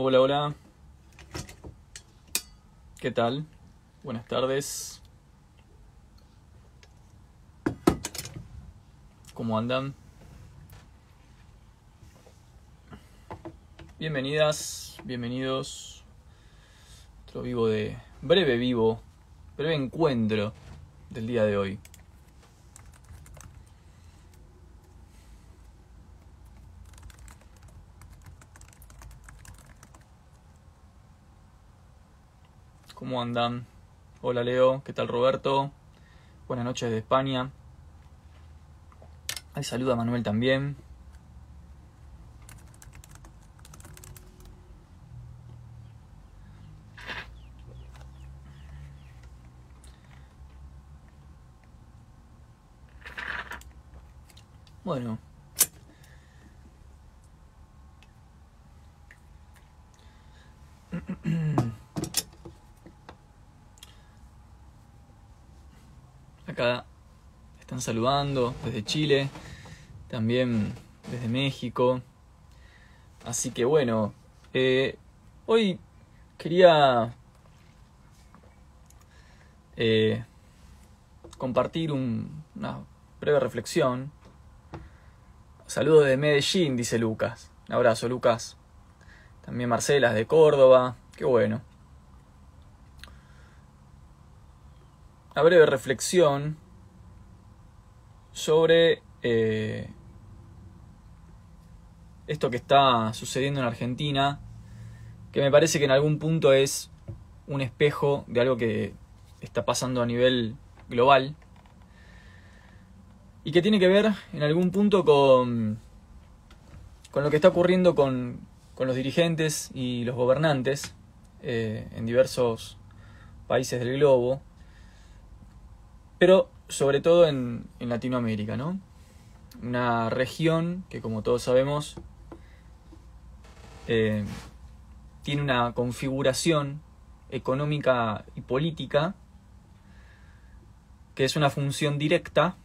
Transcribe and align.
Hola, 0.00 0.20
hola. 0.20 0.54
¿Qué 3.00 3.10
tal? 3.10 3.44
Buenas 4.04 4.24
tardes. 4.28 5.02
¿Cómo 9.34 9.58
andan? 9.58 9.96
Bienvenidas, 13.98 14.98
bienvenidos. 15.02 16.04
Otro 17.26 17.42
vivo 17.42 17.66
de. 17.66 17.96
breve 18.22 18.56
vivo, 18.56 19.02
breve 19.56 19.74
encuentro 19.74 20.52
del 21.10 21.26
día 21.26 21.42
de 21.42 21.56
hoy. 21.56 21.80
¿Cómo 33.08 33.22
andan? 33.22 33.64
Hola 34.20 34.44
Leo, 34.44 34.82
¿qué 34.84 34.92
tal 34.92 35.08
Roberto? 35.08 35.72
Buenas 36.46 36.66
noches 36.66 36.90
de 36.90 36.98
España. 36.98 37.50
Ahí 39.54 39.64
saluda 39.64 39.94
a 39.94 39.96
Manuel 39.96 40.22
también. 40.22 40.76
Bueno. 54.84 55.18
Acá 66.48 66.86
están 67.60 67.77
saludando 67.88 68.54
desde 68.66 68.84
Chile, 68.84 69.30
también 70.10 70.74
desde 71.10 71.26
México. 71.26 72.02
Así 73.24 73.50
que 73.50 73.64
bueno, 73.64 74.12
eh, 74.52 74.98
hoy 75.46 75.80
quería 76.36 77.14
eh, 79.74 80.22
compartir 81.38 81.90
una 81.90 82.80
breve 83.22 83.40
reflexión. 83.40 84.12
Saludos 85.64 86.04
de 86.04 86.18
Medellín, 86.18 86.76
dice 86.76 86.98
Lucas. 86.98 87.50
Un 87.70 87.76
abrazo, 87.76 88.06
Lucas. 88.06 88.58
También 89.46 89.70
Marcela 89.70 90.12
de 90.12 90.26
Córdoba. 90.26 90.96
Qué 91.16 91.24
bueno. 91.24 91.62
Una 95.32 95.42
breve 95.42 95.64
reflexión 95.64 96.67
sobre 98.38 99.02
eh, 99.22 99.90
esto 102.28 102.50
que 102.50 102.56
está 102.56 103.12
sucediendo 103.12 103.60
en 103.60 103.66
Argentina, 103.66 104.40
que 105.32 105.40
me 105.42 105.50
parece 105.50 105.80
que 105.80 105.86
en 105.86 105.90
algún 105.90 106.20
punto 106.20 106.52
es 106.52 106.90
un 107.48 107.60
espejo 107.62 108.24
de 108.28 108.40
algo 108.40 108.56
que 108.56 108.94
está 109.40 109.64
pasando 109.64 110.02
a 110.02 110.06
nivel 110.06 110.54
global 110.88 111.34
y 113.42 113.50
que 113.50 113.60
tiene 113.60 113.80
que 113.80 113.88
ver 113.88 114.12
en 114.32 114.42
algún 114.44 114.70
punto 114.70 115.04
con, 115.04 115.80
con 117.10 117.24
lo 117.24 117.30
que 117.30 117.36
está 117.36 117.48
ocurriendo 117.48 117.96
con, 117.96 118.40
con 118.76 118.86
los 118.86 118.94
dirigentes 118.94 119.72
y 119.74 120.04
los 120.04 120.14
gobernantes 120.14 120.94
eh, 121.42 121.88
en 121.92 122.06
diversos 122.06 122.78
países 123.48 123.80
del 123.80 123.94
globo, 123.96 124.42
pero 126.20 126.50
sobre 126.68 127.00
todo 127.00 127.26
en, 127.26 127.66
en 127.80 127.88
Latinoamérica, 127.88 128.56
¿no? 128.56 128.78
Una 129.62 130.10
región 130.10 130.84
que, 130.88 131.00
como 131.00 131.22
todos 131.22 131.42
sabemos, 131.42 131.96
eh, 133.88 134.24
tiene 135.22 135.42
una 135.42 135.72
configuración 135.72 136.80
económica 137.30 138.24
y 138.36 138.42
política 138.42 139.14
que 141.14 141.24
es 141.24 141.36
una 141.36 141.50
función 141.50 141.98
directa 141.98 142.56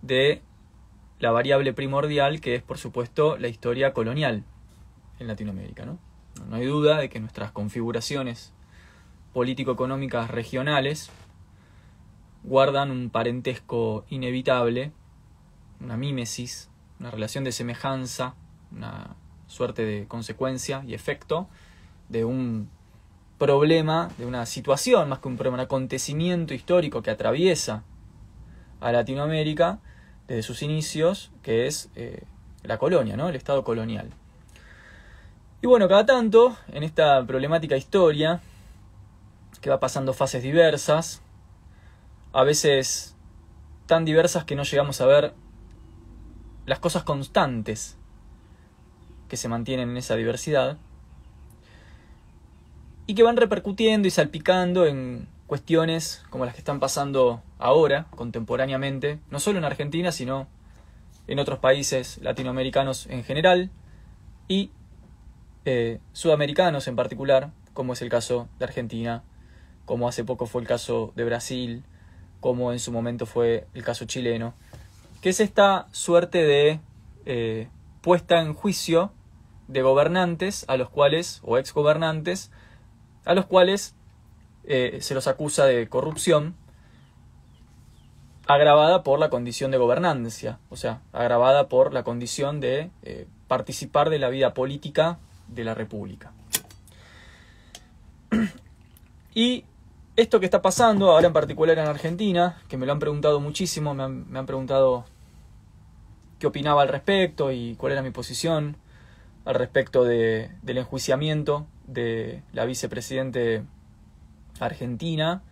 de 0.00 0.40
la 1.18 1.30
variable 1.30 1.72
primordial 1.72 2.40
que 2.40 2.54
es 2.54 2.62
por 2.62 2.78
supuesto 2.78 3.36
la 3.36 3.48
historia 3.48 3.92
colonial 3.92 4.44
en 5.18 5.26
Latinoamérica. 5.26 5.84
¿no? 5.84 5.98
No 6.48 6.56
hay 6.56 6.64
duda 6.64 6.98
de 6.98 7.08
que 7.08 7.20
nuestras 7.20 7.52
configuraciones 7.52 8.52
político-económicas 9.32 10.30
regionales 10.30 11.10
guardan 12.44 12.90
un 12.90 13.10
parentesco 13.10 14.04
inevitable, 14.08 14.92
una 15.80 15.96
mímesis, 15.96 16.70
una 17.00 17.10
relación 17.10 17.44
de 17.44 17.52
semejanza, 17.52 18.34
una 18.70 19.16
suerte 19.46 19.84
de 19.84 20.06
consecuencia 20.06 20.82
y 20.86 20.94
efecto 20.94 21.48
de 22.08 22.24
un 22.24 22.70
problema, 23.38 24.10
de 24.18 24.26
una 24.26 24.46
situación, 24.46 25.08
más 25.08 25.18
que 25.18 25.28
un 25.28 25.36
problema, 25.36 25.56
un 25.56 25.60
acontecimiento 25.60 26.54
histórico 26.54 27.02
que 27.02 27.10
atraviesa 27.10 27.82
a 28.80 28.92
Latinoamérica 28.92 29.80
desde 30.28 30.42
sus 30.42 30.62
inicios, 30.62 31.32
que 31.42 31.66
es 31.66 31.90
eh, 31.96 32.22
la 32.62 32.78
colonia, 32.78 33.16
¿no? 33.16 33.28
el 33.28 33.36
Estado 33.36 33.64
colonial. 33.64 34.10
Y 35.60 35.66
bueno, 35.66 35.88
cada 35.88 36.06
tanto, 36.06 36.56
en 36.72 36.82
esta 36.82 37.24
problemática 37.26 37.76
historia, 37.76 38.40
que 39.60 39.70
va 39.70 39.78
pasando 39.78 40.12
fases 40.12 40.42
diversas, 40.42 41.22
a 42.32 42.44
veces 42.44 43.16
tan 43.86 44.04
diversas 44.04 44.44
que 44.44 44.56
no 44.56 44.62
llegamos 44.62 45.00
a 45.00 45.06
ver 45.06 45.34
las 46.66 46.78
cosas 46.78 47.02
constantes 47.02 47.98
que 49.28 49.36
se 49.36 49.48
mantienen 49.48 49.90
en 49.90 49.96
esa 49.96 50.16
diversidad 50.16 50.78
y 53.06 53.14
que 53.14 53.22
van 53.22 53.36
repercutiendo 53.36 54.06
y 54.08 54.10
salpicando 54.10 54.86
en 54.86 55.28
cuestiones 55.46 56.24
como 56.30 56.44
las 56.44 56.54
que 56.54 56.60
están 56.60 56.80
pasando 56.80 57.42
ahora, 57.58 58.06
contemporáneamente, 58.10 59.18
no 59.30 59.40
solo 59.40 59.58
en 59.58 59.64
Argentina, 59.64 60.12
sino 60.12 60.46
en 61.26 61.38
otros 61.38 61.58
países 61.58 62.18
latinoamericanos 62.22 63.06
en 63.06 63.24
general 63.24 63.70
y 64.48 64.70
eh, 65.64 66.00
sudamericanos 66.12 66.88
en 66.88 66.96
particular, 66.96 67.52
como 67.74 67.92
es 67.92 68.02
el 68.02 68.08
caso 68.08 68.48
de 68.58 68.64
Argentina, 68.64 69.22
como 69.84 70.08
hace 70.08 70.24
poco 70.24 70.46
fue 70.46 70.62
el 70.62 70.68
caso 70.68 71.12
de 71.16 71.24
Brasil, 71.24 71.84
como 72.42 72.72
en 72.72 72.80
su 72.80 72.90
momento 72.90 73.24
fue 73.24 73.68
el 73.72 73.84
caso 73.84 74.04
chileno, 74.04 74.52
que 75.22 75.30
es 75.30 75.38
esta 75.38 75.86
suerte 75.92 76.42
de 76.42 76.80
eh, 77.24 77.68
puesta 78.02 78.42
en 78.42 78.52
juicio 78.52 79.12
de 79.68 79.80
gobernantes 79.80 80.64
a 80.66 80.76
los 80.76 80.90
cuales, 80.90 81.40
o 81.44 81.56
exgobernantes, 81.56 82.50
a 83.24 83.34
los 83.34 83.46
cuales 83.46 83.94
eh, 84.64 84.98
se 85.00 85.14
los 85.14 85.28
acusa 85.28 85.66
de 85.66 85.88
corrupción 85.88 86.56
agravada 88.48 89.04
por 89.04 89.20
la 89.20 89.30
condición 89.30 89.70
de 89.70 89.78
gobernancia, 89.78 90.58
o 90.68 90.76
sea, 90.76 91.00
agravada 91.12 91.68
por 91.68 91.94
la 91.94 92.02
condición 92.02 92.58
de 92.58 92.90
eh, 93.04 93.28
participar 93.46 94.10
de 94.10 94.18
la 94.18 94.30
vida 94.30 94.52
política 94.52 95.20
de 95.46 95.62
la 95.62 95.74
República. 95.74 96.32
Y 99.34 99.64
esto 100.16 100.40
que 100.40 100.46
está 100.46 100.62
pasando 100.62 101.10
ahora 101.10 101.26
en 101.26 101.32
particular 101.32 101.78
en 101.78 101.86
Argentina, 101.86 102.60
que 102.68 102.76
me 102.76 102.86
lo 102.86 102.92
han 102.92 102.98
preguntado 102.98 103.40
muchísimo, 103.40 103.94
me 103.94 104.02
han, 104.04 104.46
preguntado 104.46 105.04
qué 106.38 106.46
opinaba 106.46 106.82
al 106.82 106.88
respecto 106.88 107.50
y 107.52 107.74
cuál 107.76 107.92
era 107.92 108.02
mi 108.02 108.10
posición 108.10 108.76
al 109.44 109.54
respecto 109.54 110.04
de, 110.04 110.50
del 110.62 110.78
enjuiciamiento 110.78 111.66
de 111.86 112.42
la 112.52 112.64
vicepresidente 112.64 113.64
argentina 114.60 115.42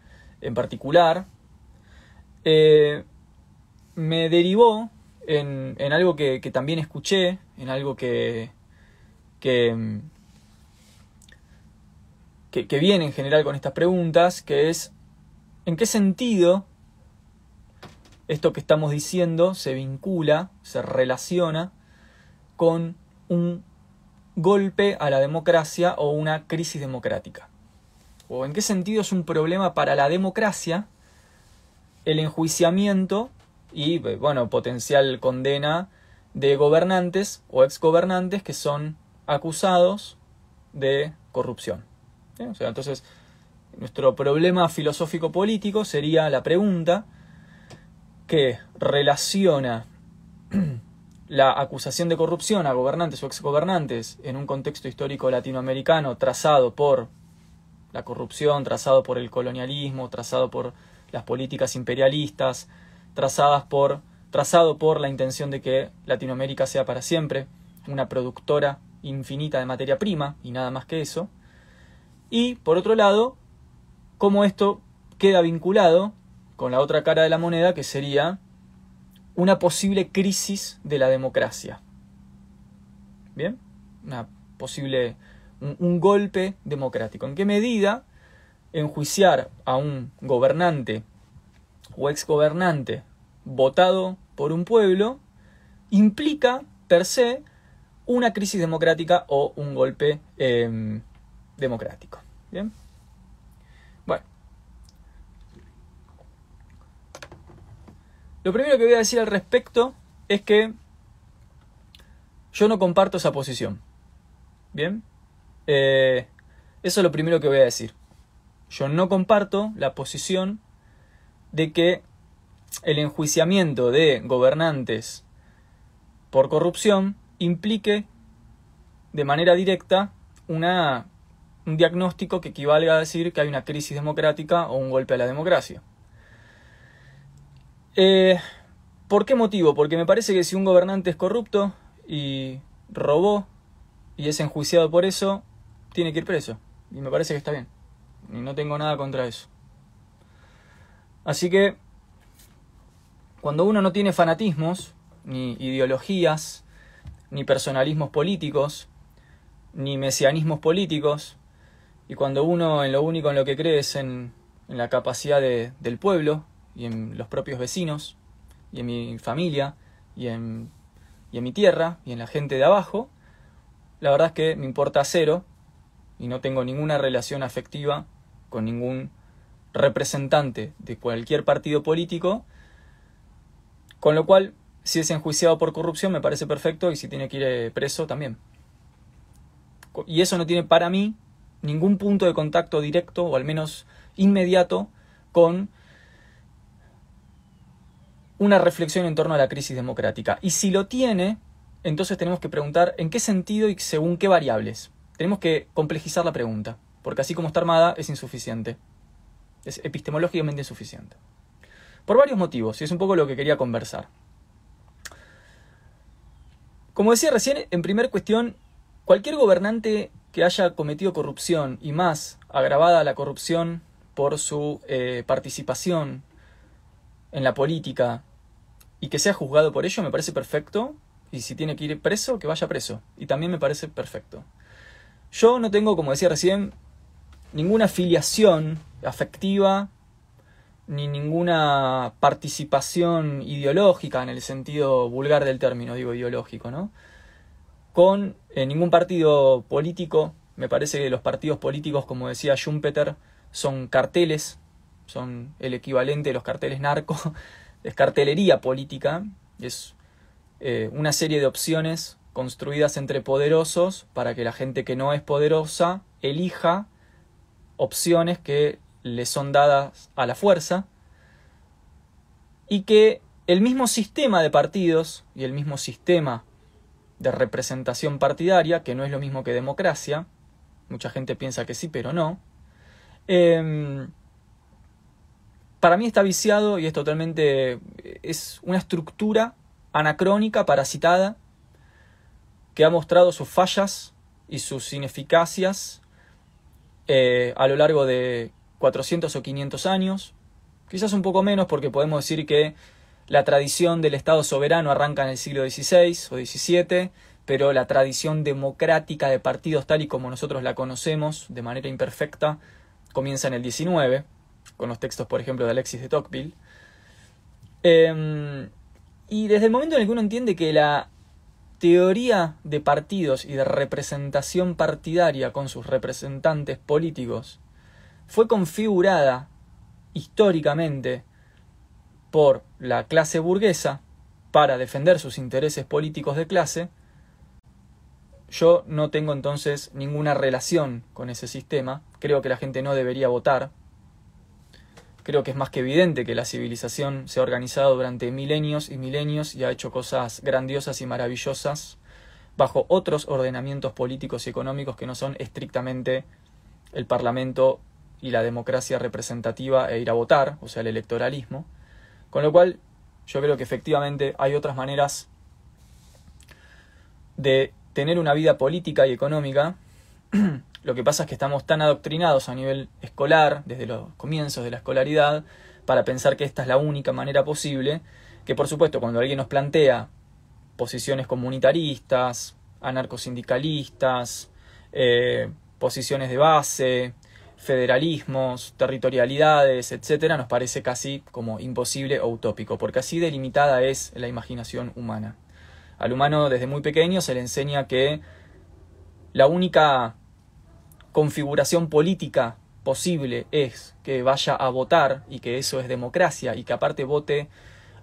en 0.40 0.54
particular, 0.54 1.26
eh, 2.44 3.04
me 3.94 4.28
derivó 4.28 4.90
en, 5.26 5.74
en 5.78 5.92
algo 5.92 6.16
que, 6.16 6.40
que, 6.40 6.50
también 6.50 6.78
escuché, 6.78 7.38
en 7.58 7.68
algo 7.68 7.96
que, 7.96 8.50
que, 9.38 10.00
que, 12.50 12.78
viene 12.78 13.04
en 13.06 13.12
general 13.12 13.44
con 13.44 13.54
estas 13.54 13.72
preguntas, 13.72 14.42
que 14.42 14.70
es 14.70 14.92
en 15.66 15.76
qué 15.76 15.86
sentido 15.86 16.66
esto 18.28 18.52
que 18.52 18.60
estamos 18.60 18.90
diciendo 18.90 19.54
se 19.54 19.74
vincula, 19.74 20.50
se 20.62 20.82
relaciona 20.82 21.72
con 22.56 22.96
un 23.28 23.64
golpe 24.36 24.96
a 25.00 25.10
la 25.10 25.18
democracia 25.18 25.94
o 25.96 26.10
una 26.10 26.46
crisis 26.46 26.80
democrática 26.80 27.48
o 28.28 28.44
en 28.44 28.52
qué 28.52 28.62
sentido 28.62 29.00
es 29.00 29.10
un 29.10 29.24
problema 29.24 29.74
para 29.74 29.96
la 29.96 30.08
democracia 30.08 30.86
el 32.04 32.18
enjuiciamiento 32.18 33.30
y, 33.72 33.98
bueno, 33.98 34.48
potencial 34.48 35.20
condena 35.20 35.88
de 36.32 36.56
gobernantes 36.56 37.42
o 37.50 37.64
exgobernantes 37.64 38.42
que 38.42 38.54
son 38.54 38.96
acusados 39.26 40.16
de 40.72 41.12
corrupción. 41.32 41.89
O 42.48 42.54
sea, 42.54 42.68
entonces, 42.68 43.04
nuestro 43.78 44.14
problema 44.14 44.68
filosófico 44.68 45.32
político 45.32 45.84
sería 45.84 46.28
la 46.30 46.42
pregunta 46.42 47.04
que 48.26 48.58
relaciona 48.78 49.86
la 51.28 51.60
acusación 51.60 52.08
de 52.08 52.16
corrupción 52.16 52.66
a 52.66 52.72
gobernantes 52.72 53.22
o 53.22 53.26
exgobernantes 53.26 54.18
en 54.22 54.36
un 54.36 54.46
contexto 54.46 54.88
histórico 54.88 55.30
latinoamericano 55.30 56.16
trazado 56.16 56.74
por 56.74 57.08
la 57.92 58.04
corrupción, 58.04 58.64
trazado 58.64 59.02
por 59.02 59.18
el 59.18 59.30
colonialismo, 59.30 60.08
trazado 60.10 60.50
por 60.50 60.72
las 61.10 61.24
políticas 61.24 61.74
imperialistas, 61.76 62.68
trazadas 63.14 63.64
por, 63.64 64.00
trazado 64.30 64.78
por 64.78 65.00
la 65.00 65.08
intención 65.08 65.50
de 65.50 65.60
que 65.60 65.90
Latinoamérica 66.06 66.66
sea 66.66 66.84
para 66.84 67.02
siempre 67.02 67.46
una 67.88 68.08
productora 68.08 68.78
infinita 69.02 69.58
de 69.58 69.66
materia 69.66 69.98
prima 69.98 70.36
y 70.42 70.52
nada 70.52 70.70
más 70.70 70.86
que 70.86 71.00
eso. 71.00 71.28
Y 72.30 72.54
por 72.54 72.78
otro 72.78 72.94
lado, 72.94 73.36
cómo 74.18 74.44
esto 74.44 74.80
queda 75.18 75.42
vinculado 75.42 76.14
con 76.56 76.72
la 76.72 76.80
otra 76.80 77.02
cara 77.02 77.22
de 77.22 77.28
la 77.28 77.38
moneda 77.38 77.74
que 77.74 77.82
sería 77.82 78.38
una 79.34 79.58
posible 79.58 80.08
crisis 80.08 80.80
de 80.84 80.98
la 80.98 81.08
democracia. 81.08 81.80
¿Bien? 83.34 83.58
Una 84.04 84.28
posible 84.58 85.16
un, 85.60 86.00
golpe 86.00 86.54
democrático. 86.64 87.26
¿En 87.26 87.34
qué 87.34 87.44
medida 87.44 88.04
enjuiciar 88.72 89.50
a 89.64 89.76
un 89.76 90.12
gobernante 90.20 91.02
o 91.96 92.08
exgobernante 92.08 93.02
votado 93.44 94.16
por 94.36 94.52
un 94.52 94.64
pueblo 94.64 95.18
implica 95.90 96.62
per 96.88 97.04
se 97.04 97.42
una 98.06 98.32
crisis 98.32 98.60
democrática 98.60 99.24
o 99.28 99.52
un 99.56 99.74
golpe 99.74 100.20
em, 100.36 101.02
democrático. 101.60 102.18
¿Bien? 102.50 102.72
Bueno. 104.06 104.24
Lo 108.42 108.52
primero 108.52 108.76
que 108.78 108.84
voy 108.84 108.94
a 108.94 108.98
decir 108.98 109.20
al 109.20 109.26
respecto 109.26 109.94
es 110.28 110.42
que 110.42 110.72
yo 112.52 112.68
no 112.68 112.78
comparto 112.78 113.18
esa 113.18 113.32
posición. 113.32 113.80
¿Bien? 114.72 115.02
Eh, 115.66 116.26
eso 116.82 117.00
es 117.00 117.04
lo 117.04 117.12
primero 117.12 117.40
que 117.40 117.48
voy 117.48 117.58
a 117.58 117.64
decir. 117.64 117.94
Yo 118.70 118.88
no 118.88 119.08
comparto 119.08 119.72
la 119.76 119.94
posición 119.94 120.60
de 121.52 121.72
que 121.72 122.02
el 122.82 122.98
enjuiciamiento 122.98 123.90
de 123.90 124.20
gobernantes 124.20 125.24
por 126.30 126.48
corrupción 126.48 127.16
implique 127.38 128.04
de 129.12 129.24
manera 129.24 129.54
directa 129.54 130.12
una, 130.46 131.06
un 131.70 131.76
diagnóstico 131.76 132.40
que 132.40 132.50
equivalga 132.50 132.96
a 132.96 132.98
decir 132.98 133.32
que 133.32 133.40
hay 133.40 133.48
una 133.48 133.64
crisis 133.64 133.94
democrática 133.94 134.68
o 134.68 134.76
un 134.76 134.90
golpe 134.90 135.14
a 135.14 135.16
la 135.16 135.26
democracia. 135.26 135.82
Eh, 137.96 138.38
¿Por 139.08 139.24
qué 139.24 139.34
motivo? 139.34 139.74
Porque 139.74 139.96
me 139.96 140.06
parece 140.06 140.34
que 140.34 140.44
si 140.44 140.56
un 140.56 140.64
gobernante 140.64 141.10
es 141.10 141.16
corrupto 141.16 141.72
y 142.06 142.60
robó 142.90 143.46
y 144.16 144.28
es 144.28 144.38
enjuiciado 144.40 144.90
por 144.90 145.04
eso, 145.04 145.42
tiene 145.92 146.12
que 146.12 146.20
ir 146.20 146.24
preso. 146.24 146.58
Y 146.90 147.00
me 147.00 147.10
parece 147.10 147.34
que 147.34 147.38
está 147.38 147.52
bien. 147.52 147.66
Y 148.32 148.40
no 148.40 148.54
tengo 148.54 148.76
nada 148.78 148.96
contra 148.96 149.26
eso. 149.26 149.48
Así 151.24 151.50
que, 151.50 151.76
cuando 153.40 153.64
uno 153.64 153.82
no 153.82 153.92
tiene 153.92 154.12
fanatismos, 154.12 154.94
ni 155.24 155.52
ideologías, 155.54 156.64
ni 157.30 157.44
personalismos 157.44 158.10
políticos, 158.10 158.88
ni 159.72 159.98
mesianismos 159.98 160.58
políticos, 160.60 161.36
y 162.10 162.16
cuando 162.16 162.42
uno 162.42 162.82
en 162.82 162.90
lo 162.90 163.02
único 163.02 163.30
en 163.30 163.36
lo 163.36 163.44
que 163.44 163.56
cree 163.56 163.78
es 163.78 163.94
en, 163.94 164.32
en 164.68 164.76
la 164.76 164.88
capacidad 164.88 165.40
de, 165.40 165.72
del 165.78 165.96
pueblo, 165.96 166.44
y 166.74 166.86
en 166.86 167.16
los 167.16 167.28
propios 167.28 167.60
vecinos, 167.60 168.16
y 168.72 168.80
en 168.80 168.86
mi 168.86 169.18
familia, 169.20 169.76
y 170.16 170.26
en, 170.26 170.72
y 171.30 171.38
en 171.38 171.44
mi 171.44 171.52
tierra, 171.52 171.98
y 172.04 172.10
en 172.10 172.18
la 172.18 172.26
gente 172.26 172.56
de 172.56 172.64
abajo, 172.64 173.08
la 174.00 174.10
verdad 174.10 174.26
es 174.26 174.32
que 174.32 174.56
me 174.56 174.66
importa 174.66 175.04
cero 175.04 175.44
y 176.18 176.26
no 176.26 176.40
tengo 176.40 176.64
ninguna 176.64 176.98
relación 176.98 177.44
afectiva 177.44 178.06
con 178.48 178.64
ningún 178.64 179.10
representante 179.72 180.72
de 180.80 180.96
cualquier 180.96 181.44
partido 181.44 181.84
político, 181.84 182.44
con 184.00 184.16
lo 184.16 184.26
cual, 184.26 184.52
si 184.82 184.98
es 184.98 185.08
enjuiciado 185.12 185.58
por 185.58 185.72
corrupción 185.72 186.10
me 186.10 186.20
parece 186.20 186.48
perfecto 186.48 186.90
y 186.90 186.96
si 186.96 187.06
tiene 187.06 187.28
que 187.28 187.36
ir 187.36 187.42
eh, 187.44 187.70
preso 187.70 188.08
también. 188.08 188.36
Y 190.08 190.22
eso 190.22 190.36
no 190.38 190.46
tiene 190.46 190.64
para 190.64 190.90
mí 190.90 191.14
ningún 191.62 191.98
punto 191.98 192.26
de 192.26 192.34
contacto 192.34 192.80
directo 192.80 193.24
o 193.24 193.36
al 193.36 193.44
menos 193.44 193.86
inmediato 194.16 194.88
con 195.32 195.68
una 198.38 198.58
reflexión 198.58 199.06
en 199.06 199.14
torno 199.14 199.34
a 199.34 199.38
la 199.38 199.48
crisis 199.48 199.76
democrática. 199.76 200.38
Y 200.40 200.50
si 200.50 200.70
lo 200.70 200.86
tiene, 200.86 201.38
entonces 201.84 202.16
tenemos 202.16 202.40
que 202.40 202.48
preguntar 202.48 202.94
en 202.98 203.10
qué 203.10 203.20
sentido 203.20 203.68
y 203.68 203.78
según 203.78 204.16
qué 204.16 204.28
variables 204.28 204.90
tenemos 205.20 205.38
que 205.38 205.68
complejizar 205.74 206.24
la 206.24 206.32
pregunta, 206.32 206.78
porque 207.02 207.20
así 207.20 207.34
como 207.34 207.48
está 207.48 207.60
armada 207.60 207.94
es 207.98 208.08
insuficiente. 208.08 208.78
Es 209.66 209.78
epistemológicamente 209.84 210.62
insuficiente. 210.62 211.14
Por 212.06 212.16
varios 212.16 212.38
motivos, 212.38 212.80
y 212.80 212.84
es 212.84 212.90
un 212.90 212.96
poco 212.96 213.14
lo 213.16 213.26
que 213.26 213.36
quería 213.36 213.58
conversar. 213.58 214.08
Como 216.94 217.10
decía 217.10 217.30
recién, 217.30 217.66
en 217.70 217.82
primer 217.82 218.08
cuestión, 218.08 218.56
cualquier 219.04 219.36
gobernante 219.36 220.10
que 220.32 220.44
haya 220.44 220.70
cometido 220.70 221.12
corrupción 221.12 221.78
y 221.80 221.92
más 221.92 222.38
agravada 222.48 223.04
la 223.04 223.14
corrupción 223.14 223.82
por 224.14 224.38
su 224.38 224.80
eh, 224.86 225.24
participación 225.26 226.22
en 227.32 227.44
la 227.44 227.54
política 227.54 228.22
y 229.00 229.08
que 229.08 229.18
sea 229.18 229.32
juzgado 229.32 229.72
por 229.72 229.86
ello 229.86 230.02
me 230.02 230.10
parece 230.10 230.32
perfecto 230.32 230.94
y 231.32 231.42
si 231.42 231.54
tiene 231.54 231.76
que 231.76 231.84
ir 231.84 232.00
preso, 232.00 232.38
que 232.38 232.46
vaya 232.46 232.66
preso. 232.66 233.00
Y 233.16 233.26
también 233.26 233.52
me 233.52 233.58
parece 233.58 233.88
perfecto. 233.88 234.44
Yo 235.32 235.60
no 235.60 235.70
tengo, 235.70 235.94
como 235.94 236.10
decía 236.10 236.28
recién, 236.28 236.72
ninguna 237.52 237.84
afiliación 237.84 238.78
afectiva 239.04 239.88
ni 240.88 241.06
ninguna 241.06 242.14
participación 242.18 243.42
ideológica 243.42 244.24
en 244.24 244.28
el 244.28 244.42
sentido 244.42 245.08
vulgar 245.08 245.44
del 245.44 245.60
término, 245.60 245.94
digo 245.94 246.14
ideológico, 246.14 246.72
¿no? 246.72 246.90
Con 247.92 248.36
eh, 248.50 248.66
ningún 248.66 248.90
partido 248.90 249.62
político. 249.68 250.34
Me 250.56 250.68
parece 250.68 250.98
que 250.98 251.10
los 251.10 251.20
partidos 251.20 251.58
políticos, 251.58 252.04
como 252.04 252.28
decía 252.28 252.54
Schumpeter, 252.54 253.16
son 253.50 253.88
carteles, 253.88 254.58
son 255.06 255.54
el 255.58 255.74
equivalente 255.74 256.30
de 256.30 256.34
los 256.34 256.42
carteles 256.42 256.80
narco, 256.80 257.16
es 257.84 257.94
cartelería 257.94 258.60
política, 258.60 259.24
es 259.60 259.94
eh, 260.60 260.90
una 260.92 261.12
serie 261.12 261.40
de 261.40 261.46
opciones 261.46 262.18
construidas 262.32 262.96
entre 262.96 263.20
poderosos 263.20 264.06
para 264.12 264.34
que 264.34 264.44
la 264.44 264.52
gente 264.52 264.84
que 264.84 264.96
no 264.96 265.12
es 265.12 265.20
poderosa 265.20 266.02
elija 266.22 266.86
opciones 267.76 268.38
que 268.38 268.78
le 269.02 269.26
son 269.26 269.52
dadas 269.52 270.10
a 270.14 270.26
la 270.26 270.34
fuerza 270.34 270.86
y 272.68 272.82
que 272.82 273.20
el 273.46 273.62
mismo 273.62 273.86
sistema 273.86 274.42
de 274.42 274.50
partidos 274.50 275.24
y 275.34 275.44
el 275.44 275.52
mismo 275.52 275.78
sistema 275.78 276.44
de 277.20 277.30
representación 277.30 278.18
partidaria, 278.18 278.82
que 278.82 278.96
no 278.96 279.04
es 279.04 279.12
lo 279.12 279.20
mismo 279.20 279.44
que 279.44 279.52
democracia, 279.52 280.26
mucha 280.88 281.10
gente 281.10 281.36
piensa 281.36 281.66
que 281.66 281.74
sí, 281.74 281.86
pero 281.86 282.12
no, 282.12 282.40
em, 283.28 284.10
para 285.78 285.96
mí 285.96 286.06
está 286.06 286.22
viciado 286.22 286.78
y 286.78 286.86
es 286.86 286.92
totalmente, 286.92 287.78
es 288.22 288.60
una 288.62 288.78
estructura 288.78 289.54
anacrónica, 289.92 290.66
parasitada, 290.66 291.36
que 292.74 292.84
ha 292.84 292.90
mostrado 292.90 293.32
sus 293.32 293.48
fallas 293.48 294.14
y 294.48 294.60
sus 294.60 294.92
ineficacias 294.92 296.00
eh, 297.06 297.54
a 297.56 297.66
lo 297.68 297.76
largo 297.76 298.06
de 298.06 298.52
400 298.78 299.34
o 299.36 299.42
500 299.42 299.86
años, 299.86 300.34
quizás 300.88 301.12
un 301.12 301.22
poco 301.22 301.42
menos 301.42 301.66
porque 301.66 301.90
podemos 301.90 302.24
decir 302.24 302.46
que 302.46 302.74
la 303.30 303.44
tradición 303.44 304.02
del 304.02 304.14
Estado 304.14 304.42
soberano 304.42 304.90
arranca 304.90 305.22
en 305.22 305.28
el 305.28 305.36
siglo 305.36 305.62
XVI 305.62 306.18
o 306.32 306.44
XVII, 306.44 307.12
pero 307.46 307.72
la 307.72 307.86
tradición 307.86 308.42
democrática 308.42 309.28
de 309.28 309.38
partidos 309.38 309.86
tal 309.86 310.02
y 310.02 310.08
como 310.08 310.28
nosotros 310.30 310.64
la 310.64 310.74
conocemos 310.74 311.46
de 311.48 311.62
manera 311.62 311.88
imperfecta 311.88 312.58
comienza 313.12 313.46
en 313.46 313.54
el 313.54 313.62
XIX, 313.62 314.24
con 314.76 314.88
los 314.88 314.98
textos, 314.98 315.28
por 315.28 315.40
ejemplo, 315.40 315.64
de 315.64 315.70
Alexis 315.70 316.00
de 316.00 316.08
Tocqueville. 316.08 316.54
Em, 317.84 318.68
y 319.28 319.46
desde 319.46 319.66
el 319.66 319.70
momento 319.70 319.94
en 319.94 320.02
el 320.02 320.08
que 320.08 320.12
uno 320.12 320.22
entiende 320.22 320.56
que 320.56 320.72
la 320.72 321.08
teoría 321.78 322.56
de 322.64 322.80
partidos 322.80 323.44
y 323.44 323.52
de 323.52 323.64
representación 323.64 324.74
partidaria 324.74 325.52
con 325.52 325.68
sus 325.68 325.86
representantes 325.86 326.78
políticos 326.78 327.60
fue 328.26 328.48
configurada 328.48 329.48
históricamente 330.14 331.22
por 332.30 332.62
la 332.78 333.04
clase 333.04 333.38
burguesa 333.38 334.00
para 334.50 334.78
defender 334.78 335.18
sus 335.18 335.38
intereses 335.38 335.84
políticos 335.84 336.36
de 336.36 336.46
clase, 336.46 336.88
yo 338.50 338.82
no 338.86 339.10
tengo 339.10 339.32
entonces 339.32 339.90
ninguna 339.94 340.34
relación 340.34 341.04
con 341.14 341.30
ese 341.30 341.46
sistema. 341.46 342.02
Creo 342.18 342.42
que 342.42 342.48
la 342.48 342.56
gente 342.56 342.82
no 342.82 342.94
debería 342.94 343.28
votar. 343.28 343.70
Creo 345.22 345.44
que 345.44 345.52
es 345.52 345.56
más 345.56 345.70
que 345.70 345.80
evidente 345.80 346.24
que 346.24 346.34
la 346.34 346.44
civilización 346.44 347.28
se 347.28 347.38
ha 347.38 347.44
organizado 347.44 347.94
durante 347.94 348.32
milenios 348.32 348.90
y 348.90 348.96
milenios 348.96 349.54
y 349.54 349.62
ha 349.62 349.70
hecho 349.70 349.92
cosas 349.92 350.40
grandiosas 350.42 351.00
y 351.00 351.06
maravillosas 351.06 351.98
bajo 352.56 352.86
otros 352.88 353.28
ordenamientos 353.28 353.92
políticos 353.92 354.46
y 354.46 354.50
económicos 354.50 354.96
que 354.96 355.06
no 355.06 355.14
son 355.14 355.36
estrictamente 355.38 356.24
el 356.92 357.06
Parlamento 357.06 357.80
y 358.20 358.32
la 358.32 358.42
democracia 358.42 358.98
representativa 358.98 359.90
e 359.90 360.00
ir 360.00 360.10
a 360.10 360.14
votar, 360.14 360.56
o 360.60 360.68
sea, 360.68 360.80
el 360.80 360.88
electoralismo. 360.88 361.64
Con 362.30 362.42
lo 362.42 362.52
cual, 362.52 362.78
yo 363.26 363.40
creo 363.40 363.56
que 363.56 363.62
efectivamente 363.62 364.34
hay 364.38 364.54
otras 364.54 364.76
maneras 364.76 365.28
de 367.36 367.72
tener 367.92 368.18
una 368.18 368.34
vida 368.34 368.58
política 368.58 369.06
y 369.06 369.12
económica. 369.12 369.74
Lo 370.82 370.94
que 370.94 371.04
pasa 371.04 371.24
es 371.24 371.28
que 371.28 371.34
estamos 371.34 371.64
tan 371.64 371.82
adoctrinados 371.82 372.48
a 372.48 372.54
nivel 372.54 372.88
escolar, 373.02 373.62
desde 373.66 373.86
los 373.86 374.08
comienzos 374.16 374.64
de 374.64 374.70
la 374.70 374.78
escolaridad, 374.78 375.44
para 375.84 376.04
pensar 376.04 376.36
que 376.36 376.44
esta 376.44 376.62
es 376.62 376.68
la 376.68 376.76
única 376.76 377.12
manera 377.12 377.44
posible, 377.44 378.00
que 378.44 378.54
por 378.54 378.68
supuesto 378.68 379.00
cuando 379.00 379.20
alguien 379.20 379.36
nos 379.36 379.48
plantea 379.48 380.08
posiciones 380.76 381.26
comunitaristas, 381.26 382.56
anarcosindicalistas, 382.80 384.50
eh, 384.92 385.50
posiciones 385.78 386.30
de 386.30 386.36
base, 386.38 387.14
federalismos, 387.60 388.72
territorialidades, 388.78 389.92
etcétera, 389.92 390.38
nos 390.38 390.46
parece 390.46 390.82
casi 390.82 391.22
como 391.30 391.60
imposible 391.60 392.18
o 392.18 392.28
utópico, 392.28 392.78
porque 392.78 393.00
así 393.00 393.20
delimitada 393.20 393.82
es 393.82 394.12
la 394.16 394.28
imaginación 394.28 394.92
humana. 394.96 395.36
Al 395.98 396.14
humano 396.14 396.48
desde 396.48 396.66
muy 396.66 396.80
pequeño 396.80 397.20
se 397.20 397.34
le 397.34 397.40
enseña 397.40 397.86
que 397.86 398.22
la 399.34 399.46
única 399.46 400.14
configuración 401.12 401.90
política 401.90 402.56
posible 402.82 403.46
es 403.52 403.94
que 404.04 404.22
vaya 404.22 404.54
a 404.54 404.70
votar 404.70 405.24
y 405.28 405.40
que 405.40 405.58
eso 405.58 405.80
es 405.80 405.88
democracia 405.88 406.56
y 406.56 406.64
que 406.64 406.72
aparte 406.72 407.04
vote 407.04 407.48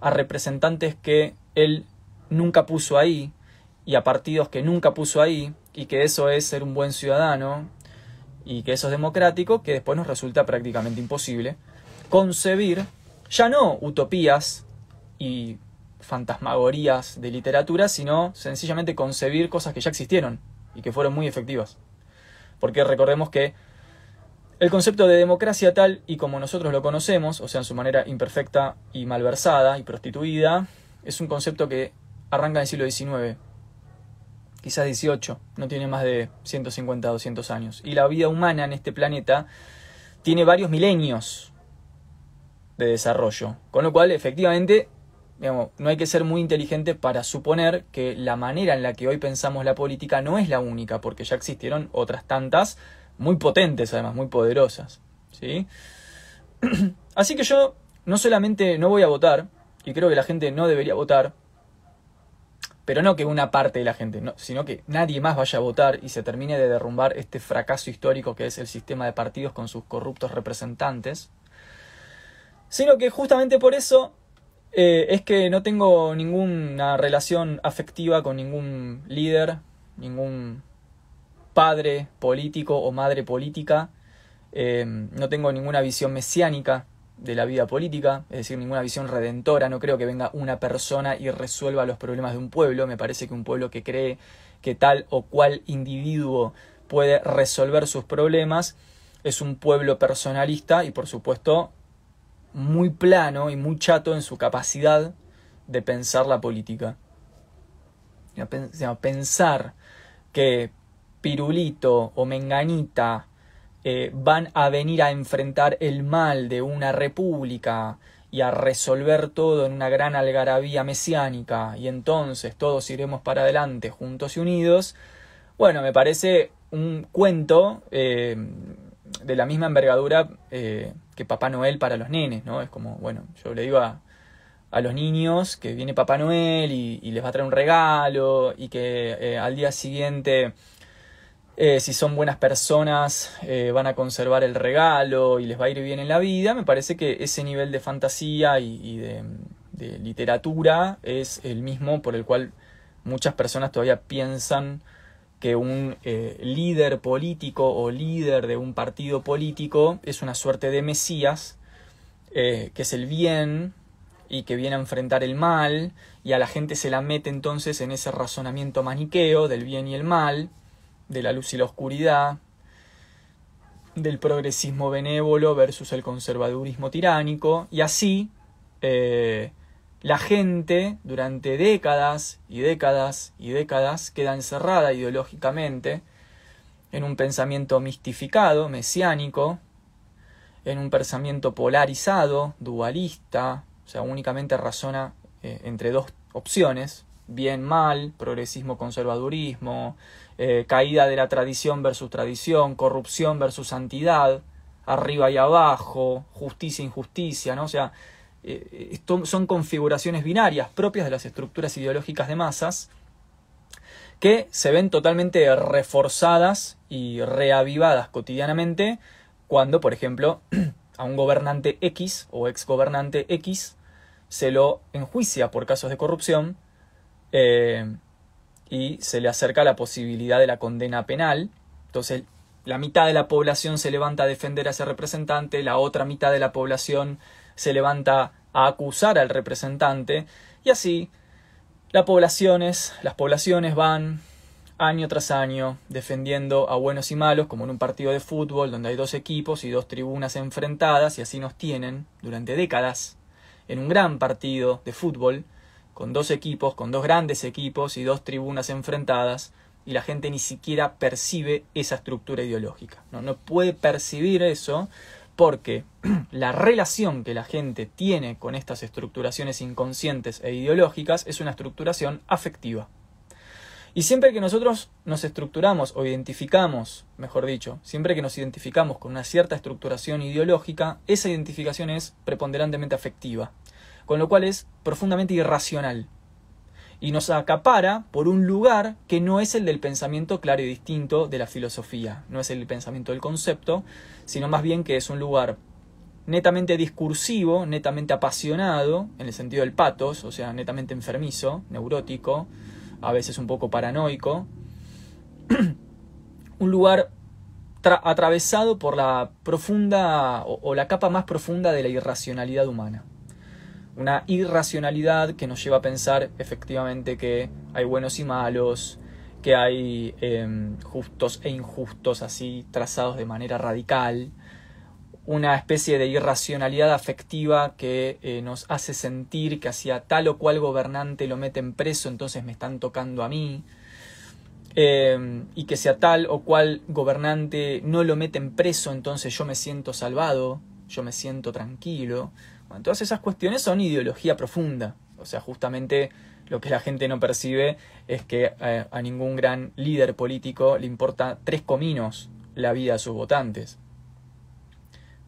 a 0.02 0.12
representantes 0.12 0.94
que 0.94 1.34
él 1.56 1.86
nunca 2.30 2.68
puso 2.68 3.00
ahí 3.00 3.32
y 3.86 3.96
a 3.96 4.04
partidos 4.04 4.50
que 4.50 4.62
nunca 4.62 4.94
puso 4.94 5.20
ahí 5.20 5.56
y 5.74 5.88
que 5.88 6.04
eso 6.04 6.30
es 6.30 6.46
ser 6.46 6.62
un 6.62 6.76
buen 6.76 6.94
ciudadano 6.94 7.68
y 8.48 8.63
que 8.63 8.74
eso 8.74 8.88
es 8.88 8.92
democrático, 8.92 9.62
que 9.62 9.74
después 9.74 9.98
nos 9.98 10.08
resulta 10.08 10.46
prácticamente 10.46 11.01
imposible 11.01 11.58
concebir 12.10 12.86
ya 13.30 13.50
no 13.50 13.77
utopías 13.82 14.66
y 15.20 15.58
fantasmagorías 16.00 17.20
de 17.20 17.32
literatura, 17.32 17.89
sino 17.89 18.32
sencillamente 18.34 18.96
concebir 18.96 19.50
cosas 19.50 19.74
que 19.74 19.82
ya 19.82 19.89
existieron 19.89 20.39
y 20.74 20.82
que 20.82 20.94
fueron 20.94 21.13
muy 21.13 21.27
efectivas. 21.27 21.77
Porque 22.60 22.86
recordemos 22.86 23.30
que 23.30 23.54
el 24.60 24.72
concepto 24.72 25.08
de 25.08 25.18
democracia 25.18 25.74
tal 25.74 26.01
y 26.08 26.16
como 26.16 26.39
nosotros 26.39 26.72
lo 26.72 26.82
conocemos, 26.82 27.42
o 27.42 27.50
sea, 27.50 27.60
en 27.60 27.66
su 27.66 27.75
manera 27.75 28.08
imperfecta 28.08 28.75
y 28.94 29.06
malversada 29.06 29.77
y 29.77 29.84
prostituida, 29.84 30.68
es 31.04 31.20
un 31.20 31.27
concepto 31.27 31.68
que 31.68 31.92
arranca 32.32 32.60
en 32.60 32.62
el 32.62 32.68
siglo 32.68 32.89
XIX, 32.89 33.38
quizás 34.68 34.86
XVIII, 34.86 35.38
no 35.56 35.70
tiene 35.70 35.88
más 35.88 36.04
de 36.04 36.28
150, 36.44 37.08
200 37.08 37.52
años. 37.52 37.82
Y 37.86 37.94
la 37.94 38.06
vida 38.08 38.28
humana 38.28 38.66
en 38.66 38.74
este 38.74 38.92
planeta 38.92 39.48
tiene 40.24 40.44
varios 40.44 40.70
milenios 40.70 41.54
de 42.78 42.88
desarrollo, 42.88 43.56
con 43.72 43.86
lo 43.86 43.94
cual 43.94 44.12
efectivamente 44.12 44.90
no 45.40 45.72
hay 45.86 45.96
que 45.96 46.06
ser 46.06 46.26
muy 46.26 46.42
inteligente 46.42 46.96
para 46.96 47.24
suponer 47.24 47.86
que 47.94 48.14
la 48.18 48.36
manera 48.36 48.74
en 48.74 48.84
la 48.84 48.92
que 48.92 49.08
hoy 49.08 49.18
pensamos 49.20 49.64
la 49.64 49.74
política 49.74 50.22
no 50.22 50.38
es 50.38 50.50
la 50.50 50.60
única, 50.60 51.00
porque 51.00 51.24
ya 51.24 51.38
existieron 51.38 51.88
otras 51.94 52.26
tantas, 52.26 52.78
muy 53.18 53.38
potentes 53.38 53.94
además, 53.94 54.16
muy 54.16 54.28
poderosas. 54.28 55.00
¿sí? 55.32 55.66
Así 57.16 57.38
que 57.38 57.44
yo 57.44 57.76
no 58.06 58.18
solamente 58.18 58.78
no 58.78 58.90
voy 58.90 59.04
a 59.04 59.08
votar, 59.08 59.48
y 59.86 59.94
creo 59.94 60.10
que 60.10 60.16
la 60.16 60.24
gente 60.24 60.52
no 60.52 60.68
debería 60.68 60.94
votar, 60.94 61.32
pero 62.88 63.01
no 63.01 63.17
que 63.17 63.25
una 63.25 63.51
parte 63.51 63.79
de 63.79 63.86
la 63.86 63.94
gente, 63.94 64.22
no, 64.22 64.34
sino 64.38 64.63
que 64.63 64.82
nadie 64.88 65.20
más 65.20 65.36
vaya 65.36 65.60
a 65.60 65.62
votar 65.62 66.00
y 66.01 66.08
se 66.08 66.24
termine 66.24 66.58
de 66.58 66.70
derrumbar 66.70 67.17
este 67.17 67.41
fracaso 67.41 67.89
histórico 67.89 68.34
que 68.34 68.46
es 68.46 68.58
el 68.60 68.67
sistema 68.67 69.06
de 69.06 69.12
partidos 69.12 69.51
con 69.51 69.67
sus 69.67 69.84
corruptos 69.84 70.32
representantes, 70.32 71.29
sino 72.70 72.98
que 72.98 73.10
justamente 73.10 73.60
por 73.60 73.74
eso 73.74 74.13
eh, 74.72 75.08
es 75.10 75.22
que 75.22 75.50
no 75.50 75.63
tengo 75.63 76.15
ninguna 76.15 76.96
relación 76.96 77.60
afectiva 77.62 78.24
con 78.24 78.38
ningún 78.38 79.03
líder, 79.10 79.58
ningún 79.98 80.63
padre 81.53 82.08
político 82.20 82.77
o 82.77 82.94
madre 82.94 83.25
política. 83.25 83.89
Eh, 84.53 84.86
no 84.88 85.27
tengo 85.27 85.51
ninguna 85.51 85.82
visión 85.82 86.13
mesiánica 86.13 86.86
de 87.18 87.36
la 87.36 87.46
vida 87.46 87.68
política, 87.68 88.24
es 88.30 88.38
decir, 88.38 88.58
ninguna 88.58 88.82
visión 88.82 89.08
redentora. 89.08 89.70
No 89.70 89.80
creo 89.80 89.98
que 89.98 90.06
venga 90.06 90.30
una 90.34 90.60
persona 90.60 91.16
y 91.16 91.30
resuelva 91.32 91.86
los 91.86 91.98
problemas 91.98 92.34
de 92.34 92.38
un 92.38 92.50
pueblo. 92.50 92.88
Me 92.88 92.98
parece 92.98 93.28
que 93.28 93.34
un 93.34 93.44
pueblo 93.44 93.72
que 93.72 93.84
cree 93.84 94.18
que 94.62 94.76
tal 94.76 95.06
o 95.10 95.24
cual 95.24 95.62
individuo 95.66 96.54
puede 96.88 97.20
resolver 97.20 97.88
sus 97.88 98.04
problemas 98.04 98.76
es 99.24 99.42
un 99.42 99.56
pueblo 99.56 100.00
personalista 100.00 100.84
y 100.84 100.92
por 100.92 101.08
supuesto 101.08 101.72
muy 102.54 102.90
plano 102.90 103.50
y 103.50 103.56
muy 103.56 103.78
chato 103.78 104.16
en 104.16 104.22
su 104.22 104.38
capacidad 104.38 105.14
de 105.68 105.82
pensar 105.82 106.26
la 106.28 106.40
política. 106.42 106.98
Pensar 109.02 109.74
que 110.32 110.72
Pirulito 111.22 112.12
o 112.16 112.26
Menganita 112.26 113.28
eh, 113.89 114.12
van 114.13 114.50
a 114.53 114.67
venir 114.67 115.01
a 115.01 115.12
enfrentar 115.12 115.77
el 115.79 116.03
mal 116.03 116.50
de 116.50 116.62
una 116.62 116.91
república 116.91 118.00
y 118.29 118.41
a 118.41 118.51
resolver 118.51 119.29
todo 119.29 119.65
en 119.65 119.72
una 119.72 119.88
gran 119.88 120.13
algarabía 120.13 120.84
mesiánica 120.84 121.77
y 121.77 121.88
entonces 121.88 122.53
todos 122.58 122.89
iremos 122.89 123.22
para 123.22 123.44
adelante 123.44 123.89
juntos 123.89 124.36
y 124.36 124.41
unidos, 124.41 124.94
bueno, 125.58 125.82
me 125.82 125.94
parece 125.94 126.51
un 126.70 127.08
cuento 127.13 127.82
eh, 127.91 128.36
de 129.24 129.36
la 129.38 129.46
misma 129.46 129.67
envergadura 129.67 130.32
eh, 130.51 130.91
que 131.15 131.24
Papá 131.24 131.50
Noel 131.50 131.79
para 131.79 131.96
los 131.96 132.10
nenes, 132.10 132.44
¿no? 132.44 132.62
Es 132.62 132.67
como, 132.67 132.98
bueno, 132.98 133.24
yo 133.41 133.53
le 133.53 133.62
digo 133.62 133.77
a, 133.77 134.01
los 134.82 134.94
niños 134.94 135.56
que 135.56 135.74
viene 135.75 135.94
Papá 135.94 136.17
Noel 136.17 136.74
y, 136.74 137.00
les 137.10 137.24
va 137.24 137.29
a 137.29 137.32
traer 137.32 137.46
un 137.46 137.53
regalo 137.53 138.53
y 138.58 138.67
que 138.67 139.39
al 139.41 139.56
día 139.56 139.72
siguiente, 139.72 140.51
eh, 141.60 141.80
si 141.80 141.92
son 141.92 142.16
buenas 142.16 142.38
personas, 142.38 143.36
eh, 143.42 143.72
van 143.72 143.88
a 143.88 143.96
conservar 143.96 144.44
el 144.44 144.54
regalo 144.54 145.40
y 145.40 145.48
les 145.48 145.60
va 145.60 145.66
a 145.66 145.70
ir 145.70 145.82
bien 145.82 146.00
en 146.00 146.08
la 146.08 146.20
vida, 146.20 146.54
me 146.54 146.64
parece 146.64 146.96
que 146.96 147.24
ese 147.24 147.44
nivel 147.44 147.72
de 147.72 147.80
fantasía 147.80 148.60
y, 148.60 148.98
de, 148.98 149.24
literatura 150.00 150.98
es 151.04 151.42
el 151.44 151.62
mismo 151.62 152.02
por 152.02 152.16
el 152.16 152.26
cual 152.26 152.52
muchas 153.04 153.34
personas 153.36 153.72
todavía 153.72 154.02
piensan 154.02 154.82
que 155.40 155.56
un 155.56 155.98
eh, 156.04 156.38
líder 156.42 157.00
político 157.00 157.74
o 157.74 157.92
líder 157.92 158.48
de 158.48 158.58
un 158.58 158.74
partido 158.74 159.22
político 159.24 160.00
es 160.04 160.22
una 160.22 160.36
suerte 160.36 160.72
de 160.72 160.82
Mesías, 160.84 161.58
que 162.34 162.72
es 162.76 162.94
el 162.94 163.08
bien 163.08 163.74
y 164.30 164.44
que 164.44 164.56
viene 164.56 164.76
a 164.76 164.80
enfrentar 164.80 165.24
el 165.24 165.34
mal, 165.34 165.92
y 166.24 166.34
a 166.34 166.40
la 166.40 166.46
gente 166.46 166.76
se 166.76 166.92
la 166.92 167.02
mete 167.02 167.32
entonces 167.32 167.82
en 167.82 167.92
ese 167.92 168.12
razonamiento 168.12 168.84
maniqueo 168.84 169.48
del 169.48 169.64
bien 169.64 169.88
y 169.88 169.96
el 169.96 170.04
mal, 170.04 170.50
de 171.10 171.24
la 171.24 171.32
luz 171.32 171.54
y 171.54 171.58
la 171.58 171.66
oscuridad, 171.66 172.38
del 173.96 174.20
progresismo 174.20 174.90
benévolo 174.90 175.56
versus 175.56 175.92
el 175.94 176.04
conservadurismo 176.04 176.92
tiránico, 176.92 177.68
y 177.72 177.82
así 177.82 178.30
eh, 178.82 179.52
la 180.02 180.18
gente 180.20 180.98
durante 181.04 181.58
décadas 181.58 182.40
y 182.48 182.60
décadas 182.60 183.34
y 183.40 183.50
décadas 183.50 184.12
queda 184.12 184.36
encerrada 184.36 184.94
ideológicamente 184.94 186.02
en 186.92 187.04
un 187.04 187.16
pensamiento 187.16 187.80
mistificado, 187.80 188.70
mesiánico, 188.70 189.60
en 190.66 190.78
un 190.78 190.90
pensamiento 190.90 191.56
polarizado, 191.56 192.54
dualista, 192.60 193.64
o 193.86 193.90
sea, 193.90 194.02
únicamente 194.02 194.58
razona 194.58 195.14
eh, 195.42 195.62
entre 195.64 195.92
dos 195.92 196.08
opciones, 196.34 197.06
bien, 197.28 197.64
mal, 197.64 198.14
progresismo, 198.18 198.78
conservadurismo, 198.78 199.96
eh, 200.38 200.65
caída 200.67 201.08
de 201.08 201.15
la 201.15 201.29
tradición 201.29 201.84
versus 201.84 202.10
tradición, 202.10 202.75
corrupción 202.75 203.39
versus 203.39 203.67
santidad, 203.70 204.41
arriba 204.86 205.32
y 205.32 205.38
abajo, 205.38 206.25
justicia, 206.34 206.84
injusticia, 206.84 207.56
¿no? 207.56 207.63
O 207.65 207.67
sea, 207.67 207.91
eh, 208.44 209.00
son 209.24 209.48
configuraciones 209.48 210.24
binarias 210.24 210.70
propias 210.70 211.06
de 211.06 211.12
las 211.12 211.25
estructuras 211.25 211.75
ideológicas 211.77 212.27
de 212.27 212.36
masas 212.36 212.89
que 214.20 214.48
se 214.51 214.72
ven 214.72 214.89
totalmente 214.89 215.56
reforzadas 215.56 216.77
y 216.89 217.22
reavivadas 217.22 218.08
cotidianamente 218.10 219.00
cuando, 219.48 219.82
por 219.82 219.94
ejemplo, 219.94 220.41
a 220.98 221.03
un 221.03 221.15
gobernante 221.15 221.77
X 221.82 222.27
o 222.32 222.48
ex 222.48 222.65
gobernante 222.65 223.25
X 223.29 223.75
se 224.29 224.51
lo 224.51 224.82
enjuicia 224.94 225.51
por 225.51 225.65
casos 225.65 225.89
de 225.89 225.98
corrupción, 225.98 226.58
eh, 227.32 227.96
y 228.70 228.98
se 229.02 229.22
le 229.22 229.30
acerca 229.30 229.64
la 229.64 229.76
posibilidad 229.76 230.40
de 230.40 230.48
la 230.48 230.58
condena 230.58 231.06
penal. 231.06 231.50
Entonces, 231.88 232.24
la 232.66 232.78
mitad 232.78 233.08
de 233.08 233.14
la 233.14 233.28
población 233.28 233.78
se 233.78 233.92
levanta 233.92 234.24
a 234.24 234.28
defender 234.28 234.68
a 234.68 234.72
ese 234.72 234.84
representante, 234.84 235.64
la 235.64 235.78
otra 235.78 236.04
mitad 236.04 236.32
de 236.32 236.40
la 236.40 236.52
población 236.52 237.18
se 237.56 237.74
levanta 237.74 238.34
a 238.54 238.68
acusar 238.68 239.18
al 239.18 239.30
representante, 239.30 240.26
y 240.64 240.70
así 240.70 241.10
las 241.92 242.04
poblaciones, 242.04 242.94
las 243.04 243.14
poblaciones 243.14 243.74
van 243.74 244.20
año 244.78 245.08
tras 245.08 245.32
año 245.32 245.78
defendiendo 245.88 246.70
a 246.70 246.76
buenos 246.76 247.12
y 247.12 247.16
malos, 247.16 247.48
como 247.48 247.64
en 247.64 247.70
un 247.70 247.78
partido 247.78 248.12
de 248.12 248.20
fútbol 248.20 248.70
donde 248.70 248.90
hay 248.90 248.96
dos 248.96 249.14
equipos 249.14 249.64
y 249.64 249.70
dos 249.70 249.88
tribunas 249.88 250.36
enfrentadas, 250.36 251.18
y 251.18 251.22
así 251.22 251.40
nos 251.40 251.56
tienen 251.56 252.06
durante 252.22 252.56
décadas 252.56 253.18
en 253.70 253.80
un 253.80 253.88
gran 253.88 254.20
partido 254.20 254.82
de 254.84 254.92
fútbol, 254.92 255.46
con 255.98 256.13
dos 256.13 256.30
equipos, 256.30 256.75
con 256.75 256.92
dos 256.92 257.01
grandes 257.01 257.44
equipos 257.44 257.98
y 257.98 258.04
dos 258.04 258.24
tribunas 258.24 258.70
enfrentadas, 258.70 259.51
y 259.84 259.94
la 259.94 260.04
gente 260.04 260.30
ni 260.30 260.38
siquiera 260.38 260.94
percibe 261.00 261.63
esa 261.74 261.96
estructura 261.96 262.44
ideológica. 262.44 263.04
No, 263.12 263.24
no 263.24 263.36
puede 263.36 263.74
percibir 263.74 264.44
eso 264.44 264.89
porque 265.36 265.86
la 266.32 266.51
relación 266.51 267.24
que 267.24 267.34
la 267.34 267.44
gente 267.44 267.88
tiene 267.88 268.38
con 268.38 268.54
estas 268.54 268.84
estructuraciones 268.84 269.60
inconscientes 269.60 270.39
e 270.44 270.54
ideológicas 270.54 271.25
es 271.25 271.42
una 271.42 271.50
estructuración 271.50 272.22
afectiva. 272.27 272.89
Y 273.96 274.04
siempre 274.04 274.34
que 274.34 274.39
nosotros 274.39 274.92
nos 275.04 275.24
estructuramos 275.24 275.94
o 275.96 276.06
identificamos, 276.06 277.06
mejor 277.18 277.48
dicho, 277.48 277.80
siempre 277.82 278.13
que 278.13 278.22
nos 278.22 278.38
identificamos 278.38 279.00
con 279.00 279.13
una 279.13 279.24
cierta 279.24 279.56
estructuración 279.56 280.22
ideológica, 280.22 281.00
esa 281.08 281.30
identificación 281.30 281.89
es 281.89 282.13
preponderantemente 282.24 282.94
afectiva, 282.94 283.51
con 284.08 284.18
lo 284.18 284.28
cual 284.28 284.44
es 284.44 284.66
profundamente 284.82 285.36
irracional. 285.36 286.08
Y 287.00 287.12
nos 287.12 287.30
acapara 287.30 288.06
por 288.10 288.28
un 288.28 288.48
lugar 288.48 288.96
que 289.08 289.22
no 289.22 289.40
es 289.40 289.54
el 289.54 289.66
del 289.66 289.80
pensamiento 289.80 290.42
claro 290.42 290.64
y 290.64 290.66
distinto 290.66 291.28
de 291.28 291.38
la 291.38 291.46
filosofía, 291.46 292.24
no 292.28 292.40
es 292.40 292.50
el 292.50 292.66
pensamiento 292.66 293.12
del 293.12 293.22
concepto, 293.22 293.84
sino 294.26 294.48
más 294.48 294.64
bien 294.64 294.84
que 294.84 294.98
es 294.98 295.12
un 295.12 295.20
lugar 295.20 295.58
netamente 296.26 296.76
discursivo, 296.76 297.68
netamente 297.68 298.14
apasionado, 298.14 299.08
en 299.20 299.28
el 299.28 299.34
sentido 299.34 299.62
del 299.62 299.74
patos, 299.74 300.24
o 300.24 300.32
sea, 300.32 300.54
netamente 300.54 300.96
enfermizo, 300.96 301.62
neurótico, 301.70 302.48
a 303.02 303.12
veces 303.12 303.38
un 303.38 303.46
poco 303.46 303.70
paranoico, 303.70 304.48
un 306.60 306.72
lugar 306.72 307.12
atravesado 307.84 308.80
por 308.80 308.98
la 308.98 309.32
profunda 309.44 310.44
o, 310.46 310.76
la 310.76 310.88
capa 310.88 311.10
más 311.10 311.24
profunda 311.26 311.72
de 311.72 311.84
la 311.84 311.90
irracionalidad 311.90 312.68
humana. 312.68 313.04
Una 313.98 314.24
irracionalidad 314.27 315.34
que 315.34 315.48
nos 315.48 315.63
lleva 315.63 315.77
a 315.77 315.82
pensar 315.82 316.30
efectivamente 316.38 317.18
que 317.18 317.50
hay 317.74 317.84
buenos 317.84 318.20
y 318.20 318.25
malos, 318.25 319.00
que 319.42 319.56
hay 319.56 320.13
em, 320.22 320.80
justos 320.82 321.42
e 321.44 321.50
injustos 321.50 322.22
así 322.22 322.63
trazados 322.70 323.18
de 323.18 323.25
manera 323.25 323.58
radical, 323.58 324.30
una 325.25 325.56
especie 325.56 325.98
de 325.98 326.06
irracionalidad 326.06 326.94
afectiva 326.94 327.74
que 327.75 328.20
eh, 328.22 328.44
nos 328.44 328.66
hace 328.70 328.94
sentir 328.94 329.60
que 329.60 329.68
hacia 329.68 330.01
tal 330.01 330.27
o 330.27 330.38
cual 330.38 330.60
gobernante 330.60 331.25
lo 331.27 331.36
meten 331.36 331.74
preso, 331.74 332.08
entonces 332.08 332.44
me 332.44 332.51
están 332.51 332.80
tocando 332.80 333.24
a 333.24 333.30
mí, 333.30 333.63
eh, 334.75 335.44
y 335.56 335.63
que 335.63 335.75
sea 335.75 335.98
tal 335.98 336.27
o 336.30 336.42
cual 336.42 336.82
gobernante 336.88 337.82
no 337.84 338.04
lo 338.04 338.16
meten 338.16 338.51
preso, 338.51 338.92
entonces 338.92 339.36
yo 339.36 339.44
me 339.44 339.56
siento 339.56 339.92
salvado, 339.92 340.62
yo 340.88 341.01
me 341.01 341.12
siento 341.12 341.51
tranquilo. 341.51 342.32
Bueno, 342.68 342.84
todas 342.84 343.02
esas 343.02 343.20
cuestiones 343.20 343.62
son 343.62 343.82
ideología 343.82 344.36
profunda, 344.36 344.96
o 345.18 345.26
sea, 345.26 345.40
justamente 345.40 346.10
lo 346.48 346.62
que 346.62 346.70
la 346.70 346.80
gente 346.80 347.08
no 347.08 347.20
percibe 347.20 347.78
es 348.08 348.24
que 348.24 348.54
eh, 348.60 348.86
a 348.90 349.02
ningún 349.02 349.36
gran 349.36 349.74
líder 349.76 350.16
político 350.16 350.78
le 350.78 350.88
importa 350.88 351.40
tres 351.44 351.62
cominos 351.62 352.30
la 352.56 352.74
vida 352.74 352.94
de 352.94 353.00
sus 353.00 353.14
votantes. 353.14 353.78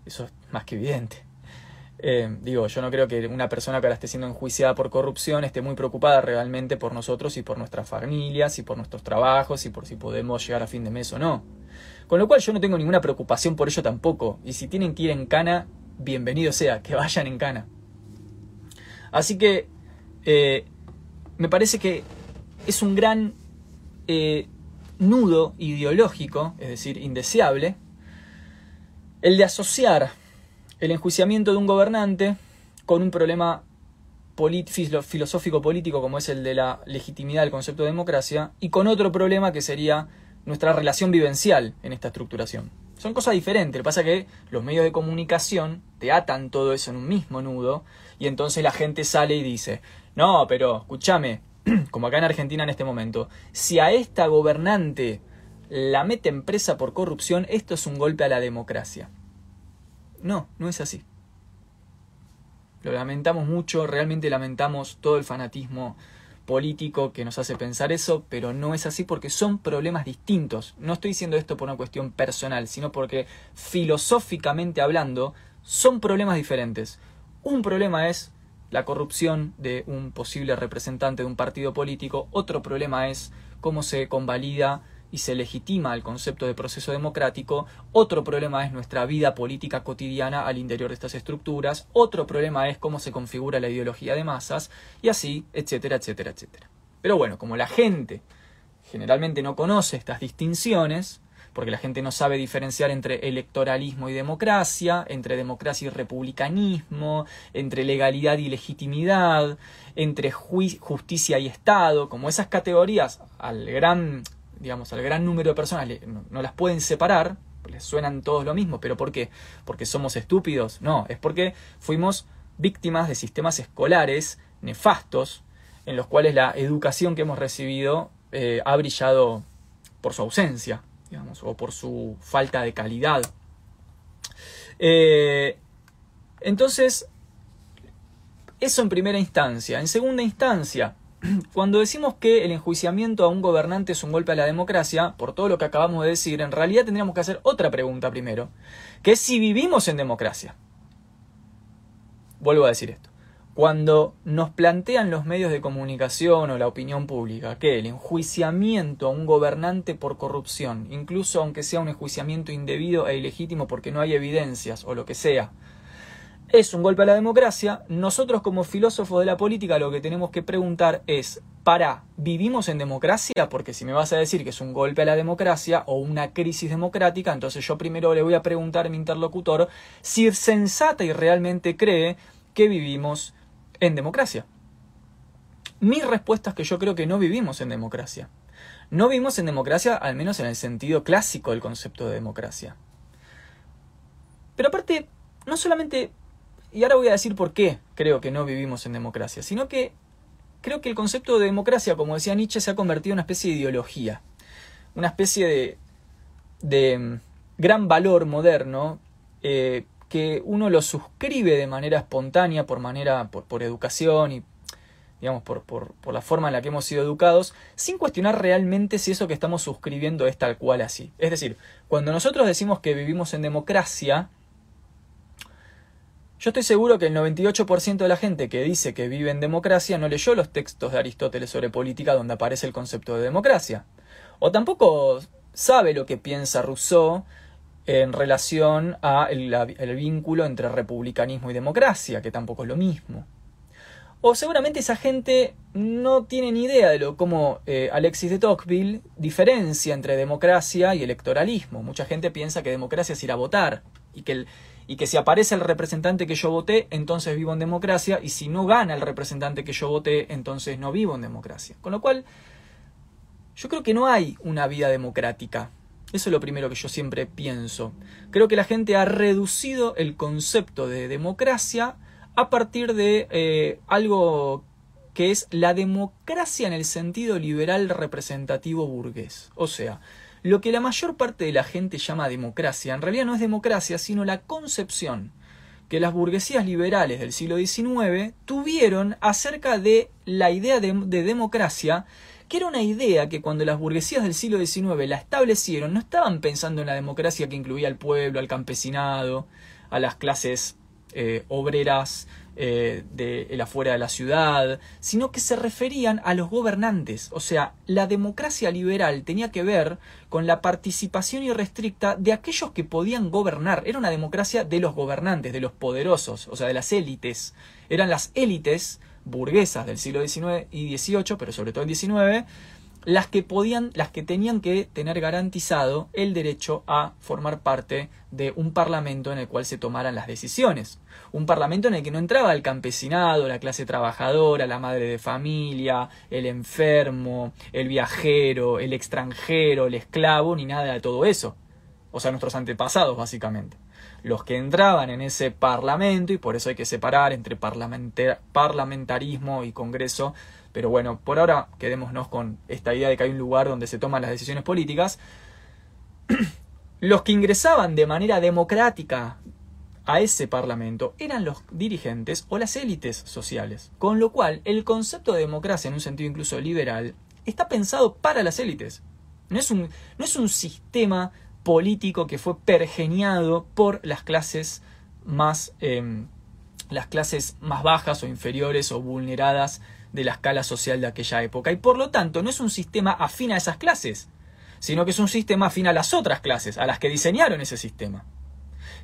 Eso 0.05 0.25
es 0.25 0.31
más 0.51 0.63
que 0.63 0.75
evidente. 0.75 1.23
Eh, 2.01 2.37
digo, 2.41 2.65
yo 2.67 2.81
no 2.81 2.89
creo 2.89 3.09
que 3.09 3.27
una 3.27 3.49
persona 3.49 3.81
que 3.81 3.87
ahora 3.87 3.95
esté 3.95 4.07
siendo 4.07 4.27
enjuiciada 4.27 4.73
por 4.73 4.89
corrupción 4.89 5.43
esté 5.43 5.61
muy 5.61 5.75
preocupada 5.75 6.21
realmente 6.21 6.77
por 6.77 6.93
nosotros 6.93 7.35
y 7.35 7.43
por 7.43 7.57
nuestras 7.57 7.89
familias 7.89 8.57
y 8.57 8.63
por 8.63 8.77
nuestros 8.77 9.03
trabajos 9.03 9.65
y 9.65 9.69
por 9.69 9.85
si 9.85 9.97
podemos 9.97 10.45
llegar 10.47 10.63
a 10.63 10.67
fin 10.67 10.85
de 10.85 10.91
mes 10.91 11.11
o 11.11 11.19
no. 11.19 11.43
Con 12.07 12.19
lo 12.19 12.27
cual 12.27 12.39
yo 12.39 12.53
no 12.53 12.61
tengo 12.61 12.77
ninguna 12.77 13.01
preocupación 13.01 13.57
por 13.57 13.67
ello 13.67 13.83
tampoco. 13.83 14.39
Y 14.45 14.53
si 14.53 14.69
tienen 14.69 14.95
que 14.95 15.03
ir 15.03 15.09
en 15.11 15.25
cana, 15.25 15.67
bienvenido 15.99 16.51
sea, 16.51 16.81
que 16.81 16.95
vayan 16.95 17.27
en 17.27 17.37
cana. 17.37 17.67
Así 19.11 19.37
que 19.37 19.67
eh, 20.25 20.65
me 21.37 21.49
parece 21.49 21.79
que 21.79 22.03
es 22.67 22.81
un 22.81 22.95
gran 22.95 23.33
eh, 24.07 24.47
nudo 24.97 25.53
ideológico, 25.57 26.55
es 26.59 26.69
decir, 26.69 26.97
indeseable, 26.97 27.75
el 29.21 29.37
de 29.37 29.43
asociar 29.43 30.11
el 30.79 30.91
enjuiciamiento 30.91 31.51
de 31.51 31.57
un 31.57 31.67
gobernante 31.67 32.37
con 32.85 33.01
un 33.01 33.11
problema 33.11 33.63
filosófico 34.65 35.61
político 35.61 36.01
como 36.01 36.17
es 36.17 36.29
el 36.29 36.45
de 36.45 36.53
la 36.53 36.79
legitimidad 36.85 37.41
del 37.41 37.51
concepto 37.51 37.83
de 37.83 37.89
democracia 37.89 38.51
y 38.61 38.69
con 38.69 38.87
otro 38.87 39.11
problema 39.11 39.51
que 39.51 39.61
sería 39.61 40.07
nuestra 40.45 40.71
relación 40.71 41.11
vivencial 41.11 41.73
en 41.83 41.91
esta 41.91 42.07
estructuración. 42.07 42.71
Son 42.99 43.13
cosas 43.13 43.33
diferentes, 43.33 43.79
lo 43.79 43.83
que 43.83 43.87
pasa 43.87 44.01
es 44.01 44.05
que 44.05 44.27
los 44.51 44.61
medios 44.61 44.83
de 44.83 44.91
comunicación 44.91 45.81
te 45.99 46.11
atan 46.11 46.49
todo 46.49 46.73
eso 46.73 46.91
en 46.91 46.97
un 46.97 47.07
mismo 47.07 47.41
nudo 47.41 47.85
y 48.19 48.27
entonces 48.27 48.61
la 48.61 48.71
gente 48.71 49.05
sale 49.05 49.37
y 49.37 49.41
dice, 49.41 49.81
no, 50.15 50.47
pero 50.49 50.79
escúchame, 50.79 51.39
como 51.91 52.07
acá 52.07 52.17
en 52.17 52.25
Argentina 52.25 52.63
en 52.63 52.69
este 52.69 52.83
momento, 52.83 53.29
si 53.53 53.79
a 53.79 53.93
esta 53.93 54.27
gobernante 54.27 55.21
la 55.69 56.03
meten 56.03 56.43
presa 56.43 56.75
por 56.75 56.91
corrupción, 56.91 57.45
esto 57.47 57.75
es 57.75 57.87
un 57.87 57.97
golpe 57.97 58.25
a 58.25 58.27
la 58.27 58.41
democracia. 58.41 59.09
No, 60.21 60.49
no 60.57 60.67
es 60.67 60.81
así. 60.81 61.05
Lo 62.83 62.91
lamentamos 62.91 63.47
mucho, 63.47 63.87
realmente 63.87 64.29
lamentamos 64.29 64.97
todo 64.99 65.17
el 65.17 65.23
fanatismo 65.23 65.95
político 66.49 67.13
que 67.13 67.25
nos 67.25 67.37
hace 67.37 67.55
pensar 67.55 67.91
eso, 67.91 68.25
pero 68.27 68.53
no 68.53 68.73
es 68.73 68.87
así 68.87 69.03
porque 69.03 69.29
son 69.29 69.59
problemas 69.59 70.03
distintos. 70.03 70.73
No 70.79 70.93
estoy 70.93 71.09
diciendo 71.09 71.37
esto 71.37 71.57
por 71.57 71.67
una 71.67 71.77
cuestión 71.77 72.11
personal, 72.11 72.67
sino 72.67 72.91
porque 72.91 73.27
filosóficamente 73.53 74.81
hablando 74.81 75.35
son 75.61 75.99
problemas 75.99 76.37
diferentes. 76.37 76.97
Un 77.43 77.61
problema 77.61 78.09
es 78.09 78.31
la 78.71 78.83
corrupción 78.83 79.53
de 79.59 79.83
un 79.85 80.11
posible 80.11 80.55
representante 80.55 81.21
de 81.21 81.27
un 81.27 81.35
partido 81.35 81.71
político, 81.71 82.27
otro 82.31 82.63
problema 82.63 83.09
es 83.09 83.31
cómo 83.61 83.83
se 83.83 84.07
convalida 84.07 84.81
y 85.11 85.19
se 85.19 85.35
legitima 85.35 85.93
el 85.93 86.03
concepto 86.03 86.45
de 86.45 86.53
proceso 86.53 86.91
democrático, 86.91 87.65
otro 87.91 88.23
problema 88.23 88.65
es 88.65 88.71
nuestra 88.71 89.05
vida 89.05 89.35
política 89.35 89.83
cotidiana 89.83 90.45
al 90.45 90.57
interior 90.57 90.89
de 90.89 90.95
estas 90.95 91.15
estructuras, 91.15 91.87
otro 91.93 92.27
problema 92.27 92.69
es 92.69 92.77
cómo 92.77 92.99
se 92.99 93.11
configura 93.11 93.59
la 93.59 93.69
ideología 93.69 94.15
de 94.15 94.23
masas, 94.23 94.71
y 95.01 95.09
así, 95.09 95.45
etcétera, 95.53 95.97
etcétera, 95.97 96.31
etcétera. 96.31 96.69
Pero 97.01 97.17
bueno, 97.17 97.37
como 97.37 97.55
la 97.55 97.67
gente 97.67 98.21
generalmente 98.91 99.41
no 99.41 99.55
conoce 99.55 99.97
estas 99.97 100.19
distinciones, 100.19 101.21
porque 101.53 101.71
la 101.71 101.77
gente 101.77 102.01
no 102.01 102.11
sabe 102.11 102.37
diferenciar 102.37 102.91
entre 102.91 103.27
electoralismo 103.27 104.09
y 104.09 104.13
democracia, 104.13 105.03
entre 105.07 105.35
democracia 105.35 105.87
y 105.87 105.89
republicanismo, 105.89 107.25
entre 107.53 107.83
legalidad 107.83 108.37
y 108.37 108.49
legitimidad, 108.49 109.57
entre 109.95 110.31
justicia 110.31 111.39
y 111.39 111.47
Estado, 111.47 112.09
como 112.09 112.29
esas 112.29 112.47
categorías 112.47 113.19
al 113.39 113.65
gran 113.65 114.23
digamos, 114.59 114.93
al 114.93 115.01
gran 115.01 115.25
número 115.25 115.51
de 115.51 115.55
personas 115.55 115.87
no, 116.05 116.41
las 116.41 116.53
pueden 116.53 116.81
separar, 116.81 117.37
les 117.69 117.83
suenan 117.83 118.21
todos 118.21 118.45
lo 118.45 118.53
mismo, 118.53 118.79
pero 118.79 118.97
¿por 118.97 119.11
qué? 119.11 119.29
¿Porque 119.65 119.85
somos 119.85 120.15
estúpidos? 120.15 120.81
No, 120.81 121.05
es 121.09 121.17
porque 121.17 121.53
fuimos 121.79 122.25
víctimas 122.57 123.07
de 123.07 123.15
sistemas 123.15 123.59
escolares 123.59 124.39
nefastos 124.61 125.43
en 125.85 125.95
los 125.95 126.07
cuales 126.07 126.35
la 126.35 126.51
educación 126.51 127.15
que 127.15 127.21
hemos 127.21 127.39
recibido 127.39 128.11
eh, 128.31 128.61
ha 128.65 128.75
brillado 128.75 129.43
por 130.01 130.13
su 130.13 130.21
ausencia, 130.21 130.83
digamos, 131.09 131.43
o 131.43 131.55
por 131.55 131.71
su 131.71 132.17
falta 132.19 132.61
de 132.61 132.73
calidad. 132.73 133.21
Eh, 134.77 135.57
entonces, 136.41 137.07
eso 138.59 138.81
en 138.81 138.89
primera 138.89 139.19
instancia. 139.19 139.79
En 139.79 139.87
segunda 139.87 140.21
instancia, 140.21 140.95
cuando 141.53 141.79
decimos 141.79 142.15
que 142.15 142.45
el 142.45 142.51
enjuiciamiento 142.51 143.23
a 143.23 143.27
un 143.27 143.41
gobernante 143.41 143.91
es 143.91 144.03
un 144.03 144.11
golpe 144.11 144.31
a 144.31 144.35
la 144.35 144.45
democracia, 144.45 145.15
por 145.17 145.33
todo 145.33 145.49
lo 145.49 145.57
que 145.57 145.65
acabamos 145.65 146.03
de 146.03 146.11
decir, 146.11 146.41
en 146.41 146.51
realidad 146.51 146.85
tendríamos 146.85 147.13
que 147.13 147.21
hacer 147.21 147.39
otra 147.43 147.71
pregunta 147.71 148.09
primero, 148.11 148.49
que 149.03 149.11
es 149.11 149.19
si 149.19 149.39
vivimos 149.39 149.87
en 149.87 149.97
democracia. 149.97 150.55
Vuelvo 152.39 152.65
a 152.65 152.69
decir 152.69 152.89
esto. 152.91 153.09
Cuando 153.53 154.15
nos 154.23 154.51
plantean 154.51 155.11
los 155.11 155.25
medios 155.25 155.51
de 155.51 155.59
comunicación 155.59 156.49
o 156.49 156.57
la 156.57 156.67
opinión 156.67 157.07
pública 157.07 157.59
que 157.59 157.77
el 157.77 157.87
enjuiciamiento 157.87 159.07
a 159.07 159.09
un 159.09 159.25
gobernante 159.25 159.95
por 159.95 160.17
corrupción, 160.17 160.87
incluso 160.91 161.41
aunque 161.41 161.63
sea 161.63 161.81
un 161.81 161.89
enjuiciamiento 161.89 162.53
indebido 162.53 163.09
e 163.09 163.17
ilegítimo 163.17 163.67
porque 163.67 163.91
no 163.91 163.99
hay 163.99 164.13
evidencias 164.13 164.85
o 164.85 164.95
lo 164.95 165.03
que 165.03 165.15
sea, 165.15 165.51
es 166.51 166.73
un 166.73 166.83
golpe 166.83 167.03
a 167.03 167.05
la 167.05 167.13
democracia, 167.13 167.83
nosotros 167.89 168.41
como 168.41 168.63
filósofos 168.63 169.19
de 169.19 169.25
la 169.25 169.37
política 169.37 169.77
lo 169.77 169.91
que 169.91 170.01
tenemos 170.01 170.31
que 170.31 170.41
preguntar 170.41 171.03
es, 171.05 171.41
para, 171.63 172.03
¿vivimos 172.17 172.69
en 172.69 172.79
democracia? 172.79 173.49
Porque 173.49 173.73
si 173.73 173.85
me 173.85 173.93
vas 173.93 174.11
a 174.13 174.17
decir 174.17 174.43
que 174.43 174.49
es 174.49 174.61
un 174.61 174.73
golpe 174.73 175.03
a 175.03 175.05
la 175.05 175.15
democracia 175.15 175.83
o 175.85 175.97
una 175.97 176.33
crisis 176.33 176.69
democrática, 176.69 177.31
entonces 177.33 177.65
yo 177.65 177.77
primero 177.77 178.13
le 178.15 178.23
voy 178.23 178.33
a 178.33 178.41
preguntar 178.41 178.87
a 178.87 178.89
mi 178.89 178.97
interlocutor 178.97 179.69
si 180.01 180.31
sensata 180.31 181.03
y 181.03 181.13
realmente 181.13 181.77
cree 181.77 182.17
que 182.53 182.67
vivimos 182.67 183.35
en 183.79 183.95
democracia. 183.95 184.45
Mi 185.79 186.01
respuesta 186.01 186.49
es 186.49 186.55
que 186.55 186.63
yo 186.63 186.79
creo 186.79 186.95
que 186.95 187.05
no 187.05 187.19
vivimos 187.19 187.61
en 187.61 187.69
democracia. 187.69 188.29
No 188.89 189.07
vivimos 189.07 189.37
en 189.37 189.45
democracia, 189.45 189.95
al 189.95 190.15
menos 190.15 190.39
en 190.39 190.47
el 190.47 190.55
sentido 190.55 191.03
clásico 191.03 191.51
del 191.51 191.59
concepto 191.59 192.07
de 192.07 192.15
democracia. 192.15 192.75
Pero 194.55 194.69
aparte, 194.69 195.07
no 195.45 195.55
solamente, 195.55 196.11
y 196.71 196.83
ahora 196.83 196.95
voy 196.95 197.07
a 197.07 197.13
decir 197.13 197.35
por 197.35 197.53
qué 197.53 197.79
creo 197.95 198.21
que 198.21 198.31
no 198.31 198.45
vivimos 198.45 198.85
en 198.85 198.93
democracia, 198.93 199.43
sino 199.43 199.67
que 199.67 199.91
creo 200.61 200.81
que 200.81 200.89
el 200.89 200.95
concepto 200.95 201.39
de 201.39 201.45
democracia, 201.45 201.95
como 201.95 202.13
decía 202.13 202.35
Nietzsche, 202.35 202.61
se 202.61 202.71
ha 202.71 202.75
convertido 202.75 203.13
en 203.13 203.15
una 203.15 203.21
especie 203.23 203.51
de 203.51 203.59
ideología, 203.59 204.21
una 204.95 205.07
especie 205.07 205.47
de, 205.47 205.77
de 206.61 206.97
mm, 206.97 207.19
gran 207.57 207.87
valor 207.87 208.25
moderno 208.25 208.99
eh, 209.41 209.85
que 210.09 210.41
uno 210.43 210.69
lo 210.69 210.81
suscribe 210.81 211.55
de 211.55 211.67
manera 211.67 211.99
espontánea, 211.99 212.65
por 212.65 212.79
manera, 212.79 213.29
por, 213.29 213.43
por 213.43 213.63
educación 213.63 214.31
y 214.31 214.43
digamos, 215.21 215.43
por, 215.43 215.63
por, 215.63 215.93
por, 215.95 216.13
la 216.13 216.21
forma 216.21 216.47
en 216.47 216.53
la 216.53 216.61
que 216.61 216.69
hemos 216.69 216.85
sido 216.85 217.03
educados, 217.03 217.53
sin 217.75 217.97
cuestionar 217.97 218.41
realmente 218.41 218.97
si 218.99 219.11
eso 219.11 219.27
que 219.27 219.33
estamos 219.33 219.61
suscribiendo 219.61 220.27
es 220.27 220.37
tal 220.37 220.57
cual 220.57 220.81
así. 220.81 221.11
Es 221.17 221.29
decir, 221.29 221.57
cuando 221.89 222.13
nosotros 222.13 222.47
decimos 222.47 222.79
que 222.79 222.93
vivimos 222.93 223.33
en 223.33 223.41
democracia, 223.41 224.29
yo 226.39 226.51
estoy 226.51 226.63
seguro 226.63 226.97
que 226.97 227.07
el 227.07 227.15
98% 227.15 227.97
de 227.97 228.07
la 228.07 228.15
gente 228.15 228.47
que 228.47 228.63
dice 228.63 228.93
que 228.93 229.09
vive 229.09 229.29
en 229.29 229.41
democracia 229.41 229.97
no 229.97 230.07
leyó 230.07 230.35
los 230.35 230.49
textos 230.49 230.93
de 230.93 230.99
Aristóteles 230.99 231.49
sobre 231.49 231.69
política 231.69 232.13
donde 232.13 232.35
aparece 232.35 232.65
el 232.65 232.71
concepto 232.71 233.17
de 233.17 233.23
democracia. 233.23 233.85
O 234.39 234.49
tampoco 234.49 235.19
sabe 235.53 235.93
lo 235.93 236.05
que 236.05 236.17
piensa 236.17 236.61
Rousseau 236.61 237.25
en 237.85 238.13
relación 238.13 238.97
al 239.01 239.53
el 239.53 239.95
vínculo 239.95 240.45
entre 240.45 240.69
republicanismo 240.69 241.51
y 241.51 241.53
democracia, 241.53 242.21
que 242.21 242.31
tampoco 242.31 242.63
es 242.63 242.69
lo 242.69 242.77
mismo. 242.77 243.25
O 244.21 244.35
seguramente 244.35 244.79
esa 244.79 244.95
gente 244.95 245.55
no 245.73 246.23
tiene 246.23 246.51
ni 246.51 246.63
idea 246.65 246.89
de 246.89 246.99
lo 246.99 247.17
cómo 247.17 247.59
eh, 247.65 247.89
Alexis 247.91 248.29
de 248.29 248.39
Tocqueville 248.39 249.01
diferencia 249.17 249.93
entre 249.93 250.15
democracia 250.15 250.95
y 250.95 251.03
electoralismo. 251.03 251.83
Mucha 251.83 252.05
gente 252.05 252.31
piensa 252.31 252.63
que 252.63 252.69
democracia 252.69 253.13
es 253.13 253.23
ir 253.23 253.31
a 253.31 253.35
votar 253.35 253.81
y 254.13 254.23
que 254.23 254.33
el, 254.33 254.47
y 254.89 254.95
que 254.95 255.05
si 255.05 255.17
aparece 255.17 255.53
el 255.53 255.61
representante 255.61 256.25
que 256.25 256.33
yo 256.33 256.49
voté, 256.49 256.87
entonces 256.89 257.37
vivo 257.37 257.53
en 257.53 257.59
democracia, 257.59 258.19
y 258.23 258.29
si 258.29 258.47
no 258.47 258.65
gana 258.65 258.95
el 258.95 259.01
representante 259.01 259.63
que 259.63 259.71
yo 259.71 259.87
voté, 259.87 260.33
entonces 260.33 260.79
no 260.79 260.91
vivo 260.91 261.13
en 261.13 261.21
democracia. 261.21 261.75
Con 261.79 261.91
lo 261.91 262.01
cual, 262.01 262.25
yo 263.55 263.69
creo 263.69 263.83
que 263.83 263.93
no 263.93 264.07
hay 264.07 264.35
una 264.41 264.65
vida 264.65 264.89
democrática. 264.89 265.69
Eso 266.11 266.29
es 266.29 266.31
lo 266.31 266.39
primero 266.39 266.69
que 266.69 266.75
yo 266.75 266.89
siempre 266.89 267.27
pienso. 267.27 267.93
Creo 268.31 268.47
que 268.47 268.55
la 268.55 268.63
gente 268.63 268.95
ha 268.95 269.05
reducido 269.05 269.95
el 269.95 270.15
concepto 270.15 270.87
de 270.87 271.07
democracia 271.07 271.97
a 272.35 272.49
partir 272.49 272.95
de 272.95 273.27
eh, 273.29 273.79
algo 273.85 274.63
que 275.13 275.29
es 275.29 275.45
la 275.51 275.75
democracia 275.75 276.65
en 276.65 276.73
el 276.73 276.83
sentido 276.83 277.37
liberal 277.37 277.89
representativo 277.89 278.87
burgués. 278.87 279.51
O 279.53 279.67
sea, 279.67 280.01
lo 280.43 280.61
que 280.61 280.71
la 280.71 280.79
mayor 280.79 281.15
parte 281.15 281.45
de 281.45 281.53
la 281.53 281.63
gente 281.63 281.97
llama 281.97 282.29
democracia, 282.29 282.93
en 282.93 283.01
realidad 283.01 283.25
no 283.25 283.35
es 283.35 283.39
democracia, 283.39 283.97
sino 283.97 284.25
la 284.25 284.41
concepción 284.41 285.31
que 285.89 285.99
las 285.99 286.13
burguesías 286.13 286.65
liberales 286.65 287.19
del 287.19 287.33
siglo 287.33 287.57
XIX 287.57 288.33
tuvieron 288.45 289.17
acerca 289.21 289.79
de 289.79 290.09
la 290.25 290.51
idea 290.51 290.79
de, 290.79 290.93
democracia, 291.23 292.05
que 292.47 292.57
era 292.57 292.67
una 292.67 292.83
idea 292.83 293.27
que 293.27 293.41
cuando 293.41 293.65
las 293.65 293.79
burguesías 293.79 294.23
del 294.23 294.35
siglo 294.35 294.63
XIX 294.63 295.07
la 295.07 295.17
establecieron, 295.17 295.93
no 295.93 295.99
estaban 295.99 296.41
pensando 296.41 296.81
en 296.81 296.87
la 296.87 296.93
democracia 296.93 297.49
que 297.49 297.55
incluía 297.55 297.87
al 297.87 297.97
pueblo, 297.97 298.39
al 298.39 298.47
campesinado, 298.47 299.47
a 299.89 299.99
las 299.99 300.15
clases 300.15 300.75
eh, 301.13 301.43
obreras 301.47 302.27
eh, 302.61 303.05
de 303.13 303.43
el 303.51 303.61
afuera 303.61 303.93
de 303.93 303.99
la 303.99 304.09
ciudad, 304.09 304.81
sino 304.99 305.31
que 305.31 305.39
se 305.39 305.55
referían 305.55 306.19
a 306.25 306.33
los 306.33 306.49
gobernantes. 306.49 307.29
O 307.31 307.39
sea, 307.39 307.71
la 307.87 308.05
democracia 308.05 308.69
liberal 308.69 309.23
tenía 309.23 309.49
que 309.49 309.63
ver 309.63 309.97
con 310.27 310.45
la 310.45 310.59
participación 310.59 311.43
irrestricta 311.43 312.17
de 312.17 312.33
aquellos 312.33 312.71
que 312.71 312.83
podían 312.83 313.31
gobernar. 313.31 313.83
Era 313.85 313.97
una 313.97 314.09
democracia 314.09 314.65
de 314.65 314.81
los 314.81 314.93
gobernantes, 314.93 315.53
de 315.53 315.61
los 315.61 315.71
poderosos, 315.71 316.49
o 316.49 316.57
sea, 316.57 316.67
de 316.67 316.73
las 316.73 316.91
élites. 316.91 317.53
Eran 317.87 318.09
las 318.09 318.31
élites 318.35 318.99
burguesas 319.23 319.85
del 319.85 319.97
siglo 319.97 320.27
XIX 320.27 320.67
y 320.69 320.97
XVIII, 320.97 321.37
pero 321.37 321.53
sobre 321.53 321.71
todo 321.71 321.85
el 321.85 321.95
XIX, 321.95 322.45
las 323.05 323.27
que 323.27 323.43
podían, 323.43 323.91
las 323.93 324.09
que 324.09 324.23
tenían 324.23 324.61
que 324.61 324.89
tener 324.91 325.21
garantizado 325.21 326.09
el 326.13 326.33
derecho 326.33 326.83
a 326.87 327.13
formar 327.19 327.61
parte 327.61 328.09
de 328.31 328.53
un 328.55 328.73
parlamento 328.73 329.31
en 329.31 329.39
el 329.39 329.47
cual 329.47 329.65
se 329.65 329.77
tomaran 329.77 330.15
las 330.15 330.27
decisiones. 330.27 330.99
Un 331.31 331.45
parlamento 331.45 331.87
en 331.87 331.95
el 331.95 332.03
que 332.03 332.11
no 332.11 332.19
entraba 332.19 332.53
el 332.53 332.61
campesinado, 332.61 333.47
la 333.47 333.59
clase 333.59 333.85
trabajadora, 333.85 334.67
la 334.67 334.79
madre 334.79 335.05
de 335.05 335.17
familia, 335.17 336.09
el 336.29 336.45
enfermo, 336.45 337.53
el 337.71 337.87
viajero, 337.87 338.79
el 338.79 338.93
extranjero, 338.93 339.87
el 339.87 339.95
esclavo, 339.95 340.55
ni 340.55 340.65
nada 340.65 340.93
de 340.93 341.01
todo 341.01 341.25
eso. 341.25 341.55
O 342.11 342.19
sea, 342.19 342.31
nuestros 342.31 342.55
antepasados, 342.55 343.17
básicamente. 343.17 343.77
Los 344.23 344.43
que 344.43 344.57
entraban 344.57 345.09
en 345.09 345.21
ese 345.21 345.51
parlamento, 345.51 346.33
y 346.33 346.37
por 346.37 346.55
eso 346.55 346.69
hay 346.69 346.75
que 346.75 346.85
separar 346.85 347.31
entre 347.31 347.55
parlamentarismo 347.55 349.63
y 349.63 349.71
congreso, 349.71 350.33
pero 350.71 350.89
bueno, 350.89 351.19
por 351.23 351.39
ahora 351.39 351.67
quedémonos 351.77 352.27
con 352.27 352.57
esta 352.67 352.93
idea 352.93 353.09
de 353.09 353.17
que 353.17 353.23
hay 353.23 353.31
un 353.31 353.37
lugar 353.37 353.67
donde 353.67 353.87
se 353.87 353.99
toman 353.99 354.21
las 354.21 354.31
decisiones 354.31 354.63
políticas. 354.63 355.19
Los 356.99 357.21
que 357.21 357.31
ingresaban 357.31 357.95
de 357.95 358.05
manera 358.05 358.41
democrática 358.41 359.37
a 360.05 360.19
ese 360.19 360.47
parlamento 360.47 361.13
eran 361.17 361.45
los 361.45 361.63
dirigentes 361.71 362.45
o 362.49 362.57
las 362.57 362.75
élites 362.75 363.15
sociales. 363.15 363.91
Con 363.99 364.19
lo 364.19 364.31
cual, 364.31 364.61
el 364.65 364.83
concepto 364.83 365.31
de 365.33 365.39
democracia, 365.39 365.87
en 365.87 365.93
un 365.93 366.01
sentido 366.01 366.29
incluso 366.29 366.59
liberal, 366.59 367.15
está 367.45 367.69
pensado 367.69 368.15
para 368.15 368.43
las 368.43 368.59
élites. 368.59 369.01
No 369.49 369.59
es 369.59 369.71
un, 369.71 369.89
no 370.17 370.25
es 370.25 370.35
un 370.35 370.49
sistema 370.49 371.31
político 371.63 372.27
que 372.27 372.37
fue 372.37 372.59
pergeniado 372.59 373.65
por 373.75 374.01
las 374.03 374.23
clases 374.23 374.81
más 375.23 375.73
em, 375.79 376.27
las 376.89 377.07
clases 377.07 377.55
más 377.61 377.83
bajas 377.83 378.23
o 378.23 378.27
inferiores 378.27 378.91
o 378.91 379.01
vulneradas 379.01 379.81
de 380.13 380.23
la 380.23 380.33
escala 380.33 380.63
social 380.63 381.01
de 381.01 381.07
aquella 381.07 381.43
época 381.43 381.71
y 381.71 381.75
por 381.75 381.97
lo 381.97 382.09
tanto 382.09 382.41
no 382.41 382.49
es 382.49 382.59
un 382.59 382.69
sistema 382.69 383.11
afín 383.11 383.51
a 383.51 383.57
esas 383.57 383.77
clases, 383.77 384.29
sino 384.79 385.05
que 385.05 385.11
es 385.11 385.19
un 385.19 385.27
sistema 385.27 385.67
afín 385.67 385.87
a 385.87 385.93
las 385.93 386.13
otras 386.13 386.39
clases, 386.39 386.77
a 386.77 386.85
las 386.85 386.99
que 386.99 387.09
diseñaron 387.09 387.61
ese 387.61 387.77
sistema. 387.77 388.25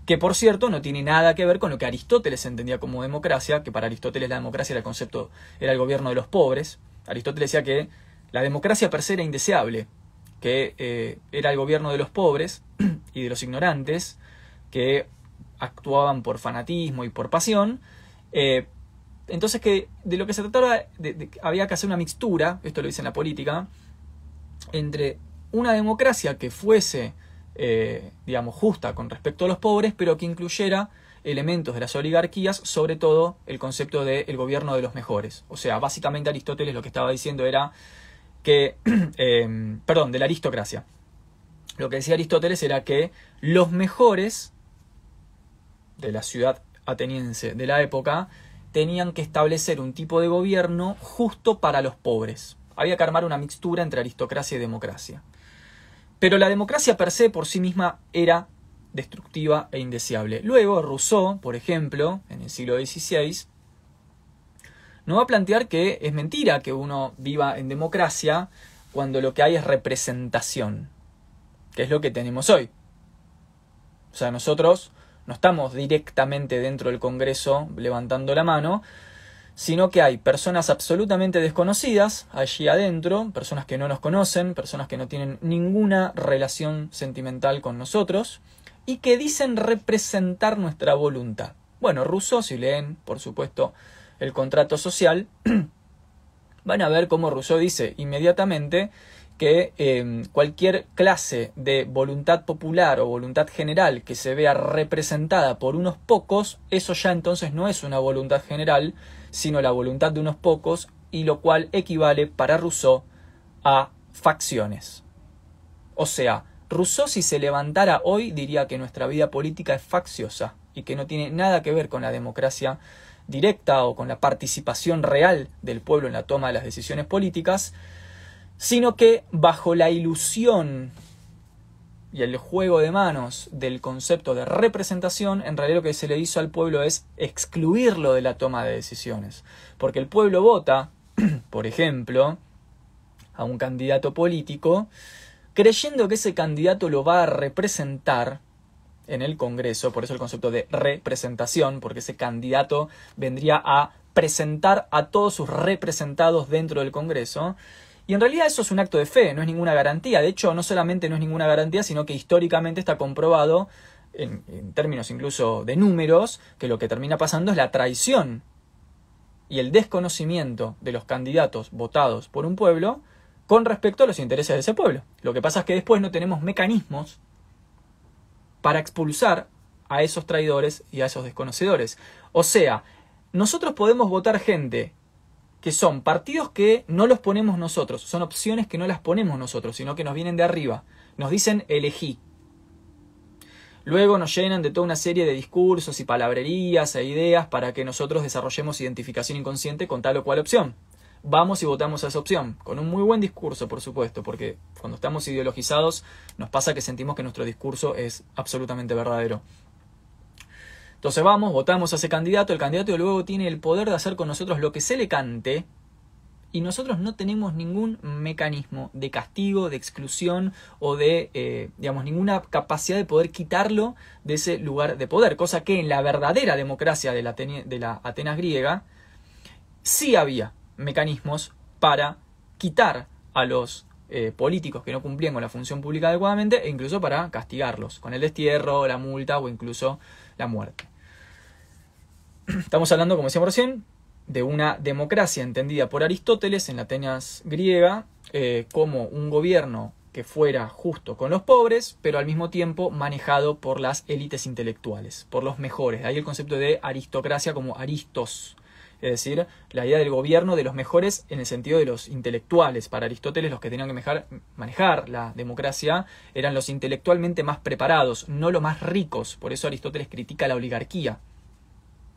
Que 0.06 0.18
por 0.18 0.36
cierto 0.36 0.70
no 0.70 0.82
tiene 0.82 1.04
nada 1.04 1.36
que 1.36 1.46
ver 1.46 1.60
con 1.60 1.70
lo 1.70 1.78
que 1.78 1.86
Aristóteles 1.86 2.46
entendía 2.46 2.80
como 2.80 3.02
democracia, 3.02 3.64
que 3.64 3.72
para 3.72 3.88
Aristóteles 3.88 4.30
la 4.30 4.36
democracia 4.36 4.74
era 4.74 4.80
el 4.80 4.84
concepto, 4.84 5.30
era 5.60 5.72
el 5.72 5.78
gobierno 5.78 6.10
de 6.10 6.16
los 6.16 6.28
pobres. 6.28 6.80
Aristóteles 7.08 7.52
decía 7.52 7.64
que 7.64 7.90
la 8.32 8.42
democracia 8.42 8.90
per 8.90 9.02
se 9.02 9.14
era 9.14 9.24
indeseable, 9.24 9.88
que 10.42 10.76
eh, 10.78 11.20
era 11.32 11.52
el 11.52 11.58
gobierno 11.58 11.92
de 11.92 11.98
los 11.98 12.10
pobres 12.10 12.64
y 13.14 13.24
de 13.24 13.30
los 13.30 13.42
ignorantes, 13.44 14.18
que 14.72 15.08
actuaban 15.60 16.22
por 16.22 16.38
fanatismo 16.38 17.04
y 17.04 17.10
por 17.10 17.30
pasión, 17.30 17.80
eh, 18.32 18.68
entonces 19.28 19.62
que 19.62 19.88
de 20.04 20.18
lo 20.18 20.26
que 20.28 20.34
se 20.34 20.42
trataba, 20.42 20.84
de, 20.98 21.30
había 21.42 21.68
que 21.68 21.74
hacer 21.74 21.88
una 21.88 21.98
mixtura, 21.98 22.60
esto 22.64 22.82
lo 22.82 22.88
dice 22.88 23.02
en 23.02 23.06
la 23.06 23.14
política, 23.14 23.68
entre 24.72 25.18
una 25.52 25.74
democracia 25.74 26.38
que 26.38 26.52
fuese, 26.52 27.14
eh, 27.56 28.12
digamos, 28.26 28.56
justa 28.56 28.94
con 28.94 29.10
respecto 29.10 29.46
a 29.46 29.48
los 29.48 29.58
pobres, 29.58 29.94
pero 29.96 30.18
que 30.18 30.26
incluyera 30.26 30.90
elementos 31.24 31.74
de 31.74 31.82
las 31.82 31.96
oligarquías, 31.96 32.58
sobre 32.64 32.96
todo 32.96 33.38
el 33.48 33.58
concepto 33.58 34.06
del 34.06 34.38
gobierno 34.38 34.76
de 34.76 34.82
los 34.82 34.94
mejores. 34.94 35.44
O 35.50 35.58
sea, 35.58 35.80
básicamente 35.80 36.30
Aristóteles 36.30 36.74
lo 36.74 36.82
que 36.82 36.90
estaba 36.90 37.10
diciendo 37.10 37.46
era 37.46 37.72
que, 38.44 38.78
eh, 39.18 39.78
perdón, 39.86 40.12
de 40.12 40.20
la 40.20 40.26
aristocracia. 40.26 40.86
Lo 41.78 41.90
que 41.90 41.98
decía 41.98 42.14
Aristóteles 42.14 42.62
era 42.64 42.84
que 42.84 43.12
los 43.42 43.72
mejores 43.72 44.54
de 45.98 46.12
la 46.12 46.22
ciudad 46.22 46.62
ateniense 46.86 47.56
de 47.56 47.68
la 47.68 47.82
época 47.82 48.30
tenían 48.76 49.14
que 49.14 49.22
establecer 49.22 49.80
un 49.80 49.94
tipo 49.94 50.20
de 50.20 50.28
gobierno 50.28 50.98
justo 51.00 51.60
para 51.60 51.82
los 51.82 51.96
pobres. 51.96 52.58
Había 52.76 52.98
que 52.98 53.04
armar 53.04 53.24
una 53.24 53.38
mixtura 53.38 53.82
entre 53.82 54.02
aristocracia 54.02 54.58
y 54.58 54.60
democracia. 54.60 55.24
Pero 56.20 56.38
la 56.38 56.50
democracia 56.50 56.98
per 56.98 57.12
se 57.12 57.30
por 57.30 57.46
sí 57.46 57.62
misma 57.62 58.00
era 58.12 58.50
destructiva 58.92 59.70
e 59.72 59.80
indeseable. 59.80 60.42
Luego, 60.44 60.82
Rousseau, 60.82 61.40
por 61.40 61.56
ejemplo, 61.56 62.20
en 62.28 62.42
el 62.42 62.50
siglo 62.50 62.76
XVI, 62.76 63.46
nos 65.06 65.20
va 65.20 65.24
a 65.24 65.28
plantear 65.28 65.70
que 65.70 66.00
es 66.02 66.12
mentira 66.12 66.60
que 66.60 66.74
uno 66.74 67.14
viva 67.18 67.58
en 67.58 67.70
democracia 67.70 68.50
cuando 68.92 69.22
lo 69.22 69.34
que 69.34 69.42
hay 69.42 69.56
es 69.56 69.64
representación, 69.64 70.90
que 71.74 71.84
es 71.84 71.90
lo 71.90 72.02
que 72.02 72.12
tenemos 72.12 72.50
hoy. 72.50 72.70
O 74.12 74.18
sea, 74.18 74.32
nosotros 74.32 74.92
no 75.26 75.34
estamos 75.34 75.74
directamente 75.74 76.60
dentro 76.60 76.90
del 76.90 77.00
Congreso 77.00 77.68
levantando 77.76 78.36
la 78.36 78.44
mano, 78.44 78.84
sino 79.56 79.90
que 79.90 80.02
hay 80.02 80.18
personas 80.18 80.70
absolutamente 80.70 81.40
desconocidas 81.40 82.28
allí 82.34 82.68
adentro, 82.68 83.32
personas 83.34 83.66
que 83.66 83.78
no 83.78 83.88
nos 83.88 84.00
conocen, 84.00 84.54
personas 84.54 84.88
que 84.88 84.98
no 84.98 85.08
tienen 85.08 85.40
ninguna 85.42 86.12
relación 86.16 86.90
sentimental 86.92 87.62
con 87.62 87.78
nosotros 87.78 88.42
y 88.86 88.98
que 88.98 89.18
dicen 89.18 89.56
representar 89.56 90.58
nuestra 90.58 90.94
voluntad. 90.94 91.54
Bueno, 91.80 92.04
Rousseau, 92.04 92.44
si 92.44 92.58
leen, 92.58 92.98
por 93.06 93.20
supuesto, 93.20 93.74
el 94.20 94.34
contrato 94.34 94.78
social, 94.78 95.28
van 96.66 96.82
a 96.82 96.90
ver 96.90 97.08
cómo 97.08 97.30
Rousseau 97.30 97.58
dice 97.58 97.94
inmediatamente 97.98 98.92
que 99.38 99.74
em, 99.78 100.26
cualquier 100.26 100.86
clase 100.96 101.52
de 101.56 101.84
voluntad 101.84 102.46
popular 102.46 103.00
o 103.00 103.06
voluntad 103.06 103.48
general 103.48 104.04
que 104.04 104.16
se 104.16 104.34
vea 104.34 104.54
representada 104.54 105.60
por 105.60 105.76
unos 105.76 105.98
pocos, 105.98 106.60
eso 106.72 106.94
ya 106.94 107.12
entonces 107.12 107.54
no 107.54 107.68
es 107.68 107.84
una 107.84 108.00
voluntad 108.00 108.42
general, 108.42 108.94
sino 109.32 109.62
la 109.62 109.72
voluntad 109.72 110.12
de 110.14 110.22
unos 110.22 110.38
pocos, 110.38 110.88
y 111.12 111.24
lo 111.24 111.42
cual 111.42 111.70
equivale 111.72 112.28
para 112.28 112.58
Rousseau 112.58 113.04
a 113.64 113.90
facciones. 114.12 115.04
O 115.96 116.06
sea, 116.06 116.44
Rousseau 116.70 117.08
si 117.08 117.22
se 117.22 117.40
levantara 117.40 118.02
hoy 118.04 118.32
diría 118.32 118.68
que 118.68 118.78
nuestra 118.78 119.08
vida 119.08 119.32
política 119.32 119.76
es 119.76 119.82
facciosa 119.82 120.56
y 120.74 120.84
que 120.84 120.96
no 120.96 121.08
tiene 121.08 121.30
nada 121.30 121.62
que 121.62 121.72
ver 121.72 121.90
con 121.90 122.02
la 122.02 122.12
democracia 122.12 122.80
directa 123.28 123.86
o 123.86 123.96
con 123.96 124.08
la 124.08 124.20
participación 124.20 125.04
real 125.04 125.50
del 125.62 125.82
pueblo 125.82 126.08
en 126.08 126.14
la 126.14 126.24
toma 126.24 126.48
de 126.48 126.54
las 126.54 126.64
decisiones 126.64 127.06
políticas, 127.06 127.74
sino 128.58 128.96
que 128.96 129.24
bajo 129.32 129.76
la 129.76 129.90
ilusión 129.90 130.92
y 132.16 132.24
el 132.24 132.38
juego 132.38 132.80
de 132.80 132.92
manos 132.92 133.50
del 133.52 133.82
concepto 133.82 134.36
de 134.36 134.46
representación, 134.46 135.42
en 135.46 135.58
realidad 135.58 135.80
lo 135.80 135.84
que 135.84 135.94
se 135.94 136.08
le 136.08 136.18
hizo 136.18 136.40
al 136.40 136.50
pueblo 136.50 136.82
es 136.82 137.06
excluirlo 137.18 138.14
de 138.14 138.22
la 138.22 138.38
toma 138.38 138.64
de 138.64 138.72
decisiones. 138.72 139.44
Porque 139.78 140.00
el 140.00 140.08
pueblo 140.08 140.42
vota, 140.42 140.92
por 141.50 141.68
ejemplo, 141.68 142.38
a 143.34 143.44
un 143.44 143.58
candidato 143.58 144.14
político, 144.14 144.88
creyendo 145.54 146.08
que 146.08 146.16
ese 146.16 146.34
candidato 146.34 146.90
lo 146.90 147.04
va 147.04 147.24
a 147.24 147.26
representar 147.26 148.40
en 149.08 149.22
el 149.22 149.36
Congreso, 149.36 149.92
por 149.92 150.06
eso 150.06 150.14
el 150.14 150.20
concepto 150.20 150.52
de 150.52 150.68
representación, 150.72 151.82
porque 151.82 152.00
ese 152.00 152.16
candidato 152.16 152.88
vendría 153.18 153.62
a 153.64 153.92
presentar 154.14 154.88
a 154.92 155.08
todos 155.08 155.34
sus 155.34 155.50
representados 155.50 156.50
dentro 156.50 156.80
del 156.80 156.92
Congreso, 156.92 157.58
y 158.08 158.14
en 158.14 158.22
realidad 158.22 158.46
eso 158.46 158.62
es 158.62 158.72
un 158.72 158.80
acto 158.80 158.98
de 158.98 159.06
fe, 159.06 159.34
no 159.34 159.42
es 159.42 159.48
ninguna 159.48 159.74
garantía. 159.74 160.22
De 160.22 160.28
hecho, 160.28 160.54
no 160.54 160.62
solamente 160.62 161.10
no 161.10 161.16
es 161.16 161.22
ninguna 161.22 161.48
garantía, 161.48 161.82
sino 161.82 162.06
que 162.06 162.14
históricamente 162.14 162.80
está 162.80 162.98
comprobado, 162.98 163.68
en, 164.14 164.74
términos 164.74 165.10
incluso 165.10 165.66
de 165.66 165.76
números, 165.76 166.40
que 166.60 166.68
lo 166.68 166.78
que 166.78 166.88
termina 166.88 167.18
pasando 167.18 167.52
es 167.52 167.58
la 167.58 167.72
traición 167.72 168.44
y 169.50 169.60
el 169.60 169.72
desconocimiento 169.72 170.76
de 170.82 170.92
los 170.92 171.06
candidatos 171.06 171.72
votados 171.72 172.30
por 172.30 172.46
un 172.46 172.56
pueblo 172.56 173.02
con 173.48 173.66
respecto 173.66 174.04
a 174.04 174.08
los 174.08 174.20
intereses 174.20 174.56
de 174.56 174.60
ese 174.60 174.74
pueblo. 174.74 175.04
Lo 175.22 175.34
que 175.34 175.42
pasa 175.42 175.60
es 175.60 175.66
que 175.66 175.74
después 175.74 176.02
no 176.02 176.12
tenemos 176.12 176.42
mecanismos 176.42 177.20
para 178.62 178.80
expulsar 178.80 179.48
a 179.90 180.02
esos 180.04 180.26
traidores 180.26 180.84
y 180.92 181.02
a 181.02 181.08
esos 181.08 181.24
desconocedores. 181.24 181.98
O 182.32 182.44
sea, 182.44 182.84
nosotros 183.34 183.74
podemos 183.74 184.10
votar 184.10 184.40
gente 184.40 184.94
que 185.66 185.72
son 185.72 186.02
partidos 186.02 186.52
que 186.52 186.86
no 186.88 187.08
los 187.08 187.18
ponemos 187.18 187.58
nosotros, 187.58 188.04
son 188.04 188.22
opciones 188.22 188.68
que 188.68 188.78
no 188.78 188.86
las 188.86 189.00
ponemos 189.00 189.40
nosotros, 189.40 189.76
sino 189.76 189.96
que 189.96 190.04
nos 190.04 190.14
vienen 190.14 190.38
de 190.38 190.44
arriba. 190.44 190.84
Nos 191.18 191.32
dicen 191.32 191.66
elegí. 191.68 192.20
Luego 193.84 194.20
nos 194.20 194.36
llenan 194.36 194.62
de 194.62 194.70
toda 194.70 194.86
una 194.86 194.96
serie 194.96 195.26
de 195.26 195.34
discursos 195.34 196.00
y 196.00 196.04
palabrerías 196.04 196.96
e 196.96 197.04
ideas 197.06 197.48
para 197.48 197.74
que 197.74 197.84
nosotros 197.84 198.22
desarrollemos 198.22 198.80
identificación 198.80 199.40
inconsciente 199.40 199.88
con 199.88 200.04
tal 200.04 200.18
o 200.18 200.24
cual 200.24 200.38
opción. 200.38 200.76
Vamos 201.24 201.64
y 201.64 201.66
votamos 201.66 202.04
esa 202.04 202.20
opción, 202.20 202.60
con 202.64 202.78
un 202.78 202.88
muy 202.88 203.02
buen 203.02 203.20
discurso, 203.20 203.68
por 203.68 203.82
supuesto, 203.82 204.22
porque 204.22 204.60
cuando 204.80 204.98
estamos 204.98 205.28
ideologizados 205.28 206.04
nos 206.38 206.52
pasa 206.52 206.76
que 206.76 206.82
sentimos 206.82 207.16
que 207.16 207.24
nuestro 207.24 207.44
discurso 207.44 207.96
es 207.96 208.24
absolutamente 208.36 208.94
verdadero. 208.94 209.42
Entonces 211.06 211.24
vamos, 211.24 211.54
votamos 211.54 211.94
a 211.94 211.98
ese 211.98 212.10
candidato, 212.10 212.52
el 212.52 212.58
candidato 212.58 212.98
luego 212.98 213.24
tiene 213.26 213.48
el 213.48 213.60
poder 213.60 213.88
de 213.88 213.94
hacer 213.94 214.16
con 214.16 214.28
nosotros 214.28 214.60
lo 214.60 214.72
que 214.72 214.82
se 214.82 214.98
le 214.98 215.08
cante 215.08 215.64
y 216.52 216.62
nosotros 216.62 216.98
no 216.98 217.14
tenemos 217.14 217.54
ningún 217.54 218.00
mecanismo 218.02 218.90
de 218.94 219.12
castigo, 219.12 219.70
de 219.70 219.76
exclusión 219.76 220.52
o 220.80 220.96
de, 220.96 221.30
eh, 221.36 221.70
digamos, 221.78 222.06
ninguna 222.06 222.42
capacidad 222.42 222.98
de 222.98 223.06
poder 223.06 223.30
quitarlo 223.30 223.94
de 224.24 224.34
ese 224.34 224.58
lugar 224.58 224.98
de 224.98 225.08
poder, 225.08 225.36
cosa 225.36 225.64
que 225.64 225.80
en 225.80 225.90
la 225.90 226.02
verdadera 226.02 226.56
democracia 226.56 227.14
de 227.14 227.22
la, 227.22 227.34
de 227.34 227.78
la 227.80 228.02
Atenas 228.02 228.36
griega 228.36 228.82
sí 229.84 230.16
había 230.16 230.54
mecanismos 230.76 231.54
para 231.80 232.18
quitar 232.58 233.06
a 233.36 233.46
los 233.46 233.86
eh, 234.10 234.32
políticos 234.36 234.82
que 234.82 234.92
no 234.92 235.04
cumplían 235.04 235.36
con 235.36 235.44
la 235.44 235.50
función 235.50 235.82
pública 235.82 236.10
adecuadamente 236.10 236.66
e 236.66 236.70
incluso 236.70 237.00
para 237.00 237.30
castigarlos 237.30 238.00
con 238.00 238.16
el 238.16 238.22
destierro, 238.22 238.88
la 238.88 238.98
multa 238.98 239.38
o 239.38 239.50
incluso 239.50 240.00
la 240.40 240.48
muerte. 240.48 240.95
Estamos 242.48 242.92
hablando, 242.92 243.16
como 243.16 243.28
decíamos 243.28 243.48
recién, 243.48 243.84
de 244.28 244.44
una 244.44 244.78
democracia 244.78 245.42
entendida 245.42 245.90
por 245.90 246.04
Aristóteles 246.04 246.70
en 246.70 246.76
la 246.76 246.84
Atenas 246.84 247.42
griega 247.44 248.06
eh, 248.34 248.68
como 248.72 249.06
un 249.06 249.32
gobierno 249.32 249.94
que 250.14 250.24
fuera 250.24 250.70
justo 250.70 251.18
con 251.18 251.32
los 251.32 251.42
pobres, 251.42 251.98
pero 252.04 252.20
al 252.20 252.28
mismo 252.28 252.52
tiempo 252.52 252.92
manejado 252.92 253.58
por 253.58 253.80
las 253.80 254.04
élites 254.08 254.46
intelectuales, 254.46 255.26
por 255.32 255.44
los 255.44 255.58
mejores. 255.58 256.02
De 256.02 256.08
ahí 256.08 256.18
el 256.18 256.24
concepto 256.24 256.56
de 256.56 256.80
aristocracia 256.84 257.56
como 257.56 257.78
aristos, 257.78 258.56
es 259.02 259.10
decir, 259.10 259.48
la 259.72 259.86
idea 259.88 259.98
del 259.98 260.12
gobierno 260.12 260.56
de 260.56 260.64
los 260.64 260.76
mejores 260.76 261.26
en 261.30 261.40
el 261.40 261.48
sentido 261.48 261.80
de 261.80 261.86
los 261.86 262.08
intelectuales. 262.08 262.90
Para 262.90 263.08
Aristóteles 263.08 263.50
los 263.50 263.60
que 263.60 263.72
tenían 263.72 263.88
que 263.88 264.24
manejar 264.56 265.10
la 265.10 265.34
democracia 265.36 266.06
eran 266.36 266.54
los 266.54 266.70
intelectualmente 266.70 267.42
más 267.42 267.58
preparados, 267.58 268.30
no 268.30 268.52
los 268.52 268.62
más 268.62 268.82
ricos. 268.82 269.36
Por 269.36 269.52
eso 269.52 269.68
Aristóteles 269.68 270.08
critica 270.08 270.48
la 270.48 270.56
oligarquía. 270.56 271.20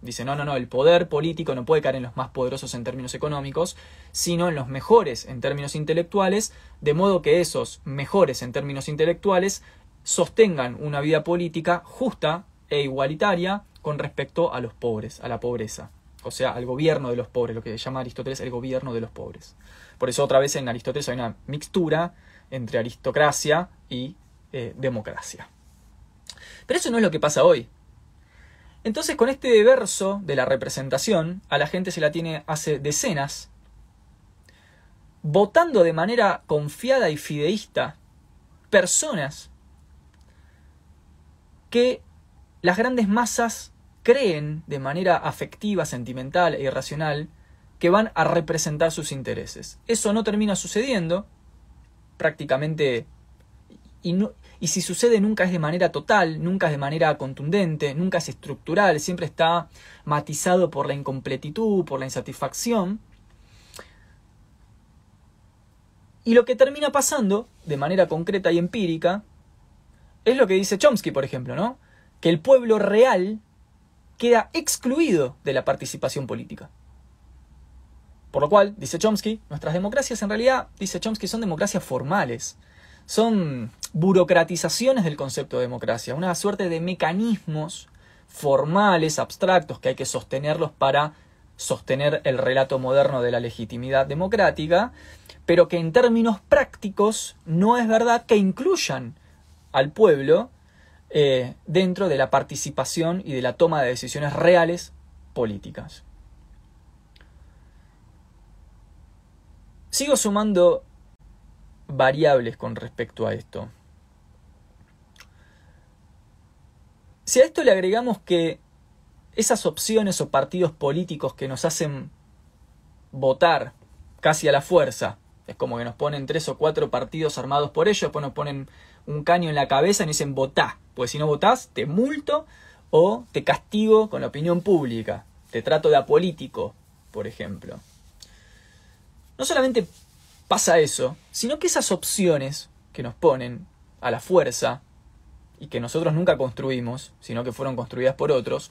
Dice, 0.01 0.25
no, 0.25 0.37
no, 0.37 0.45
no, 0.45 0.57
el 0.57 0.69
poder 0.69 1.09
político 1.09 1.55
no 1.55 1.65
puede 1.65 1.83
caer 1.83 1.97
en 1.97 2.05
los 2.05 2.17
más 2.17 2.29
poderosos 2.29 2.75
en 2.75 2.85
términos 2.85 3.15
económicos, 3.15 3.77
sino 4.13 4.49
en 4.49 4.55
los 4.55 4.69
mejores 4.69 5.27
en 5.27 5.41
términos 5.41 5.75
intelectuales, 5.75 6.53
de 6.81 6.95
modo 6.95 7.21
que 7.21 7.41
esos 7.41 7.81
mejores 7.85 8.43
en 8.43 8.53
términos 8.53 8.89
intelectuales 8.89 9.63
sostengan 10.05 10.77
una 10.81 11.01
vida 11.01 11.25
política 11.25 11.83
justa 11.85 12.45
e 12.71 12.83
igualitaria 12.83 13.65
con 13.83 13.99
respecto 13.99 14.53
a 14.55 14.61
los 14.61 14.73
pobres, 14.73 15.21
a 15.21 15.29
la 15.29 15.41
pobreza. 15.41 15.91
O 16.23 16.31
sea, 16.31 16.53
al 16.53 16.67
gobierno 16.67 17.11
de 17.11 17.17
los 17.17 17.29
pobres, 17.29 17.57
lo 17.57 17.63
que 17.63 17.77
llama 17.77 18.01
Aristóteles 18.01 18.41
el 18.41 18.51
gobierno 18.51 18.95
de 18.95 19.01
los 19.01 19.11
pobres. 19.11 19.57
Por 19.99 20.09
eso 20.09 20.25
otra 20.25 20.39
vez 20.39 20.55
en 20.57 20.69
Aristóteles 20.69 21.09
hay 21.09 21.15
una 21.15 21.37
mixtura 21.47 22.15
entre 22.51 22.79
aristocracia 22.79 23.69
y 23.89 24.17
eh, 24.53 24.75
democracia. 24.77 25.49
Pero 26.67 26.79
eso 26.79 26.91
no 26.91 26.99
es 26.99 27.03
lo 27.03 27.11
que 27.11 27.21
pasa 27.21 27.45
hoy. 27.45 27.69
Entonces, 28.89 29.17
con 29.17 29.29
este 29.29 29.63
verso 29.65 30.23
de 30.25 30.35
la 30.35 30.47
representación, 30.47 31.43
a 31.51 31.59
la 31.59 31.67
gente 31.67 31.91
se 31.91 32.01
la 32.01 32.11
tiene 32.11 32.43
hace 32.47 32.79
decenas, 32.79 33.51
votando 35.21 35.83
de 35.83 35.93
manera 35.93 36.43
confiada 36.47 37.11
y 37.11 37.19
fideísta 37.19 37.97
personas 38.71 39.51
que 41.69 42.01
las 42.63 42.79
grandes 42.79 43.09
masas 43.09 43.75
creen 44.05 44.63
de 44.67 44.79
manera 44.79 45.19
afectiva, 45.19 45.85
sentimental 45.85 46.55
e 46.55 46.63
irracional 46.63 47.29
que 47.79 47.91
van 47.91 48.11
a 48.15 48.25
representar 48.25 48.91
sus 48.91 49.13
intereses. 49.13 49.79
Eso 49.87 50.15
no 50.15 50.25
termina 50.25 50.57
sucediendo, 50.57 51.27
prácticamente, 52.17 53.05
y, 54.01 54.15
no, 54.15 54.33
y 54.61 54.69
si 54.69 54.81
sucede 54.81 55.21
nunca 55.21 55.45
es 55.45 55.53
de 55.53 55.59
manera 55.59 55.93
total, 55.93 56.43
nunca 56.43 56.67
es 56.67 56.73
de 56.73 56.79
manera 56.79 57.17
contundente, 57.17 57.95
nunca 57.95 58.19
es 58.19 58.29
estructural, 58.29 58.99
siempre 58.99 59.27
está 59.27 59.69
matizado 60.05 60.71
por 60.71 60.89
la 60.89 60.95
incompletitud, 60.95 61.85
por 61.85 62.01
la 62.01 62.07
insatisfacción. 62.07 62.99
Y 66.25 66.35
lo 66.35 66.45
que 66.45 66.57
termina 66.57 66.91
pasando, 66.91 67.49
de 67.67 67.77
manera 67.77 68.09
concreta 68.09 68.51
y 68.51 68.59
empírica, 68.59 69.23
es 70.25 70.37
lo 70.37 70.47
que 70.47 70.55
dice 70.55 70.77
Chomsky, 70.77 71.13
por 71.13 71.25
ejemplo, 71.25 71.55
¿no? 71.55 71.79
Que 72.21 72.29
el 72.29 72.41
pueblo 72.41 72.81
real 72.81 73.39
queda 74.19 74.51
excluido 74.53 75.37
de 75.45 75.53
la 75.53 75.65
participación 75.65 76.27
política. 76.27 76.69
Por 78.33 78.43
lo 78.43 78.51
cual, 78.51 78.75
dice 78.77 78.99
Chomsky, 78.99 79.41
nuestras 79.49 79.73
democracias 79.73 80.21
en 80.21 80.29
realidad, 80.29 80.69
dice 80.81 80.99
Chomsky, 80.99 81.29
son 81.29 81.41
democracias 81.41 81.85
formales 81.85 82.59
son 83.09 83.71
burocratizaciones 83.95 85.03
del 85.03 85.17
concepto 85.17 85.57
de 85.57 85.63
democracia, 85.63 86.15
una 86.15 86.35
suerte 86.35 86.69
de 86.69 86.79
mecanismos 86.79 87.89
formales, 88.27 89.19
abstractos, 89.19 89.81
que 89.81 89.89
hay 89.89 89.95
que 89.95 90.05
sostenerlos 90.05 90.73
para 90.73 91.15
sostener 91.57 92.21
el 92.25 92.37
relato 92.37 92.79
moderno 92.79 93.23
de 93.23 93.31
la 93.31 93.41
legitimidad 93.41 94.05
democrática, 94.05 94.93
pero 95.47 95.69
que 95.69 95.79
en 95.79 95.93
términos 95.93 96.39
prácticos 96.51 97.35
no 97.47 97.79
es 97.79 97.89
verdad 97.89 98.27
que 98.27 98.37
incluyan 98.37 99.15
al 99.73 99.91
pueblo 99.91 100.51
eh, 101.09 101.55
dentro 101.67 102.11
de 102.11 102.19
la 102.19 102.29
participación 102.29 103.23
y 103.25 103.33
de 103.33 103.41
la 103.41 103.55
toma 103.55 103.81
de 103.81 103.89
decisiones 103.89 104.35
reales 104.35 104.93
políticas. 105.33 106.05
sigo 109.91 110.19
sumando 110.19 110.85
variables 111.89 112.57
con 112.57 112.77
respecto 112.77 113.27
a 113.27 113.35
esto. 113.35 113.69
Si 117.25 117.41
a 117.41 117.45
esto 117.45 117.65
le 117.65 117.73
agregamos 117.73 118.19
que 118.21 118.61
esas 119.35 119.67
opciones 119.67 120.21
o 120.21 120.31
partidos 120.31 120.73
políticos 120.73 121.35
que 121.35 121.49
nos 121.49 121.65
hacen 121.65 122.11
votar 123.13 123.73
casi 124.21 124.49
a 124.49 124.53
la 124.53 124.63
fuerza, 124.63 125.19
es 125.47 125.57
como 125.57 125.79
que 125.79 125.85
nos 125.85 125.95
ponen 125.95 126.27
tres 126.27 126.49
o 126.49 126.59
cuatro 126.59 126.91
partidos 126.91 127.39
armados 127.39 127.71
por 127.71 127.89
ellos, 127.89 128.03
después 128.03 128.23
nos 128.23 128.33
ponen 128.33 128.69
un 129.07 129.25
caño 129.25 129.49
en 129.49 129.55
la 129.55 129.69
cabeza 129.69 130.03
y 130.03 130.07
nos 130.07 130.17
dicen 130.17 130.35
votá, 130.35 130.79
pues 130.95 131.11
si 131.11 131.19
no 131.19 131.27
votás 131.27 131.69
te 131.73 131.87
multo 131.87 132.47
o 132.91 133.25
te 133.33 133.45
castigo 133.45 134.11
con 134.11 134.21
la 134.21 134.29
opinión 134.29 134.61
pública, 134.61 135.25
te 135.51 135.63
trato 135.63 135.89
de 135.89 135.97
apolítico, 135.97 136.75
por 137.11 137.27
ejemplo. 137.27 137.79
No 139.39 139.45
solamente 139.45 139.87
pasa 140.49 140.79
eso, 140.79 141.17
sino 141.31 141.59
que 141.59 141.67
esas 141.67 141.93
opciones 141.93 142.71
que 142.93 143.03
nos 143.03 143.15
ponen 143.15 143.67
a 144.01 144.11
la 144.11 144.19
fuerza 144.19 144.83
y 145.61 145.69
que 145.69 145.81
nosotros 145.81 146.15
nunca 146.15 146.39
construimos, 146.39 147.13
sino 147.21 147.45
que 147.45 147.53
fueron 147.53 147.77
construidas 147.77 148.15
por 148.15 148.33
otros, 148.33 148.71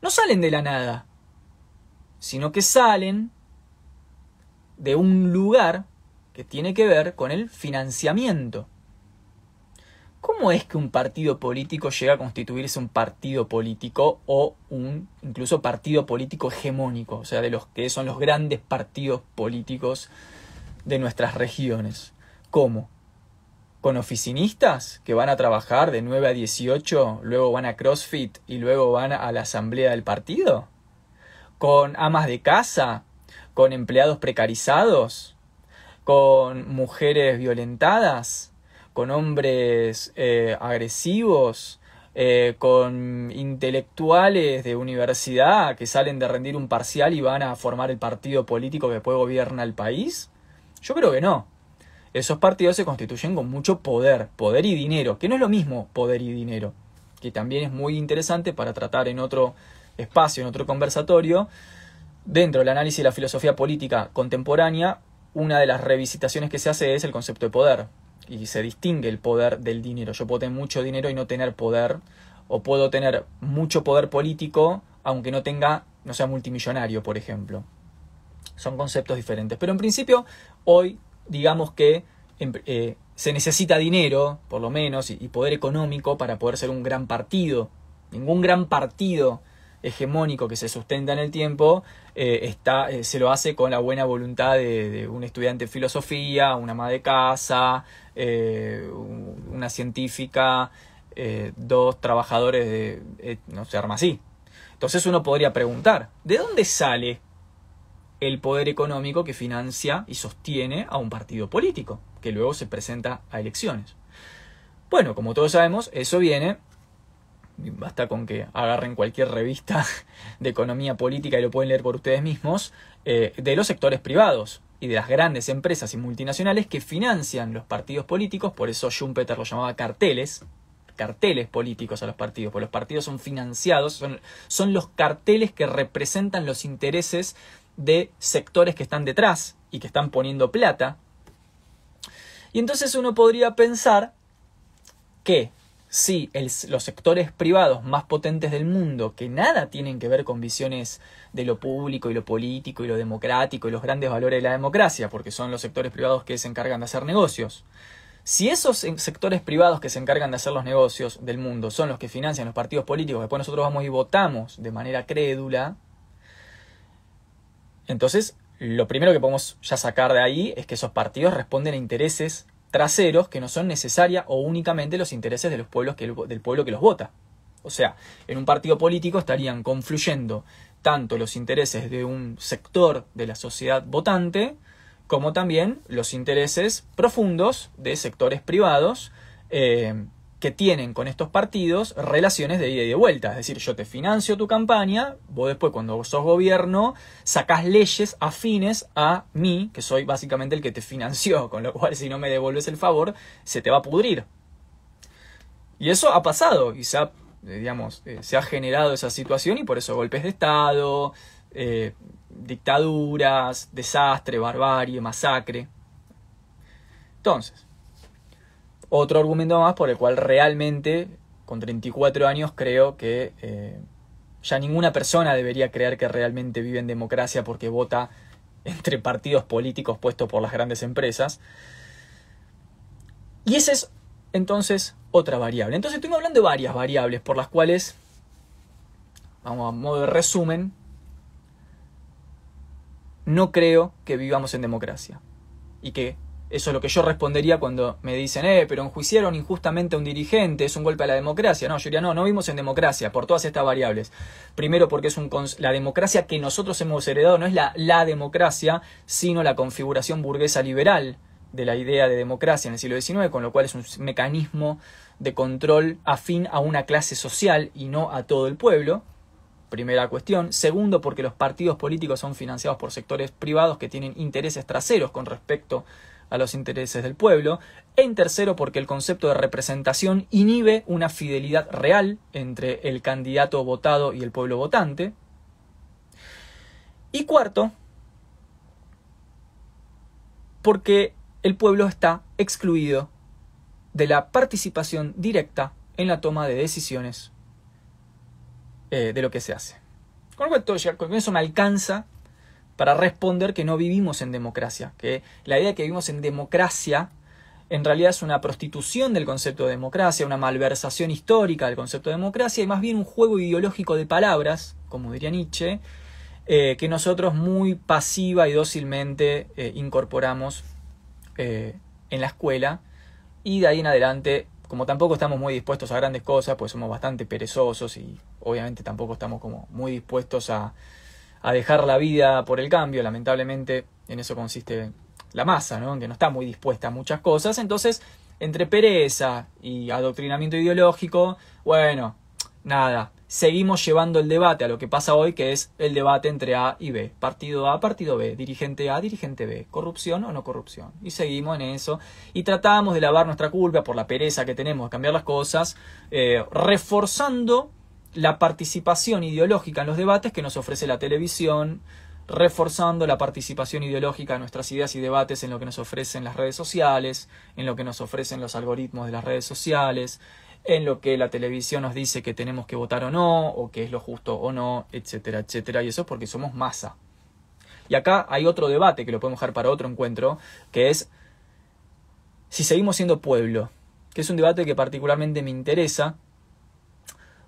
no 0.00 0.10
salen 0.10 0.40
de 0.40 0.50
la 0.50 0.62
nada, 0.62 1.06
sino 2.18 2.52
que 2.52 2.62
salen 2.62 3.30
de 4.76 4.94
un 4.94 5.32
lugar 5.32 5.84
que 6.32 6.44
tiene 6.44 6.74
que 6.74 6.86
ver 6.86 7.14
con 7.14 7.30
el 7.30 7.48
financiamiento. 7.48 8.68
¿Cómo 10.26 10.50
es 10.50 10.64
que 10.64 10.76
un 10.76 10.90
partido 10.90 11.38
político 11.38 11.90
llega 11.90 12.14
a 12.14 12.18
constituirse 12.18 12.80
un 12.80 12.88
partido 12.88 13.46
político 13.46 14.18
o 14.26 14.56
un 14.70 15.08
incluso 15.22 15.62
partido 15.62 16.04
político 16.04 16.50
hegemónico, 16.50 17.18
o 17.18 17.24
sea, 17.24 17.40
de 17.42 17.48
los 17.48 17.66
que 17.68 17.88
son 17.90 18.06
los 18.06 18.18
grandes 18.18 18.58
partidos 18.58 19.20
políticos 19.36 20.10
de 20.84 20.98
nuestras 20.98 21.34
regiones? 21.34 22.12
¿Cómo? 22.50 22.88
¿Con 23.80 23.96
oficinistas 23.96 25.00
que 25.04 25.14
van 25.14 25.28
a 25.28 25.36
trabajar 25.36 25.92
de 25.92 26.02
9 26.02 26.26
a 26.26 26.32
18, 26.32 27.20
luego 27.22 27.52
van 27.52 27.64
a 27.64 27.76
CrossFit 27.76 28.38
y 28.48 28.58
luego 28.58 28.90
van 28.90 29.12
a 29.12 29.30
la 29.30 29.42
asamblea 29.42 29.92
del 29.92 30.02
partido? 30.02 30.66
¿Con 31.58 31.94
amas 31.96 32.26
de 32.26 32.42
casa? 32.42 33.04
¿Con 33.54 33.72
empleados 33.72 34.18
precarizados? 34.18 35.36
¿Con 36.02 36.68
mujeres 36.74 37.38
violentadas? 37.38 38.52
Con 38.96 39.10
hombres 39.10 40.14
eh, 40.16 40.56
agresivos, 40.58 41.80
eh, 42.14 42.54
con 42.58 43.30
intelectuales 43.30 44.64
de 44.64 44.74
universidad 44.74 45.76
que 45.76 45.86
salen 45.86 46.18
de 46.18 46.26
rendir 46.26 46.56
un 46.56 46.66
parcial 46.66 47.12
y 47.12 47.20
van 47.20 47.42
a 47.42 47.56
formar 47.56 47.90
el 47.90 47.98
partido 47.98 48.46
político 48.46 48.88
que 48.88 48.94
después 48.94 49.18
gobierna 49.18 49.64
el 49.64 49.74
país? 49.74 50.30
Yo 50.80 50.94
creo 50.94 51.12
que 51.12 51.20
no. 51.20 51.46
Esos 52.14 52.38
partidos 52.38 52.74
se 52.74 52.86
constituyen 52.86 53.34
con 53.34 53.50
mucho 53.50 53.80
poder, 53.80 54.28
poder 54.34 54.64
y 54.64 54.74
dinero, 54.74 55.18
que 55.18 55.28
no 55.28 55.34
es 55.34 55.42
lo 55.42 55.50
mismo 55.50 55.88
poder 55.92 56.22
y 56.22 56.32
dinero, 56.32 56.72
que 57.20 57.30
también 57.30 57.64
es 57.64 57.70
muy 57.70 57.98
interesante 57.98 58.54
para 58.54 58.72
tratar 58.72 59.08
en 59.08 59.18
otro 59.18 59.54
espacio, 59.98 60.42
en 60.42 60.48
otro 60.48 60.64
conversatorio. 60.64 61.48
Dentro 62.24 62.60
del 62.60 62.70
análisis 62.70 62.96
de 62.96 63.04
la 63.04 63.12
filosofía 63.12 63.56
política 63.56 64.08
contemporánea, 64.14 65.00
una 65.34 65.60
de 65.60 65.66
las 65.66 65.82
revisitaciones 65.82 66.48
que 66.48 66.58
se 66.58 66.70
hace 66.70 66.94
es 66.94 67.04
el 67.04 67.12
concepto 67.12 67.44
de 67.44 67.50
poder 67.50 67.88
y 68.28 68.46
se 68.46 68.62
distingue 68.62 69.08
el 69.08 69.18
poder 69.18 69.60
del 69.60 69.82
dinero. 69.82 70.12
Yo 70.12 70.26
puedo 70.26 70.40
tener 70.40 70.54
mucho 70.54 70.82
dinero 70.82 71.10
y 71.10 71.14
no 71.14 71.26
tener 71.26 71.54
poder, 71.54 71.98
o 72.48 72.62
puedo 72.62 72.90
tener 72.90 73.24
mucho 73.40 73.84
poder 73.84 74.10
político 74.10 74.82
aunque 75.06 75.30
no 75.30 75.44
tenga, 75.44 75.84
no 76.04 76.14
sea 76.14 76.26
multimillonario, 76.26 77.00
por 77.04 77.16
ejemplo. 77.16 77.62
Son 78.56 78.76
conceptos 78.76 79.16
diferentes. 79.16 79.56
Pero 79.56 79.70
en 79.70 79.78
principio, 79.78 80.26
hoy 80.64 80.98
digamos 81.28 81.70
que 81.70 82.02
em, 82.40 82.52
eh, 82.66 82.96
se 83.14 83.32
necesita 83.32 83.78
dinero, 83.78 84.40
por 84.48 84.60
lo 84.60 84.68
menos, 84.68 85.10
y, 85.10 85.28
poder 85.28 85.52
económico 85.52 86.18
para 86.18 86.40
poder 86.40 86.56
ser 86.56 86.70
un 86.70 86.82
gran 86.82 87.06
partido. 87.06 87.70
Ningún 88.10 88.40
gran 88.40 88.66
partido 88.66 89.42
hegemónico 89.82 90.48
que 90.48 90.56
se 90.56 90.68
sustenta 90.68 91.12
en 91.12 91.20
el 91.20 91.30
tiempo 91.30 91.84
eh, 92.16 92.40
está, 92.42 92.90
eh, 92.90 93.04
se 93.04 93.20
lo 93.20 93.30
hace 93.30 93.54
con 93.54 93.70
la 93.70 93.78
buena 93.78 94.04
voluntad 94.04 94.54
de, 94.54 95.06
un 95.08 95.22
estudiante 95.22 95.66
de 95.66 95.70
filosofía, 95.70 96.56
una 96.56 96.72
ama 96.72 96.88
de 96.88 97.00
casa, 97.00 97.84
eh, 98.18 98.90
una 99.50 99.68
científica, 99.68 100.70
eh, 101.14 101.52
dos 101.56 102.00
trabajadores 102.00 102.66
de... 102.66 103.02
Eh, 103.18 103.38
no 103.48 103.66
se 103.66 103.76
arma 103.76 103.96
así. 103.96 104.20
Entonces 104.72 105.04
uno 105.04 105.22
podría 105.22 105.52
preguntar, 105.52 106.08
¿de 106.24 106.38
dónde 106.38 106.64
sale 106.64 107.20
el 108.20 108.40
poder 108.40 108.70
económico 108.70 109.22
que 109.22 109.34
financia 109.34 110.04
y 110.06 110.14
sostiene 110.14 110.86
a 110.88 110.96
un 110.96 111.10
partido 111.10 111.50
político, 111.50 112.00
que 112.22 112.32
luego 112.32 112.54
se 112.54 112.66
presenta 112.66 113.20
a 113.30 113.38
elecciones? 113.38 113.96
Bueno, 114.88 115.14
como 115.14 115.34
todos 115.34 115.52
sabemos, 115.52 115.90
eso 115.92 116.18
viene, 116.18 116.56
basta 117.58 118.08
con 118.08 118.24
que 118.24 118.46
agarren 118.54 118.94
cualquier 118.94 119.30
revista 119.30 119.84
de 120.40 120.48
economía 120.48 120.96
política 120.96 121.38
y 121.38 121.42
lo 121.42 121.50
pueden 121.50 121.68
leer 121.68 121.82
por 121.82 121.96
ustedes 121.96 122.22
mismos, 122.22 122.72
de 123.04 123.54
los 123.54 123.68
sectores 123.68 124.00
privados 124.00 124.62
y 124.80 124.88
de 124.88 124.94
las 124.94 125.08
grandes 125.08 125.48
empresas 125.48 125.94
y 125.94 125.96
multinacionales 125.96 126.66
que 126.66 126.80
financian 126.80 127.54
los 127.54 127.64
partidos 127.64 128.04
políticos, 128.04 128.52
por 128.52 128.68
eso 128.68 128.90
Schumpeter 128.90 129.38
lo 129.38 129.44
llamaba 129.44 129.74
carteles, 129.74 130.44
carteles 130.96 131.48
políticos 131.48 132.02
a 132.02 132.06
los 132.06 132.16
partidos, 132.16 132.52
porque 132.52 132.64
los 132.64 132.70
partidos 132.70 133.04
son 133.04 133.18
financiados, 133.18 133.94
son, 133.94 134.20
son 134.48 134.72
los 134.72 134.88
carteles 134.88 135.52
que 135.52 135.66
representan 135.66 136.46
los 136.46 136.64
intereses 136.64 137.36
de 137.76 138.10
sectores 138.18 138.74
que 138.74 138.82
están 138.82 139.04
detrás 139.04 139.56
y 139.70 139.78
que 139.78 139.86
están 139.86 140.10
poniendo 140.10 140.50
plata. 140.50 140.96
Y 142.52 142.58
entonces 142.58 142.94
uno 142.94 143.14
podría 143.14 143.54
pensar 143.54 144.14
que 145.24 145.50
si 145.88 146.30
los 146.68 146.82
sectores 146.82 147.32
privados 147.32 147.84
más 147.84 148.04
potentes 148.04 148.50
del 148.50 148.64
mundo, 148.64 149.14
que 149.14 149.28
nada 149.28 149.66
tienen 149.70 149.98
que 149.98 150.08
ver 150.08 150.24
con 150.24 150.40
visiones 150.40 151.00
de 151.32 151.44
lo 151.44 151.58
público 151.58 152.10
y 152.10 152.14
lo 152.14 152.24
político 152.24 152.84
y 152.84 152.88
lo 152.88 152.96
democrático 152.96 153.68
y 153.68 153.70
los 153.70 153.82
grandes 153.82 154.10
valores 154.10 154.38
de 154.38 154.48
la 154.48 154.52
democracia, 154.52 155.08
porque 155.08 155.30
son 155.30 155.50
los 155.50 155.60
sectores 155.60 155.92
privados 155.92 156.24
que 156.24 156.38
se 156.38 156.48
encargan 156.48 156.80
de 156.80 156.84
hacer 156.84 157.04
negocios, 157.04 157.64
si 158.24 158.48
esos 158.48 158.78
sectores 158.78 159.40
privados 159.40 159.78
que 159.78 159.88
se 159.88 160.00
encargan 160.00 160.32
de 160.32 160.36
hacer 160.36 160.52
los 160.52 160.64
negocios 160.64 161.24
del 161.24 161.38
mundo 161.38 161.70
son 161.70 161.88
los 161.88 161.96
que 162.00 162.08
financian 162.08 162.46
los 162.46 162.54
partidos 162.56 162.84
políticos, 162.84 163.22
después 163.22 163.38
nosotros 163.38 163.64
vamos 163.64 163.84
y 163.84 163.88
votamos 163.88 164.60
de 164.60 164.72
manera 164.72 165.06
crédula, 165.06 165.76
entonces 167.86 168.36
lo 168.58 168.88
primero 168.88 169.12
que 169.12 169.20
podemos 169.20 169.58
ya 169.62 169.76
sacar 169.76 170.12
de 170.12 170.20
ahí 170.20 170.52
es 170.56 170.66
que 170.66 170.74
esos 170.74 170.90
partidos 170.90 171.34
responden 171.34 171.74
a 171.74 171.76
intereses 171.76 172.48
traseros 172.76 173.30
que 173.30 173.40
no 173.40 173.48
son 173.48 173.68
necesarias 173.68 174.26
o 174.28 174.42
únicamente 174.42 174.98
los 174.98 175.14
intereses 175.14 175.50
de 175.50 175.56
los 175.56 175.66
pueblos 175.66 175.96
del 175.96 176.40
pueblo 176.42 176.62
que 176.66 176.70
los 176.70 176.82
vota. 176.82 177.10
O 177.62 177.70
sea, 177.70 177.96
en 178.28 178.36
un 178.36 178.44
partido 178.44 178.76
político 178.76 179.18
estarían 179.18 179.62
confluyendo 179.62 180.44
tanto 180.82 181.16
los 181.16 181.36
intereses 181.36 181.90
de 181.90 182.04
un 182.04 182.36
sector 182.38 183.06
de 183.14 183.26
la 183.28 183.34
sociedad 183.34 183.82
votante 183.82 184.56
como 185.06 185.32
también 185.32 185.80
los 185.88 186.12
intereses 186.12 186.84
profundos 186.96 187.70
de 187.78 187.96
sectores 187.96 188.42
privados 188.42 189.10
eh, 189.48 189.94
que 190.46 190.52
tienen 190.52 190.94
con 190.94 191.08
estos 191.08 191.28
partidos 191.28 191.92
relaciones 191.96 192.60
de 192.60 192.70
ida 192.70 192.84
y 192.84 192.88
de 192.88 192.94
vuelta. 192.94 193.30
Es 193.30 193.38
decir, 193.38 193.58
yo 193.58 193.74
te 193.74 193.84
financio 193.84 194.36
tu 194.36 194.46
campaña, 194.46 195.16
vos 195.28 195.48
después 195.48 195.72
cuando 195.72 196.04
sos 196.04 196.22
gobierno 196.22 196.94
sacás 197.24 197.64
leyes 197.64 198.16
afines 198.20 198.88
a 198.94 199.24
mí, 199.32 199.70
que 199.74 199.82
soy 199.82 200.04
básicamente 200.04 200.54
el 200.54 200.62
que 200.62 200.70
te 200.70 200.82
financió, 200.82 201.50
con 201.50 201.64
lo 201.64 201.72
cual 201.72 201.96
si 201.96 202.08
no 202.08 202.20
me 202.20 202.30
devuelves 202.30 202.68
el 202.68 202.76
favor, 202.76 203.14
se 203.42 203.60
te 203.60 203.72
va 203.72 203.78
a 203.78 203.82
pudrir. 203.82 204.24
Y 205.80 205.90
eso 205.90 206.12
ha 206.12 206.22
pasado 206.22 206.76
y 206.76 206.84
se 206.84 206.98
ha, 206.98 207.10
eh, 207.44 207.58
digamos, 207.58 208.02
eh, 208.04 208.18
se 208.20 208.36
ha 208.36 208.42
generado 208.42 208.92
esa 208.92 209.10
situación 209.10 209.58
y 209.58 209.64
por 209.64 209.78
eso 209.78 209.96
golpes 209.96 210.22
de 210.22 210.28
Estado, 210.28 211.12
eh, 211.50 211.92
dictaduras, 212.30 213.68
desastre, 213.72 214.38
barbarie, 214.38 215.00
masacre. 215.00 215.66
Entonces, 217.16 217.65
otro 218.88 219.18
argumento 219.20 219.60
más 219.60 219.74
por 219.74 219.90
el 219.90 219.96
cual 219.96 220.16
realmente, 220.16 221.08
con 221.44 221.60
34 221.60 222.26
años, 222.26 222.52
creo 222.54 222.96
que 222.96 223.32
eh, 223.42 223.78
ya 224.42 224.58
ninguna 224.58 224.92
persona 224.92 225.34
debería 225.34 225.70
creer 225.70 225.96
que 225.96 226.08
realmente 226.08 226.60
vive 226.60 226.78
en 226.78 226.86
democracia 226.86 227.44
porque 227.44 227.68
vota 227.68 228.10
entre 228.64 228.98
partidos 228.98 229.44
políticos 229.44 229.98
puestos 229.98 230.28
por 230.28 230.42
las 230.42 230.52
grandes 230.52 230.82
empresas. 230.82 231.40
Y 233.44 233.54
esa 233.54 233.72
es 233.72 233.90
entonces 234.32 234.94
otra 235.10 235.38
variable. 235.38 235.76
Entonces 235.76 236.00
estoy 236.00 236.14
hablando 236.14 236.40
de 236.40 236.44
varias 236.44 236.74
variables 236.74 237.20
por 237.20 237.36
las 237.36 237.48
cuales, 237.48 237.94
vamos 239.44 239.68
a 239.68 239.72
modo 239.72 240.00
de 240.02 240.06
resumen, 240.06 240.72
no 243.24 243.50
creo 243.50 243.92
que 244.04 244.16
vivamos 244.16 244.54
en 244.54 244.62
democracia 244.62 245.20
y 245.82 245.92
que 245.92 246.16
Eso 246.48 246.70
es 246.70 246.74
lo 246.74 246.80
que 246.80 246.88
yo 246.88 247.02
respondería 247.02 247.58
cuando 247.58 247.98
me 248.02 248.14
dicen, 248.14 248.44
eh, 248.44 248.66
pero 248.68 248.84
enjuiciaron 248.84 249.34
injustamente 249.34 249.96
a 249.96 249.98
un 249.98 250.04
dirigente, 250.04 250.64
es 250.64 250.76
un 250.76 250.84
golpe 250.84 251.02
a 251.02 251.08
la 251.08 251.14
democracia. 251.14 251.68
No, 251.68 251.76
yo 251.78 251.84
diría, 251.84 252.00
no, 252.00 252.14
no 252.14 252.22
vivimos 252.22 252.48
en 252.48 252.54
democracia 252.54 253.10
por 253.10 253.26
todas 253.26 253.44
estas 253.44 253.64
variables. 253.64 254.12
Primero 254.54 254.86
porque 254.86 255.08
es 255.08 255.16
un 255.16 255.28
la 255.58 255.72
democracia 255.72 256.26
que 256.26 256.38
nosotros 256.38 256.80
hemos 256.80 257.06
heredado 257.08 257.36
no 257.36 257.46
es 257.46 257.52
la, 257.52 257.72
la 257.74 258.04
democracia, 258.04 258.82
sino 259.06 259.42
la 259.42 259.56
configuración 259.56 260.22
burguesa 260.22 260.62
liberal 260.62 261.18
de 261.52 261.64
la 261.64 261.74
idea 261.74 262.06
de 262.06 262.14
democracia 262.14 262.68
en 262.68 262.74
el 262.74 262.78
siglo 262.78 263.00
XIX, 263.00 263.28
con 263.30 263.42
lo 263.42 263.50
cual 263.50 263.64
es 263.64 263.74
un 263.74 263.84
mecanismo 263.98 264.78
de 265.18 265.34
control 265.34 265.98
afín 266.04 266.46
a 266.52 266.60
una 266.60 266.84
clase 266.84 267.16
social 267.16 267.70
y 267.74 267.86
no 267.86 268.12
a 268.12 268.22
todo 268.22 268.46
el 268.46 268.56
pueblo. 268.56 269.02
Primera 269.68 270.08
cuestión. 270.08 270.52
Segundo, 270.52 271.00
porque 271.00 271.24
los 271.24 271.32
partidos 271.32 271.76
políticos 271.76 272.20
son 272.20 272.36
financiados 272.36 272.78
por 272.78 272.92
sectores 272.92 273.32
privados 273.32 273.78
que 273.78 273.88
tienen 273.88 274.12
intereses 274.16 274.64
traseros 274.64 275.10
con 275.10 275.26
respecto 275.26 275.78
a 275.78 275.84
los 276.30 276.54
intereses 276.54 277.02
del 277.02 277.14
pueblo. 277.14 277.60
En 277.96 278.14
tercero, 278.14 278.56
porque 278.56 278.78
el 278.78 278.86
concepto 278.86 279.28
de 279.28 279.34
representación 279.34 280.26
inhibe 280.30 280.84
una 280.86 281.08
fidelidad 281.08 281.70
real 281.70 282.18
entre 282.32 282.88
el 282.88 283.02
candidato 283.02 283.64
votado 283.64 284.12
y 284.12 284.22
el 284.22 284.32
pueblo 284.32 284.56
votante. 284.56 285.12
Y 287.12 287.24
cuarto, 287.24 287.72
porque 290.62 291.14
el 291.42 291.56
pueblo 291.56 291.86
está 291.86 292.22
excluido 292.38 293.08
de 293.94 294.08
la 294.08 294.30
participación 294.30 295.14
directa 295.16 295.72
en 295.96 296.08
la 296.08 296.20
toma 296.20 296.46
de 296.46 296.56
decisiones 296.56 297.32
eh, 298.90 299.12
de 299.14 299.22
lo 299.22 299.30
que 299.30 299.40
se 299.40 299.52
hace. 299.54 299.76
Con, 300.36 300.50
con 300.96 301.14
eso 301.14 301.32
me 301.32 301.38
alcanza 301.38 302.06
para 302.76 302.94
responder 302.94 303.54
que 303.54 303.64
no 303.64 303.76
vivimos 303.76 304.22
en 304.22 304.32
democracia, 304.32 304.92
que 304.98 305.22
la 305.44 305.58
idea 305.58 305.68
de 305.68 305.74
que 305.74 305.82
vivimos 305.82 306.08
en 306.08 306.20
democracia 306.20 307.10
en 307.68 307.84
realidad 307.84 308.10
es 308.10 308.22
una 308.22 308.40
prostitución 308.40 309.12
del 309.12 309.24
concepto 309.24 309.64
de 309.64 309.70
democracia, 309.70 310.24
una 310.24 310.36
malversación 310.36 311.10
histórica 311.10 311.66
del 311.66 311.74
concepto 311.74 312.10
de 312.10 312.16
democracia 312.16 312.62
y 312.62 312.66
más 312.66 312.80
bien 312.80 312.96
un 312.96 313.04
juego 313.04 313.40
ideológico 313.40 313.96
de 313.96 314.06
palabras, 314.06 314.76
como 314.88 315.12
diría 315.12 315.30
Nietzsche, 315.30 315.80
eh, 316.46 316.76
que 316.78 316.88
nosotros 316.88 317.34
muy 317.34 317.74
pasiva 317.74 318.48
y 318.48 318.52
dócilmente 318.52 319.48
eh, 319.56 319.72
incorporamos 319.74 320.62
eh, 321.38 321.74
en 322.10 322.20
la 322.20 322.28
escuela. 322.28 322.80
Y 323.42 323.60
de 323.60 323.66
ahí 323.66 323.80
en 323.80 323.86
adelante, 323.88 324.46
como 324.68 324.86
tampoco 324.86 325.14
estamos 325.14 325.38
muy 325.40 325.54
dispuestos 325.54 325.90
a 325.90 325.96
grandes 325.96 326.22
cosas, 326.22 326.54
pues 326.56 326.70
somos 326.70 326.88
bastante 326.88 327.26
perezosos 327.26 327.96
y 327.96 328.20
obviamente 328.40 328.84
tampoco 328.84 329.14
estamos 329.14 329.40
como 329.40 329.66
muy 329.70 329.90
dispuestos 329.90 330.50
a, 330.50 330.72
a 331.42 331.52
dejar 331.52 331.84
la 331.84 331.98
vida 331.98 332.44
por 332.44 332.60
el 332.60 332.68
cambio, 332.68 333.02
lamentablemente 333.02 333.84
en 334.08 334.20
eso 334.20 334.34
consiste 334.34 334.90
la 335.32 335.44
masa, 335.44 335.78
¿no? 335.80 335.98
que 335.98 336.08
no 336.08 336.14
está 336.14 336.30
muy 336.30 336.46
dispuesta 336.46 336.88
a 336.88 336.90
muchas 336.90 337.20
cosas, 337.20 337.58
entonces 337.58 338.02
entre 338.40 338.66
pereza 338.66 339.48
y 339.62 339.90
adoctrinamiento 339.90 340.56
ideológico, 340.56 341.36
bueno, 341.64 342.16
nada, 342.64 343.12
seguimos 343.26 343.84
llevando 343.84 344.20
el 344.20 344.28
debate 344.28 344.64
a 344.64 344.68
lo 344.68 344.78
que 344.78 344.88
pasa 344.88 345.14
hoy, 345.14 345.32
que 345.32 345.52
es 345.52 345.72
el 345.78 345.94
debate 345.94 346.28
entre 346.28 346.54
A 346.54 346.76
y 346.78 346.90
B, 346.90 347.12
partido 347.18 347.68
A, 347.68 347.80
partido 347.80 348.16
B, 348.16 348.36
dirigente 348.36 348.90
A, 348.90 349.00
dirigente 349.00 349.46
B, 349.46 349.66
corrupción 349.70 350.24
o 350.24 350.32
no 350.32 350.44
corrupción, 350.44 350.92
y 351.02 351.10
seguimos 351.10 351.56
en 351.56 351.62
eso, 351.62 351.98
y 352.32 352.42
tratamos 352.42 352.94
de 352.94 353.00
lavar 353.00 353.26
nuestra 353.26 353.50
culpa 353.50 353.82
por 353.82 353.96
la 353.96 354.06
pereza 354.06 354.44
que 354.44 354.54
tenemos 354.54 354.86
de 354.86 354.90
cambiar 354.90 355.14
las 355.14 355.24
cosas, 355.24 355.76
eh, 356.10 356.44
reforzando 356.50 357.70
la 358.16 358.38
participación 358.38 359.24
ideológica 359.24 359.82
en 359.82 359.86
los 359.86 359.98
debates 359.98 360.32
que 360.32 360.42
nos 360.42 360.56
ofrece 360.56 360.86
la 360.86 360.98
televisión, 360.98 361.82
reforzando 362.26 363.06
la 363.06 363.18
participación 363.18 363.82
ideológica 363.82 364.32
de 364.32 364.38
nuestras 364.38 364.72
ideas 364.72 364.96
y 364.96 365.00
debates 365.00 365.44
en 365.44 365.50
lo 365.50 365.58
que 365.58 365.66
nos 365.66 365.78
ofrecen 365.78 366.24
las 366.24 366.34
redes 366.34 366.56
sociales, 366.56 367.28
en 367.56 367.66
lo 367.66 367.76
que 367.76 367.84
nos 367.84 368.00
ofrecen 368.00 368.40
los 368.40 368.56
algoritmos 368.56 369.06
de 369.06 369.12
las 369.12 369.22
redes 369.22 369.44
sociales, 369.44 370.18
en 370.64 370.86
lo 370.86 371.00
que 371.00 371.18
la 371.18 371.28
televisión 371.28 371.82
nos 371.82 371.94
dice 371.94 372.22
que 372.22 372.32
tenemos 372.32 372.66
que 372.66 372.74
votar 372.74 373.04
o 373.04 373.10
no, 373.10 373.48
o 373.48 373.70
que 373.70 373.84
es 373.84 373.90
lo 373.90 374.00
justo 374.00 374.34
o 374.34 374.50
no, 374.50 374.86
etcétera, 374.92 375.40
etcétera. 375.40 375.82
Y 375.82 375.88
eso 375.88 376.00
es 376.00 376.06
porque 376.06 376.26
somos 376.26 376.54
masa. 376.54 376.96
Y 377.88 377.96
acá 377.96 378.26
hay 378.30 378.46
otro 378.46 378.68
debate 378.68 379.04
que 379.04 379.12
lo 379.12 379.20
podemos 379.20 379.38
dejar 379.38 379.52
para 379.52 379.70
otro 379.70 379.88
encuentro, 379.88 380.38
que 380.72 380.88
es 380.88 381.10
si 382.48 382.64
seguimos 382.64 382.96
siendo 382.96 383.20
pueblo, 383.20 383.70
que 384.14 384.22
es 384.22 384.30
un 384.30 384.36
debate 384.36 384.64
que 384.64 384.74
particularmente 384.74 385.42
me 385.42 385.50
interesa, 385.50 386.16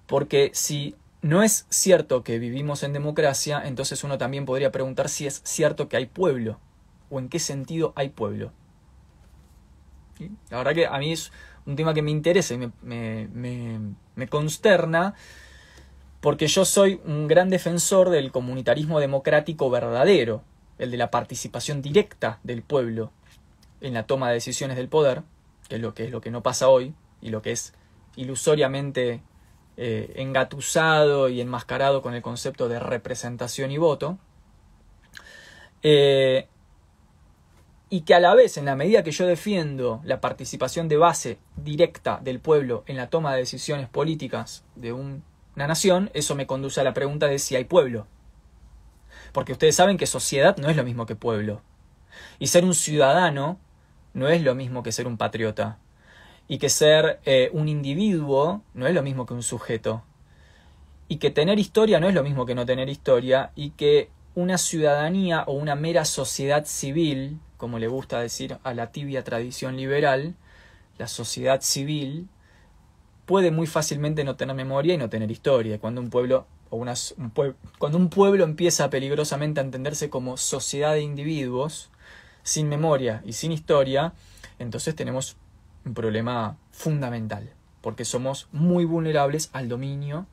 porque 0.09 0.51
si 0.55 0.97
no 1.21 1.43
es 1.43 1.67
cierto 1.69 2.25
que 2.25 2.39
vivimos 2.39 2.83
en 2.83 2.93
democracia, 2.93 3.63
entonces 3.65 4.03
uno 4.03 4.19
también 4.19 4.47
podría 4.47 4.73
preguntar 4.73 5.09
si 5.09 5.27
es 5.27 5.43
cierto 5.45 5.89
que 5.89 5.97
hay 5.97 6.07
pueblo, 6.07 6.59
o 7.11 7.19
en 7.21 7.29
qué 7.29 7.39
sentido 7.39 7.93
hay 7.95 8.09
pueblo. 8.09 8.51
La 10.51 10.59
verdad 10.59 10.75
que 10.75 10.87
a 10.87 10.99
mí 10.99 11.13
es 11.13 11.31
un 11.67 11.77
tema 11.77 11.95
que 11.95 12.03
me 12.03 12.11
interesa 12.11 12.55
y 12.55 12.73
me, 12.83 14.29
consterna, 14.29 15.15
porque 16.21 16.47
yo 16.47 16.65
soy 16.65 17.01
un 17.05 17.29
gran 17.29 17.51
defensor 17.51 18.09
del 18.11 18.33
comunitarismo 18.33 18.99
democrático 18.99 19.71
verdadero, 19.71 20.43
el 20.79 20.91
de 20.91 20.97
la 20.97 21.11
participación 21.11 21.83
directa 21.83 22.41
del 22.43 22.63
pueblo 22.63 23.13
en 23.81 23.95
la 23.95 24.05
toma 24.05 24.29
de 24.29 24.35
decisiones 24.35 24.77
del 24.77 24.89
poder, 24.89 25.23
que 25.69 25.77
es 25.77 25.83
lo 25.83 25.93
que 25.95 26.05
es 26.05 26.11
lo 26.11 26.21
que 26.21 26.31
no 26.31 26.43
pasa 26.43 26.69
hoy 26.69 26.95
y 27.21 27.29
lo 27.29 27.43
que 27.43 27.53
es 27.53 27.75
ilusoriamente 28.17 29.23
eh, 29.81 30.13
engatusado 30.17 31.29
y 31.29 31.41
enmascarado 31.41 32.03
con 32.03 32.13
el 32.13 32.21
concepto 32.21 32.69
de 32.69 32.81
representación 32.81 33.71
y 33.71 33.79
voto, 33.79 34.19
eh, 35.85 36.49
y 37.89 38.01
que 38.01 38.13
a 38.13 38.19
la 38.19 38.35
vez, 38.35 38.57
en 38.57 38.65
la 38.65 38.75
medida 38.75 39.05
que 39.05 39.13
yo 39.13 39.25
defiendo 39.25 40.01
la 40.03 40.21
participación 40.21 40.89
de 40.89 40.97
base 40.97 41.39
directa 41.55 42.19
del 42.21 42.41
pueblo 42.41 42.83
en 42.89 42.97
la 42.97 43.09
toma 43.09 43.33
de 43.33 43.39
decisiones 43.39 43.89
políticas 43.89 44.65
de 44.75 44.93
una 44.93 45.23
nación, 45.55 46.11
eso 46.13 46.35
me 46.35 46.49
conduce 46.49 46.81
a 46.81 46.85
la 46.85 46.93
pregunta 46.93 47.29
de 47.29 47.39
si 47.39 47.55
hay 47.55 47.65
pueblo. 47.65 48.09
Porque 49.33 49.53
ustedes 49.53 49.77
saben 49.77 49.97
que 49.97 50.07
sociedad 50.07 50.57
no 50.57 50.69
es 50.69 50.77
lo 50.77 50.83
mismo 50.83 51.07
que 51.07 51.15
pueblo. 51.15 51.63
Y 52.41 52.49
ser 52.49 52.65
un 52.65 52.75
ciudadano 52.75 53.61
no 54.13 54.27
es 54.27 54.43
lo 54.43 54.57
mismo 54.57 54.83
que 54.83 54.91
ser 54.91 55.07
un 55.07 55.19
patriota 55.19 55.79
y 56.49 56.59
que 56.59 56.71
ser 56.71 57.21
eh, 57.25 57.51
un 57.53 57.69
individuo 57.69 58.63
no 58.75 58.87
es 58.87 58.95
lo 58.95 59.03
mismo 59.03 59.27
que 59.27 59.35
un 59.35 59.43
sujeto, 59.43 60.03
y 61.07 61.17
que 61.17 61.31
tener 61.31 61.59
historia 61.59 62.01
no 62.01 62.09
es 62.09 62.15
lo 62.15 62.23
mismo 62.23 62.47
que 62.47 62.55
no 62.55 62.67
tener 62.67 62.89
historia, 62.89 63.53
y 63.55 63.71
que 63.71 64.11
una 64.35 64.57
ciudadanía 64.57 65.45
o 65.47 65.53
una 65.53 65.75
mera 65.75 66.05
sociedad 66.05 66.65
civil, 66.65 67.39
como 67.57 67.79
le 67.79 67.89
gusta 67.89 68.21
decir 68.21 68.59
a 68.63 68.73
la 68.73 68.93
tibia 68.93 69.25
tradición 69.25 69.77
liberal, 69.77 70.35
la 70.97 71.09
sociedad 71.09 71.61
civil 71.61 72.29
puede 73.27 73.51
muy 73.51 73.67
fácilmente 73.67 74.25
no 74.25 74.37
tener 74.37 74.57
memoria 74.57 74.95
y 74.95 74.97
no 74.97 75.11
tener 75.11 75.31
historia. 75.31 75.79
Cuando 75.79 76.01
un 76.01 76.09
pueblo 76.09 76.47
o 76.71 76.77
un 76.77 76.91
cuando 77.79 77.99
un 77.99 78.09
pueblo 78.11 78.45
empieza 78.45 78.91
peligrosamente 78.91 79.61
a 79.61 79.65
entenderse 79.65 80.09
como 80.09 80.37
sociedad 80.37 80.95
de 80.95 81.03
individuos 81.03 81.91
sin 82.43 82.69
memoria 82.69 83.23
y 83.27 83.35
sin 83.35 83.53
historia, 83.53 84.13
entonces 84.59 84.95
tenemos 84.95 85.37
un 85.89 85.95
problema 85.95 86.57
fundamental, 86.71 87.51
porque 87.81 88.05
somos 88.05 88.49
muy 88.53 88.85
vulnerables 88.85 89.51
al 89.53 89.69
dominio 89.69 90.27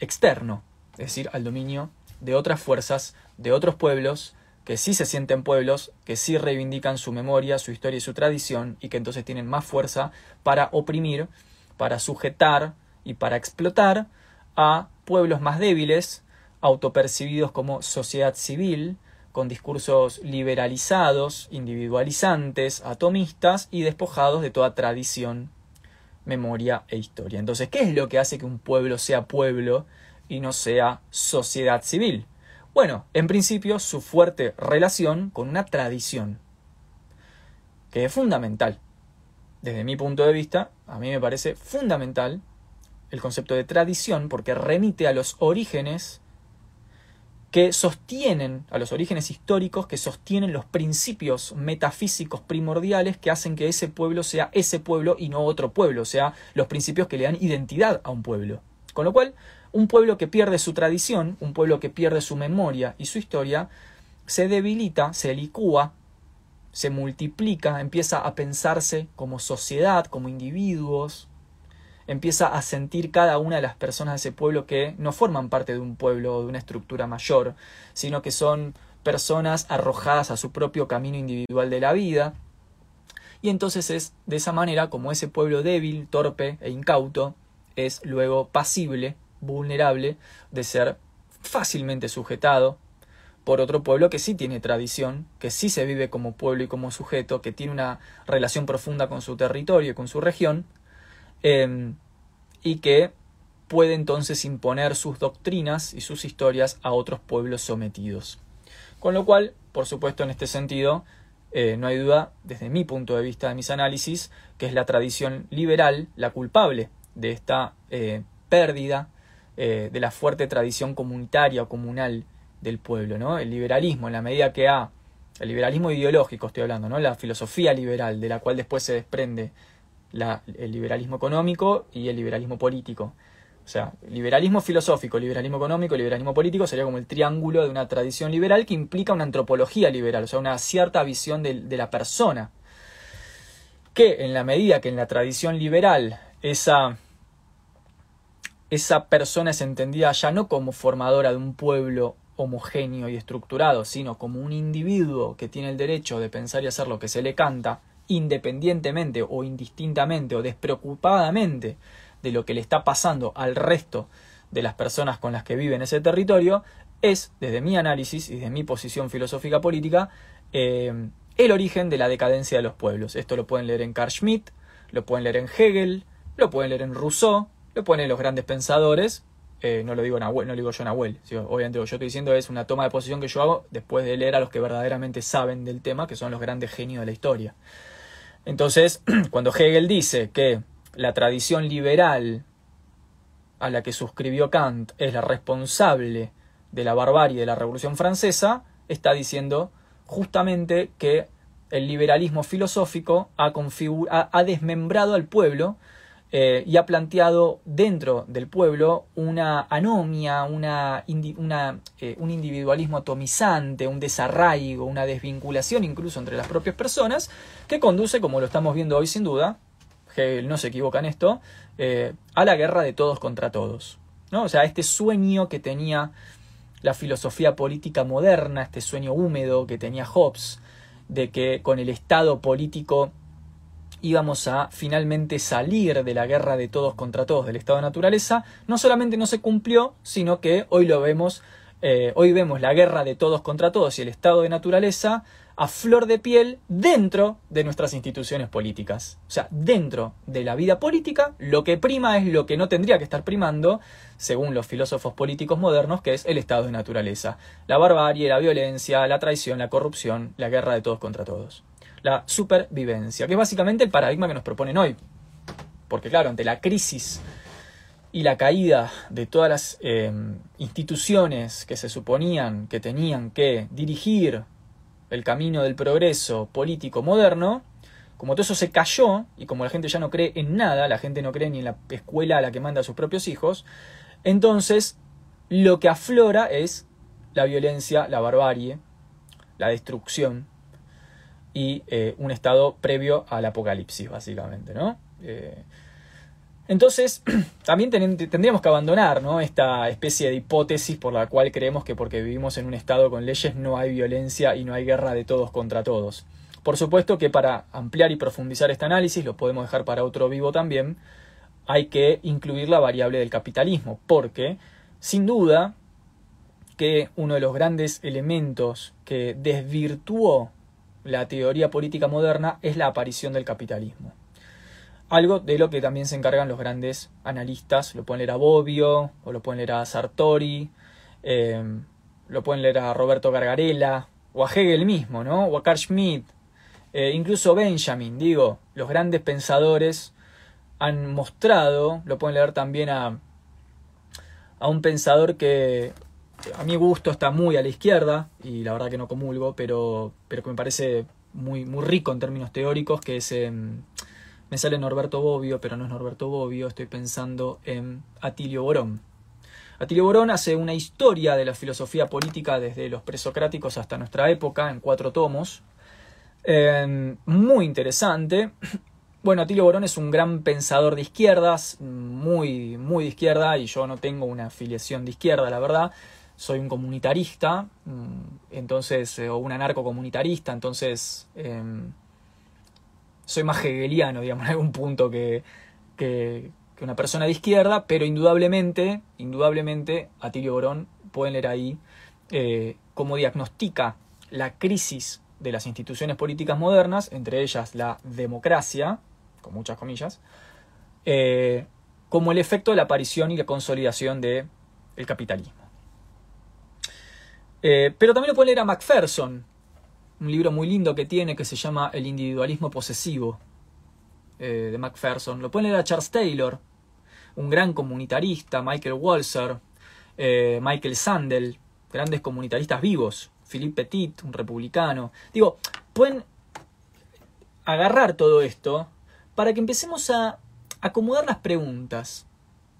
externo, 0.00 0.62
es 0.92 1.06
decir, 1.06 1.30
al 1.32 1.44
dominio 1.44 1.90
de 2.20 2.34
otras 2.34 2.60
fuerzas, 2.60 3.14
de 3.36 3.52
otros 3.52 3.74
pueblos, 3.74 4.34
que 4.64 4.76
sí 4.76 4.94
se 4.94 5.04
sienten 5.04 5.42
pueblos, 5.42 5.92
que 6.04 6.16
sí 6.16 6.38
reivindican 6.38 6.96
su 6.96 7.12
memoria, 7.12 7.58
su 7.58 7.70
historia 7.70 7.98
y 7.98 8.00
su 8.00 8.14
tradición, 8.14 8.78
y 8.80 8.88
que 8.88 8.96
entonces 8.96 9.24
tienen 9.24 9.46
más 9.46 9.64
fuerza 9.64 10.10
para 10.42 10.70
oprimir, 10.72 11.28
para 11.76 11.98
sujetar 11.98 12.74
y 13.04 13.14
para 13.14 13.36
explotar 13.36 14.06
a 14.56 14.88
pueblos 15.04 15.40
más 15.40 15.58
débiles, 15.58 16.22
autopercibidos 16.62 17.52
como 17.52 17.82
sociedad 17.82 18.34
civil, 18.34 18.96
con 19.34 19.48
discursos 19.48 20.20
liberalizados, 20.22 21.48
individualizantes, 21.50 22.82
atomistas 22.84 23.66
y 23.72 23.82
despojados 23.82 24.42
de 24.42 24.52
toda 24.52 24.76
tradición, 24.76 25.50
memoria 26.24 26.84
e 26.86 26.98
historia. 26.98 27.40
Entonces, 27.40 27.68
¿qué 27.68 27.80
es 27.80 27.92
lo 27.96 28.08
que 28.08 28.20
hace 28.20 28.38
que 28.38 28.46
un 28.46 28.60
pueblo 28.60 28.96
sea 28.96 29.26
pueblo 29.26 29.86
y 30.28 30.38
no 30.38 30.52
sea 30.52 31.00
sociedad 31.10 31.82
civil? 31.82 32.26
Bueno, 32.74 33.06
en 33.12 33.26
principio 33.26 33.80
su 33.80 34.00
fuerte 34.00 34.54
relación 34.56 35.30
con 35.30 35.48
una 35.48 35.64
tradición, 35.64 36.38
que 37.90 38.04
es 38.04 38.12
fundamental. 38.12 38.78
Desde 39.62 39.82
mi 39.82 39.96
punto 39.96 40.24
de 40.24 40.32
vista, 40.32 40.70
a 40.86 41.00
mí 41.00 41.10
me 41.10 41.18
parece 41.18 41.56
fundamental 41.56 42.40
el 43.10 43.20
concepto 43.20 43.56
de 43.56 43.64
tradición 43.64 44.28
porque 44.28 44.54
remite 44.54 45.08
a 45.08 45.12
los 45.12 45.34
orígenes 45.40 46.20
que 47.54 47.72
sostienen, 47.72 48.66
a 48.72 48.78
los 48.78 48.90
orígenes 48.90 49.30
históricos, 49.30 49.86
que 49.86 49.96
sostienen 49.96 50.52
los 50.52 50.64
principios 50.64 51.54
metafísicos 51.54 52.40
primordiales 52.40 53.16
que 53.16 53.30
hacen 53.30 53.54
que 53.54 53.68
ese 53.68 53.86
pueblo 53.86 54.24
sea 54.24 54.50
ese 54.54 54.80
pueblo 54.80 55.14
y 55.16 55.28
no 55.28 55.44
otro 55.44 55.72
pueblo, 55.72 56.02
o 56.02 56.04
sea, 56.04 56.34
los 56.54 56.66
principios 56.66 57.06
que 57.06 57.16
le 57.16 57.26
dan 57.26 57.38
identidad 57.40 58.00
a 58.02 58.10
un 58.10 58.24
pueblo. 58.24 58.60
Con 58.92 59.04
lo 59.04 59.12
cual, 59.12 59.34
un 59.70 59.86
pueblo 59.86 60.18
que 60.18 60.26
pierde 60.26 60.58
su 60.58 60.72
tradición, 60.72 61.36
un 61.38 61.52
pueblo 61.52 61.78
que 61.78 61.90
pierde 61.90 62.22
su 62.22 62.34
memoria 62.34 62.96
y 62.98 63.04
su 63.04 63.18
historia, 63.18 63.68
se 64.26 64.48
debilita, 64.48 65.12
se 65.12 65.32
licúa 65.32 65.92
se 66.72 66.90
multiplica, 66.90 67.80
empieza 67.80 68.18
a 68.18 68.34
pensarse 68.34 69.06
como 69.14 69.38
sociedad, 69.38 70.06
como 70.06 70.28
individuos, 70.28 71.28
empieza 72.06 72.48
a 72.48 72.62
sentir 72.62 73.10
cada 73.10 73.38
una 73.38 73.56
de 73.56 73.62
las 73.62 73.76
personas 73.76 74.14
de 74.14 74.16
ese 74.28 74.32
pueblo 74.32 74.66
que 74.66 74.94
no 74.98 75.12
forman 75.12 75.48
parte 75.48 75.72
de 75.72 75.80
un 75.80 75.96
pueblo 75.96 76.36
o 76.36 76.42
de 76.42 76.48
una 76.48 76.58
estructura 76.58 77.06
mayor, 77.06 77.54
sino 77.92 78.22
que 78.22 78.30
son 78.30 78.74
personas 79.02 79.66
arrojadas 79.68 80.30
a 80.30 80.36
su 80.36 80.52
propio 80.52 80.88
camino 80.88 81.16
individual 81.16 81.70
de 81.70 81.80
la 81.80 81.92
vida. 81.92 82.34
Y 83.42 83.50
entonces 83.50 83.90
es 83.90 84.14
de 84.26 84.36
esa 84.36 84.52
manera 84.52 84.90
como 84.90 85.12
ese 85.12 85.28
pueblo 85.28 85.62
débil, 85.62 86.06
torpe 86.08 86.58
e 86.60 86.70
incauto 86.70 87.34
es 87.76 88.00
luego 88.04 88.48
pasible, 88.48 89.16
vulnerable 89.40 90.16
de 90.52 90.64
ser 90.64 90.96
fácilmente 91.42 92.08
sujetado 92.08 92.78
por 93.44 93.60
otro 93.60 93.82
pueblo 93.82 94.08
que 94.08 94.18
sí 94.18 94.34
tiene 94.34 94.58
tradición, 94.60 95.26
que 95.38 95.50
sí 95.50 95.68
se 95.68 95.84
vive 95.84 96.08
como 96.08 96.32
pueblo 96.32 96.64
y 96.64 96.68
como 96.68 96.90
sujeto, 96.90 97.42
que 97.42 97.52
tiene 97.52 97.72
una 97.72 98.00
relación 98.26 98.64
profunda 98.64 99.08
con 99.08 99.20
su 99.20 99.36
territorio 99.36 99.90
y 99.90 99.94
con 99.94 100.08
su 100.08 100.22
región, 100.22 100.64
em, 101.44 101.94
y 102.64 102.76
que 102.76 103.12
puede 103.68 103.94
entonces 103.94 104.44
imponer 104.44 104.96
sus 104.96 105.20
doctrinas 105.20 105.94
y 105.94 106.00
sus 106.00 106.24
historias 106.24 106.80
a 106.82 106.92
otros 106.92 107.20
pueblos 107.20 107.62
sometidos. 107.62 108.40
Con 108.98 109.14
lo 109.14 109.24
cual, 109.24 109.52
por 109.72 109.86
supuesto, 109.86 110.24
en 110.24 110.30
este 110.30 110.46
sentido, 110.46 111.04
eh, 111.52 111.76
no 111.76 111.86
hay 111.86 111.98
duda, 111.98 112.32
desde 112.42 112.68
mi 112.68 112.84
punto 112.84 113.16
de 113.16 113.22
vista 113.22 113.48
de 113.48 113.54
mis 113.54 113.70
análisis, 113.70 114.32
que 114.58 114.66
es 114.66 114.72
la 114.72 114.86
tradición 114.86 115.46
liberal 115.50 116.08
la 116.16 116.30
culpable 116.30 116.88
de 117.14 117.30
esta 117.30 117.74
eh, 117.90 118.22
pérdida 118.48 119.08
eh, 119.56 119.90
de 119.92 120.00
la 120.00 120.10
fuerte 120.10 120.46
tradición 120.46 120.94
comunitaria 120.94 121.62
o 121.62 121.68
comunal 121.68 122.24
del 122.60 122.78
pueblo, 122.78 123.18
¿no? 123.18 123.38
El 123.38 123.50
liberalismo, 123.50 124.08
en 124.08 124.14
la 124.14 124.22
medida 124.22 124.52
que 124.52 124.66
ha, 124.66 124.90
el 125.38 125.48
liberalismo 125.48 125.90
ideológico 125.90 126.46
estoy 126.46 126.62
hablando, 126.62 126.88
¿no? 126.88 126.98
La 126.98 127.14
filosofía 127.14 127.72
liberal, 127.72 128.20
de 128.20 128.28
la 128.28 128.40
cual 128.40 128.56
después 128.56 128.82
se 128.82 128.94
desprende 128.94 129.52
el 130.14 130.72
liberalismo 130.72 131.16
económico 131.16 131.86
y 131.92 132.08
el 132.08 132.16
liberalismo 132.16 132.58
político. 132.58 133.12
O 133.64 133.68
sea, 133.68 133.92
liberalismo 134.08 134.60
filosófico, 134.60 135.18
liberalismo 135.18 135.56
económico, 135.56 135.96
liberalismo 135.96 136.34
político 136.34 136.66
sería 136.66 136.84
como 136.84 136.98
el 136.98 137.06
triángulo 137.06 137.62
de 137.62 137.70
una 137.70 137.88
tradición 137.88 138.30
liberal 138.30 138.66
que 138.66 138.74
implica 138.74 139.14
una 139.14 139.24
antropología 139.24 139.90
liberal, 139.90 140.24
o 140.24 140.26
sea, 140.26 140.38
una 140.38 140.58
cierta 140.58 141.02
visión 141.02 141.42
de, 141.42 141.62
de 141.62 141.76
la 141.76 141.90
persona. 141.90 142.50
Que 143.94 144.24
en 144.24 144.34
la 144.34 144.44
medida 144.44 144.80
que 144.80 144.88
en 144.88 144.96
la 144.96 145.06
tradición 145.06 145.58
liberal 145.58 146.20
esa 146.42 146.98
esa 148.70 149.06
persona 149.06 149.52
es 149.52 149.60
entendida 149.60 150.10
ya 150.12 150.32
no 150.32 150.48
como 150.48 150.72
formadora 150.72 151.30
de 151.30 151.36
un 151.36 151.54
pueblo 151.54 152.16
homogéneo 152.36 153.08
y 153.08 153.16
estructurado, 153.16 153.84
sino 153.84 154.18
como 154.18 154.40
un 154.40 154.52
individuo 154.52 155.36
que 155.36 155.48
tiene 155.48 155.70
el 155.70 155.76
derecho 155.76 156.18
de 156.18 156.28
pensar 156.28 156.64
y 156.64 156.66
hacer 156.66 156.88
lo 156.88 156.98
que 156.98 157.08
se 157.08 157.22
le 157.22 157.34
canta, 157.34 157.80
independientemente 158.08 159.24
o 159.28 159.44
indistintamente 159.44 160.36
o 160.36 160.42
despreocupadamente 160.42 161.76
de 162.22 162.32
lo 162.32 162.44
que 162.44 162.54
le 162.54 162.60
está 162.60 162.84
pasando 162.84 163.32
al 163.34 163.54
resto 163.56 164.08
de 164.50 164.62
las 164.62 164.74
personas 164.74 165.18
con 165.18 165.32
las 165.32 165.44
que 165.44 165.56
vive 165.56 165.74
en 165.74 165.82
ese 165.82 166.00
territorio, 166.00 166.62
es, 167.02 167.32
desde 167.40 167.60
mi 167.60 167.76
análisis 167.76 168.30
y 168.30 168.36
desde 168.36 168.50
mi 168.50 168.64
posición 168.64 169.10
filosófica 169.10 169.60
política, 169.60 170.08
eh, 170.52 171.10
el 171.36 171.52
origen 171.52 171.90
de 171.90 171.98
la 171.98 172.08
decadencia 172.08 172.58
de 172.58 172.62
los 172.62 172.74
pueblos. 172.74 173.16
Esto 173.16 173.36
lo 173.36 173.46
pueden 173.46 173.66
leer 173.66 173.82
en 173.82 173.92
Carl 173.92 174.10
Schmitt, 174.10 174.50
lo 174.90 175.04
pueden 175.04 175.24
leer 175.24 175.36
en 175.36 175.46
Hegel, 175.46 176.04
lo 176.36 176.50
pueden 176.50 176.70
leer 176.70 176.82
en 176.82 176.94
Rousseau, 176.94 177.48
lo 177.74 177.84
pueden 177.84 177.98
leer 177.98 178.08
los 178.08 178.18
grandes 178.18 178.44
pensadores, 178.44 179.24
eh, 179.60 179.82
no 179.84 179.94
lo 179.94 180.02
digo 180.02 180.20
no 180.20 180.30
lo 180.30 180.54
digo 180.54 180.70
yo 180.70 180.82
en 180.82 180.88
Abuel, 180.88 181.18
obviamente 181.48 181.78
lo 181.78 181.84
que 181.84 181.90
yo 181.90 181.96
estoy 181.96 182.06
diciendo 182.06 182.34
es 182.34 182.50
una 182.50 182.66
toma 182.66 182.84
de 182.84 182.90
posición 182.90 183.20
que 183.20 183.28
yo 183.28 183.42
hago 183.42 183.66
después 183.70 184.04
de 184.04 184.16
leer 184.16 184.34
a 184.36 184.40
los 184.40 184.50
que 184.50 184.60
verdaderamente 184.60 185.22
saben 185.22 185.64
del 185.64 185.80
tema, 185.80 186.06
que 186.06 186.16
son 186.16 186.30
los 186.30 186.40
grandes 186.40 186.70
genios 186.70 187.00
de 187.00 187.06
la 187.06 187.12
historia. 187.12 187.54
Entonces, 188.44 189.02
cuando 189.30 189.50
Hegel 189.50 189.88
dice 189.88 190.30
que 190.32 190.60
la 190.94 191.14
tradición 191.14 191.68
liberal 191.68 192.44
a 193.58 193.70
la 193.70 193.82
que 193.82 193.92
suscribió 193.92 194.50
Kant 194.50 194.92
es 194.98 195.14
la 195.14 195.20
responsable 195.20 196.32
de 196.72 196.84
la 196.84 196.94
barbarie 196.94 197.40
de 197.40 197.46
la 197.46 197.54
Revolución 197.54 197.96
Francesa, 197.96 198.64
está 198.88 199.12
diciendo 199.12 199.70
justamente 200.06 200.90
que 200.98 201.28
el 201.70 201.88
liberalismo 201.88 202.42
filosófico 202.42 203.30
ha, 203.36 204.44
desmembrado 204.44 205.14
al 205.14 205.24
pueblo 205.24 205.76
eh, 206.36 206.64
y 206.66 206.78
ha 206.78 206.84
planteado 206.84 207.60
dentro 207.64 208.24
del 208.26 208.48
pueblo 208.48 209.06
una 209.14 209.68
anomia, 209.70 210.42
una, 210.42 211.04
eh, 211.06 212.16
un 212.18 212.30
individualismo 212.32 212.96
atomizante, 212.96 213.86
un 213.86 214.00
desarraigo, 214.00 214.84
una 214.84 215.06
desvinculación 215.06 215.84
incluso 215.84 216.18
entre 216.18 216.36
las 216.36 216.48
propias 216.48 216.74
personas, 216.74 217.30
que 217.68 217.78
conduce, 217.78 218.20
como 218.20 218.40
lo 218.40 218.46
estamos 218.46 218.74
viendo 218.74 218.96
hoy 218.98 219.06
sin 219.06 219.22
duda, 219.22 219.58
Hegel 220.16 220.48
no 220.48 220.58
se 220.58 220.66
equivoca 220.66 220.98
en 220.98 221.04
esto, 221.04 221.40
eh, 221.78 222.14
a 222.34 222.44
la 222.44 222.56
guerra 222.56 222.82
de 222.82 222.92
todos 222.92 223.20
contra 223.20 223.52
todos. 223.52 223.98
¿no? 224.32 224.42
O 224.42 224.48
sea, 224.48 224.64
este 224.64 224.82
sueño 224.82 225.48
que 225.48 225.60
tenía 225.60 226.10
la 226.82 226.94
filosofía 226.94 227.54
política 227.54 228.02
moderna, 228.02 228.62
este 228.62 228.80
sueño 228.80 229.12
húmedo 229.12 229.68
que 229.68 229.78
tenía 229.78 230.04
Hobbes, 230.04 230.58
de 231.06 231.30
que 231.30 231.62
con 231.62 231.78
el 231.78 231.88
Estado 231.88 232.40
político 232.40 233.12
íbamos 234.04 234.46
a 234.48 234.68
finalmente 234.70 235.38
salir 235.38 236.04
de 236.04 236.14
la 236.14 236.26
guerra 236.26 236.58
de 236.58 236.68
todos 236.68 236.94
contra 236.94 237.24
todos 237.24 237.46
del 237.46 237.56
estado 237.56 237.78
de 237.78 237.82
naturaleza, 237.82 238.44
no 238.66 238.76
solamente 238.76 239.16
no 239.16 239.26
se 239.26 239.40
cumplió, 239.40 239.94
sino 240.02 240.40
que 240.40 240.66
hoy 240.68 240.86
lo 240.86 241.00
vemos, 241.00 241.42
eh, 241.80 242.12
hoy 242.14 242.32
vemos 242.32 242.60
la 242.60 242.74
guerra 242.74 243.02
de 243.02 243.14
todos 243.16 243.40
contra 243.40 243.72
todos 243.72 243.98
y 243.98 244.02
el 244.02 244.08
estado 244.08 244.42
de 244.42 244.50
naturaleza 244.50 245.24
a 245.56 245.68
flor 245.68 246.04
de 246.06 246.18
piel 246.18 246.58
dentro 246.68 247.38
de 247.48 247.64
nuestras 247.64 247.94
instituciones 247.94 248.48
políticas. 248.48 249.18
O 249.26 249.30
sea, 249.30 249.48
dentro 249.50 250.12
de 250.26 250.44
la 250.44 250.54
vida 250.54 250.80
política, 250.80 251.32
lo 251.38 251.64
que 251.64 251.78
prima 251.78 252.18
es 252.18 252.26
lo 252.26 252.44
que 252.44 252.58
no 252.58 252.68
tendría 252.68 252.98
que 252.98 253.04
estar 253.04 253.24
primando, 253.24 253.80
según 254.18 254.52
los 254.52 254.66
filósofos 254.66 255.14
políticos 255.14 255.58
modernos, 255.58 256.02
que 256.02 256.12
es 256.12 256.26
el 256.26 256.36
estado 256.36 256.64
de 256.64 256.72
naturaleza. 256.72 257.38
La 257.68 257.78
barbarie, 257.78 258.28
la 258.28 258.38
violencia, 258.38 259.06
la 259.06 259.18
traición, 259.18 259.58
la 259.58 259.70
corrupción, 259.70 260.34
la 260.36 260.50
guerra 260.50 260.74
de 260.74 260.82
todos 260.82 260.98
contra 260.98 261.24
todos 261.24 261.62
la 262.04 262.22
supervivencia, 262.26 263.26
que 263.26 263.32
es 263.32 263.38
básicamente 263.38 263.82
el 263.82 263.90
paradigma 263.90 264.28
que 264.28 264.34
nos 264.34 264.42
proponen 264.42 264.76
hoy. 264.76 264.94
Porque 265.88 266.10
claro, 266.10 266.28
ante 266.28 266.44
la 266.44 266.60
crisis 266.60 267.22
y 268.12 268.22
la 268.22 268.36
caída 268.36 268.92
de 269.08 269.24
todas 269.24 269.48
las 269.48 269.78
eh, 269.80 270.12
instituciones 270.58 271.64
que 271.64 271.76
se 271.76 271.88
suponían 271.88 272.68
que 272.68 272.78
tenían 272.78 273.30
que 273.30 273.68
dirigir 273.70 274.44
el 275.08 275.24
camino 275.24 275.62
del 275.62 275.74
progreso 275.74 276.46
político 276.52 277.02
moderno, 277.02 277.62
como 278.18 278.34
todo 278.34 278.42
eso 278.42 278.54
se 278.54 278.70
cayó 278.70 279.24
y 279.38 279.46
como 279.46 279.64
la 279.64 279.70
gente 279.70 279.88
ya 279.88 279.98
no 279.98 280.10
cree 280.10 280.32
en 280.34 280.56
nada, 280.56 280.86
la 280.88 280.98
gente 280.98 281.22
no 281.22 281.32
cree 281.32 281.48
ni 281.48 281.60
en 281.60 281.64
la 281.64 281.76
escuela 281.88 282.36
a 282.36 282.40
la 282.42 282.52
que 282.52 282.60
manda 282.60 282.82
a 282.82 282.84
sus 282.84 282.94
propios 282.94 283.28
hijos, 283.28 283.64
entonces 284.24 284.98
lo 285.48 285.80
que 285.80 285.88
aflora 285.88 286.46
es 286.46 286.86
la 287.32 287.44
violencia, 287.46 288.08
la 288.08 288.20
barbarie, 288.20 288.78
la 289.56 289.68
destrucción, 289.68 290.46
y 291.54 291.82
eh, 291.86 292.14
un 292.18 292.30
estado 292.30 292.76
previo 292.80 293.24
al 293.30 293.44
apocalipsis, 293.46 294.10
básicamente, 294.10 294.74
¿no? 294.74 294.98
Eh, 295.22 295.62
entonces, 296.66 297.22
también 297.64 297.90
tendríamos 297.90 298.60
que 298.60 298.68
abandonar 298.68 299.22
¿no? 299.22 299.40
esta 299.40 299.88
especie 299.88 300.28
de 300.28 300.36
hipótesis 300.36 300.96
por 300.96 301.12
la 301.12 301.26
cual 301.28 301.52
creemos 301.52 301.84
que 301.84 301.94
porque 301.94 302.22
vivimos 302.22 302.56
en 302.58 302.66
un 302.66 302.74
estado 302.74 303.10
con 303.10 303.26
leyes 303.26 303.54
no 303.54 303.76
hay 303.76 303.92
violencia 303.92 304.56
y 304.56 304.64
no 304.64 304.74
hay 304.74 304.84
guerra 304.84 305.14
de 305.14 305.24
todos 305.24 305.50
contra 305.50 305.82
todos. 305.82 306.26
Por 306.62 306.78
supuesto 306.78 307.18
que 307.18 307.28
para 307.28 307.66
ampliar 307.72 308.10
y 308.10 308.16
profundizar 308.16 308.70
este 308.70 308.86
análisis, 308.86 309.24
lo 309.24 309.36
podemos 309.36 309.64
dejar 309.64 309.84
para 309.84 310.04
otro 310.04 310.30
vivo 310.30 310.50
también, 310.50 310.96
hay 311.66 311.86
que 311.86 312.20
incluir 312.22 312.70
la 312.70 312.80
variable 312.80 313.18
del 313.18 313.30
capitalismo, 313.30 314.00
porque, 314.06 314.56
sin 314.98 315.26
duda, 315.26 315.74
que 316.78 317.10
uno 317.16 317.34
de 317.34 317.40
los 317.40 317.52
grandes 317.52 318.00
elementos 318.02 318.94
que 319.04 319.36
desvirtuó 319.38 320.50
la 321.04 321.28
teoría 321.28 321.70
política 321.70 322.08
moderna 322.08 322.58
es 322.62 322.76
la 322.76 322.86
aparición 322.86 323.32
del 323.32 323.44
capitalismo. 323.44 324.12
Algo 325.10 325.38
de 325.38 325.58
lo 325.58 325.70
que 325.70 325.80
también 325.80 326.06
se 326.06 326.16
encargan 326.16 326.48
los 326.48 326.58
grandes 326.58 327.10
analistas, 327.22 327.94
lo 327.94 328.04
pueden 328.04 328.18
leer 328.18 328.30
a 328.32 328.36
Bobbio, 328.36 329.10
o 329.24 329.32
lo 329.32 329.40
pueden 329.40 329.58
leer 329.58 329.72
a 329.72 329.84
Sartori, 329.84 330.70
eh, 331.22 331.62
lo 332.28 332.42
pueden 332.42 332.62
leer 332.62 332.78
a 332.78 332.94
Roberto 332.94 333.30
Gargarella, 333.30 334.08
o 334.32 334.44
a 334.44 334.50
Hegel 334.50 334.86
mismo, 334.86 335.22
¿no? 335.22 335.44
o 335.44 335.56
a 335.56 335.62
Carl 335.62 335.78
Schmitt, 335.78 336.26
eh, 336.92 337.10
incluso 337.12 337.54
Benjamin, 337.54 338.18
digo, 338.18 338.58
los 338.74 338.88
grandes 338.88 339.20
pensadores 339.20 340.12
han 340.78 341.12
mostrado, 341.12 342.02
lo 342.04 342.18
pueden 342.18 342.34
leer 342.34 342.52
también 342.52 342.88
a, 342.88 343.18
a 344.60 344.68
un 344.68 344.80
pensador 344.80 345.36
que 345.36 345.92
a 346.56 346.64
mi 346.64 346.76
gusto 346.76 347.10
está 347.10 347.30
muy 347.30 347.56
a 347.56 347.62
la 347.62 347.68
izquierda, 347.68 348.28
y 348.42 348.64
la 348.64 348.72
verdad 348.72 348.90
que 348.90 348.98
no 348.98 349.08
comulgo, 349.08 349.54
pero, 349.54 350.12
pero 350.28 350.42
que 350.42 350.50
me 350.50 350.56
parece 350.56 351.06
muy, 351.32 351.64
muy 351.64 351.84
rico 351.84 352.12
en 352.12 352.18
términos 352.18 352.52
teóricos, 352.52 353.00
que 353.00 353.16
es... 353.16 353.34
Me 354.50 354.58
sale 354.58 354.78
Norberto 354.78 355.20
Bobbio, 355.20 355.60
pero 355.60 355.76
no 355.76 355.84
es 355.84 355.90
Norberto 355.90 356.28
Bobbio, 356.28 356.68
estoy 356.68 356.86
pensando 356.86 357.58
en 357.64 358.02
Atilio 358.20 358.62
Borón. 358.62 359.00
Atilio 359.78 360.04
Borón 360.04 360.30
hace 360.30 360.54
una 360.54 360.74
historia 360.74 361.34
de 361.34 361.44
la 361.44 361.54
filosofía 361.54 362.06
política 362.06 362.60
desde 362.60 362.88
los 362.88 363.02
presocráticos 363.02 363.78
hasta 363.78 363.98
nuestra 363.98 364.30
época, 364.30 364.70
en 364.70 364.80
cuatro 364.80 365.12
tomos, 365.12 365.62
Em, 366.44 367.16
muy 367.24 367.64
interesante. 367.64 368.50
Bueno, 369.22 369.40
Atilio 369.40 369.64
Borón 369.64 369.84
es 369.84 369.96
un 369.96 370.10
gran 370.10 370.42
pensador 370.42 370.94
de 370.96 371.00
izquierdas, 371.00 371.80
muy, 371.80 372.76
muy 372.76 373.04
de 373.04 373.08
izquierda, 373.08 373.56
y 373.56 373.64
yo 373.64 373.86
no 373.86 373.96
tengo 373.96 374.26
una 374.26 374.48
afiliación 374.48 375.06
de 375.06 375.12
izquierda, 375.12 375.48
la 375.48 375.58
verdad. 375.58 375.92
Soy 376.36 376.58
un 376.58 376.68
comunitarista, 376.68 377.68
mm, 377.84 378.50
entonces, 378.50 379.18
eh, 379.18 379.28
o 379.28 379.36
un 379.38 379.52
anarcocomunitarista, 379.52 380.52
entonces 380.52 381.28
em, 381.36 381.92
soy 383.24 383.44
más 383.44 383.64
hegeliano, 383.64 384.20
digamos, 384.20 384.44
en 384.44 384.50
algún 384.50 384.72
punto 384.72 385.10
que, 385.10 385.42
que, 385.96 386.50
una 386.80 386.96
persona 386.96 387.24
de 387.24 387.30
izquierda, 387.30 387.86
pero 387.86 388.04
indudablemente, 388.04 389.00
indudablemente, 389.16 390.10
Atilio 390.20 390.52
Borón, 390.52 390.86
pueden 391.12 391.32
leer 391.32 391.46
ahí 391.46 391.78
eh, 392.30 392.76
cómo 392.92 393.16
diagnostica 393.16 393.96
la 394.30 394.58
crisis 394.58 395.22
de 395.40 395.52
las 395.52 395.66
instituciones 395.66 396.16
políticas 396.16 396.58
modernas, 396.58 397.10
entre 397.12 397.40
ellas 397.42 397.74
la 397.74 397.98
democracia, 398.02 398.98
con 399.40 399.54
muchas 399.54 399.78
comillas, 399.78 400.20
eh, 401.04 401.66
como 402.08 402.32
el 402.32 402.38
efecto 402.38 402.70
de 402.70 402.76
la 402.76 402.84
aparición 402.84 403.30
y 403.30 403.36
la 403.36 403.44
consolidación 403.44 404.20
del 404.20 404.48
capitalismo. 405.06 405.63
Eh, 407.66 407.94
pero 407.96 408.12
también 408.12 408.28
lo 408.28 408.34
pueden 408.34 408.48
leer 408.48 408.58
a 408.58 408.66
Macpherson, 408.66 409.42
un 410.20 410.30
libro 410.30 410.52
muy 410.52 410.68
lindo 410.68 410.94
que 410.94 411.06
tiene 411.06 411.34
que 411.34 411.46
se 411.46 411.56
llama 411.56 411.88
El 411.94 412.06
individualismo 412.06 412.68
posesivo, 412.70 413.38
eh, 414.38 414.68
de 414.70 414.76
Macpherson. 414.76 415.40
Lo 415.40 415.50
pueden 415.50 415.70
leer 415.70 415.80
a 415.80 415.84
Charles 415.84 416.10
Taylor, 416.10 416.58
un 417.36 417.48
gran 417.48 417.72
comunitarista, 417.72 418.60
Michael 418.60 418.96
Walzer, 418.96 419.56
Michael 420.18 420.94
Sandel, 420.94 421.58
grandes 421.90 422.20
comunitaristas 422.20 422.82
vivos, 422.82 423.30
Philippe 423.48 423.86
Petit, 423.86 424.22
un 424.24 424.34
republicano. 424.34 425.10
Digo, 425.32 425.56
pueden 425.94 426.22
agarrar 427.64 428.12
todo 428.12 428.42
esto 428.42 428.88
para 429.34 429.54
que 429.54 429.60
empecemos 429.60 430.10
a 430.10 430.38
acomodar 430.82 431.24
las 431.24 431.38
preguntas, 431.38 432.26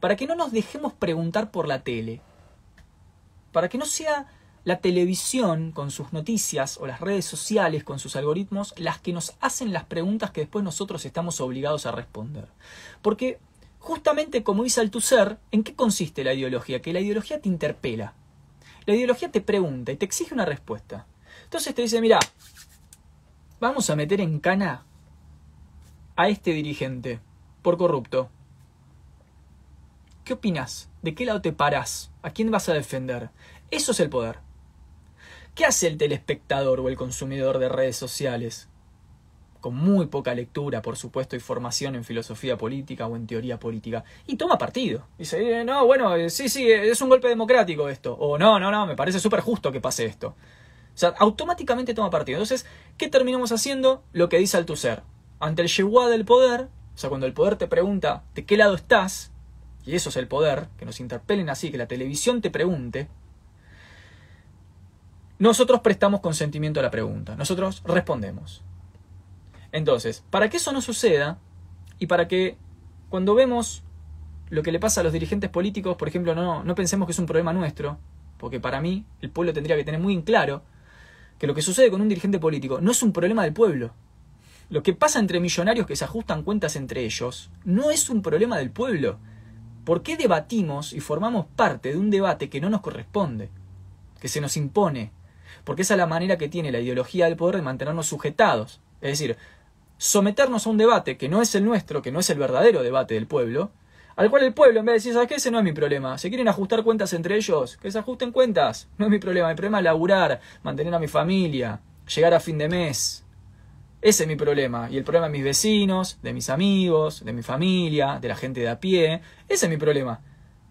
para 0.00 0.14
que 0.14 0.26
no 0.26 0.34
nos 0.34 0.52
dejemos 0.52 0.92
preguntar 0.92 1.50
por 1.50 1.66
la 1.66 1.82
tele, 1.82 2.20
para 3.50 3.70
que 3.70 3.78
no 3.78 3.86
sea 3.86 4.26
la 4.64 4.78
televisión 4.78 5.72
con 5.72 5.90
sus 5.90 6.12
noticias 6.12 6.78
o 6.80 6.86
las 6.86 7.00
redes 7.00 7.26
sociales 7.26 7.84
con 7.84 7.98
sus 7.98 8.16
algoritmos 8.16 8.74
las 8.78 8.98
que 8.98 9.12
nos 9.12 9.34
hacen 9.40 9.72
las 9.72 9.84
preguntas 9.84 10.30
que 10.30 10.40
después 10.40 10.64
nosotros 10.64 11.04
estamos 11.04 11.40
obligados 11.40 11.86
a 11.86 11.92
responder. 11.92 12.48
Porque 13.02 13.38
justamente 13.78 14.42
como 14.42 14.64
dice 14.64 14.80
Althusser, 14.80 15.38
¿en 15.52 15.62
qué 15.62 15.74
consiste 15.74 16.24
la 16.24 16.32
ideología? 16.32 16.80
Que 16.80 16.94
la 16.94 17.00
ideología 17.00 17.40
te 17.40 17.48
interpela. 17.48 18.14
La 18.86 18.94
ideología 18.94 19.30
te 19.30 19.42
pregunta 19.42 19.92
y 19.92 19.96
te 19.96 20.06
exige 20.06 20.34
una 20.34 20.46
respuesta. 20.46 21.06
Entonces 21.44 21.74
te 21.74 21.82
dice, 21.82 22.00
mira, 22.00 22.18
vamos 23.60 23.90
a 23.90 23.96
meter 23.96 24.20
en 24.20 24.40
cana 24.40 24.84
a 26.16 26.28
este 26.28 26.52
dirigente 26.52 27.20
por 27.62 27.76
corrupto. 27.76 28.30
¿Qué 30.24 30.32
opinas? 30.32 30.88
¿De 31.02 31.14
qué 31.14 31.26
lado 31.26 31.42
te 31.42 31.52
parás? 31.52 32.10
¿A 32.22 32.30
quién 32.30 32.50
vas 32.50 32.70
a 32.70 32.72
defender? 32.72 33.28
Eso 33.70 33.92
es 33.92 34.00
el 34.00 34.08
poder. 34.08 34.43
¿Qué 35.54 35.64
hace 35.64 35.86
el 35.86 35.98
telespectador 35.98 36.80
o 36.80 36.88
el 36.88 36.96
consumidor 36.96 37.58
de 37.58 37.68
redes 37.68 37.96
sociales? 37.96 38.68
Con 39.60 39.76
muy 39.76 40.06
poca 40.06 40.34
lectura, 40.34 40.82
por 40.82 40.96
supuesto, 40.96 41.36
y 41.36 41.40
formación 41.40 41.94
en 41.94 42.04
filosofía 42.04 42.58
política 42.58 43.06
o 43.06 43.16
en 43.16 43.26
teoría 43.26 43.58
política. 43.58 44.04
Y 44.26 44.36
toma 44.36 44.58
partido. 44.58 45.06
Dice, 45.16 45.60
eh, 45.60 45.64
no, 45.64 45.86
bueno, 45.86 46.16
eh, 46.16 46.28
sí, 46.28 46.48
sí, 46.48 46.70
es 46.70 47.00
un 47.00 47.08
golpe 47.08 47.28
democrático 47.28 47.88
esto. 47.88 48.14
O 48.14 48.36
no, 48.36 48.58
no, 48.58 48.70
no, 48.70 48.84
me 48.84 48.96
parece 48.96 49.20
súper 49.20 49.40
justo 49.40 49.70
que 49.70 49.80
pase 49.80 50.04
esto. 50.04 50.28
O 50.94 50.98
sea, 50.98 51.10
automáticamente 51.18 51.94
toma 51.94 52.10
partido. 52.10 52.38
Entonces, 52.38 52.66
¿qué 52.98 53.08
terminamos 53.08 53.52
haciendo? 53.52 54.02
Lo 54.12 54.28
que 54.28 54.38
dice 54.38 54.56
Althusser 54.56 55.02
ante 55.40 55.62
el 55.62 55.68
yeguá 55.68 56.08
del 56.08 56.24
poder, 56.24 56.68
o 56.94 56.98
sea, 56.98 57.08
cuando 57.08 57.26
el 57.26 57.32
poder 57.32 57.56
te 57.56 57.68
pregunta 57.68 58.24
de 58.34 58.44
qué 58.44 58.56
lado 58.56 58.74
estás, 58.74 59.30
y 59.84 59.94
eso 59.94 60.08
es 60.08 60.16
el 60.16 60.26
poder, 60.26 60.68
que 60.78 60.86
nos 60.86 61.00
interpelen 61.00 61.50
así, 61.50 61.70
que 61.70 61.78
la 61.78 61.86
televisión 61.86 62.40
te 62.40 62.50
pregunte, 62.50 63.08
nosotros 65.38 65.80
prestamos 65.80 66.20
consentimiento 66.20 66.80
a 66.80 66.82
la 66.82 66.90
pregunta, 66.90 67.36
nosotros 67.36 67.82
respondemos. 67.84 68.62
Entonces, 69.72 70.24
para 70.30 70.48
que 70.48 70.58
eso 70.58 70.72
no 70.72 70.80
suceda, 70.80 71.38
y 71.98 72.06
para 72.06 72.28
que 72.28 72.56
cuando 73.08 73.34
vemos 73.34 73.82
lo 74.50 74.62
que 74.62 74.72
le 74.72 74.78
pasa 74.78 75.00
a 75.00 75.04
los 75.04 75.12
dirigentes 75.12 75.50
políticos, 75.50 75.96
por 75.96 76.08
ejemplo, 76.08 76.34
no, 76.34 76.64
no 76.64 76.74
pensemos 76.74 77.06
que 77.06 77.12
es 77.12 77.18
un 77.18 77.26
problema 77.26 77.52
nuestro, 77.52 77.98
porque 78.38 78.60
para 78.60 78.80
mí 78.80 79.04
el 79.20 79.30
pueblo 79.30 79.52
tendría 79.52 79.76
que 79.76 79.84
tener 79.84 80.00
muy 80.00 80.14
en 80.14 80.22
claro 80.22 80.62
que 81.38 81.46
lo 81.46 81.54
que 81.54 81.62
sucede 81.62 81.90
con 81.90 82.00
un 82.00 82.08
dirigente 82.08 82.38
político 82.38 82.80
no 82.80 82.92
es 82.92 83.02
un 83.02 83.12
problema 83.12 83.42
del 83.42 83.52
pueblo, 83.52 83.92
lo 84.70 84.82
que 84.82 84.94
pasa 84.94 85.18
entre 85.18 85.40
millonarios 85.40 85.86
que 85.86 85.96
se 85.96 86.04
ajustan 86.04 86.42
cuentas 86.42 86.76
entre 86.76 87.04
ellos 87.04 87.50
no 87.64 87.90
es 87.90 88.08
un 88.08 88.22
problema 88.22 88.56
del 88.56 88.70
pueblo. 88.70 89.18
¿Por 89.84 90.02
qué 90.02 90.16
debatimos 90.16 90.94
y 90.94 91.00
formamos 91.00 91.46
parte 91.54 91.90
de 91.90 91.98
un 91.98 92.10
debate 92.10 92.48
que 92.48 92.60
no 92.60 92.70
nos 92.70 92.80
corresponde? 92.80 93.50
Que 94.20 94.28
se 94.28 94.40
nos 94.40 94.56
impone. 94.56 95.12
Porque 95.64 95.82
esa 95.82 95.94
es 95.94 95.98
la 95.98 96.06
manera 96.06 96.38
que 96.38 96.48
tiene 96.48 96.70
la 96.70 96.80
ideología 96.80 97.26
del 97.26 97.36
poder 97.36 97.56
de 97.56 97.62
mantenernos 97.62 98.06
sujetados. 98.06 98.80
Es 99.00 99.18
decir, 99.18 99.36
someternos 99.98 100.66
a 100.66 100.70
un 100.70 100.76
debate 100.76 101.16
que 101.16 101.28
no 101.28 101.42
es 101.42 101.54
el 101.54 101.64
nuestro, 101.64 102.02
que 102.02 102.12
no 102.12 102.20
es 102.20 102.30
el 102.30 102.38
verdadero 102.38 102.82
debate 102.82 103.14
del 103.14 103.26
pueblo, 103.26 103.70
al 104.16 104.30
cual 104.30 104.44
el 104.44 104.54
pueblo, 104.54 104.80
en 104.80 104.86
vez 104.86 104.92
de 104.92 104.96
decir, 104.98 105.12
¿sabes 105.14 105.28
qué? 105.28 105.34
Ese 105.36 105.50
no 105.50 105.58
es 105.58 105.64
mi 105.64 105.72
problema. 105.72 106.18
Si 106.18 106.28
quieren 106.28 106.48
ajustar 106.48 106.84
cuentas 106.84 107.12
entre 107.14 107.36
ellos, 107.36 107.76
que 107.78 107.90
se 107.90 107.98
ajusten 107.98 108.30
cuentas. 108.30 108.88
No 108.98 109.06
es 109.06 109.10
mi 109.10 109.18
problema. 109.18 109.48
Mi 109.48 109.54
problema 109.56 109.78
es 109.78 109.84
laburar, 109.84 110.40
mantener 110.62 110.94
a 110.94 111.00
mi 111.00 111.08
familia, 111.08 111.80
llegar 112.06 112.34
a 112.34 112.40
fin 112.40 112.58
de 112.58 112.68
mes, 112.68 113.24
ese 114.04 114.24
es 114.24 114.28
mi 114.28 114.36
problema. 114.36 114.90
Y 114.90 114.98
el 114.98 115.02
problema 115.02 115.28
de 115.28 115.32
mis 115.32 115.42
vecinos, 115.42 116.18
de 116.22 116.34
mis 116.34 116.50
amigos, 116.50 117.24
de 117.24 117.32
mi 117.32 117.40
familia, 117.42 118.18
de 118.20 118.28
la 118.28 118.36
gente 118.36 118.60
de 118.60 118.68
a 118.68 118.78
pie. 118.78 119.22
Ese 119.48 119.64
es 119.64 119.70
mi 119.70 119.78
problema. 119.78 120.20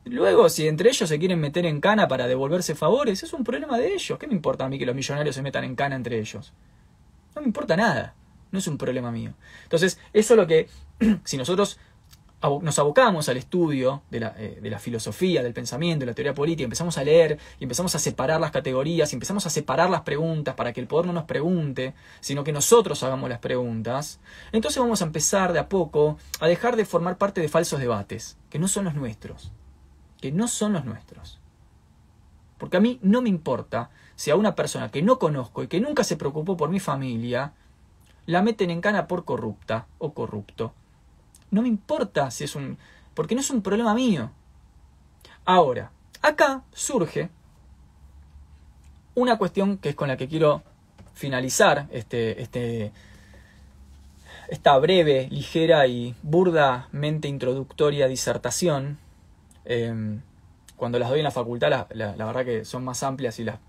Luego, 0.06 0.50
si 0.50 0.68
entre 0.68 0.90
ellos 0.90 1.08
se 1.08 1.20
quieren 1.20 1.40
meter 1.40 1.66
en 1.66 1.80
cana 1.80 2.08
para 2.08 2.28
devolverse 2.28 2.76
favores, 2.76 3.24
es 3.24 3.34
un 3.34 3.44
problema 3.44 3.78
de 3.78 3.94
ellos. 3.94 4.20
¿Qué 4.20 4.28
me 4.28 4.34
importa 4.34 4.66
a 4.66 4.70
mí 4.70 4.78
que 4.78 4.86
los 4.86 4.96
millonarios 4.96 5.36
se 5.36 5.42
metan 5.42 5.64
en 5.64 5.76
cana 5.76 5.96
entre 5.96 6.20
ellos? 6.20 6.54
No 7.36 7.42
me 7.42 7.48
importa 7.48 7.78
nada. 7.78 8.14
No 8.52 8.60
es 8.60 8.68
un 8.68 8.78
problema 8.78 9.12
mío. 9.12 9.34
Entonces, 9.64 9.98
eso 10.12 10.34
es 10.34 10.38
lo 10.38 10.46
que, 10.46 10.68
si 11.24 11.38
nosotros 11.38 11.80
nos 12.62 12.78
abocamos 12.78 13.30
al 13.30 13.38
estudio 13.38 14.02
eh, 14.12 14.60
de 14.62 14.70
la, 14.70 14.80
filosofía, 14.80 15.42
del 15.42 15.54
pensamiento, 15.54 16.02
de 16.02 16.12
la 16.12 16.14
teoría 16.14 16.34
política, 16.34 16.66
empezamos 16.66 16.98
a 16.98 17.04
leer 17.04 17.40
y 17.60 17.64
empezamos 17.64 17.96
a 17.96 18.00
separar 18.00 18.42
las 18.42 18.52
categorías, 18.52 19.12
y 19.14 19.16
empezamos 19.16 19.46
a 19.46 19.50
separar 19.50 19.90
las 19.90 20.02
preguntas 20.02 20.56
para 20.56 20.74
que 20.74 20.82
el 20.82 20.88
poder 20.88 21.06
no 21.06 21.14
nos 21.14 21.24
pregunte, 21.24 21.94
sino 22.20 22.44
que 22.44 22.52
nosotros 22.52 23.02
hagamos 23.04 23.30
las 23.30 23.40
preguntas, 23.40 24.20
entonces 24.52 24.82
vamos 24.82 25.02
a 25.02 25.06
empezar 25.06 25.54
de 25.54 25.60
a 25.60 25.70
poco 25.70 26.18
a 26.40 26.48
dejar 26.48 26.76
de 26.76 26.86
formar 26.86 27.18
parte 27.18 27.40
de 27.40 27.48
falsos 27.48 27.80
debates, 27.80 28.38
que 28.50 28.60
no 28.60 28.68
son 28.68 28.86
los 28.86 28.96
nuestros, 28.96 29.52
que 30.24 30.32
no 30.32 30.48
son 30.48 30.72
los 30.72 30.86
nuestros. 30.86 31.38
Porque 32.58 32.78
a 32.78 32.80
mí 32.80 32.98
no 33.02 33.22
me 33.22 33.28
importa 33.28 33.90
si 34.16 34.32
a 34.32 34.38
una 34.38 34.56
persona 34.56 34.90
que 34.90 35.02
no 35.02 35.20
conozco 35.20 35.64
y 35.64 35.68
que 35.68 35.82
nunca 35.82 36.06
se 36.06 36.16
preocupó 36.16 36.56
por 36.56 36.70
mi 36.70 36.80
familia, 36.80 37.52
la 38.26 38.42
meten 38.42 38.70
en 38.70 38.80
cana 38.80 39.06
por 39.06 39.26
corrupta 39.26 39.86
o 39.98 40.14
corrupto 40.14 40.74
no 41.54 41.62
me 41.62 41.68
importa 41.68 42.32
si 42.32 42.44
es 42.44 42.56
un... 42.56 42.80
porque 43.14 43.36
no 43.36 43.42
es 43.42 43.52
un 43.52 43.62
problema 43.62 43.94
mío. 43.94 44.32
Ahora, 45.46 45.92
acá 46.24 46.64
surge 46.72 47.30
una 49.14 49.38
cuestión 49.38 49.78
que 49.78 49.90
es 49.90 49.96
con 49.96 50.08
la 50.08 50.18
que 50.18 50.28
quiero 50.28 50.64
finalizar 51.14 51.88
este, 51.92 52.42
este, 52.42 52.92
esta 54.48 54.76
breve, 54.80 55.28
ligera 55.30 55.86
y 55.86 56.16
burdamente 56.24 57.28
introductoria 57.28 58.08
disertación. 58.08 58.98
Em, 59.66 60.22
cuando 60.76 61.00
las 61.00 61.10
doy 61.10 61.20
en 61.20 61.24
la 61.24 61.32
facultad, 61.32 61.70
la, 61.70 62.26
verdad 62.26 62.46
que 62.46 62.66
son 62.66 62.84
más 62.84 63.04
amplias 63.04 63.40
y 63.40 63.44
las 63.44 63.60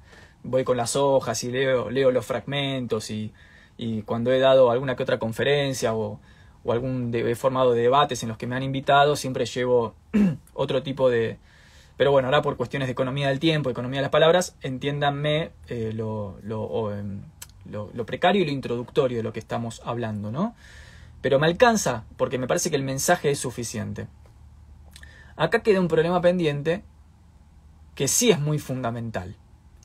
voy 0.43 0.65
con 0.65 0.77
las 0.77 0.97
hojas 0.97 1.43
y 1.45 1.51
leo, 1.51 1.91
leo 1.91 2.11
los 2.11 2.27
fragmentos 2.27 3.11
y, 3.11 3.33
cuando 4.07 4.33
he 4.33 4.39
dado 4.39 4.71
alguna 4.71 4.95
que 4.97 5.03
otra 5.03 5.19
conferencia 5.19 5.95
o, 5.95 6.21
o 6.65 6.73
algún 6.73 7.11
de, 7.11 7.35
formado 7.35 7.73
de 7.73 7.83
debates 7.83 8.23
en 8.23 8.29
los 8.29 8.39
que 8.39 8.47
me 8.47 8.57
han 8.57 8.63
invitado, 8.63 9.17
siempre 9.17 9.47
llevo 9.47 9.95
otro 10.55 10.83
tipo 10.83 11.11
de... 11.11 11.39
Pero 11.97 12.11
bueno, 12.11 12.29
ahora 12.29 12.43
por 12.43 12.57
cuestiones 12.57 12.89
de 12.89 12.93
economía 12.93 13.29
del 13.29 13.39
tiempo, 13.39 13.71
economía 13.71 13.99
de 13.99 14.03
las 14.03 14.11
palabras, 14.11 14.57
entiéndanme 14.63 15.53
eh, 15.69 15.93
lo, 15.95 16.39
em, 16.93 17.23
lo, 17.71 17.91
lo, 17.95 18.07
precario 18.07 18.43
y 18.43 18.47
lo 18.47 18.51
introductorio 18.51 19.19
de 19.19 19.23
lo 19.23 19.33
que 19.33 19.39
estamos 19.39 19.81
hablando, 19.85 20.33
¿no? 20.33 20.57
Pero 21.21 21.39
me 21.39 21.47
alcanza 21.47 22.05
porque 22.17 22.39
me 22.39 22.49
parece 22.49 22.71
que 22.71 22.77
el 22.77 22.83
mensaje 22.83 23.31
es 23.31 23.39
suficiente. 23.39 24.09
Acá 25.37 25.62
queda 25.62 25.80
un 25.80 25.89
problema 25.89 26.20
pendiente 26.20 26.85
que 27.95 28.09
sí 28.09 28.30
es 28.30 28.41
muy 28.41 28.59
fundamental 28.59 29.37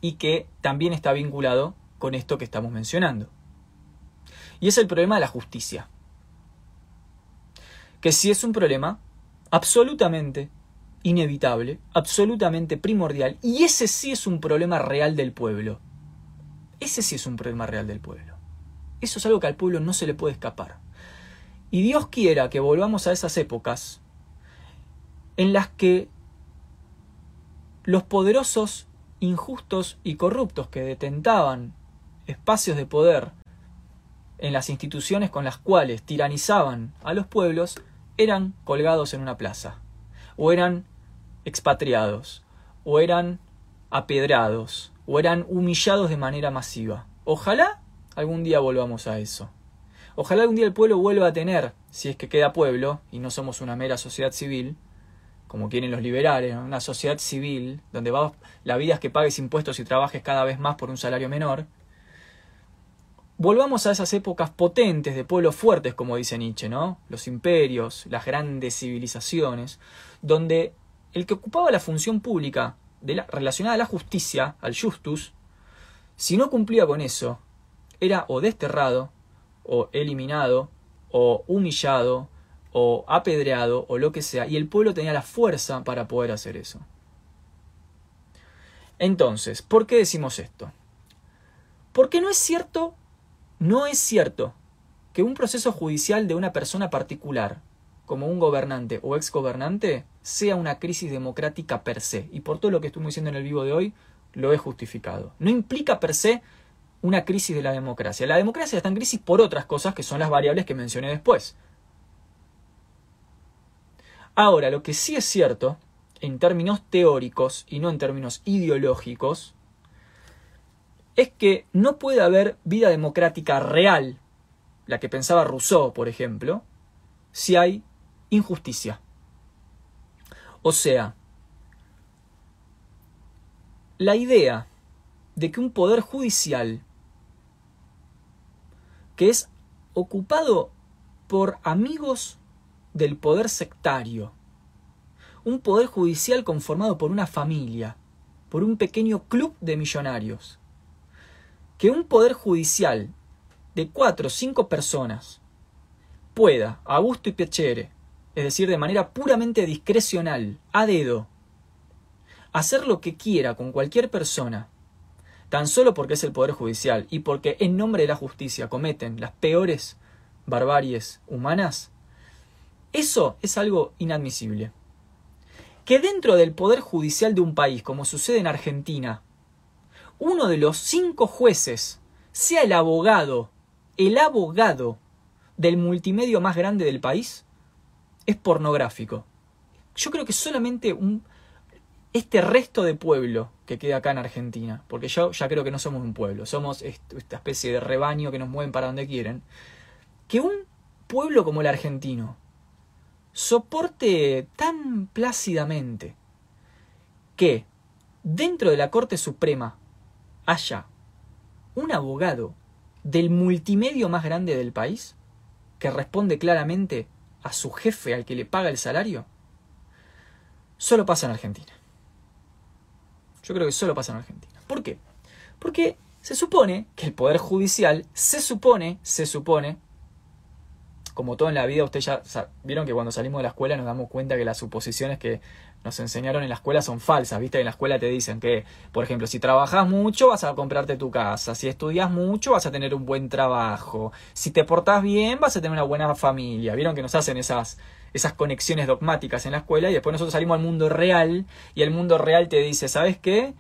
y 0.02 0.14
que 0.14 0.48
también 0.62 0.94
está 0.94 1.14
vinculado 1.14 1.76
con 1.98 2.16
esto 2.16 2.38
que 2.38 2.46
estamos 2.46 2.72
mencionando. 2.72 3.30
Y 4.60 4.68
es 4.68 4.78
el 4.78 4.88
problema 4.88 5.16
de 5.16 5.22
la 5.22 5.28
justicia 5.28 5.88
que 8.02 8.12
sí 8.12 8.32
es 8.32 8.44
un 8.44 8.54
problema 8.54 9.00
absolutamente 9.52 10.50
inevitable, 11.04 11.80
absolutamente 11.94 12.78
primordial, 12.78 13.38
y 13.42 13.64
ese 13.64 13.88
sí 13.88 14.12
es 14.12 14.28
un 14.28 14.40
problema 14.40 14.80
real 14.80 15.16
del 15.16 15.32
pueblo. 15.32 15.80
Ese 16.80 17.02
sí 17.02 17.16
es 17.16 17.26
un 17.26 17.36
problema 17.36 17.66
real 17.66 17.88
del 17.88 18.00
pueblo. 18.00 18.36
Eso 19.02 19.20
es 19.20 19.26
algo 19.26 19.40
que 19.40 19.48
al 19.48 19.56
pueblo 19.56 19.80
no 19.80 19.94
se 19.94 20.08
le 20.08 20.14
puede 20.14 20.34
escapar. 20.34 20.78
Y 21.72 21.84
Dios 21.84 22.08
quiera 22.08 22.50
que 22.50 22.60
volvamos 22.60 23.08
a 23.08 23.12
esas 23.12 23.36
épocas 23.38 24.02
en 25.40 25.54
las 25.54 25.70
que 25.70 26.10
los 27.86 28.04
poderosos, 28.04 28.88
injustos 29.22 29.98
y 30.04 30.16
corruptos 30.16 30.68
que 30.68 30.82
detentaban 30.82 31.74
espacios 32.28 32.76
de 32.76 32.86
poder 32.86 33.32
en 34.40 34.52
las 34.52 34.70
instituciones 34.70 35.30
con 35.30 35.46
las 35.46 35.58
cuales 35.58 36.04
tiranizaban 36.04 36.94
a 37.06 37.14
los 37.14 37.26
pueblos 37.26 37.80
eran 38.18 38.54
colgados 38.66 39.14
en 39.14 39.22
una 39.22 39.38
plaza, 39.38 39.78
o 40.36 40.52
eran 40.52 40.84
expatriados, 41.46 42.44
o 42.84 43.00
eran 43.00 43.40
apedrados, 43.92 44.92
o 45.08 45.20
eran 45.20 45.46
humillados 45.48 46.10
de 46.10 46.18
manera 46.18 46.52
masiva. 46.52 47.06
Ojalá 47.24 47.80
algún 48.18 48.44
día 48.44 48.60
volvamos 48.60 49.08
a 49.08 49.20
eso. 49.20 49.50
Ojalá 50.18 50.42
algún 50.42 50.58
día 50.58 50.66
el 50.66 50.74
pueblo 50.74 50.98
vuelva 50.98 51.28
a 51.28 51.34
tener, 51.34 51.72
si 51.92 52.10
es 52.10 52.18
que 52.18 52.28
queda 52.28 52.52
pueblo, 52.52 53.00
y 53.10 53.20
no 53.20 53.32
somos 53.32 53.62
una 53.62 53.78
mera 53.78 53.98
sociedad 53.98 54.34
civil, 54.34 54.76
como 55.50 55.68
quieren 55.68 55.90
los 55.90 56.04
liberales, 56.04 56.56
una 56.56 56.80
sociedad 56.80 57.18
civil, 57.18 57.82
donde 57.92 58.12
va, 58.12 58.34
la 58.64 58.78
vida 58.78 58.94
es 58.94 59.00
que 59.00 59.10
pagues 59.10 59.40
impuestos 59.40 59.80
y 59.80 59.84
trabajes 59.84 60.22
cada 60.22 60.44
vez 60.46 60.60
más 60.60 60.76
por 60.76 60.92
un 60.92 60.98
salario 60.98 61.28
menor, 61.28 61.66
volvamos 63.40 63.88
a 63.88 63.92
esas 63.92 64.14
épocas 64.14 64.52
potentes 64.52 65.16
de 65.16 65.24
pueblos 65.24 65.56
fuertes, 65.56 65.96
como 65.96 66.18
dice 66.18 66.38
Nietzsche, 66.38 66.70
¿no? 66.70 67.00
Los 67.10 67.28
imperios, 67.28 68.06
las 68.12 68.26
grandes 68.26 68.78
civilizaciones, 68.78 69.80
donde 70.22 70.74
el 71.14 71.26
que 71.26 71.34
ocupaba 71.34 71.72
la 71.72 71.80
función 71.80 72.20
pública 72.20 72.76
de 73.02 73.16
la, 73.16 73.26
relacionada 73.26 73.74
a 73.74 73.80
la 73.80 73.86
justicia, 73.86 74.56
al 74.62 74.80
justus, 74.80 75.34
si 76.16 76.38
no 76.38 76.52
cumplía 76.52 76.86
con 76.86 77.02
eso, 77.02 77.40
era 78.00 78.26
o 78.28 78.40
desterrado, 78.40 79.12
o 79.64 79.90
eliminado, 79.94 80.70
o 81.10 81.44
humillado, 81.48 82.30
o 82.72 83.06
apedreado, 83.08 83.86
o 83.88 83.98
lo 83.98 84.12
que 84.12 84.22
sea, 84.22 84.48
y 84.48 84.56
el 84.56 84.68
pueblo 84.68 84.94
tenía 84.94 85.14
la 85.14 85.22
fuerza 85.22 85.84
para 85.84 86.08
poder 86.08 86.32
hacer 86.32 86.58
eso. 86.58 86.80
Entonces, 89.00 89.62
¿por 89.62 89.88
qué 89.88 89.98
decimos 89.98 90.40
esto? 90.40 90.72
Porque 91.94 92.22
no 92.22 92.30
es 92.30 92.38
cierto 92.38 92.96
no 93.60 93.88
es 93.88 94.00
cierto 94.00 94.54
que 95.12 95.22
un 95.22 95.34
proceso 95.34 95.74
judicial 95.74 96.30
de 96.30 96.36
una 96.36 96.54
persona 96.54 96.90
particular, 96.90 97.60
como 98.06 98.28
un 98.28 98.40
gobernante 98.40 99.02
o 99.04 99.18
exgobernante, 99.18 100.06
sea 100.22 100.56
una 100.56 100.80
crisis 100.80 101.12
democrática 101.12 101.84
per 101.84 102.00
se. 102.00 102.30
Y 102.32 102.40
por 102.40 102.60
todo 102.60 102.72
lo 102.72 102.80
que 102.80 102.88
estuvimos 102.88 103.10
diciendo 103.12 103.30
en 103.30 103.36
el 103.36 103.44
vivo 103.44 103.66
de 103.66 103.74
hoy, 103.74 103.94
lo 104.32 104.54
he 104.54 104.58
justificado. 104.58 105.34
No 105.40 105.50
implica 105.50 106.00
per 106.00 106.16
se 106.16 106.42
una 107.02 107.26
crisis 107.26 107.54
de 107.54 107.62
la 107.62 107.74
democracia. 107.74 108.26
La 108.28 108.38
democracia 108.38 108.78
está 108.78 108.88
en 108.88 108.96
crisis 108.96 109.20
por 109.20 109.42
otras 109.42 109.66
cosas 109.66 109.94
que 109.94 110.04
son 110.04 110.20
las 110.20 110.30
variables 110.30 110.66
que 110.66 110.74
mencioné 110.74 111.10
después. 111.10 111.58
Ahora, 114.42 114.72
lo 114.72 114.84
que 114.84 114.94
sí 114.94 115.18
es 115.18 115.26
cierto, 115.26 115.76
en 116.22 116.40
términos 116.40 116.82
teóricos 116.90 117.66
y 117.68 117.80
no 117.80 117.90
en 117.90 117.98
términos 117.98 118.42
ideológicos, 118.46 119.54
es 121.18 121.30
que 121.30 121.66
no 121.74 122.00
puede 122.00 122.22
haber 122.22 122.58
vida 122.64 122.88
democrática 122.88 123.60
real, 123.60 124.18
la 124.86 125.02
que 125.02 125.10
pensaba 125.10 125.44
Rousseau, 125.44 125.92
por 125.92 126.08
ejemplo, 126.08 126.64
si 127.34 127.58
hay 127.58 127.84
injusticia. 128.30 129.02
O 130.62 130.72
sea, 130.72 131.16
la 133.98 134.16
idea 134.16 134.68
de 135.36 135.52
que 135.52 135.60
un 135.60 135.72
poder 135.72 136.00
judicial 136.00 136.82
que 139.18 139.28
es 139.28 139.50
ocupado 139.94 140.72
por 141.28 141.58
amigos 141.64 142.40
del 142.94 143.18
poder 143.18 143.50
sectario, 143.50 144.32
un 145.44 145.60
poder 145.60 145.88
judicial 145.88 146.44
conformado 146.44 146.98
por 146.98 147.12
una 147.12 147.28
familia, 147.28 147.96
por 148.50 148.64
un 148.64 148.78
pequeño 148.78 149.24
club 149.24 149.56
de 149.62 149.78
millonarios, 149.78 150.60
que 151.78 151.90
un 151.90 152.04
poder 152.04 152.34
judicial 152.34 153.10
de 153.76 153.90
cuatro 153.90 154.28
o 154.28 154.30
cinco 154.30 154.68
personas 154.68 155.42
pueda, 156.34 156.80
a 156.86 157.00
gusto 157.00 157.30
y 157.30 157.34
piacere, 157.34 157.92
es 158.36 158.44
decir, 158.44 158.70
de 158.70 158.78
manera 158.78 159.10
puramente 159.10 159.66
discrecional, 159.66 160.60
a 160.72 160.86
dedo, 160.86 161.28
hacer 162.52 162.88
lo 162.88 163.02
que 163.02 163.16
quiera 163.16 163.56
con 163.56 163.72
cualquier 163.72 164.10
persona, 164.10 164.68
tan 165.50 165.68
solo 165.68 165.94
porque 165.94 166.14
es 166.14 166.24
el 166.24 166.32
Poder 166.32 166.52
Judicial 166.52 167.08
y 167.10 167.20
porque 167.20 167.58
en 167.60 167.78
nombre 167.78 168.04
de 168.04 168.08
la 168.08 168.16
justicia 168.16 168.70
cometen 168.70 169.20
las 169.20 169.32
peores 169.32 169.98
barbaries 170.46 171.22
humanas, 171.28 171.92
eso 172.94 173.38
es 173.42 173.58
algo 173.58 173.94
inadmisible. 174.00 174.72
Que 175.86 176.00
dentro 176.00 176.36
del 176.36 176.54
Poder 176.54 176.80
Judicial 176.80 177.36
de 177.36 177.42
un 177.42 177.56
país, 177.56 177.84
como 177.84 178.06
sucede 178.06 178.40
en 178.40 178.48
Argentina, 178.48 179.22
uno 180.18 180.48
de 180.48 180.58
los 180.58 180.78
cinco 180.78 181.28
jueces 181.28 182.00
sea 182.32 182.64
el 182.64 182.74
abogado, 182.74 183.50
el 183.98 184.18
abogado 184.18 184.98
del 185.58 185.78
multimedio 185.78 186.42
más 186.42 186.56
grande 186.56 186.86
del 186.86 187.00
país, 187.00 187.46
es 188.26 188.36
pornográfico. 188.36 189.26
Yo 189.96 190.12
creo 190.12 190.26
que 190.26 190.34
solamente 190.34 190.94
un, 190.94 191.24
este 192.14 192.42
resto 192.42 192.84
de 192.84 192.96
pueblo 192.96 193.52
que 193.66 193.78
queda 193.78 193.98
acá 193.98 194.12
en 194.12 194.20
Argentina, 194.20 194.84
porque 194.88 195.08
yo 195.08 195.32
ya 195.32 195.48
creo 195.48 195.64
que 195.64 195.72
no 195.72 195.80
somos 195.80 196.02
un 196.02 196.14
pueblo, 196.14 196.46
somos 196.46 196.82
esta 196.82 197.36
especie 197.36 197.74
de 197.74 197.80
rebaño 197.80 198.32
que 198.32 198.40
nos 198.40 198.50
mueven 198.50 198.72
para 198.72 198.88
donde 198.88 199.08
quieren, 199.08 199.44
que 200.28 200.40
un 200.40 200.54
pueblo 201.08 201.44
como 201.44 201.62
el 201.62 201.68
argentino 201.68 202.38
soporte 203.40 204.50
tan 204.58 205.08
plácidamente 205.08 206.14
que 207.38 207.64
dentro 208.22 208.70
de 208.70 208.76
la 208.76 208.92
Corte 208.92 209.16
Suprema 209.16 209.78
haya 210.46 210.88
un 211.74 211.94
abogado 211.94 212.54
del 213.04 213.30
multimedio 213.30 214.10
más 214.10 214.26
grande 214.26 214.58
del 214.58 214.74
país 214.74 215.16
que 215.80 215.90
responde 215.90 216.38
claramente 216.38 217.08
a 217.42 217.54
su 217.54 217.72
jefe 217.72 218.14
al 218.14 218.26
que 218.26 218.36
le 218.36 218.44
paga 218.44 218.68
el 218.68 218.78
salario, 218.78 219.26
solo 220.78 221.06
pasa 221.06 221.28
en 221.28 221.32
Argentina. 221.32 221.72
Yo 223.42 223.54
creo 223.54 223.68
que 223.68 223.72
solo 223.72 223.96
pasa 223.96 224.12
en 224.12 224.18
Argentina. 224.18 224.60
¿Por 224.68 224.84
qué? 224.84 224.98
Porque 225.60 225.98
se 226.20 226.36
supone 226.36 226.88
que 226.98 227.06
el 227.06 227.14
Poder 227.14 227.38
Judicial, 227.38 228.06
se 228.12 228.42
supone, 228.42 229.00
se 229.02 229.26
supone, 229.26 229.78
como 231.20 231.36
todo 231.36 231.50
en 231.50 231.56
la 231.56 231.66
vida, 231.66 231.84
ustedes 231.84 232.06
ya 232.06 232.22
vieron 232.64 232.86
que 232.86 232.94
cuando 232.94 233.12
salimos 233.12 233.40
de 233.40 233.44
la 233.44 233.50
escuela 233.50 233.76
nos 233.76 233.86
damos 233.86 234.08
cuenta 234.08 234.38
que 234.38 234.46
las 234.46 234.58
suposiciones 234.58 235.20
que 235.20 235.42
nos 235.84 236.00
enseñaron 236.00 236.44
en 236.44 236.48
la 236.48 236.56
escuela 236.56 236.82
son 236.82 237.02
falsas, 237.02 237.42
¿viste? 237.42 237.60
En 237.60 237.66
la 237.66 237.72
escuela 237.72 238.00
te 238.00 238.06
dicen 238.06 238.40
que, 238.40 238.64
por 238.94 239.04
ejemplo, 239.04 239.28
si 239.28 239.38
trabajas 239.38 239.86
mucho 239.86 240.30
vas 240.30 240.46
a 240.46 240.56
comprarte 240.56 240.96
tu 240.96 241.12
casa, 241.12 241.56
si 241.56 241.68
estudias 241.68 242.10
mucho 242.10 242.54
vas 242.54 242.66
a 242.68 242.72
tener 242.72 242.96
un 242.96 243.06
buen 243.06 243.28
trabajo, 243.28 244.14
si 244.32 244.52
te 244.52 244.64
portás 244.64 245.04
bien 245.04 245.42
vas 245.42 245.58
a 245.58 245.60
tener 245.60 245.74
una 245.74 245.84
buena 245.84 246.16
familia. 246.16 246.74
¿Vieron 246.76 246.96
que 246.96 247.02
nos 247.02 247.14
hacen 247.16 247.36
esas 247.36 247.78
esas 248.14 248.32
conexiones 248.32 248.88
dogmáticas 248.88 249.46
en 249.46 249.52
la 249.52 249.58
escuela 249.58 249.90
y 249.90 249.94
después 249.96 250.14
nosotros 250.14 250.32
salimos 250.32 250.56
al 250.56 250.64
mundo 250.64 250.88
real 250.88 251.46
y 251.76 251.82
el 251.82 251.92
mundo 251.92 252.18
real 252.18 252.48
te 252.48 252.62
dice, 252.62 252.88
¿sabes 252.88 253.18
qué? 253.18 253.56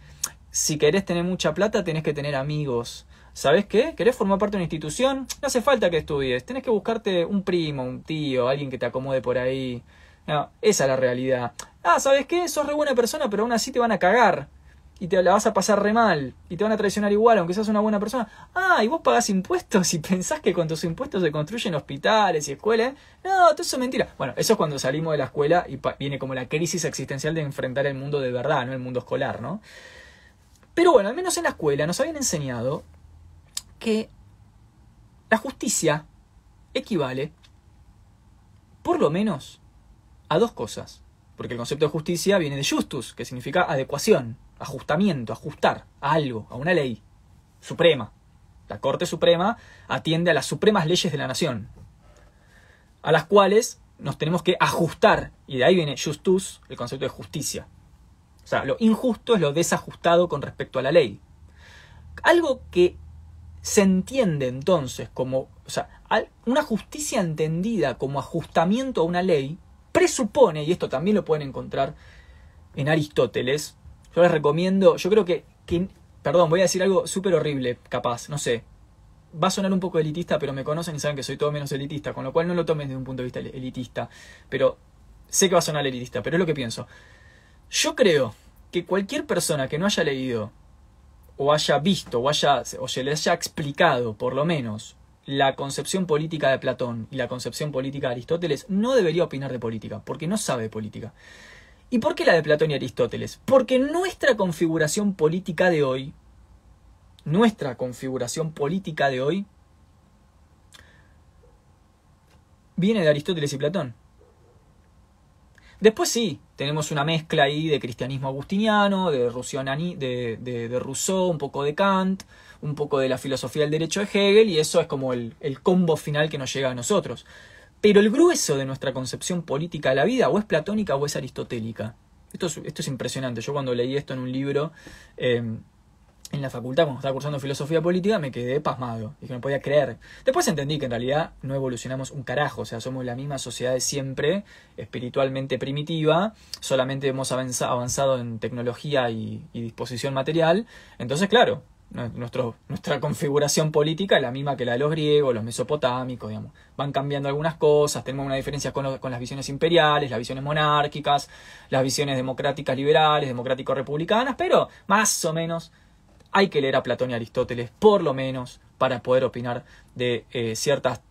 Si 0.49 0.78
querés 0.78 1.03
tener 1.03 1.26
mucha 1.26 1.53
plata 1.53 1.84
tenés 1.84 2.03
que 2.03 2.14
tener 2.14 2.38
amigos. 2.38 3.05
¿Sabes 3.39 3.67
qué? 3.67 3.95
¿Querés 3.95 4.17
formar 4.17 4.37
parte 4.37 4.51
de 4.51 4.57
una 4.57 4.63
institución? 4.65 5.25
No 5.41 5.45
hace 5.47 5.61
falta 5.61 5.89
que 5.89 5.95
estudies. 5.95 6.43
Tenés 6.43 6.61
que 6.61 6.69
buscarte 6.69 7.23
un 7.23 7.41
primo, 7.43 7.83
un 7.83 8.03
tío, 8.03 8.49
alguien 8.49 8.69
que 8.69 8.77
te 8.77 8.85
acomode 8.85 9.21
por 9.21 9.37
ahí. 9.37 9.81
No, 10.27 10.49
esa 10.61 10.83
es 10.83 10.89
la 10.89 10.97
realidad. 10.97 11.53
Ah, 11.81 12.01
¿sabes 12.01 12.25
qué? 12.25 12.49
Sos 12.49 12.67
re 12.67 12.73
buena 12.73 12.93
persona, 12.95 13.29
pero 13.29 13.43
aún 13.43 13.53
así 13.53 13.71
te 13.71 13.79
van 13.79 13.93
a 13.93 13.97
cagar. 13.97 14.49
Y 14.99 15.07
te 15.07 15.23
la 15.23 15.31
vas 15.31 15.45
a 15.45 15.53
pasar 15.53 15.81
re 15.81 15.93
mal. 15.93 16.33
Y 16.49 16.57
te 16.57 16.65
van 16.65 16.73
a 16.73 16.75
traicionar 16.75 17.13
igual, 17.13 17.37
aunque 17.37 17.53
seas 17.53 17.69
una 17.69 17.79
buena 17.79 17.97
persona. 17.97 18.27
Ah, 18.53 18.83
y 18.83 18.89
vos 18.89 18.99
pagás 19.01 19.29
impuestos 19.29 19.93
y 19.93 19.99
pensás 19.99 20.41
que 20.41 20.51
con 20.51 20.67
tus 20.67 20.83
impuestos 20.83 21.23
se 21.23 21.31
construyen 21.31 21.75
hospitales 21.75 22.45
y 22.49 22.51
escuelas. 22.51 22.93
No, 23.23 23.51
todo 23.51 23.61
eso 23.61 23.77
es 23.77 23.79
mentira. 23.79 24.15
Bueno, 24.17 24.33
eso 24.35 24.51
es 24.51 24.57
cuando 24.57 24.77
salimos 24.77 25.13
de 25.13 25.17
la 25.17 25.23
escuela 25.23 25.65
y 25.69 25.79
viene 25.97 26.19
como 26.19 26.35
la 26.35 26.49
crisis 26.49 26.83
existencial 26.83 27.33
de 27.35 27.39
enfrentar 27.43 27.85
el 27.85 27.95
mundo 27.95 28.19
de 28.19 28.33
verdad, 28.33 28.65
no 28.65 28.73
el 28.73 28.79
mundo 28.79 28.99
escolar, 28.99 29.41
¿no? 29.41 29.61
Pero 30.73 30.91
bueno, 30.91 31.07
al 31.07 31.15
menos 31.15 31.37
en 31.37 31.43
la 31.43 31.51
escuela 31.51 31.87
nos 31.87 32.01
habían 32.01 32.17
enseñado 32.17 32.83
que 33.80 34.09
la 35.30 35.38
justicia 35.38 36.05
equivale, 36.73 37.34
por 38.84 38.99
lo 38.99 39.09
menos, 39.09 39.61
a 40.27 40.38
dos 40.38 40.51
cosas. 40.51 41.03
Porque 41.36 41.53
el 41.53 41.57
concepto 41.57 41.86
de 41.86 41.91
justicia 41.91 42.38
viene 42.38 42.57
de 42.57 42.67
justus, 42.67 43.13
que 43.13 43.25
significa 43.25 43.63
adecuación, 43.63 44.38
ajustamiento, 44.59 45.32
ajustar 45.32 45.86
a 46.01 46.11
algo, 46.11 46.47
a 46.49 46.55
una 46.55 46.73
ley 46.73 47.01
suprema. 47.61 48.11
La 48.67 48.80
Corte 48.80 49.05
Suprema 49.05 49.57
atiende 49.88 50.32
a 50.32 50.34
las 50.34 50.45
supremas 50.45 50.86
leyes 50.86 51.11
de 51.11 51.17
la 51.17 51.27
nación, 51.27 51.69
a 53.01 53.11
las 53.11 53.25
cuales 53.25 53.82
nos 53.97 54.17
tenemos 54.17 54.43
que 54.43 54.57
ajustar. 54.59 55.32
Y 55.47 55.57
de 55.57 55.65
ahí 55.65 55.75
viene 55.75 55.95
justus, 55.97 56.61
el 56.69 56.77
concepto 56.77 57.05
de 57.05 57.09
justicia. 57.09 57.67
O 58.43 58.47
sea, 58.47 58.65
lo 58.65 58.75
injusto 58.80 59.36
es 59.36 59.41
lo 59.41 59.53
desajustado 59.53 60.27
con 60.27 60.41
respecto 60.41 60.80
a 60.80 60.82
la 60.82 60.91
ley. 60.91 61.19
Algo 62.23 62.61
que 62.71 62.97
se 63.62 63.82
entiende 63.82 64.47
entonces 64.47 65.10
como, 65.14 65.49
o 65.66 65.70
sea, 65.70 66.01
una 66.45 66.64
justicia 66.64 67.22
entendida 67.22 67.97
como 67.97 68.20
ajustamiento 68.20 69.01
a 69.01 69.05
una 69.05 69.22
ley, 69.22 69.57
presupone, 69.91 70.64
y 70.64 70.72
esto 70.72 70.89
también 70.89 71.16
lo 71.16 71.26
pueden 71.26 71.47
encontrar 71.47 71.95
en 72.76 72.89
Aristóteles, 72.89 73.76
yo 74.16 74.22
les 74.22 74.32
recomiendo, 74.32 74.95
yo 74.95 75.10
creo 75.10 75.26
que, 75.26 75.43
que 75.66 75.88
perdón, 76.22 76.49
voy 76.49 76.62
a 76.62 76.64
decir 76.64 76.82
algo 76.82 77.07
súper 77.07 77.34
horrible, 77.34 77.80
capaz, 77.89 78.30
no 78.30 78.38
sé, 78.38 78.64
va 79.41 79.49
a 79.49 79.51
sonar 79.51 79.72
un 79.72 79.80
poco 79.80 79.99
elitista, 79.99 80.39
pero 80.39 80.53
me 80.53 80.64
conocen 80.64 80.95
y 80.95 80.99
saben 80.99 81.16
que 81.16 81.24
soy 81.24 81.38
todo 81.38 81.51
menos 81.51 81.72
elitista, 81.72 82.14
con 82.14 82.24
lo 82.24 82.34
cual 82.34 82.47
no 82.47 82.53
lo 82.53 82.66
tomen 82.66 82.88
desde 82.88 82.97
un 82.97 83.03
punto 83.03 83.22
de 83.22 83.26
vista 83.26 83.39
elitista, 83.39 84.10
pero 84.49 84.78
sé 85.28 85.49
que 85.49 85.55
va 85.55 85.60
a 85.60 85.64
sonar 85.64 85.86
elitista, 85.86 86.24
pero 86.24 86.38
es 86.38 86.39
lo 86.39 86.45
que 86.45 86.53
pienso. 86.53 86.88
Yo 87.70 87.95
creo 87.95 88.34
que 88.72 88.86
cualquier 88.86 89.26
persona 89.26 89.68
que 89.68 89.78
no 89.78 89.86
haya 89.86 90.03
leído 90.03 90.51
o 91.41 91.53
haya 91.53 91.79
visto 91.79 92.19
o, 92.19 92.27
haya, 92.27 92.63
o 92.79 92.87
se 92.89 93.01
le 93.01 93.11
haya 93.11 93.33
explicado, 93.33 94.13
por 94.13 94.33
lo 94.33 94.43
menos, 94.43 94.97
la 95.25 95.55
concepción 95.55 96.05
política 96.05 96.51
de 96.51 96.59
Platón 96.59 97.07
y 97.11 97.15
la 97.15 97.29
concepción 97.29 97.71
política 97.71 98.07
de 98.07 98.15
Aristóteles, 98.15 98.65
no 98.67 98.93
debería 98.93 99.23
opinar 99.23 99.49
de 99.49 99.57
política, 99.57 100.01
porque 100.03 100.27
no 100.27 100.37
sabe 100.37 100.63
de 100.63 100.69
política. 100.69 101.13
¿Y 101.89 101.99
por 101.99 102.13
qué 102.13 102.25
la 102.25 102.33
de 102.33 102.43
Platón 102.43 102.71
y 102.71 102.73
Aristóteles? 102.73 103.39
Porque 103.45 103.79
nuestra 103.79 104.35
configuración 104.35 105.13
política 105.13 105.69
de 105.69 105.81
hoy, 105.81 106.13
nuestra 107.23 107.77
configuración 107.77 108.51
política 108.51 109.09
de 109.09 109.21
hoy, 109.21 109.45
viene 112.75 113.01
de 113.01 113.09
Aristóteles 113.09 113.53
y 113.53 113.57
Platón. 113.57 113.95
Después 115.80 116.09
sí, 116.09 116.39
tenemos 116.57 116.91
una 116.91 117.05
mezcla 117.05 117.43
ahí 117.43 117.69
de 117.69 117.80
cristianismo 117.80 118.27
agustiniano, 118.27 119.11
de, 119.11 119.30
de, 119.97 120.38
de, 120.69 120.80
Rousseau, 120.80 121.30
un 121.30 121.38
poco 121.38 121.63
de 121.63 121.73
Kant, 121.73 122.23
un 122.61 122.75
poco 122.75 122.99
de 122.99 123.07
la 123.07 123.17
filosofía 123.17 123.61
del 123.61 123.71
derecho 123.71 124.01
de 124.01 124.07
Hegel, 124.07 124.49
y 124.49 124.59
eso 124.59 124.82
es 124.82 124.88
como 124.88 125.13
el, 125.13 125.36
el 125.39 125.61
combo 125.61 125.95
final 125.95 126.30
que 126.30 126.38
nos 126.38 126.53
llega 126.53 126.71
a 126.71 126.75
nosotros. 126.75 127.25
Pero 127.80 128.01
el 128.01 128.09
grueso 128.09 128.57
de 128.57 128.65
nuestra 128.65 128.93
concepción 128.93 129.41
política 129.41 129.89
de 129.89 129.95
la 129.95 130.03
vida 130.03 130.27
o 130.30 130.38
es 130.38 130.43
platónica 130.43 130.95
o 130.95 131.05
es 131.05 131.15
aristotélica. 131.15 131.95
Esto 132.34 132.47
es, 132.47 132.57
esto 132.57 132.82
es 132.82 132.88
impresionante. 132.89 133.39
Yo 133.39 133.53
cuando 133.53 133.73
leí 133.73 133.95
esto 133.95 134.13
en 134.13 134.19
un 134.19 134.32
libro, 134.32 134.73
eh, 135.15 135.41
en 136.32 136.41
la 136.41 136.49
facultad, 136.49 136.84
cuando 136.84 136.99
estaba 136.99 137.13
cursando 137.13 137.39
filosofía 137.39 137.82
política, 137.82 138.19
me 138.19 138.32
quedé 138.32 138.61
pasmado. 138.61 139.15
Que 139.19 139.34
no 139.34 139.41
podía 139.41 139.61
creer. 139.61 139.97
Después 140.25 140.47
entendí 140.47 140.77
que 140.77 140.86
en 140.86 140.91
realidad 140.91 141.32
no 141.41 141.55
evolucionamos 141.55 142.11
un 142.11 142.23
carajo. 142.23 142.61
O 142.61 142.65
sea, 142.65 142.82
somos 142.82 143.03
la 143.03 143.15
misma 143.15 143.39
sociedad 143.39 143.73
de 143.73 143.82
siempre, 143.82 144.43
espiritualmente 144.77 145.57
primitiva. 145.57 146.34
Solamente 146.59 147.07
hemos 147.07 147.32
avanzado 147.32 148.19
en 148.19 148.39
tecnología 148.39 149.09
y, 149.09 149.43
disposición 149.53 150.13
material. 150.13 150.67
Entonces, 150.99 151.30
claro, 151.30 151.63
nuestra 151.89 152.99
configuración 152.99 153.71
política 153.71 154.17
es 154.17 154.21
la 154.21 154.32
misma 154.32 154.55
que 154.55 154.65
la 154.65 154.73
de 154.73 154.80
los 154.80 154.91
griegos, 154.91 155.34
los 155.34 155.43
mesopotámicos, 155.43 156.30
digamos. 156.30 156.51
Van 156.77 156.91
cambiando 156.91 157.27
algunas 157.27 157.55
cosas, 157.55 158.03
tenemos 158.03 158.27
una 158.27 158.36
diferencia 158.36 158.71
con, 158.71 158.86
las 158.86 159.19
visiones 159.19 159.49
imperiales, 159.49 160.11
las 160.11 160.19
visiones 160.19 160.43
monárquicas, 160.43 161.27
las 161.69 161.82
visiones 161.82 162.15
democráticas 162.15 162.77
liberales, 162.77 163.27
democrático 163.27 163.73
republicanas, 163.73 164.36
pero 164.38 164.69
más 164.86 165.25
o 165.25 165.34
menos 165.34 165.71
hay 166.32 166.49
que 166.49 166.61
leer 166.61 166.75
a 166.75 166.84
Platón 166.84 167.11
y 167.11 167.13
Aristóteles, 167.13 167.71
por 167.80 168.01
lo 168.01 168.13
menos, 168.13 168.61
para 168.77 169.01
poder 169.01 169.23
opinar 169.23 169.65
de 169.95 170.25
eh, 170.32 170.55
ciertas 170.55 171.01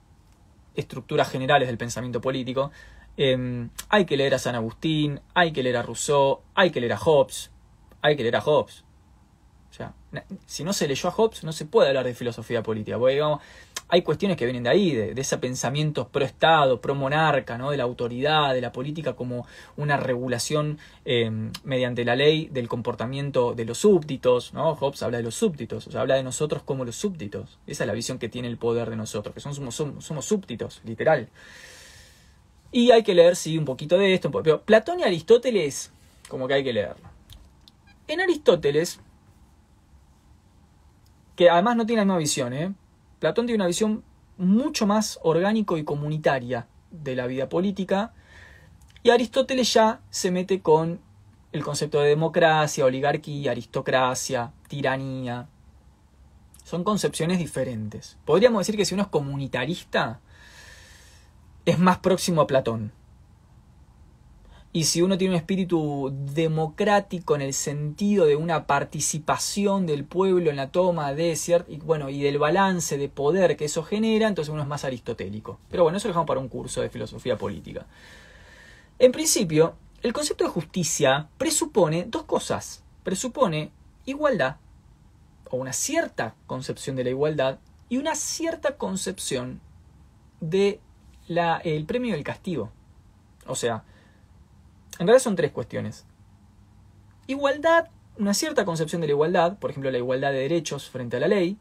estructuras 0.74 1.30
generales 1.30 1.68
del 1.68 1.78
pensamiento 1.78 2.20
político. 2.20 2.70
Em, 3.16 3.70
hay 3.88 4.04
que 4.04 4.16
leer 4.16 4.34
a 4.34 4.38
San 4.38 4.54
Agustín, 4.54 5.20
hay 5.34 5.52
que 5.52 5.62
leer 5.62 5.76
a 5.76 5.82
Rousseau, 5.82 6.40
hay 6.54 6.70
que 6.70 6.80
leer 6.80 6.92
a 6.92 6.98
Hobbes, 6.98 7.50
hay 8.00 8.16
que 8.16 8.22
leer 8.22 8.36
a 8.36 8.40
Hobbes. 8.40 8.84
Si 10.46 10.64
no 10.64 10.72
se 10.72 10.88
leyó 10.88 11.09
a 11.09 11.12
Hobbes, 11.12 11.44
no 11.44 11.52
se 11.52 11.66
puede 11.66 11.88
hablar 11.88 12.06
de 12.06 12.14
filosofía 12.14 12.62
política. 12.62 12.98
Porque, 12.98 13.14
digamos, 13.14 13.40
hay 13.90 14.02
cuestiones 14.02 14.36
que 14.36 14.44
vienen 14.44 14.64
de 14.64 14.70
ahí, 14.70 14.94
de, 14.94 15.18
ese 15.18 15.38
pensamiento 15.38 16.09
pro-Estado, 16.09 16.80
pro-monarca, 16.80 17.56
¿no? 17.56 17.70
de 17.70 17.78
la 17.78 17.84
autoridad, 17.84 18.52
de 18.52 18.61
la 18.61 18.70
política 18.70 19.14
como 19.14 19.46
una 19.76 19.96
regulación 19.96 20.78
em, 21.06 21.52
mediante 21.64 22.04
la 22.04 22.14
ley 22.14 22.48
del 22.52 22.68
comportamiento 22.68 23.54
de 23.54 23.64
los 23.64 23.78
súbditos. 23.78 24.52
¿no? 24.52 24.74
Hobbes 24.74 25.02
habla 25.02 25.18
de 25.18 25.24
los 25.24 25.34
súbditos, 25.34 25.86
o 25.86 25.90
sea, 25.90 26.02
habla 26.02 26.16
de 26.16 26.22
nosotros 26.22 26.62
como 26.62 26.84
los 26.84 26.96
súbditos. 26.96 27.59
Esa 27.66 27.84
es 27.84 27.88
la 27.88 27.94
visión 27.94 28.18
que 28.18 28.28
tiene 28.28 28.48
el 28.48 28.59
poder 28.59 28.90
de 28.90 28.96
nosotros, 28.96 29.34
que 29.34 29.40
somos, 29.40 29.74
somos, 29.74 30.04
somos 30.04 30.24
súbditos, 30.24 30.82
literal. 30.84 31.28
Y 32.70 32.90
hay 32.90 33.02
que 33.02 33.14
leer, 33.14 33.36
sí, 33.36 33.56
un 33.56 33.64
poquito 33.64 33.96
de 33.96 34.12
esto. 34.12 34.30
Pero 34.30 34.61
Platón 34.62 35.00
y 35.00 35.04
Aristóteles, 35.04 35.90
como 36.28 36.46
que 36.46 36.54
hay 36.54 36.64
que 36.64 36.72
leerlo. 36.74 37.09
En 38.06 38.20
Aristóteles, 38.20 39.00
que 41.39 41.49
además 41.49 41.76
no 41.76 41.86
tiene 41.86 42.01
la 42.01 42.05
misma 42.05 42.18
visión, 42.18 42.53
¿eh? 42.53 42.74
Platón 43.20 43.47
tiene 43.47 43.62
una 43.62 43.68
visión 43.68 44.03
mucho 44.39 44.89
más 44.89 45.20
orgánico 45.22 45.78
y 45.78 45.84
comunitaria 45.84 46.66
de 46.91 47.14
la 47.14 47.28
vida 47.28 47.49
política 47.49 48.12
y 49.05 49.11
Aristóteles 49.11 49.72
ya 49.72 50.01
se 50.11 50.32
mete 50.32 50.62
con 50.62 51.01
el 51.53 51.62
concepto 51.62 52.01
de 52.01 52.09
democracia, 52.09 52.84
oligarquía, 52.84 53.53
aristocracia, 53.53 54.53
tiranía. 54.66 55.47
Son 56.64 56.82
concepciones 56.82 57.39
diferentes. 57.39 58.18
Podríamos 58.24 58.59
decir 58.59 58.76
que 58.76 58.84
si 58.84 58.95
uno 58.95 59.05
es 59.05 59.09
comunitarista, 59.09 60.18
es 61.64 61.78
más 61.78 61.99
próximo 61.99 62.41
a 62.41 62.49
Platón. 62.49 62.91
Y 64.72 64.84
si 64.84 65.00
uno 65.00 65.16
tiene 65.16 65.34
un 65.34 65.40
espíritu 65.40 66.12
democrático 66.12 67.34
en 67.34 67.40
el 67.40 67.54
sentido 67.54 68.26
de 68.26 68.36
una 68.36 68.66
participación 68.66 69.86
del 69.86 70.04
pueblo 70.04 70.50
en 70.50 70.56
la 70.56 70.70
toma 70.70 71.14
de 71.14 71.34
cierto, 71.36 71.72
y 71.72 71.78
bueno, 71.78 72.10
y 72.10 72.20
del 72.20 72.38
balance 72.38 72.98
de 72.98 73.08
poder 73.08 73.56
que 73.56 73.64
eso 73.64 73.82
genera, 73.82 74.28
entonces 74.28 74.52
uno 74.52 74.62
es 74.62 74.68
más 74.68 74.84
aristotélico. 74.84 75.58
Pero 75.70 75.84
bueno, 75.84 75.96
eso 75.96 76.08
lo 76.08 76.12
dejamos 76.12 76.26
para 76.26 76.40
un 76.40 76.48
curso 76.48 76.82
de 76.82 76.90
filosofía 76.90 77.38
política. 77.38 77.86
En 78.98 79.10
principio, 79.10 79.74
el 80.02 80.12
concepto 80.12 80.44
de 80.44 80.50
justicia 80.50 81.28
presupone 81.38 82.04
dos 82.06 82.24
cosas. 82.24 82.84
Presupone 83.04 83.70
igualdad, 84.04 84.56
o 85.50 85.56
una 85.56 85.72
cierta 85.72 86.34
concepción 86.46 86.94
de 86.94 87.04
la 87.04 87.10
igualdad, 87.10 87.58
y 87.88 87.96
una 87.96 88.14
cierta 88.14 88.76
concepción 88.76 89.60
de 90.40 90.80
la, 91.26 91.56
el 91.58 91.86
premio 91.86 92.14
del 92.14 92.22
castigo. 92.22 92.70
O 93.46 93.54
sea, 93.54 93.82
en 94.99 95.07
realidad 95.07 95.22
son 95.22 95.36
tres 95.36 95.53
cuestiones. 95.53 96.05
Igualdad, 97.26 97.88
una 98.18 98.34
cierta 98.34 98.64
concepción 98.64 99.01
de 99.01 99.07
la 99.07 99.12
igualdad, 99.12 99.59
por 99.59 99.70
ejemplo 99.70 99.90
la 99.90 99.99
igualdad 99.99 100.32
de 100.32 100.40
derechos 100.40 100.90
frente 100.90 101.18
a 101.18 101.20
la 101.20 101.28
ley, 101.28 101.57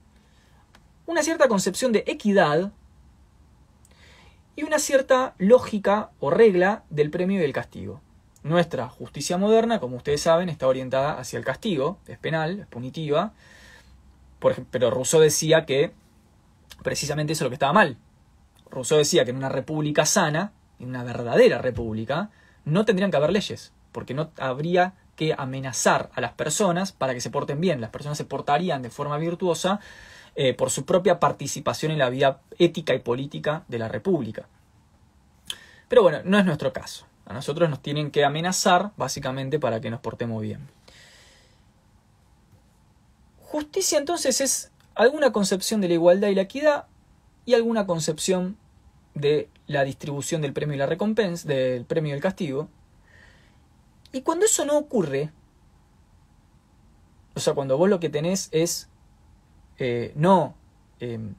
una 1.05 1.23
cierta 1.23 1.47
concepción 1.47 1.91
de 1.91 2.03
equidad 2.07 2.71
y 4.55 4.63
una 4.63 4.79
cierta 4.79 5.35
lógica 5.37 6.11
o 6.19 6.29
regla 6.29 6.83
del 6.89 7.11
premio 7.11 7.37
y 7.37 7.41
del 7.41 7.53
castigo. 7.53 8.01
Nuestra 8.43 8.87
justicia 8.89 9.37
moderna, 9.37 9.79
como 9.79 9.97
ustedes 9.97 10.21
saben, 10.21 10.49
está 10.49 10.67
orientada 10.67 11.19
hacia 11.19 11.37
el 11.37 11.45
castigo, 11.45 11.99
es 12.07 12.17
penal, 12.17 12.61
es 12.61 12.67
punitiva, 12.67 13.33
pero 14.71 14.89
Rousseau 14.89 15.21
decía 15.21 15.65
que 15.65 15.91
precisamente 16.81 17.33
eso 17.33 17.43
es 17.43 17.45
lo 17.45 17.49
que 17.49 17.55
estaba 17.55 17.73
mal. 17.73 17.97
Rousseau 18.69 18.97
decía 18.97 19.25
que 19.25 19.31
en 19.31 19.37
una 19.37 19.49
república 19.49 20.05
sana, 20.05 20.53
en 20.79 20.89
una 20.89 21.03
verdadera 21.03 21.59
república, 21.59 22.29
no 22.67 22.85
tendrían 22.85 23.11
que 23.11 23.17
haber 23.17 23.31
leyes, 23.31 23.71
porque 23.91 24.13
no 24.13 24.31
habría 24.37 24.93
que 25.15 25.33
amenazar 25.35 26.09
a 26.13 26.21
las 26.21 26.33
personas 26.33 26.91
para 26.91 27.13
que 27.13 27.21
se 27.21 27.31
porten 27.31 27.59
bien. 27.59 27.81
Las 27.81 27.89
personas 27.89 28.17
se 28.17 28.25
portarían 28.25 28.81
de 28.81 28.89
forma 28.89 29.17
virtuosa 29.17 29.79
eh, 30.35 30.53
por 30.53 30.69
su 30.69 30.85
propia 30.85 31.19
participación 31.19 31.91
en 31.91 31.97
la 31.97 32.09
vida 32.09 32.41
ética 32.59 32.93
y 32.93 32.99
política 32.99 33.63
de 33.67 33.79
la 33.79 33.87
República. 33.87 34.47
Pero 35.87 36.03
bueno, 36.03 36.19
no 36.25 36.37
es 36.37 36.45
nuestro 36.45 36.73
caso. 36.73 37.07
A 37.25 37.33
nosotros 37.33 37.69
nos 37.69 37.81
tienen 37.81 38.11
que 38.11 38.25
amenazar 38.25 38.91
básicamente 38.97 39.59
para 39.59 39.81
que 39.81 39.89
nos 39.89 40.01
portemos 40.01 40.41
bien. 40.41 40.67
Justicia 43.41 43.97
entonces 43.97 44.41
es 44.41 44.71
alguna 44.93 45.31
concepción 45.31 45.79
de 45.81 45.87
la 45.87 45.93
igualdad 45.93 46.27
y 46.27 46.35
la 46.35 46.41
equidad 46.41 46.85
y 47.45 47.53
alguna 47.53 47.87
concepción 47.87 48.57
de 49.19 49.49
la 49.67 49.83
distribución 49.83 50.41
del 50.41 50.53
premio 50.53 50.75
y 50.75 50.77
la 50.77 50.85
recompensa, 50.85 51.47
del 51.47 51.85
premio 51.85 52.11
y 52.11 52.15
el 52.15 52.21
castigo. 52.21 52.69
Y 54.11 54.21
cuando 54.21 54.45
eso 54.45 54.65
no 54.65 54.77
ocurre, 54.77 55.31
o 57.35 57.39
sea, 57.39 57.53
cuando 57.53 57.77
vos 57.77 57.89
lo 57.89 57.99
que 57.99 58.09
tenés 58.09 58.49
es 58.51 58.89
eh, 59.77 60.11
no 60.15 60.55
em, 60.99 61.35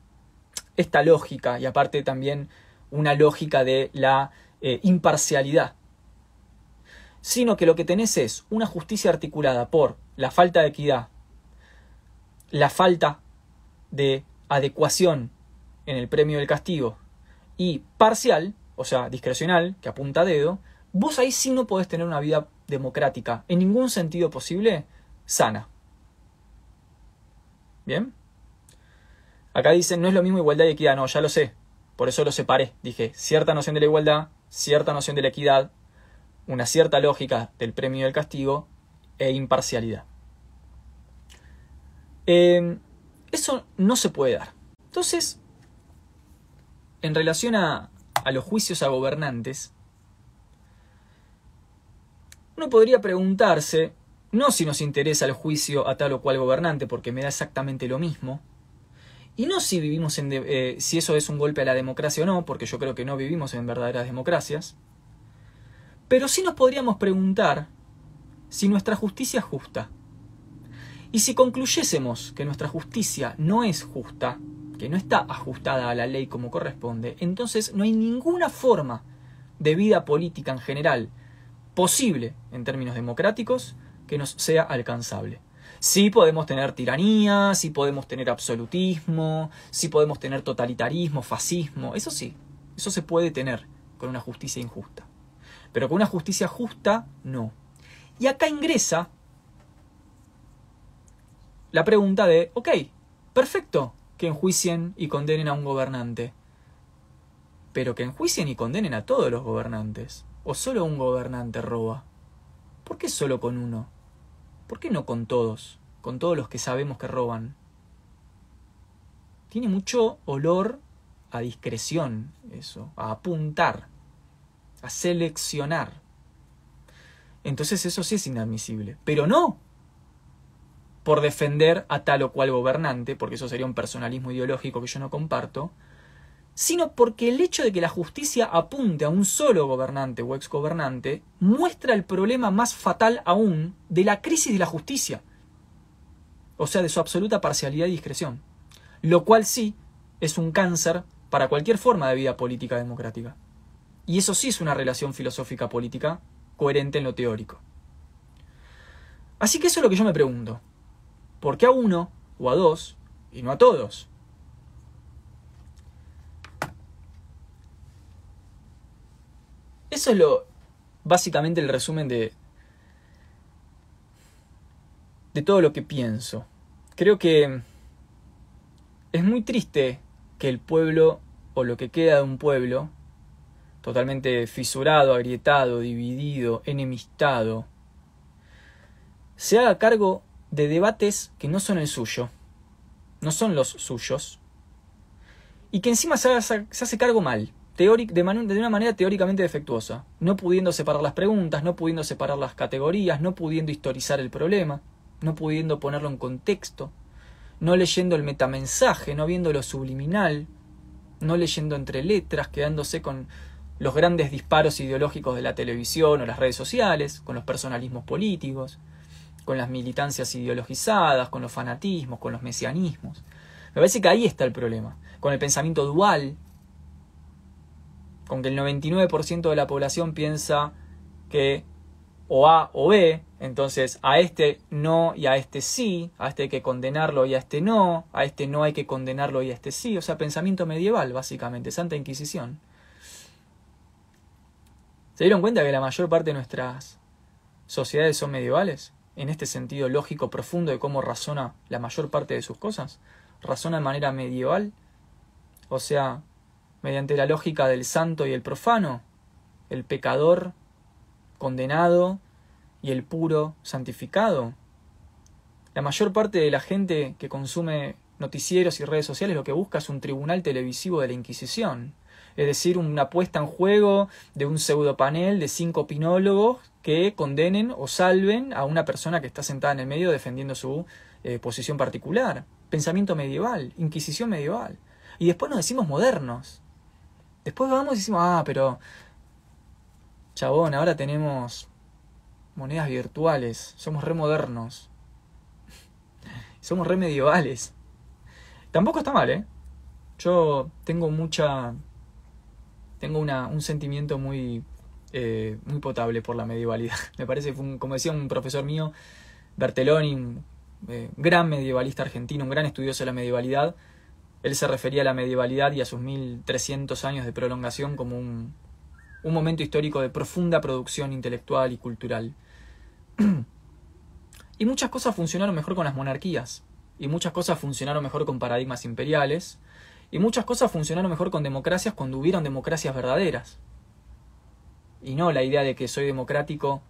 esta 0.76 1.02
lógica 1.02 1.58
y 1.58 1.66
aparte 1.66 2.02
también 2.02 2.48
una 2.90 3.14
lógica 3.14 3.64
de 3.64 3.90
la 3.92 4.30
eh, 4.60 4.78
imparcialidad, 4.82 5.74
sino 7.20 7.56
que 7.56 7.66
lo 7.66 7.74
que 7.74 7.84
tenés 7.84 8.16
es 8.16 8.44
una 8.50 8.66
justicia 8.66 9.10
articulada 9.10 9.70
por 9.70 9.96
la 10.16 10.30
falta 10.30 10.60
de 10.60 10.68
equidad, 10.68 11.08
la 12.50 12.70
falta 12.70 13.20
de 13.90 14.24
adecuación 14.48 15.30
en 15.86 15.96
el 15.96 16.08
premio 16.08 16.38
y 16.38 16.42
el 16.42 16.46
castigo 16.46 16.96
y 17.58 17.82
parcial, 17.98 18.54
o 18.76 18.84
sea, 18.86 19.10
discrecional, 19.10 19.76
que 19.82 19.90
apunta 19.90 20.22
a 20.22 20.24
dedo, 20.24 20.58
vos 20.94 21.18
ahí 21.18 21.32
sí 21.32 21.50
no 21.50 21.66
podés 21.66 21.88
tener 21.88 22.06
una 22.06 22.20
vida 22.20 22.48
democrática, 22.66 23.44
en 23.48 23.58
ningún 23.58 23.90
sentido 23.90 24.30
posible, 24.30 24.86
sana. 25.26 25.68
¿Bien? 27.84 28.14
Acá 29.54 29.72
dicen, 29.72 30.00
no 30.00 30.08
es 30.08 30.14
lo 30.14 30.22
mismo 30.22 30.38
igualdad 30.38 30.66
y 30.66 30.70
equidad. 30.70 30.94
No, 30.94 31.06
ya 31.06 31.20
lo 31.20 31.28
sé. 31.28 31.52
Por 31.96 32.08
eso 32.08 32.24
lo 32.24 32.30
separé. 32.30 32.74
Dije, 32.82 33.12
cierta 33.14 33.54
noción 33.54 33.74
de 33.74 33.80
la 33.80 33.86
igualdad, 33.86 34.28
cierta 34.50 34.92
noción 34.92 35.16
de 35.16 35.22
la 35.22 35.28
equidad, 35.28 35.72
una 36.46 36.64
cierta 36.64 37.00
lógica 37.00 37.50
del 37.58 37.72
premio 37.72 38.04
del 38.04 38.12
castigo 38.14 38.68
e 39.18 39.32
imparcialidad. 39.32 40.04
Em, 42.26 42.78
eso 43.32 43.66
no 43.76 43.96
se 43.96 44.10
puede 44.10 44.34
dar. 44.36 44.52
Entonces, 44.84 45.37
en 47.02 47.14
relación 47.14 47.54
a, 47.54 47.90
a 48.24 48.32
los 48.32 48.44
juicios 48.44 48.82
a 48.82 48.88
gobernantes, 48.88 49.72
uno 52.56 52.68
podría 52.68 53.00
preguntarse, 53.00 53.92
no 54.32 54.50
si 54.50 54.66
nos 54.66 54.80
interesa 54.80 55.24
el 55.26 55.32
juicio 55.32 55.88
a 55.88 55.96
tal 55.96 56.12
o 56.12 56.20
cual 56.20 56.38
gobernante, 56.38 56.86
porque 56.86 57.12
me 57.12 57.22
da 57.22 57.28
exactamente 57.28 57.86
lo 57.88 57.98
mismo, 57.98 58.40
y 59.38 59.46
no 59.46 59.60
si 59.60 59.78
vivimos 59.78 60.18
en 60.18 60.30
eh, 60.32 60.76
si 60.80 60.98
eso 60.98 61.14
es 61.14 61.28
un 61.28 61.38
golpe 61.38 61.62
a 61.62 61.64
la 61.64 61.74
democracia 61.74 62.24
o 62.24 62.26
no, 62.26 62.44
porque 62.44 62.66
yo 62.66 62.80
creo 62.80 62.96
que 62.96 63.04
no 63.04 63.16
vivimos 63.16 63.54
en 63.54 63.68
verdaderas 63.68 64.04
democracias. 64.04 64.74
Pero 66.08 66.26
sí 66.26 66.42
nos 66.42 66.54
podríamos 66.54 66.96
preguntar 66.96 67.68
si 68.48 68.68
nuestra 68.68 68.96
justicia 68.96 69.38
es 69.38 69.44
justa. 69.44 69.90
Y 71.12 71.20
si 71.20 71.36
concluyésemos 71.36 72.32
que 72.32 72.44
nuestra 72.44 72.66
justicia 72.66 73.36
no 73.38 73.62
es 73.62 73.84
justa, 73.84 74.38
que 74.78 74.88
no 74.88 74.96
está 74.96 75.26
ajustada 75.28 75.90
a 75.90 75.94
la 75.94 76.06
ley 76.06 76.28
como 76.28 76.50
corresponde, 76.50 77.16
entonces 77.20 77.74
no 77.74 77.84
hay 77.84 77.92
ninguna 77.92 78.48
forma 78.48 79.02
de 79.58 79.74
vida 79.74 80.04
política 80.04 80.52
en 80.52 80.58
general 80.58 81.10
posible 81.74 82.34
en 82.52 82.64
términos 82.64 82.94
democráticos 82.94 83.74
que 84.06 84.18
nos 84.18 84.30
sea 84.30 84.62
alcanzable. 84.62 85.40
Sí 85.80 86.10
podemos 86.10 86.46
tener 86.46 86.72
tiranía, 86.72 87.54
sí 87.54 87.70
podemos 87.70 88.06
tener 88.08 88.30
absolutismo, 88.30 89.50
sí 89.70 89.88
podemos 89.88 90.18
tener 90.18 90.42
totalitarismo, 90.42 91.22
fascismo, 91.22 91.94
eso 91.94 92.10
sí, 92.10 92.34
eso 92.76 92.90
se 92.90 93.02
puede 93.02 93.30
tener 93.30 93.66
con 93.98 94.08
una 94.08 94.20
justicia 94.20 94.62
injusta. 94.62 95.06
Pero 95.72 95.88
con 95.88 95.96
una 95.96 96.06
justicia 96.06 96.48
justa, 96.48 97.06
no. 97.22 97.52
Y 98.18 98.26
acá 98.26 98.48
ingresa 98.48 99.08
la 101.70 101.84
pregunta 101.84 102.26
de, 102.26 102.50
ok, 102.54 102.68
perfecto 103.34 103.92
que 104.18 104.26
enjuicien 104.26 104.92
y 104.96 105.08
condenen 105.08 105.48
a 105.48 105.52
un 105.52 105.64
gobernante, 105.64 106.34
pero 107.72 107.94
que 107.94 108.02
enjuicien 108.02 108.48
y 108.48 108.56
condenen 108.56 108.92
a 108.92 109.06
todos 109.06 109.30
los 109.30 109.44
gobernantes, 109.44 110.26
o 110.44 110.54
solo 110.54 110.84
un 110.84 110.98
gobernante 110.98 111.62
roba. 111.62 112.04
¿Por 112.84 112.98
qué 112.98 113.08
solo 113.08 113.40
con 113.40 113.56
uno? 113.56 113.88
¿Por 114.66 114.80
qué 114.80 114.90
no 114.90 115.06
con 115.06 115.26
todos? 115.26 115.78
Con 116.02 116.18
todos 116.18 116.36
los 116.36 116.48
que 116.48 116.58
sabemos 116.58 116.98
que 116.98 117.06
roban. 117.06 117.54
Tiene 119.48 119.68
mucho 119.68 120.18
olor 120.26 120.80
a 121.30 121.40
discreción 121.40 122.32
eso, 122.50 122.90
a 122.96 123.12
apuntar, 123.12 123.88
a 124.82 124.90
seleccionar. 124.90 125.92
Entonces 127.44 127.86
eso 127.86 128.02
sí 128.02 128.16
es 128.16 128.26
inadmisible. 128.26 128.96
Pero 129.04 129.26
no 129.26 129.58
por 131.02 131.20
defender 131.20 131.86
a 131.88 132.04
tal 132.04 132.22
o 132.22 132.32
cual 132.32 132.50
gobernante, 132.50 133.16
porque 133.16 133.36
eso 133.36 133.48
sería 133.48 133.66
un 133.66 133.74
personalismo 133.74 134.30
ideológico 134.30 134.80
que 134.80 134.86
yo 134.86 135.00
no 135.00 135.10
comparto, 135.10 135.70
sino 136.54 136.92
porque 136.92 137.28
el 137.28 137.40
hecho 137.40 137.62
de 137.62 137.70
que 137.70 137.80
la 137.80 137.88
justicia 137.88 138.44
apunte 138.44 139.04
a 139.04 139.08
un 139.08 139.24
solo 139.24 139.66
gobernante 139.66 140.22
o 140.22 140.34
exgobernante 140.34 141.22
muestra 141.38 141.94
el 141.94 142.04
problema 142.04 142.50
más 142.50 142.74
fatal 142.74 143.22
aún 143.24 143.76
de 143.88 144.04
la 144.04 144.20
crisis 144.20 144.52
de 144.52 144.58
la 144.58 144.66
justicia, 144.66 145.22
o 146.56 146.66
sea, 146.66 146.82
de 146.82 146.88
su 146.88 146.98
absoluta 146.98 147.40
parcialidad 147.40 147.86
y 147.86 147.92
discreción, 147.92 148.42
lo 149.02 149.24
cual 149.24 149.46
sí 149.46 149.76
es 150.20 150.36
un 150.36 150.50
cáncer 150.50 151.04
para 151.30 151.48
cualquier 151.48 151.78
forma 151.78 152.08
de 152.08 152.16
vida 152.16 152.36
política 152.36 152.76
democrática. 152.76 153.36
Y 154.04 154.18
eso 154.18 154.34
sí 154.34 154.48
es 154.48 154.60
una 154.60 154.74
relación 154.74 155.14
filosófica 155.14 155.68
política 155.68 156.20
coherente 156.56 156.98
en 156.98 157.04
lo 157.04 157.14
teórico. 157.14 157.60
Así 159.38 159.60
que 159.60 159.68
eso 159.68 159.78
es 159.78 159.84
lo 159.84 159.90
que 159.90 159.96
yo 159.96 160.04
me 160.04 160.12
pregunto. 160.12 160.60
¿Por 161.40 161.56
qué 161.56 161.66
a 161.66 161.70
uno 161.70 162.10
o 162.38 162.50
a 162.50 162.54
dos 162.54 162.96
y 163.32 163.42
no 163.42 163.50
a 163.50 163.58
todos? 163.58 164.08
Eso 169.90 170.10
es 170.10 170.16
lo 170.16 170.44
básicamente 171.04 171.60
el 171.60 171.68
resumen 171.68 172.08
de 172.08 172.32
de 175.34 175.42
todo 175.42 175.60
lo 175.60 175.72
que 175.72 175.82
pienso. 175.82 176.46
Creo 176.96 177.18
que 177.18 177.60
es 179.12 179.24
muy 179.24 179.42
triste 179.42 180.00
que 180.38 180.48
el 180.48 180.58
pueblo 180.58 181.20
o 181.54 181.64
lo 181.64 181.76
que 181.76 181.90
queda 181.90 182.16
de 182.16 182.22
un 182.22 182.38
pueblo 182.38 182.90
totalmente 183.80 184.46
fisurado, 184.46 185.14
agrietado, 185.14 185.80
dividido, 185.80 186.62
enemistado, 186.64 187.66
se 189.36 189.58
haga 189.58 189.78
cargo 189.78 190.22
de 190.50 190.68
debates 190.68 191.32
que 191.38 191.48
no 191.48 191.60
son 191.60 191.78
el 191.78 191.88
suyo, 191.88 192.30
no 193.20 193.32
son 193.32 193.54
los 193.54 193.68
suyos, 193.68 194.38
y 195.70 195.80
que 195.80 195.90
encima 195.90 196.16
se, 196.16 196.40
se 196.40 196.64
hace 196.70 196.98
cargo 196.98 197.20
mal 197.20 197.52
de, 197.78 198.58
una 198.58 198.70
manera 198.70 198.94
teóricamente 198.94 199.42
defectuosa, 199.42 200.04
no 200.18 200.36
pudiendo 200.36 200.72
separar 200.72 201.00
las 201.00 201.12
preguntas, 201.12 201.62
no 201.62 201.76
pudiendo 201.76 202.02
separar 202.02 202.36
las 202.36 202.54
categorías, 202.54 203.20
no 203.20 203.36
pudiendo 203.36 203.70
historizar 203.70 204.18
el 204.18 204.30
problema, 204.30 204.80
no 205.20 205.36
pudiendo 205.36 205.78
ponerlo 205.78 206.08
en 206.08 206.16
contexto, 206.16 206.90
no 207.60 207.76
leyendo 207.76 208.16
el 208.16 208.24
metamensaje, 208.24 209.14
no 209.14 209.26
viendo 209.26 209.52
lo 209.52 209.62
subliminal, 209.62 210.48
no 211.20 211.36
leyendo 211.36 211.76
entre 211.76 212.02
letras, 212.02 212.48
quedándose 212.48 213.00
con 213.00 213.28
los 213.78 213.94
grandes 213.94 214.32
disparos 214.32 214.80
ideológicos 214.80 215.36
de 215.36 215.42
la 215.42 215.54
televisión 215.54 216.20
o 216.20 216.26
las 216.26 216.40
redes 216.40 216.56
sociales, 216.56 217.20
con 217.20 217.36
los 217.36 217.44
personalismos 217.44 218.02
políticos, 218.02 218.80
con 219.48 219.56
las 219.56 219.70
militancias 219.70 220.34
ideologizadas, 220.34 221.30
con 221.30 221.40
los 221.40 221.50
fanatismos, 221.50 222.18
con 222.18 222.34
los 222.34 222.42
mesianismos. 222.42 223.24
Me 223.68 223.76
parece 223.76 224.02
que 224.02 224.08
ahí 224.08 224.26
está 224.26 224.44
el 224.44 224.52
problema, 224.52 224.98
con 225.20 225.32
el 225.32 225.38
pensamiento 225.38 225.86
dual, 225.86 226.36
con 228.26 228.42
que 228.42 228.50
el 228.50 228.58
99% 228.58 229.48
de 229.48 229.56
la 229.56 229.66
población 229.66 230.12
piensa 230.12 230.74
que 231.30 231.64
o 232.28 232.46
A 232.46 232.68
o 232.74 232.88
B, 232.88 233.22
entonces 233.40 233.98
a 234.02 234.18
este 234.18 234.60
no 234.68 235.14
y 235.16 235.24
a 235.24 235.36
este 235.36 235.62
sí, 235.62 236.10
a 236.18 236.28
este 236.28 236.42
hay 236.42 236.48
que 236.50 236.60
condenarlo 236.60 237.24
y 237.24 237.34
a 237.34 237.38
este 237.38 237.62
no, 237.62 238.04
a 238.12 238.24
este 238.24 238.48
no 238.48 238.64
hay 238.64 238.74
que 238.74 238.86
condenarlo 238.86 239.40
y 239.40 239.50
a 239.50 239.54
este 239.54 239.72
sí, 239.72 239.96
o 239.96 240.02
sea, 240.02 240.18
pensamiento 240.18 240.66
medieval 240.66 241.14
básicamente, 241.14 241.70
Santa 241.70 241.96
Inquisición. 241.96 242.60
¿Se 245.14 245.24
dieron 245.24 245.40
cuenta 245.40 245.62
que 245.62 245.72
la 245.72 245.80
mayor 245.80 246.10
parte 246.10 246.32
de 246.32 246.34
nuestras 246.34 246.98
sociedades 247.66 248.18
son 248.18 248.30
medievales? 248.30 248.92
En 249.18 249.28
este 249.28 249.46
sentido 249.46 249.88
lógico 249.88 250.30
profundo 250.30 250.70
de 250.70 250.78
cómo 250.78 251.02
razona 251.02 251.52
la 251.68 251.80
mayor 251.80 252.08
parte 252.08 252.34
de 252.34 252.42
sus 252.42 252.56
cosas. 252.56 253.00
Razona 253.42 253.78
de 253.78 253.82
manera 253.82 254.12
medieval. 254.12 254.72
O 255.68 255.80
sea, 255.80 256.22
mediante 256.82 257.16
la 257.16 257.26
lógica 257.26 257.66
del 257.66 257.84
santo 257.84 258.28
y 258.28 258.32
el 258.32 258.42
profano, 258.42 259.00
el 259.70 259.82
pecador 259.82 260.52
condenado 261.36 262.20
y 262.80 262.92
el 262.92 263.02
puro 263.02 263.56
santificado. 263.64 264.54
La 265.74 265.82
mayor 265.82 266.12
parte 266.12 266.38
de 266.38 266.52
la 266.52 266.60
gente 266.60 267.16
que 267.18 267.28
consume 267.28 267.96
noticieros 268.20 268.78
y 268.78 268.84
redes 268.84 269.06
sociales 269.06 269.34
lo 269.34 269.42
que 269.42 269.50
busca 269.50 269.78
es 269.78 269.88
un 269.88 270.00
tribunal 270.00 270.44
televisivo 270.44 271.00
de 271.00 271.08
la 271.08 271.14
Inquisición, 271.14 271.92
es 272.38 272.46
decir, 272.46 272.78
una 272.78 273.10
puesta 273.10 273.40
en 273.40 273.46
juego 273.46 274.08
de 274.36 274.46
un 274.46 274.60
pseudopanel 274.60 275.40
de 275.40 275.48
cinco 275.48 275.80
opinólogos 275.80 276.58
que 276.82 277.12
condenen 277.16 277.74
o 277.76 277.88
salven 277.88 278.54
a 278.54 278.64
una 278.64 278.84
persona 278.84 279.20
que 279.20 279.26
está 279.26 279.42
sentada 279.42 279.72
en 279.72 279.80
el 279.80 279.88
medio 279.88 280.12
defendiendo 280.12 280.54
su 280.54 280.86
eh, 281.24 281.40
posición 281.40 281.76
particular. 281.76 282.44
Pensamiento 282.70 283.16
medieval, 283.16 283.72
Inquisición 283.76 284.30
medieval. 284.30 284.78
Y 285.18 285.26
después 285.26 285.50
nos 285.50 285.56
decimos 285.56 285.88
modernos. 285.88 286.62
Después 287.44 287.72
vamos 287.72 287.94
y 287.94 287.96
decimos, 287.96 288.20
ah, 288.22 288.44
pero 288.46 288.78
chabón, 290.34 290.74
ahora 290.74 290.94
tenemos 290.94 291.68
monedas 292.54 292.88
virtuales, 292.88 293.74
somos 293.76 294.04
re 294.04 294.14
modernos, 294.14 294.90
somos 296.60 296.86
re 296.86 296.96
medievales. 296.96 297.74
Tampoco 298.70 299.00
está 299.00 299.12
mal, 299.12 299.28
¿eh? 299.28 299.44
Yo 300.20 300.70
tengo 300.84 301.10
mucha... 301.10 301.74
Tengo 302.98 303.18
una, 303.18 303.46
un 303.46 303.62
sentimiento 303.62 304.18
muy, 304.18 304.62
eh, 305.12 305.58
muy 305.64 305.80
potable 305.80 306.22
por 306.22 306.36
la 306.36 306.46
medievalidad. 306.46 306.96
Me 307.18 307.26
parece, 307.26 307.54
como 307.54 307.94
decía 307.94 308.12
un 308.12 308.28
profesor 308.28 308.64
mío, 308.64 308.92
Bertelloni, 309.56 310.14
un 310.14 310.44
eh, 310.88 311.10
gran 311.16 311.48
medievalista 311.48 312.02
argentino, 312.02 312.44
un 312.44 312.50
gran 312.50 312.66
estudioso 312.66 313.02
de 313.02 313.06
la 313.06 313.12
medievalidad, 313.12 313.74
él 314.42 314.54
se 314.54 314.68
refería 314.68 315.02
a 315.02 315.04
la 315.04 315.14
medievalidad 315.14 315.72
y 315.72 315.80
a 315.80 315.84
sus 315.84 316.00
1300 316.00 317.04
años 317.04 317.26
de 317.26 317.32
prolongación 317.32 317.96
como 317.96 318.18
un, 318.18 318.54
un 319.22 319.34
momento 319.34 319.62
histórico 319.62 320.00
de 320.00 320.10
profunda 320.10 320.60
producción 320.60 321.12
intelectual 321.12 321.72
y 321.72 321.78
cultural. 321.78 322.34
y 324.58 324.64
muchas 324.64 324.90
cosas 324.90 325.16
funcionaron 325.16 325.54
mejor 325.54 325.74
con 325.74 325.84
las 325.84 325.94
monarquías. 325.94 326.62
y 326.98 327.08
muchas 327.08 327.32
cosas 327.32 327.58
funcionaron 327.58 328.02
mejor 328.02 328.24
con 328.24 328.38
paradigmas 328.38 328.84
imperiales, 328.84 329.58
y 330.10 330.18
muchas 330.18 330.44
cosas 330.44 330.70
funcionaron 330.70 331.10
mejor 331.10 331.30
con 331.30 331.42
democracias 331.42 331.94
cuando 331.94 332.18
hubieron 332.18 332.42
democracias 332.42 332.94
verdaderas. 332.94 333.58
Y 335.02 335.14
no 335.14 335.30
la 335.32 335.42
idea 335.42 335.62
de 335.62 335.74
que 335.74 335.86
soy 335.86 336.06
democrático 336.06 336.82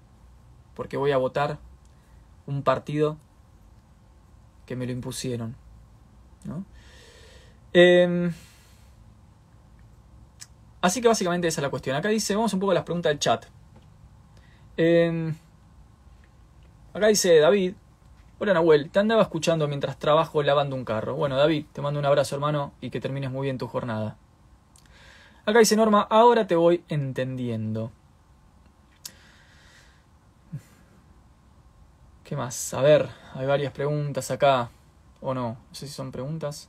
porque 0.75 0.97
voy 0.97 1.11
a 1.11 1.17
votar 1.17 1.59
un 2.47 2.63
partido 2.63 3.17
que 4.67 4.77
me 4.77 4.87
lo 4.87 4.93
impusieron. 4.93 5.57
Em, 7.73 8.33
así 10.81 11.01
que 11.01 11.09
básicamente 11.09 11.49
esa 11.49 11.61
es 11.61 11.63
la 11.63 11.71
cuestión. 11.71 11.97
Acá 11.97 12.09
dice, 12.09 12.35
vamos 12.35 12.53
un 12.55 12.61
poco 12.61 12.71
a 12.71 12.75
las 12.75 12.85
preguntas 12.85 13.11
del 13.11 13.19
chat. 13.19 13.47
Em, 14.77 15.35
acá 16.95 17.09
dice 17.09 17.39
David, 17.41 17.75
hola 18.41 18.55
Nahuel, 18.55 18.91
te 18.91 19.01
andaba 19.01 19.23
escuchando 19.23 19.67
mientras 19.67 19.99
trabajo 19.99 20.43
lavando 20.43 20.77
un 20.77 20.85
carro. 20.85 21.15
Bueno 21.15 21.37
David, 21.37 21.67
te 21.73 21.83
mando 21.83 21.99
un 21.99 22.07
abrazo 22.07 22.37
hermano 22.37 22.73
y 22.81 22.91
que 22.91 23.01
termines 23.01 23.31
muy 23.31 23.47
bien 23.47 23.59
tu 23.59 23.67
jornada. 23.67 24.17
Acá 25.45 25.59
dice 25.59 25.77
Norma, 25.77 26.07
ahora 26.09 26.47
te 26.47 26.55
voy 26.55 26.85
entendiendo. 26.89 27.91
¿Qué 32.23 32.37
más? 32.37 32.75
A 32.75 32.83
ver, 32.83 33.09
hay 33.35 33.47
varias 33.47 33.73
preguntas 33.73 34.31
acá. 34.31 34.71
¿O 35.21 35.35
no? 35.35 35.57
No 35.69 35.75
sé 35.75 35.89
si 35.89 35.95
son 35.95 36.13
preguntas. 36.13 36.69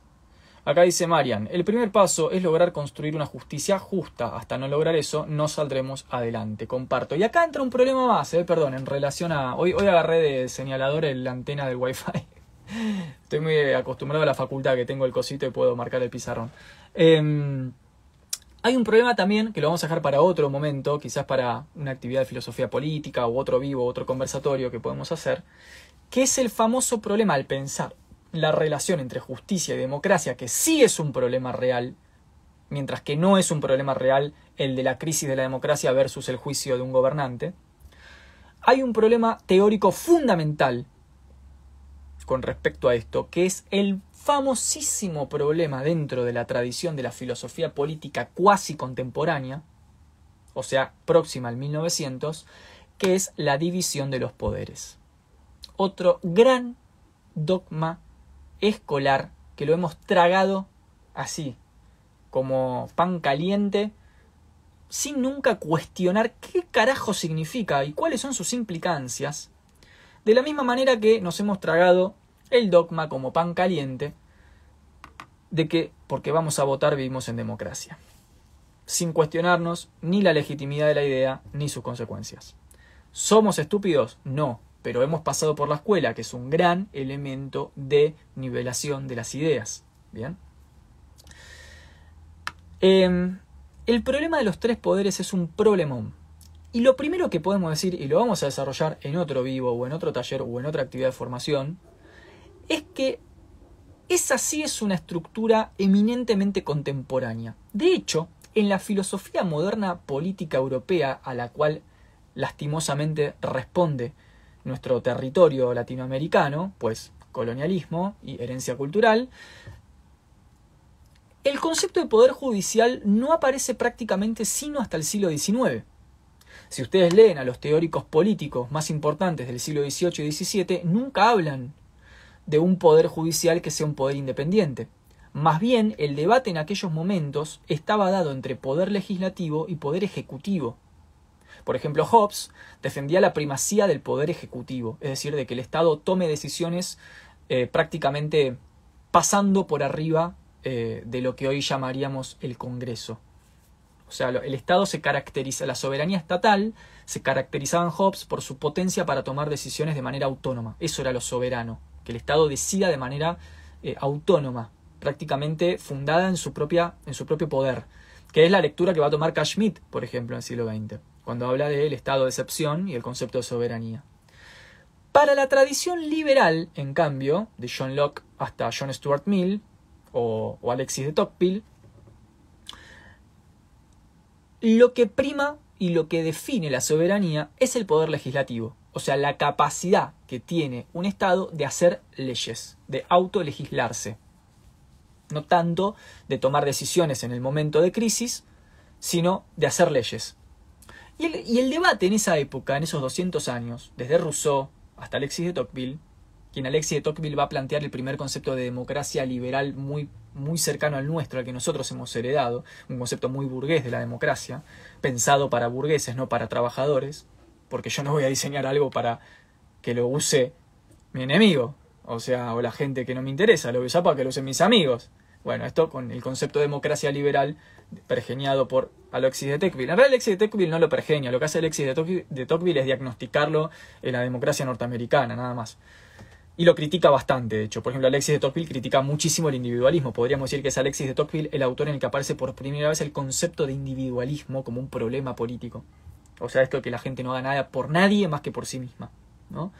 Acá 0.70 0.82
dice 0.82 1.08
Marian, 1.08 1.48
el 1.50 1.64
primer 1.64 1.90
paso 1.90 2.30
es 2.30 2.44
lograr 2.44 2.70
construir 2.70 3.16
una 3.16 3.26
justicia 3.26 3.80
justa. 3.80 4.36
Hasta 4.36 4.56
no 4.56 4.68
lograr 4.68 4.94
eso, 4.94 5.26
no 5.26 5.48
saldremos 5.48 6.06
adelante. 6.10 6.68
Comparto. 6.68 7.16
Y 7.16 7.24
acá 7.24 7.44
entra 7.44 7.60
un 7.60 7.70
problema 7.70 8.06
más, 8.06 8.32
eh, 8.34 8.44
perdón, 8.44 8.74
en 8.74 8.86
relación 8.86 9.32
a... 9.32 9.56
Hoy, 9.56 9.72
hoy 9.72 9.88
agarré 9.88 10.20
de 10.20 10.48
señalador 10.48 11.04
la 11.06 11.32
antena 11.32 11.66
del 11.66 11.74
Wi-Fi. 11.74 12.24
Estoy 13.24 13.40
muy 13.40 13.72
acostumbrado 13.72 14.22
a 14.22 14.26
la 14.26 14.34
facultad 14.34 14.76
que 14.76 14.84
tengo 14.84 15.06
el 15.06 15.10
cosito 15.10 15.44
y 15.44 15.50
puedo 15.50 15.74
marcar 15.74 16.04
el 16.04 16.10
pizarrón. 16.10 16.52
Em, 16.94 17.72
hay 18.62 18.76
un 18.76 18.84
problema 18.84 19.16
también 19.16 19.52
que 19.52 19.60
lo 19.60 19.66
vamos 19.66 19.82
a 19.82 19.88
dejar 19.88 20.02
para 20.02 20.20
otro 20.22 20.50
momento, 20.50 21.00
quizás 21.00 21.24
para 21.24 21.64
una 21.74 21.90
actividad 21.90 22.20
de 22.20 22.26
filosofía 22.26 22.70
política 22.70 23.26
o 23.26 23.36
otro 23.36 23.58
vivo, 23.58 23.84
otro 23.84 24.06
conversatorio 24.06 24.70
que 24.70 24.78
podemos 24.78 25.10
hacer, 25.10 25.42
que 26.10 26.22
es 26.22 26.38
el 26.38 26.48
famoso 26.48 27.00
problema 27.00 27.34
al 27.34 27.44
pensar 27.44 27.92
la 28.32 28.52
relación 28.52 29.00
entre 29.00 29.20
justicia 29.20 29.74
y 29.74 29.78
democracia, 29.78 30.36
que 30.36 30.48
sí 30.48 30.82
es 30.82 31.00
un 31.00 31.12
problema 31.12 31.52
real, 31.52 31.96
mientras 32.68 33.02
que 33.02 33.16
no 33.16 33.38
es 33.38 33.50
un 33.50 33.60
problema 33.60 33.94
real 33.94 34.34
el 34.56 34.76
de 34.76 34.82
la 34.82 34.98
crisis 34.98 35.28
de 35.28 35.36
la 35.36 35.42
democracia 35.42 35.92
versus 35.92 36.28
el 36.28 36.36
juicio 36.36 36.76
de 36.76 36.82
un 36.82 36.92
gobernante, 36.92 37.52
hay 38.62 38.82
un 38.82 38.92
problema 38.92 39.38
teórico 39.46 39.90
fundamental 39.90 40.86
con 42.26 42.42
respecto 42.42 42.88
a 42.88 42.94
esto, 42.94 43.28
que 43.28 43.44
es 43.44 43.64
el 43.72 44.00
famosísimo 44.12 45.28
problema 45.28 45.82
dentro 45.82 46.24
de 46.24 46.32
la 46.32 46.46
tradición 46.46 46.94
de 46.94 47.02
la 47.02 47.10
filosofía 47.10 47.74
política 47.74 48.28
cuasi 48.28 48.76
contemporánea, 48.76 49.62
o 50.54 50.62
sea, 50.62 50.92
próxima 51.06 51.48
al 51.48 51.56
1900, 51.56 52.46
que 52.98 53.16
es 53.16 53.32
la 53.36 53.58
división 53.58 54.10
de 54.12 54.20
los 54.20 54.30
poderes. 54.30 54.98
Otro 55.76 56.20
gran 56.22 56.76
dogma 57.34 57.98
escolar 58.60 59.30
que 59.56 59.66
lo 59.66 59.74
hemos 59.74 59.96
tragado 59.98 60.66
así, 61.14 61.56
como 62.30 62.88
pan 62.94 63.20
caliente, 63.20 63.92
sin 64.88 65.22
nunca 65.22 65.58
cuestionar 65.58 66.32
qué 66.34 66.66
carajo 66.70 67.14
significa 67.14 67.84
y 67.84 67.92
cuáles 67.92 68.20
son 68.20 68.34
sus 68.34 68.52
implicancias, 68.52 69.50
de 70.24 70.34
la 70.34 70.42
misma 70.42 70.62
manera 70.62 70.98
que 70.98 71.20
nos 71.20 71.38
hemos 71.40 71.60
tragado 71.60 72.14
el 72.50 72.70
dogma 72.70 73.08
como 73.08 73.32
pan 73.32 73.54
caliente 73.54 74.14
de 75.50 75.68
que 75.68 75.92
porque 76.06 76.32
vamos 76.32 76.58
a 76.58 76.64
votar 76.64 76.96
vivimos 76.96 77.28
en 77.28 77.36
democracia, 77.36 77.98
sin 78.86 79.12
cuestionarnos 79.12 79.88
ni 80.00 80.22
la 80.22 80.32
legitimidad 80.32 80.88
de 80.88 80.94
la 80.94 81.04
idea 81.04 81.42
ni 81.52 81.68
sus 81.68 81.82
consecuencias. 81.82 82.56
¿Somos 83.12 83.58
estúpidos? 83.58 84.18
No, 84.24 84.60
pero 84.82 85.02
hemos 85.02 85.20
pasado 85.20 85.54
por 85.54 85.68
la 85.68 85.76
escuela, 85.76 86.14
que 86.14 86.22
es 86.22 86.34
un 86.34 86.50
gran 86.50 86.88
elemento 86.92 87.72
de 87.76 88.14
nivelación 88.36 89.08
de 89.08 89.16
las 89.16 89.34
ideas. 89.34 89.84
Bien. 90.12 90.36
Em, 92.80 93.38
el 93.86 94.02
problema 94.02 94.38
de 94.38 94.44
los 94.44 94.58
tres 94.58 94.76
poderes 94.76 95.20
es 95.20 95.32
un 95.32 95.48
problemón. 95.48 96.14
Y 96.72 96.80
lo 96.80 96.96
primero 96.96 97.30
que 97.30 97.40
podemos 97.40 97.70
decir, 97.70 97.94
y 97.94 98.06
lo 98.06 98.18
vamos 98.18 98.42
a 98.42 98.46
desarrollar 98.46 98.98
en 99.02 99.16
otro 99.16 99.42
vivo, 99.42 99.72
o 99.72 99.86
en 99.86 99.92
otro 99.92 100.12
taller, 100.12 100.42
o 100.42 100.60
en 100.60 100.66
otra 100.66 100.82
actividad 100.82 101.08
de 101.08 101.12
formación, 101.12 101.78
es 102.68 102.82
que 102.94 103.18
esa 104.08 104.38
sí 104.38 104.62
es 104.62 104.80
una 104.80 104.94
estructura 104.94 105.72
eminentemente 105.78 106.64
contemporánea. 106.64 107.56
De 107.72 107.92
hecho, 107.92 108.28
en 108.54 108.68
la 108.68 108.78
filosofía 108.78 109.44
moderna 109.44 110.00
política 110.00 110.58
europea 110.58 111.20
a 111.22 111.34
la 111.34 111.50
cual 111.50 111.82
lastimosamente 112.34 113.34
responde 113.40 114.12
nuestro 114.64 115.00
territorio 115.02 115.72
latinoamericano, 115.74 116.72
pues 116.78 117.12
colonialismo 117.32 118.14
y 118.22 118.42
herencia 118.42 118.76
cultural, 118.76 119.28
el 121.42 121.58
concepto 121.58 122.00
de 122.00 122.06
poder 122.06 122.32
judicial 122.32 123.00
no 123.04 123.32
aparece 123.32 123.74
prácticamente 123.74 124.44
sino 124.44 124.80
hasta 124.80 124.96
el 124.96 125.04
siglo 125.04 125.30
XIX. 125.30 125.84
Si 126.68 126.82
ustedes 126.82 127.14
leen 127.14 127.38
a 127.38 127.44
los 127.44 127.58
teóricos 127.58 128.04
políticos 128.04 128.70
más 128.70 128.90
importantes 128.90 129.46
del 129.46 129.58
siglo 129.58 129.82
XVIII 129.82 130.26
y 130.26 130.32
XVII, 130.32 130.82
nunca 130.84 131.30
hablan 131.30 131.72
de 132.46 132.58
un 132.58 132.76
poder 132.76 133.06
judicial 133.06 133.62
que 133.62 133.70
sea 133.70 133.86
un 133.86 133.94
poder 133.94 134.16
independiente. 134.16 134.88
Más 135.32 135.60
bien, 135.60 135.94
el 135.98 136.16
debate 136.16 136.50
en 136.50 136.58
aquellos 136.58 136.92
momentos 136.92 137.60
estaba 137.68 138.10
dado 138.10 138.32
entre 138.32 138.56
poder 138.56 138.90
legislativo 138.90 139.66
y 139.68 139.76
poder 139.76 140.04
ejecutivo. 140.04 140.76
Por 141.64 141.76
ejemplo, 141.76 142.04
Hobbes 142.04 142.50
defendía 142.82 143.20
la 143.20 143.32
primacía 143.32 143.86
del 143.86 144.00
poder 144.00 144.30
ejecutivo, 144.30 144.98
es 145.00 145.10
decir, 145.10 145.34
de 145.34 145.46
que 145.46 145.54
el 145.54 145.60
Estado 145.60 145.98
tome 145.98 146.28
decisiones 146.28 146.98
eh, 147.48 147.66
prácticamente 147.66 148.56
pasando 149.10 149.66
por 149.66 149.82
arriba 149.82 150.36
eh, 150.62 151.02
de 151.06 151.20
lo 151.20 151.36
que 151.36 151.48
hoy 151.48 151.60
llamaríamos 151.60 152.36
el 152.40 152.56
Congreso. 152.56 153.18
O 154.08 154.12
sea, 154.12 154.28
el 154.28 154.54
Estado 154.54 154.86
se 154.86 155.00
caracteriza, 155.00 155.66
la 155.66 155.74
soberanía 155.74 156.18
estatal 156.18 156.74
se 157.04 157.22
caracterizaba 157.22 157.84
en 157.84 157.90
Hobbes 157.90 158.24
por 158.24 158.42
su 158.42 158.58
potencia 158.58 159.06
para 159.06 159.22
tomar 159.22 159.50
decisiones 159.50 159.94
de 159.94 160.02
manera 160.02 160.26
autónoma. 160.26 160.76
Eso 160.80 161.02
era 161.02 161.12
lo 161.12 161.20
soberano, 161.20 161.78
que 162.04 162.12
el 162.12 162.16
Estado 162.16 162.48
decida 162.48 162.88
de 162.88 162.96
manera 162.96 163.38
eh, 163.82 163.94
autónoma, 164.00 164.70
prácticamente 164.98 165.78
fundada 165.78 166.28
en 166.28 166.36
su, 166.36 166.52
propia, 166.52 166.94
en 167.06 167.14
su 167.14 167.24
propio 167.24 167.48
poder, 167.48 167.84
que 168.32 168.44
es 168.44 168.50
la 168.50 168.60
lectura 168.60 168.92
que 168.92 169.00
va 169.00 169.06
a 169.06 169.10
tomar 169.10 169.32
Schmitt, 169.44 169.78
por 169.90 170.04
ejemplo, 170.04 170.34
en 170.34 170.38
el 170.38 170.42
siglo 170.42 170.66
XX 170.66 171.00
cuando 171.24 171.46
habla 171.48 171.68
del 171.68 171.92
estado 171.92 172.24
de 172.24 172.30
excepción 172.30 172.88
y 172.88 172.94
el 172.94 173.02
concepto 173.02 173.38
de 173.38 173.44
soberanía. 173.44 174.04
Para 175.12 175.34
la 175.34 175.48
tradición 175.48 176.08
liberal, 176.08 176.68
en 176.74 176.94
cambio, 176.94 177.48
de 177.58 177.68
John 177.68 177.96
Locke 177.96 178.22
hasta 178.38 178.70
John 178.76 178.94
Stuart 178.94 179.24
Mill 179.26 179.60
o, 180.12 180.58
Alexis 180.70 181.06
de 181.06 181.12
Tocqueville, 181.12 181.62
lo 184.60 184.94
que 184.94 185.06
prima 185.06 185.58
y 185.78 185.90
lo 185.90 186.08
que 186.08 186.22
define 186.22 186.70
la 186.70 186.80
soberanía 186.80 187.50
es 187.58 187.74
el 187.74 187.86
poder 187.86 188.08
legislativo, 188.08 188.76
o 188.92 189.00
sea, 189.00 189.16
la 189.16 189.36
capacidad 189.36 190.12
que 190.28 190.38
tiene 190.38 190.86
un 190.92 191.06
Estado 191.06 191.50
de 191.52 191.64
hacer 191.64 192.02
leyes, 192.14 192.76
de 192.86 193.04
autolegislarse. 193.08 194.16
No 195.32 195.44
tanto 195.44 195.96
de 196.28 196.38
tomar 196.38 196.64
decisiones 196.64 197.24
en 197.24 197.32
el 197.32 197.40
momento 197.40 197.80
de 197.80 197.92
crisis, 197.92 198.44
sino 199.00 199.44
de 199.56 199.66
hacer 199.66 199.90
leyes. 199.90 200.36
Y 201.20 201.58
el, 201.58 201.68
debate 201.68 202.06
en 202.06 202.14
esa 202.14 202.38
época, 202.38 202.78
en 202.78 202.82
esos 202.82 203.02
200 203.02 203.48
años, 203.48 203.92
desde 203.98 204.16
Rousseau 204.16 204.70
hasta 204.96 205.18
Alexis 205.18 205.44
de 205.44 205.52
Tocqueville, 205.52 205.98
quien 206.50 206.66
Alexis 206.66 206.96
de 206.96 207.02
Tocqueville 207.02 207.36
va 207.36 207.42
a 207.42 207.48
plantear 207.50 207.84
el 207.84 207.90
primer 207.90 208.16
concepto 208.16 208.54
de 208.54 208.62
democracia 208.62 209.26
liberal 209.26 209.74
muy, 209.74 210.08
muy 210.32 210.56
cercano 210.56 210.96
al 210.96 211.06
nuestro, 211.06 211.38
al 211.38 211.44
que 211.44 211.52
nosotros 211.52 211.90
hemos 211.90 212.16
heredado, 212.16 212.64
un 212.88 212.98
concepto 212.98 213.28
muy 213.28 213.44
burgués 213.44 213.84
de 213.84 213.90
la 213.90 214.00
democracia, 214.00 214.62
pensado 215.02 215.50
para 215.50 215.68
burgueses, 215.68 216.16
no 216.16 216.30
para 216.30 216.48
trabajadores, 216.48 217.26
porque 217.68 217.90
yo 217.90 218.02
no 218.02 218.12
voy 218.12 218.24
a 218.24 218.28
diseñar 218.28 218.64
algo 218.64 218.88
para 218.88 219.20
que 219.82 219.92
lo 219.92 220.06
use 220.06 220.54
mi 221.12 221.24
enemigo, 221.24 221.74
o 222.06 222.18
sea, 222.18 222.54
o 222.54 222.62
la 222.62 222.72
gente 222.72 223.04
que 223.04 223.14
no 223.14 223.20
me 223.20 223.28
interesa, 223.28 223.72
lo 223.72 223.80
voy 223.80 223.86
a 223.86 223.88
usar 223.88 224.02
para 224.02 224.16
que 224.16 224.24
lo 224.24 224.30
usen 224.30 224.46
mis 224.46 224.62
amigos. 224.62 225.10
Bueno, 225.44 225.66
esto 225.66 225.90
con 225.90 226.10
el 226.10 226.22
concepto 226.22 226.60
de 226.60 226.64
democracia 226.64 227.10
liberal 227.12 227.58
pergeniado 228.06 228.68
por 228.68 228.90
Alexis 229.12 229.48
de 229.48 229.58
Tocqueville. 229.58 229.90
En 229.90 229.96
realidad 229.96 230.08
Alexis 230.08 230.38
de 230.38 230.46
Tocqueville 230.46 230.70
no 230.70 230.78
lo 230.78 230.88
pergenia, 230.88 231.30
lo 231.30 231.38
que 231.38 231.44
hace 231.46 231.58
Alexis 231.58 231.86
de 231.86 232.46
Tocqueville, 232.46 232.80
es 232.80 232.86
diagnosticarlo 232.86 233.70
en 234.02 234.12
la 234.12 234.20
democracia 234.20 234.64
norteamericana, 234.64 235.36
nada 235.36 235.54
más. 235.54 235.78
Y 236.56 236.64
lo 236.64 236.74
critica 236.74 237.08
bastante, 237.10 237.56
de 237.56 237.64
hecho. 237.64 237.82
Por 237.82 237.92
ejemplo, 237.92 238.08
Alexis 238.08 238.34
de 238.34 238.38
Tocqueville 238.38 238.68
critica 238.68 239.00
muchísimo 239.00 239.48
el 239.48 239.54
individualismo. 239.54 240.12
Podríamos 240.12 240.50
decir 240.50 240.62
que 240.62 240.68
es 240.68 240.78
Alexis 240.78 241.06
de 241.06 241.14
Tocqueville 241.14 241.48
el 241.52 241.62
autor 241.62 241.88
en 241.88 241.94
el 241.94 242.00
que 242.00 242.06
aparece 242.06 242.34
por 242.34 242.54
primera 242.54 242.88
vez 242.88 243.00
el 243.00 243.12
concepto 243.12 243.66
de 243.66 243.72
individualismo 243.72 244.62
como 244.62 244.80
un 244.80 244.88
problema 244.88 245.34
político. 245.34 245.84
O 246.38 246.48
sea, 246.48 246.62
esto 246.62 246.78
de 246.78 246.82
que 246.82 246.90
la 246.90 246.98
gente 246.98 247.22
no 247.22 247.32
haga 247.32 247.42
nada 247.42 247.68
por 247.68 247.90
nadie 247.90 248.28
más 248.28 248.40
que 248.42 248.52
por 248.52 248.66
sí 248.66 248.78
misma. 248.78 249.10
¿no? 249.50 249.72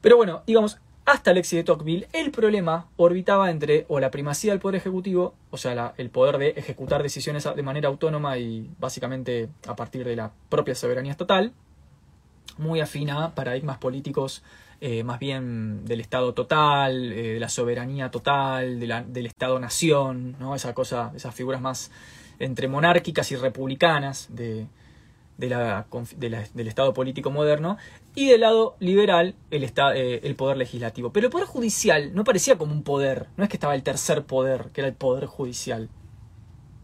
Pero 0.00 0.16
bueno, 0.16 0.42
digamos, 0.46 0.78
hasta 1.04 1.32
éxito 1.32 1.56
de 1.56 1.64
Tocqueville, 1.64 2.08
el 2.12 2.30
problema 2.30 2.86
orbitaba 2.96 3.50
entre 3.50 3.86
o 3.88 3.98
la 3.98 4.10
primacía 4.10 4.52
del 4.52 4.60
poder 4.60 4.76
ejecutivo, 4.76 5.34
o 5.50 5.56
sea, 5.56 5.94
el 5.96 6.10
poder 6.10 6.38
de 6.38 6.50
ejecutar 6.50 7.02
decisiones 7.02 7.48
de 7.54 7.62
manera 7.62 7.88
autónoma 7.88 8.38
y 8.38 8.70
básicamente 8.78 9.48
a 9.66 9.74
partir 9.74 10.04
de 10.04 10.16
la 10.16 10.30
propia 10.48 10.74
soberanía 10.74 11.12
estatal, 11.12 11.52
muy 12.58 12.80
afina 12.80 13.24
a 13.24 13.34
paradigmas 13.34 13.78
políticos 13.78 14.42
eh, 14.80 15.04
más 15.04 15.18
bien 15.18 15.84
del 15.84 16.00
Estado 16.00 16.34
total, 16.34 17.12
eh, 17.12 17.34
de 17.34 17.40
la 17.40 17.48
soberanía 17.48 18.10
total, 18.10 18.80
del 18.80 19.26
Estado-nación, 19.26 20.36
¿no? 20.40 20.56
Esa 20.56 20.74
cosa, 20.74 21.12
esas 21.14 21.32
figuras 21.34 21.60
más 21.60 21.92
entre 22.40 22.66
monárquicas 22.66 23.30
y 23.30 23.36
republicanas 23.36 24.26
de, 24.30 24.66
del 25.38 26.68
Estado 26.68 26.94
político 26.94 27.30
moderno, 27.30 27.76
y 28.14 28.28
del 28.28 28.42
lado 28.42 28.76
liberal 28.78 29.34
el, 29.50 29.64
eh, 29.64 30.20
el 30.22 30.34
poder 30.36 30.56
legislativo. 30.56 31.12
Pero 31.12 31.26
el 31.26 31.32
poder 31.32 31.46
judicial 31.46 32.14
no 32.14 32.24
parecía 32.24 32.58
como 32.58 32.72
un 32.72 32.82
poder, 32.82 33.28
no 33.36 33.44
es 33.44 33.50
que 33.50 33.56
estaba 33.56 33.74
el 33.74 33.82
tercer 33.82 34.24
poder, 34.24 34.70
que 34.72 34.82
era 34.82 34.88
el 34.88 34.94
poder 34.94 35.26
judicial, 35.26 35.88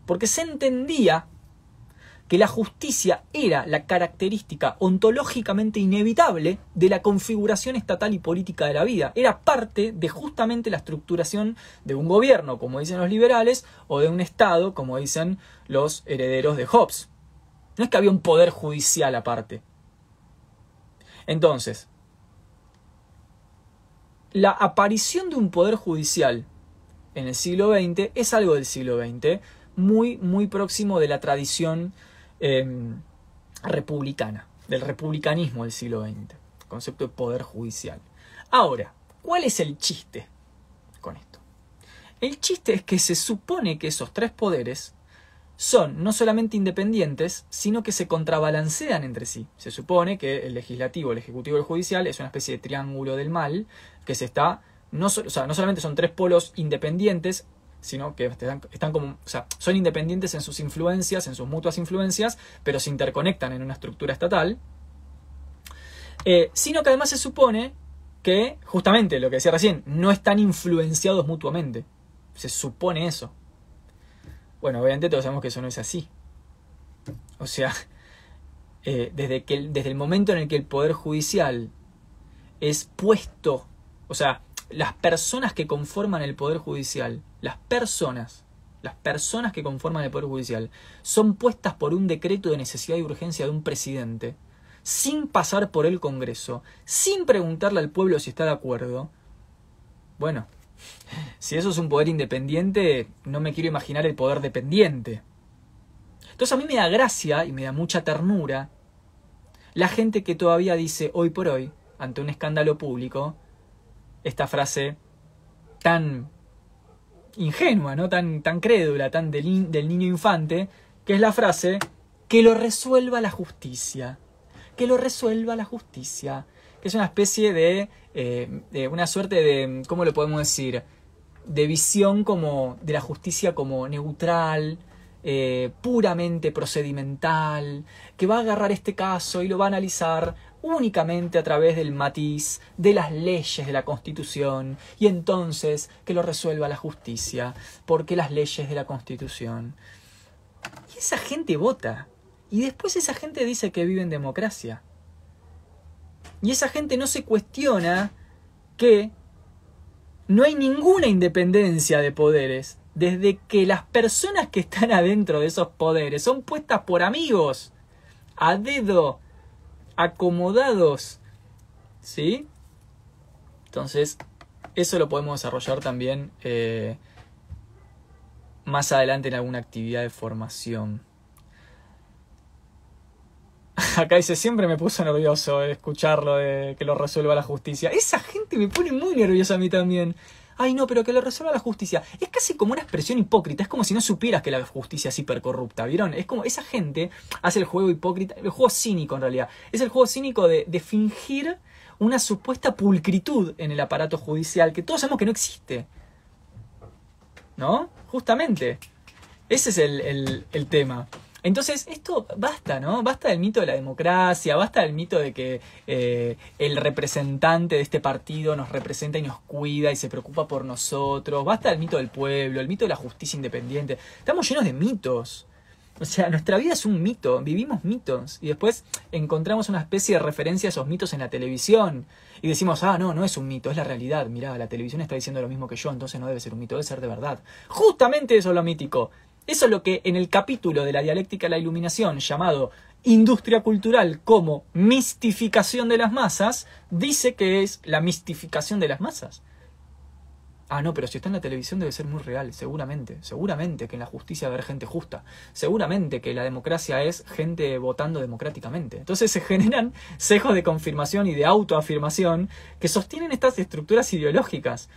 porque 0.06 0.26
se 0.26 0.42
entendía 0.42 1.26
que 2.28 2.38
la 2.38 2.46
justicia 2.46 3.22
era 3.32 3.66
la 3.66 3.86
característica 3.86 4.76
ontológicamente 4.78 5.80
inevitable 5.80 6.58
de 6.74 6.88
la 6.88 7.00
configuración 7.00 7.74
estatal 7.74 8.14
y 8.14 8.18
política 8.18 8.66
de 8.66 8.74
la 8.74 8.84
vida. 8.84 9.12
Era 9.14 9.40
parte 9.40 9.92
de 9.92 10.08
justamente 10.08 10.70
la 10.70 10.76
estructuración 10.76 11.56
de 11.84 11.94
un 11.94 12.06
gobierno, 12.06 12.58
como 12.58 12.80
dicen 12.80 12.98
los 12.98 13.08
liberales, 13.08 13.64
o 13.88 14.00
de 14.00 14.08
un 14.08 14.20
Estado, 14.20 14.74
como 14.74 14.98
dicen 14.98 15.38
los 15.66 16.02
herederos 16.06 16.58
de 16.58 16.66
Hobbes. 16.66 17.08
No 17.78 17.84
es 17.84 17.90
que 17.90 17.96
había 17.96 18.10
un 18.10 18.20
poder 18.20 18.50
judicial 18.50 19.14
aparte. 19.14 19.62
Entonces, 21.26 21.88
la 24.32 24.50
aparición 24.50 25.30
de 25.30 25.36
un 25.36 25.50
poder 25.50 25.76
judicial 25.76 26.44
en 27.14 27.28
el 27.28 27.34
siglo 27.34 27.72
XX 27.72 28.10
es 28.14 28.34
algo 28.34 28.54
del 28.54 28.66
siglo 28.66 28.98
XX, 28.98 29.40
muy, 29.76 30.16
muy 30.18 30.48
próximo 30.48 30.98
de 30.98 31.08
la 31.08 31.20
tradición 31.20 31.92
em, 32.40 33.00
republicana, 33.62 34.46
del 34.66 34.80
republicanismo 34.80 35.62
del 35.62 35.72
siglo 35.72 36.02
XX, 36.02 36.34
concepto 36.68 37.06
de 37.06 37.14
poder 37.14 37.42
judicial. 37.42 38.00
Ahora, 38.50 38.92
¿cuál 39.22 39.44
es 39.44 39.60
el 39.60 39.78
chiste 39.78 40.26
con 41.00 41.16
esto? 41.16 41.38
El 42.20 42.40
chiste 42.40 42.74
es 42.74 42.82
que 42.82 42.98
se 42.98 43.14
supone 43.14 43.78
que 43.78 43.86
esos 43.86 44.12
tres 44.12 44.32
poderes 44.32 44.94
son 45.60 46.04
no 46.04 46.12
solamente 46.12 46.56
independientes, 46.56 47.44
sino 47.50 47.82
que 47.82 47.90
se 47.90 48.06
contrabalancean 48.06 49.02
entre 49.02 49.26
sí. 49.26 49.48
Se 49.56 49.72
supone 49.72 50.16
que 50.16 50.46
el 50.46 50.54
legislativo, 50.54 51.10
el 51.10 51.18
ejecutivo 51.18 51.56
y 51.56 51.60
el 51.60 51.66
judicial 51.66 52.06
es 52.06 52.20
una 52.20 52.28
especie 52.28 52.54
de 52.54 52.62
triángulo 52.62 53.16
del 53.16 53.28
mal 53.28 53.66
que 54.04 54.14
se 54.14 54.24
está, 54.24 54.62
no, 54.92 55.06
o 55.06 55.10
sea, 55.10 55.48
no 55.48 55.54
solamente 55.54 55.80
son 55.80 55.96
tres 55.96 56.12
polos 56.12 56.52
independientes, 56.54 57.44
sino 57.80 58.14
que 58.14 58.26
están, 58.26 58.92
como, 58.92 59.18
o 59.24 59.28
sea, 59.28 59.46
son 59.58 59.74
independientes 59.74 60.32
en 60.34 60.42
sus 60.42 60.60
influencias, 60.60 61.26
en 61.26 61.34
sus 61.34 61.48
mutuas 61.48 61.76
influencias, 61.76 62.38
pero 62.62 62.78
se 62.78 62.90
interconectan 62.90 63.52
en 63.52 63.60
una 63.60 63.74
estructura 63.74 64.12
estatal, 64.12 64.58
eh, 66.24 66.50
sino 66.52 66.84
que 66.84 66.90
además 66.90 67.10
se 67.10 67.18
supone 67.18 67.72
que, 68.22 68.58
justamente 68.64 69.18
lo 69.18 69.28
que 69.28 69.36
decía 69.36 69.50
recién, 69.50 69.82
no 69.86 70.12
están 70.12 70.38
influenciados 70.38 71.26
mutuamente. 71.26 71.84
Se 72.34 72.48
supone 72.48 73.08
eso. 73.08 73.32
Bueno, 74.60 74.80
obviamente 74.80 75.08
todos 75.08 75.24
sabemos 75.24 75.42
que 75.42 75.48
eso 75.48 75.62
no 75.62 75.68
es 75.68 75.78
así. 75.78 76.08
O 77.38 77.46
sea, 77.46 77.72
eh, 78.84 79.12
desde, 79.14 79.44
que, 79.44 79.68
desde 79.68 79.90
el 79.90 79.96
momento 79.96 80.32
en 80.32 80.38
el 80.38 80.48
que 80.48 80.56
el 80.56 80.64
Poder 80.64 80.92
Judicial 80.92 81.70
es 82.60 82.90
puesto, 82.96 83.66
o 84.08 84.14
sea, 84.14 84.42
las 84.70 84.92
personas 84.94 85.52
que 85.52 85.66
conforman 85.66 86.22
el 86.22 86.34
Poder 86.34 86.58
Judicial, 86.58 87.22
las 87.40 87.56
personas, 87.56 88.44
las 88.82 88.94
personas 88.94 89.52
que 89.52 89.62
conforman 89.62 90.04
el 90.04 90.10
Poder 90.10 90.26
Judicial, 90.26 90.70
son 91.02 91.34
puestas 91.34 91.74
por 91.74 91.94
un 91.94 92.06
decreto 92.06 92.50
de 92.50 92.56
necesidad 92.56 92.98
y 92.98 93.02
urgencia 93.02 93.44
de 93.44 93.50
un 93.50 93.62
presidente, 93.62 94.34
sin 94.82 95.28
pasar 95.28 95.70
por 95.70 95.86
el 95.86 96.00
Congreso, 96.00 96.62
sin 96.84 97.26
preguntarle 97.26 97.80
al 97.80 97.90
pueblo 97.90 98.18
si 98.18 98.30
está 98.30 98.44
de 98.44 98.52
acuerdo, 98.52 99.10
bueno, 100.18 100.46
si 101.38 101.56
eso 101.56 101.70
es 101.70 101.78
un 101.78 101.88
poder 101.88 102.08
independiente, 102.08 103.08
no 103.24 103.40
me 103.40 103.52
quiero 103.52 103.68
imaginar 103.68 104.06
el 104.06 104.14
poder 104.14 104.40
dependiente. 104.40 105.22
Entonces 106.30 106.52
a 106.52 106.56
mí 106.56 106.64
me 106.66 106.76
da 106.76 106.88
gracia 106.88 107.44
y 107.44 107.52
me 107.52 107.64
da 107.64 107.72
mucha 107.72 108.04
ternura 108.04 108.70
la 109.74 109.88
gente 109.88 110.22
que 110.22 110.34
todavía 110.34 110.74
dice 110.74 111.10
hoy 111.14 111.30
por 111.30 111.48
hoy, 111.48 111.72
ante 111.98 112.20
un 112.20 112.30
escándalo 112.30 112.78
público, 112.78 113.36
esta 114.24 114.46
frase 114.46 114.96
tan 115.80 116.28
ingenua, 117.36 117.94
¿no? 117.94 118.08
tan, 118.08 118.42
tan 118.42 118.60
crédula, 118.60 119.10
tan 119.10 119.30
del, 119.30 119.70
del 119.70 119.88
niño 119.88 120.06
infante, 120.06 120.68
que 121.04 121.14
es 121.14 121.20
la 121.20 121.32
frase 121.32 121.78
que 122.26 122.42
lo 122.42 122.54
resuelva 122.54 123.20
la 123.20 123.30
justicia. 123.30 124.18
Que 124.76 124.86
lo 124.86 124.96
resuelva 124.96 125.56
la 125.56 125.64
justicia 125.64 126.46
que 126.80 126.88
es 126.88 126.94
una 126.94 127.04
especie 127.04 127.52
de, 127.52 127.88
eh, 128.14 128.62
de, 128.70 128.88
una 128.88 129.06
suerte 129.06 129.36
de, 129.36 129.82
¿cómo 129.86 130.04
lo 130.04 130.12
podemos 130.12 130.38
decir? 130.38 130.82
De 131.48 131.66
visión 131.66 132.22
como 132.22 132.76
de 132.82 132.92
la 132.92 133.00
justicia 133.00 133.54
como 133.54 133.88
neutral, 133.88 134.78
eh, 135.24 135.72
puramente 135.82 136.52
procedimental, 136.52 137.84
que 138.16 138.26
va 138.26 138.36
a 138.36 138.40
agarrar 138.40 138.70
este 138.70 138.94
caso 138.94 139.42
y 139.42 139.48
lo 139.48 139.58
va 139.58 139.64
a 139.64 139.68
analizar 139.68 140.36
únicamente 140.62 141.38
a 141.38 141.42
través 141.42 141.76
del 141.76 141.92
matiz 141.92 142.60
de 142.76 142.92
las 142.92 143.10
leyes 143.10 143.66
de 143.66 143.72
la 143.72 143.84
Constitución 143.84 144.76
y 144.98 145.06
entonces 145.06 145.90
que 146.04 146.14
lo 146.14 146.22
resuelva 146.22 146.68
la 146.68 146.76
justicia, 146.76 147.54
porque 147.84 148.14
las 148.14 148.30
leyes 148.30 148.68
de 148.68 148.74
la 148.74 148.86
Constitución. 148.86 149.74
Y 150.94 150.98
esa 150.98 151.18
gente 151.18 151.56
vota. 151.56 152.08
Y 152.50 152.62
después 152.62 152.96
esa 152.96 153.14
gente 153.14 153.44
dice 153.44 153.72
que 153.72 153.84
vive 153.84 154.02
en 154.02 154.10
democracia. 154.10 154.82
Y 156.42 156.52
esa 156.52 156.68
gente 156.68 156.96
no 156.96 157.06
se 157.06 157.24
cuestiona 157.24 158.12
que 158.76 159.10
no 160.28 160.44
hay 160.44 160.54
ninguna 160.54 161.06
independencia 161.06 161.98
de 162.00 162.12
poderes 162.12 162.78
desde 162.94 163.38
que 163.48 163.64
las 163.64 163.84
personas 163.84 164.48
que 164.48 164.60
están 164.60 164.92
adentro 164.92 165.40
de 165.40 165.46
esos 165.46 165.68
poderes 165.68 166.22
son 166.22 166.42
puestas 166.42 166.80
por 166.80 167.02
amigos, 167.02 167.72
a 168.36 168.56
dedo, 168.56 169.20
acomodados. 169.96 171.20
¿Sí? 172.00 172.46
Entonces, 173.66 174.18
eso 174.74 174.98
lo 174.98 175.08
podemos 175.08 175.40
desarrollar 175.40 175.80
también 175.80 176.30
eh, 176.42 176.98
más 178.64 178.92
adelante 178.92 179.28
en 179.28 179.34
alguna 179.34 179.58
actividad 179.58 180.02
de 180.02 180.10
formación. 180.10 181.07
Acá 183.96 184.16
dice, 184.16 184.34
siempre 184.34 184.66
me 184.66 184.76
puso 184.76 185.04
nervioso 185.04 185.62
escucharlo 185.62 186.36
de 186.36 186.74
que 186.78 186.84
lo 186.84 186.94
resuelva 186.94 187.34
la 187.34 187.42
justicia. 187.42 187.90
Esa 187.90 188.18
gente 188.18 188.56
me 188.56 188.68
pone 188.68 188.92
muy 188.92 189.14
nerviosa 189.14 189.54
a 189.54 189.58
mí 189.58 189.68
también. 189.68 190.16
Ay, 190.56 190.74
no, 190.74 190.88
pero 190.88 191.04
que 191.04 191.12
lo 191.12 191.20
resuelva 191.20 191.52
la 191.52 191.60
justicia. 191.60 192.02
Es 192.18 192.28
casi 192.28 192.54
como 192.54 192.72
una 192.72 192.82
expresión 192.82 193.18
hipócrita. 193.18 193.62
Es 193.62 193.68
como 193.68 193.84
si 193.84 193.94
no 193.94 194.00
supieras 194.00 194.42
que 194.42 194.50
la 194.50 194.64
justicia 194.66 195.10
es 195.10 195.18
hipercorrupta, 195.20 195.86
¿vieron? 195.86 196.14
Es 196.14 196.26
como 196.26 196.42
esa 196.42 196.64
gente 196.64 197.10
hace 197.42 197.60
el 197.60 197.66
juego 197.66 197.88
hipócrita, 197.90 198.34
el 198.34 198.50
juego 198.50 198.68
cínico 198.68 199.14
en 199.14 199.20
realidad. 199.20 199.48
Es 199.70 199.80
el 199.80 199.90
juego 199.90 200.08
cínico 200.08 200.48
de, 200.48 200.82
fingir 200.84 201.58
una 202.00 202.18
supuesta 202.18 202.74
pulcritud 202.74 203.54
en 203.58 203.70
el 203.70 203.78
aparato 203.78 204.18
judicial 204.18 204.72
que 204.72 204.82
todos 204.82 205.00
sabemos 205.00 205.18
que 205.18 205.24
no 205.24 205.30
existe. 205.30 205.86
¿No? 207.56 207.90
Justamente. 208.08 208.78
Ese 209.48 209.70
es 209.70 209.78
el, 209.78 210.44
el 210.50 210.66
tema. 210.66 211.06
Entonces, 211.42 211.86
esto 211.88 212.26
basta, 212.36 212.80
¿no? 212.80 213.02
Basta 213.02 213.28
del 213.28 213.38
mito 213.38 213.60
de 213.60 213.66
la 213.66 213.74
democracia, 213.74 214.56
basta 214.56 214.82
del 214.82 214.92
mito 214.92 215.18
de 215.18 215.32
que 215.32 215.60
eh, 215.86 216.36
el 216.58 216.76
representante 216.76 217.76
de 217.76 217.82
este 217.82 218.00
partido 218.00 218.56
nos 218.56 218.70
representa 218.70 219.18
y 219.18 219.22
nos 219.22 219.38
cuida 219.40 219.92
y 219.92 219.96
se 219.96 220.08
preocupa 220.08 220.48
por 220.48 220.64
nosotros, 220.64 221.44
basta 221.44 221.70
del 221.70 221.78
mito 221.78 221.96
del 221.96 222.08
pueblo, 222.08 222.60
el 222.60 222.68
mito 222.68 222.84
de 222.84 222.88
la 222.88 222.96
justicia 222.96 223.36
independiente. 223.36 223.98
Estamos 224.18 224.48
llenos 224.48 224.64
de 224.64 224.72
mitos. 224.72 225.46
O 226.00 226.04
sea, 226.04 226.30
nuestra 226.30 226.58
vida 226.58 226.74
es 226.74 226.86
un 226.86 227.02
mito, 227.02 227.40
vivimos 227.42 227.82
mitos 227.82 228.38
y 228.40 228.48
después 228.48 228.84
encontramos 229.10 229.68
una 229.68 229.80
especie 229.80 230.14
de 230.14 230.20
referencia 230.20 230.68
a 230.68 230.70
esos 230.70 230.86
mitos 230.86 231.12
en 231.12 231.18
la 231.18 231.28
televisión 231.28 232.06
y 232.40 232.46
decimos, 232.46 232.84
ah, 232.84 232.98
no, 232.98 233.14
no 233.14 233.24
es 233.24 233.36
un 233.36 233.48
mito, 233.48 233.68
es 233.68 233.76
la 233.76 233.82
realidad. 233.82 234.26
Mirá, 234.26 234.56
la 234.58 234.68
televisión 234.68 235.00
está 235.00 235.16
diciendo 235.16 235.42
lo 235.42 235.48
mismo 235.48 235.66
que 235.66 235.74
yo, 235.74 235.90
entonces 235.90 236.20
no 236.20 236.28
debe 236.28 236.38
ser 236.38 236.52
un 236.52 236.60
mito, 236.60 236.76
debe 236.76 236.84
ser 236.84 237.00
de 237.00 237.08
verdad. 237.08 237.40
Justamente 237.66 238.36
eso 238.36 238.50
es 238.50 238.54
lo 238.54 238.62
mítico. 238.62 239.10
Eso 239.48 239.64
es 239.64 239.70
lo 239.70 239.82
que 239.82 240.02
en 240.04 240.14
el 240.14 240.28
capítulo 240.28 240.84
de 240.84 240.92
la 240.92 241.00
dialéctica 241.00 241.46
de 241.46 241.48
la 241.48 241.58
iluminación 241.58 242.18
llamado 242.18 242.70
Industria 243.02 243.62
cultural 243.62 244.20
como 244.22 244.64
mistificación 244.74 245.88
de 245.88 245.96
las 245.96 246.12
masas, 246.12 246.66
dice 246.90 247.34
que 247.34 247.62
es 247.62 247.80
la 247.84 248.02
mistificación 248.02 248.78
de 248.78 248.88
las 248.88 249.00
masas. 249.00 249.42
Ah, 250.68 250.82
no, 250.82 250.92
pero 250.92 251.06
si 251.06 251.16
está 251.16 251.30
en 251.30 251.32
la 251.32 251.40
televisión 251.40 251.80
debe 251.80 251.92
ser 251.92 252.04
muy 252.04 252.20
real, 252.20 252.52
seguramente, 252.52 253.16
seguramente 253.22 253.88
que 253.88 253.96
en 253.96 254.00
la 254.00 254.06
justicia 254.06 254.48
va 254.48 254.52
a 254.52 254.56
haber 254.56 254.66
gente 254.66 254.84
justa, 254.84 255.24
seguramente 255.54 256.20
que 256.20 256.34
la 256.34 256.44
democracia 256.44 257.02
es 257.02 257.24
gente 257.26 257.78
votando 257.78 258.20
democráticamente. 258.20 258.98
Entonces 258.98 259.32
se 259.32 259.40
generan 259.40 259.94
sesgos 260.18 260.52
de 260.52 260.62
confirmación 260.62 261.26
y 261.26 261.34
de 261.34 261.46
autoafirmación 261.46 262.50
que 262.80 262.88
sostienen 262.88 263.32
estas 263.32 263.58
estructuras 263.58 264.12
ideológicas, 264.12 264.90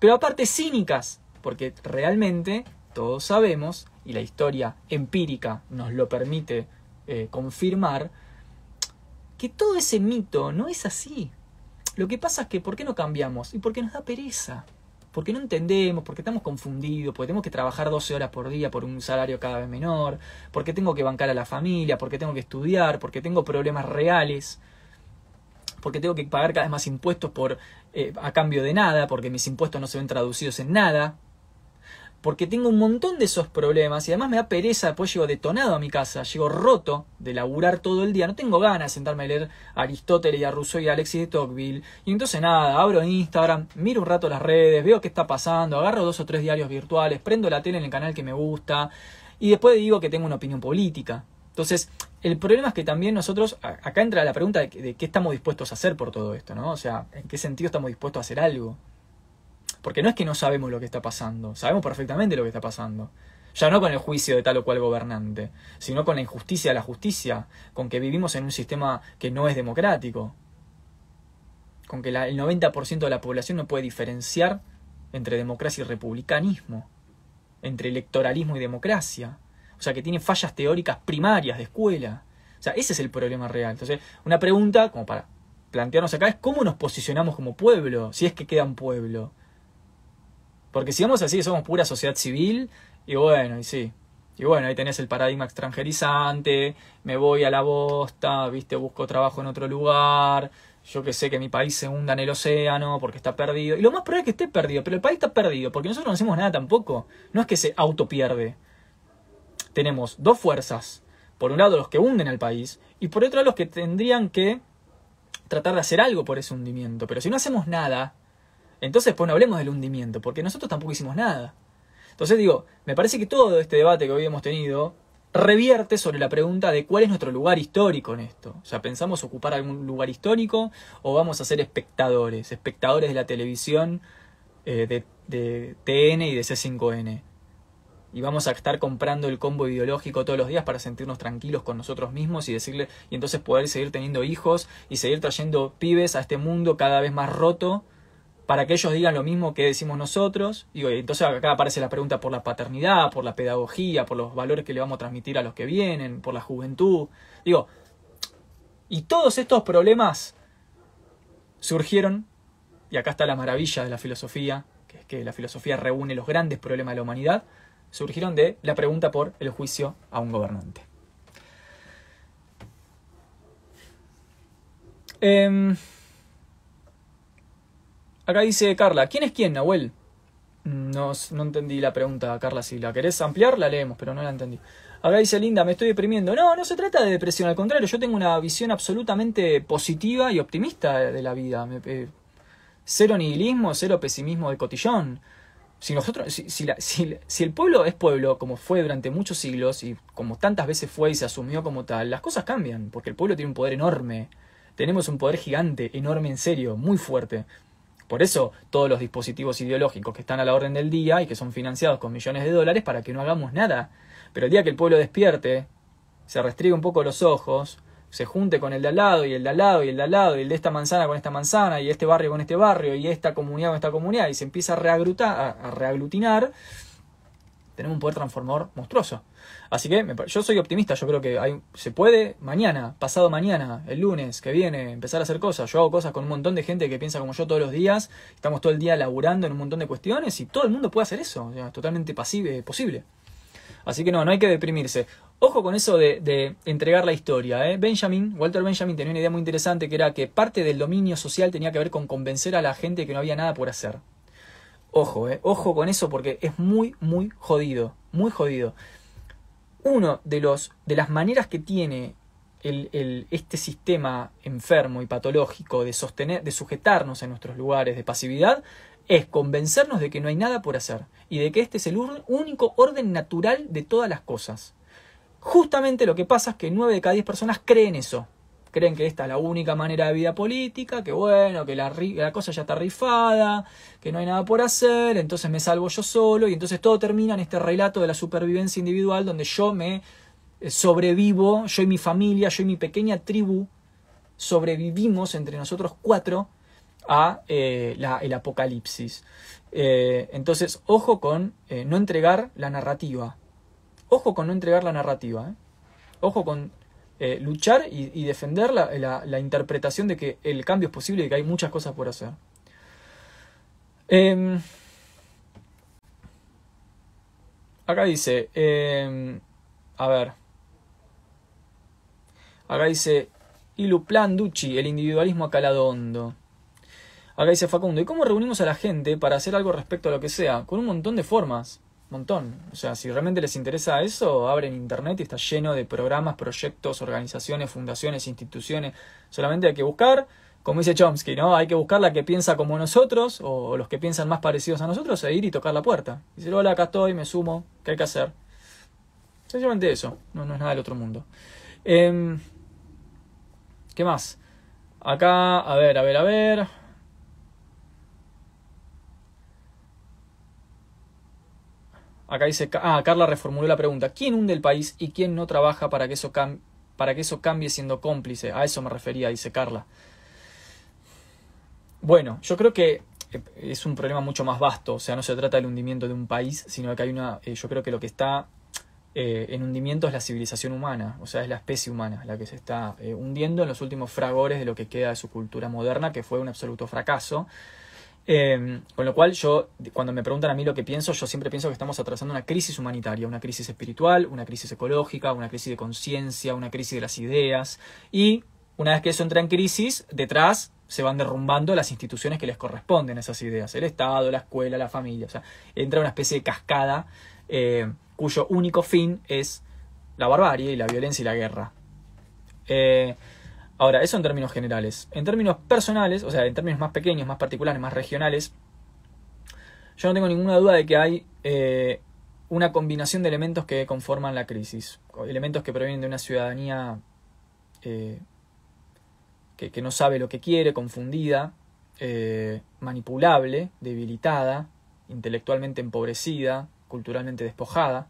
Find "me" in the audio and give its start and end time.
34.30-34.36, 48.22-48.32, 97.04-97.16, 122.84-122.94, 185.64-185.72, 285.48-285.60, 289.72-290.02, 347.14-347.24, 368.82-368.90, 390.12-390.22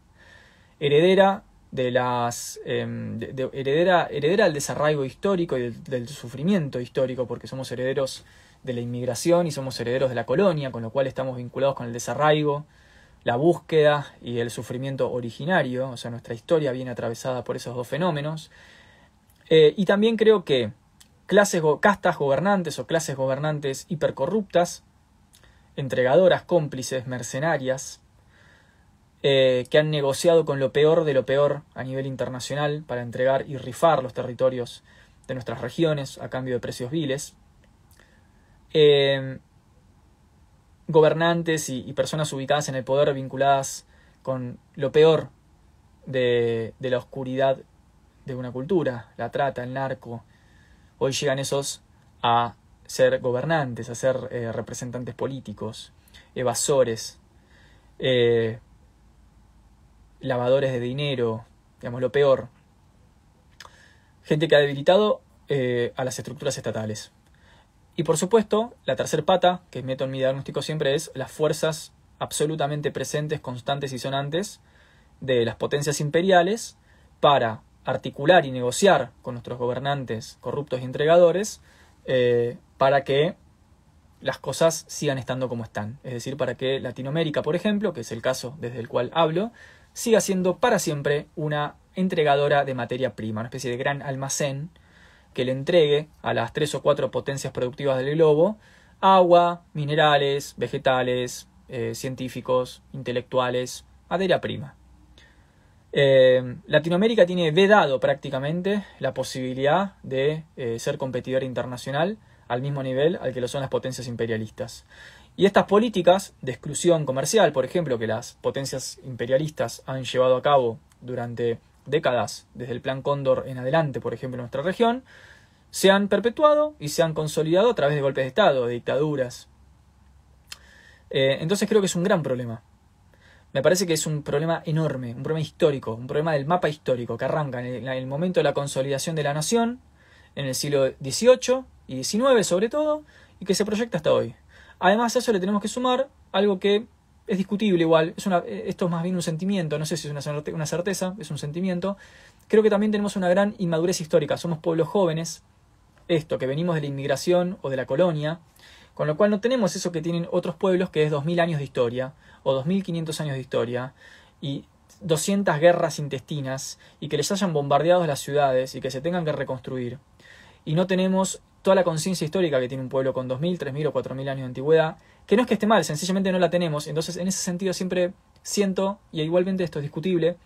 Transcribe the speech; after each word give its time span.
heredera 0.79 1.43
de 1.75 1.91
las 1.91 2.59
em, 2.65 3.19
heredera, 3.21 4.07
heredera 4.09 4.45
del 4.45 4.53
desarraigo 4.53 5.03
histórico 5.03 5.57
y 5.57 5.71
del, 5.71 6.07
sufrimiento 6.07 6.79
histórico, 6.79 7.27
porque 7.27 7.47
somos 7.47 7.69
herederos 7.71 8.23
de 8.63 8.73
la 8.73 8.79
inmigración 8.79 9.45
y 9.45 9.51
somos 9.51 9.77
herederos 9.79 10.09
de 10.09 10.15
la 10.15 10.25
colonia, 10.25 10.71
con 10.71 10.81
lo 10.81 10.89
cual 10.89 11.05
estamos 11.05 11.35
vinculados 11.35 11.75
con 11.75 11.87
el 11.87 11.93
desarraigo, 11.93 12.65
la 13.25 13.35
búsqueda 13.35 14.13
y 14.21 14.39
el 14.39 14.51
sufrimiento 14.51 15.11
originario, 15.11 15.89
o 15.89 15.97
sea, 15.97 16.11
nuestra 16.11 16.33
historia 16.33 16.71
viene 16.71 16.91
atravesada 16.91 17.43
por 17.43 17.57
esos 17.57 17.75
dos 17.75 17.87
fenómenos. 17.87 18.51
Eh, 19.49 19.73
y 19.75 19.83
también 19.83 20.15
creo 20.15 20.45
que 20.45 20.71
clases, 21.25 21.61
castas 21.81 22.17
gobernantes 22.17 22.79
o 22.79 22.87
clases 22.87 23.17
gobernantes 23.17 23.85
hipercorruptas, 23.89 24.83
entregadoras, 25.75 26.43
cómplices, 26.43 27.05
mercenarias, 27.05 27.99
eh, 29.27 29.65
que 29.71 29.79
han 29.79 29.89
negociado 29.89 30.45
con 30.45 30.59
lo 30.59 30.71
peor 30.71 31.03
de 31.03 31.15
lo 31.15 31.25
peor 31.25 31.63
a 31.73 31.83
nivel 31.83 32.05
internacional 32.05 32.83
para 32.85 33.01
entregar 33.01 33.49
y 33.49 33.57
rifar 33.57 34.03
los 34.03 34.13
territorios 34.13 34.83
de 35.27 35.33
nuestras 35.33 35.61
regiones 35.61 36.19
a 36.19 36.29
cambio 36.29 36.53
de 36.53 36.59
precios 36.59 36.91
viles. 36.91 37.33
Eh, 38.71 39.39
gobernantes 40.87 41.69
y, 41.69 41.91
personas 41.93 42.31
ubicadas 42.33 42.69
en 42.69 42.75
el 42.75 42.83
poder 42.83 43.15
vinculadas 43.15 43.87
con 44.21 44.59
lo 44.75 44.91
peor 44.91 45.29
de, 46.05 46.75
la 46.79 46.99
oscuridad 46.99 47.57
de 48.25 48.35
una 48.35 48.51
cultura, 48.51 49.11
la 49.17 49.31
trata, 49.31 49.63
el 49.63 49.73
narco. 49.73 50.23
Hoy 50.99 51.13
llegan 51.13 51.39
esos 51.39 51.81
a 52.21 52.53
ser 52.85 53.21
gobernantes, 53.21 53.89
a 53.89 53.95
ser 53.95 54.27
eh, 54.29 54.51
representantes 54.51 55.15
políticos, 55.15 55.93
evasores, 56.35 57.17
lavadores 60.25 60.71
de 60.71 60.79
dinero, 60.79 61.45
digamos 61.79 62.01
lo 62.01 62.11
peor. 62.11 62.49
Gente 64.23 64.47
que 64.47 64.55
ha 64.55 64.59
debilitado 64.59 65.21
eh, 65.47 65.93
a 65.95 66.03
las 66.03 66.17
estructuras 66.17 66.57
estatales. 66.57 67.11
Y 67.95 68.03
por 68.03 68.17
supuesto, 68.17 68.73
la 68.85 68.95
tercer 68.95 69.23
pata 69.23 69.61
que 69.71 69.83
meto 69.83 70.03
en 70.03 70.11
mi 70.11 70.17
diagnóstico 70.17 70.61
siempre 70.61 70.95
es 70.95 71.11
las 71.13 71.31
fuerzas 71.31 71.93
absolutamente 72.19 72.91
presentes, 72.91 73.39
constantes 73.39 73.93
y 73.93 73.99
sonantes 73.99 74.59
de 75.21 75.45
las 75.45 75.55
potencias 75.55 76.01
imperiales 76.01 76.77
para 77.19 77.61
articular 77.85 78.45
y 78.45 78.51
negociar 78.51 79.11
con 79.21 79.35
nuestros 79.35 79.57
gobernantes 79.59 80.37
corruptos 80.41 80.81
y 80.81 80.83
entregadores 80.83 81.61
eh, 82.05 82.57
para 82.77 83.03
que 83.03 83.35
las 84.21 84.39
cosas 84.39 84.85
sigan 84.87 85.17
estando 85.17 85.47
como 85.47 85.63
están. 85.63 85.99
Es 86.03 86.13
decir, 86.13 86.35
para 86.35 86.55
que 86.55 86.79
Latinoamérica, 86.79 87.43
por 87.43 87.55
ejemplo, 87.55 87.93
que 87.93 88.01
es 88.01 88.11
el 88.11 88.21
caso 88.21 88.57
desde 88.59 88.79
el 88.79 88.87
cual 88.87 89.11
hablo, 89.13 89.51
siga 89.95 90.21
siendo 90.21 90.57
para 90.57 90.77
siempre 90.77 91.25
una 91.35 91.77
entregadora 91.95 92.65
de 92.65 92.75
materia 92.75 93.15
prima, 93.15 93.41
una 93.41 93.47
especie 93.47 93.71
de 93.71 93.77
gran 93.77 94.03
almacén 94.03 94.69
que 95.33 95.45
le 95.45 95.53
entregue 95.53 96.09
a 96.21 96.33
las 96.33 96.53
tres 96.53 96.75
o 96.75 96.83
cuatro 96.83 97.09
potencias 97.09 97.51
productivas 97.53 97.97
del 97.97 98.15
globo 98.15 98.57
agua, 99.01 99.63
minerales, 99.73 100.55
vegetales, 100.57 101.47
eh, 101.69 101.93
científicos, 101.95 102.81
intelectuales, 102.93 103.85
materia 104.09 104.41
prima. 104.41 104.75
Eh, 105.91 106.57
Latinoamérica 106.65 107.25
tiene 107.25 107.51
vedado 107.51 107.99
prácticamente 107.99 108.83
la 108.99 109.13
posibilidad 109.13 109.93
de 110.03 110.43
eh, 110.57 110.77
ser 110.79 110.97
competidor 110.97 111.43
internacional 111.43 112.17
al 112.47 112.61
mismo 112.61 112.83
nivel 112.83 113.17
al 113.21 113.33
que 113.33 113.41
lo 113.41 113.47
son 113.47 113.61
las 113.61 113.69
potencias 113.69 114.07
imperialistas. 114.07 114.85
Y 115.37 115.45
estas 115.45 115.65
políticas 115.65 116.33
de 116.41 116.53
exclusión 116.53 117.05
comercial, 117.05 117.51
por 117.51 117.65
ejemplo, 117.65 117.99
que 117.99 118.07
las 118.07 118.37
potencias 118.41 118.99
imperialistas 119.03 119.83
han 119.85 120.05
llevado 120.05 120.37
a 120.37 120.41
cabo 120.41 120.79
durante 121.01 121.59
décadas, 121.85 122.47
desde 122.53 122.73
el 122.73 122.81
Plan 122.81 123.01
Cóndor 123.01 123.43
en 123.47 123.57
adelante, 123.57 123.99
por 123.99 124.13
ejemplo, 124.13 124.37
en 124.37 124.43
nuestra 124.43 124.61
región, 124.61 125.03
se 125.71 125.91
han 125.91 126.07
perpetuado 126.07 126.73
y 126.79 126.89
se 126.89 127.03
han 127.03 127.13
consolidado 127.13 127.71
a 127.71 127.75
través 127.75 127.95
de 127.95 128.01
golpes 128.01 128.23
de 128.23 128.29
Estado, 128.29 128.65
de 128.65 128.73
dictaduras. 128.75 129.49
Eh, 131.09 131.37
entonces 131.41 131.67
creo 131.67 131.81
que 131.81 131.87
es 131.87 131.95
un 131.95 132.03
gran 132.03 132.23
problema. 132.23 132.61
Me 133.51 133.61
parece 133.61 133.85
que 133.85 133.93
es 133.93 134.05
un 134.05 134.23
problema 134.23 134.63
enorme, 134.65 135.13
un 135.13 135.23
problema 135.23 135.41
histórico, 135.41 135.93
un 135.93 136.07
problema 136.07 136.33
del 136.33 136.45
mapa 136.45 136.69
histórico 136.69 137.17
que 137.17 137.25
arranca 137.25 137.65
en 137.65 137.87
el 137.87 138.07
momento 138.07 138.39
de 138.39 138.45
la 138.45 138.53
consolidación 138.53 139.15
de 139.15 139.23
la 139.23 139.33
nación, 139.33 139.81
en 140.35 140.45
el 140.45 140.55
siglo 140.55 140.93
XVIII 141.01 141.63
y 141.87 142.03
XIX 142.03 142.45
sobre 142.45 142.69
todo, 142.69 143.03
y 143.39 143.45
que 143.45 143.55
se 143.55 143.65
proyecta 143.65 143.97
hasta 143.97 144.13
hoy. 144.13 144.35
Además 144.79 145.15
a 145.15 145.19
eso 145.19 145.31
le 145.31 145.39
tenemos 145.39 145.61
que 145.61 145.67
sumar 145.67 146.09
algo 146.31 146.59
que 146.59 146.85
es 147.27 147.37
discutible 147.37 147.81
igual, 147.81 148.13
es 148.15 148.27
una, 148.27 148.39
esto 148.39 148.85
es 148.85 148.91
más 148.91 149.01
bien 149.01 149.15
un 149.15 149.21
sentimiento, 149.21 149.79
no 149.79 149.85
sé 149.85 149.97
si 149.97 150.07
es 150.07 150.11
una, 150.11 150.43
una 150.53 150.65
certeza, 150.65 151.15
es 151.17 151.31
un 151.31 151.37
sentimiento. 151.37 151.97
Creo 152.47 152.61
que 152.61 152.69
también 152.69 152.91
tenemos 152.91 153.15
una 153.15 153.29
gran 153.29 153.55
inmadurez 153.57 153.99
histórica, 154.01 154.37
somos 154.37 154.59
pueblos 154.59 154.87
jóvenes, 154.87 155.43
esto, 156.07 156.37
que 156.37 156.45
venimos 156.45 156.75
de 156.75 156.81
la 156.81 156.87
inmigración 156.87 157.57
o 157.61 157.69
de 157.69 157.77
la 157.77 157.85
colonia, 157.85 158.39
con 158.93 159.07
lo 159.07 159.17
cual 159.17 159.31
no 159.31 159.39
tenemos 159.39 159.75
eso 159.75 159.91
que 159.91 160.01
tienen 160.01 160.27
otros 160.31 160.55
pueblos, 160.55 160.89
que 160.89 161.03
es 161.03 161.11
2000 161.11 161.39
años 161.39 161.57
de 161.59 161.63
historia, 161.63 162.13
o 162.43 162.53
2500 162.53 163.21
años 163.21 163.33
de 163.33 163.41
historia, 163.41 163.93
y 164.39 164.65
200 165.01 165.59
guerras 165.59 165.97
intestinas, 165.97 166.79
y 166.99 167.09
que 167.09 167.17
les 167.17 167.31
hayan 167.31 167.53
bombardeado 167.53 168.05
las 168.05 168.19
ciudades 168.19 168.75
y 168.75 168.81
que 168.81 168.91
se 168.91 169.01
tengan 169.01 169.25
que 169.25 169.31
reconstruir. 169.31 169.97
Y 170.63 170.75
no 170.75 170.87
tenemos 170.87 171.41
toda 171.65 171.73
la 171.73 171.83
conciencia 171.83 172.23
histórica 172.23 172.59
que 172.59 172.67
tiene 172.67 172.83
un 172.83 172.89
pueblo 172.89 173.11
con 173.11 173.27
2000, 173.27 173.57
3000 173.57 173.87
o 173.87 173.91
4000 173.91 174.29
años 174.29 174.41
de 174.41 174.45
antigüedad, 174.45 174.97
que 175.25 175.35
no 175.35 175.41
es 175.41 175.47
que 175.47 175.55
esté 175.55 175.65
mal, 175.65 175.83
sencillamente 175.83 176.31
no 176.31 176.37
la 176.37 176.51
tenemos. 176.51 176.85
Entonces, 176.85 177.17
en 177.17 177.27
ese 177.27 177.39
sentido, 177.39 177.73
siempre 177.73 178.13
siento, 178.43 178.99
y 179.11 179.23
igualmente 179.23 179.63
esto 179.63 179.79
es 179.79 179.83
discutible, 179.83 180.37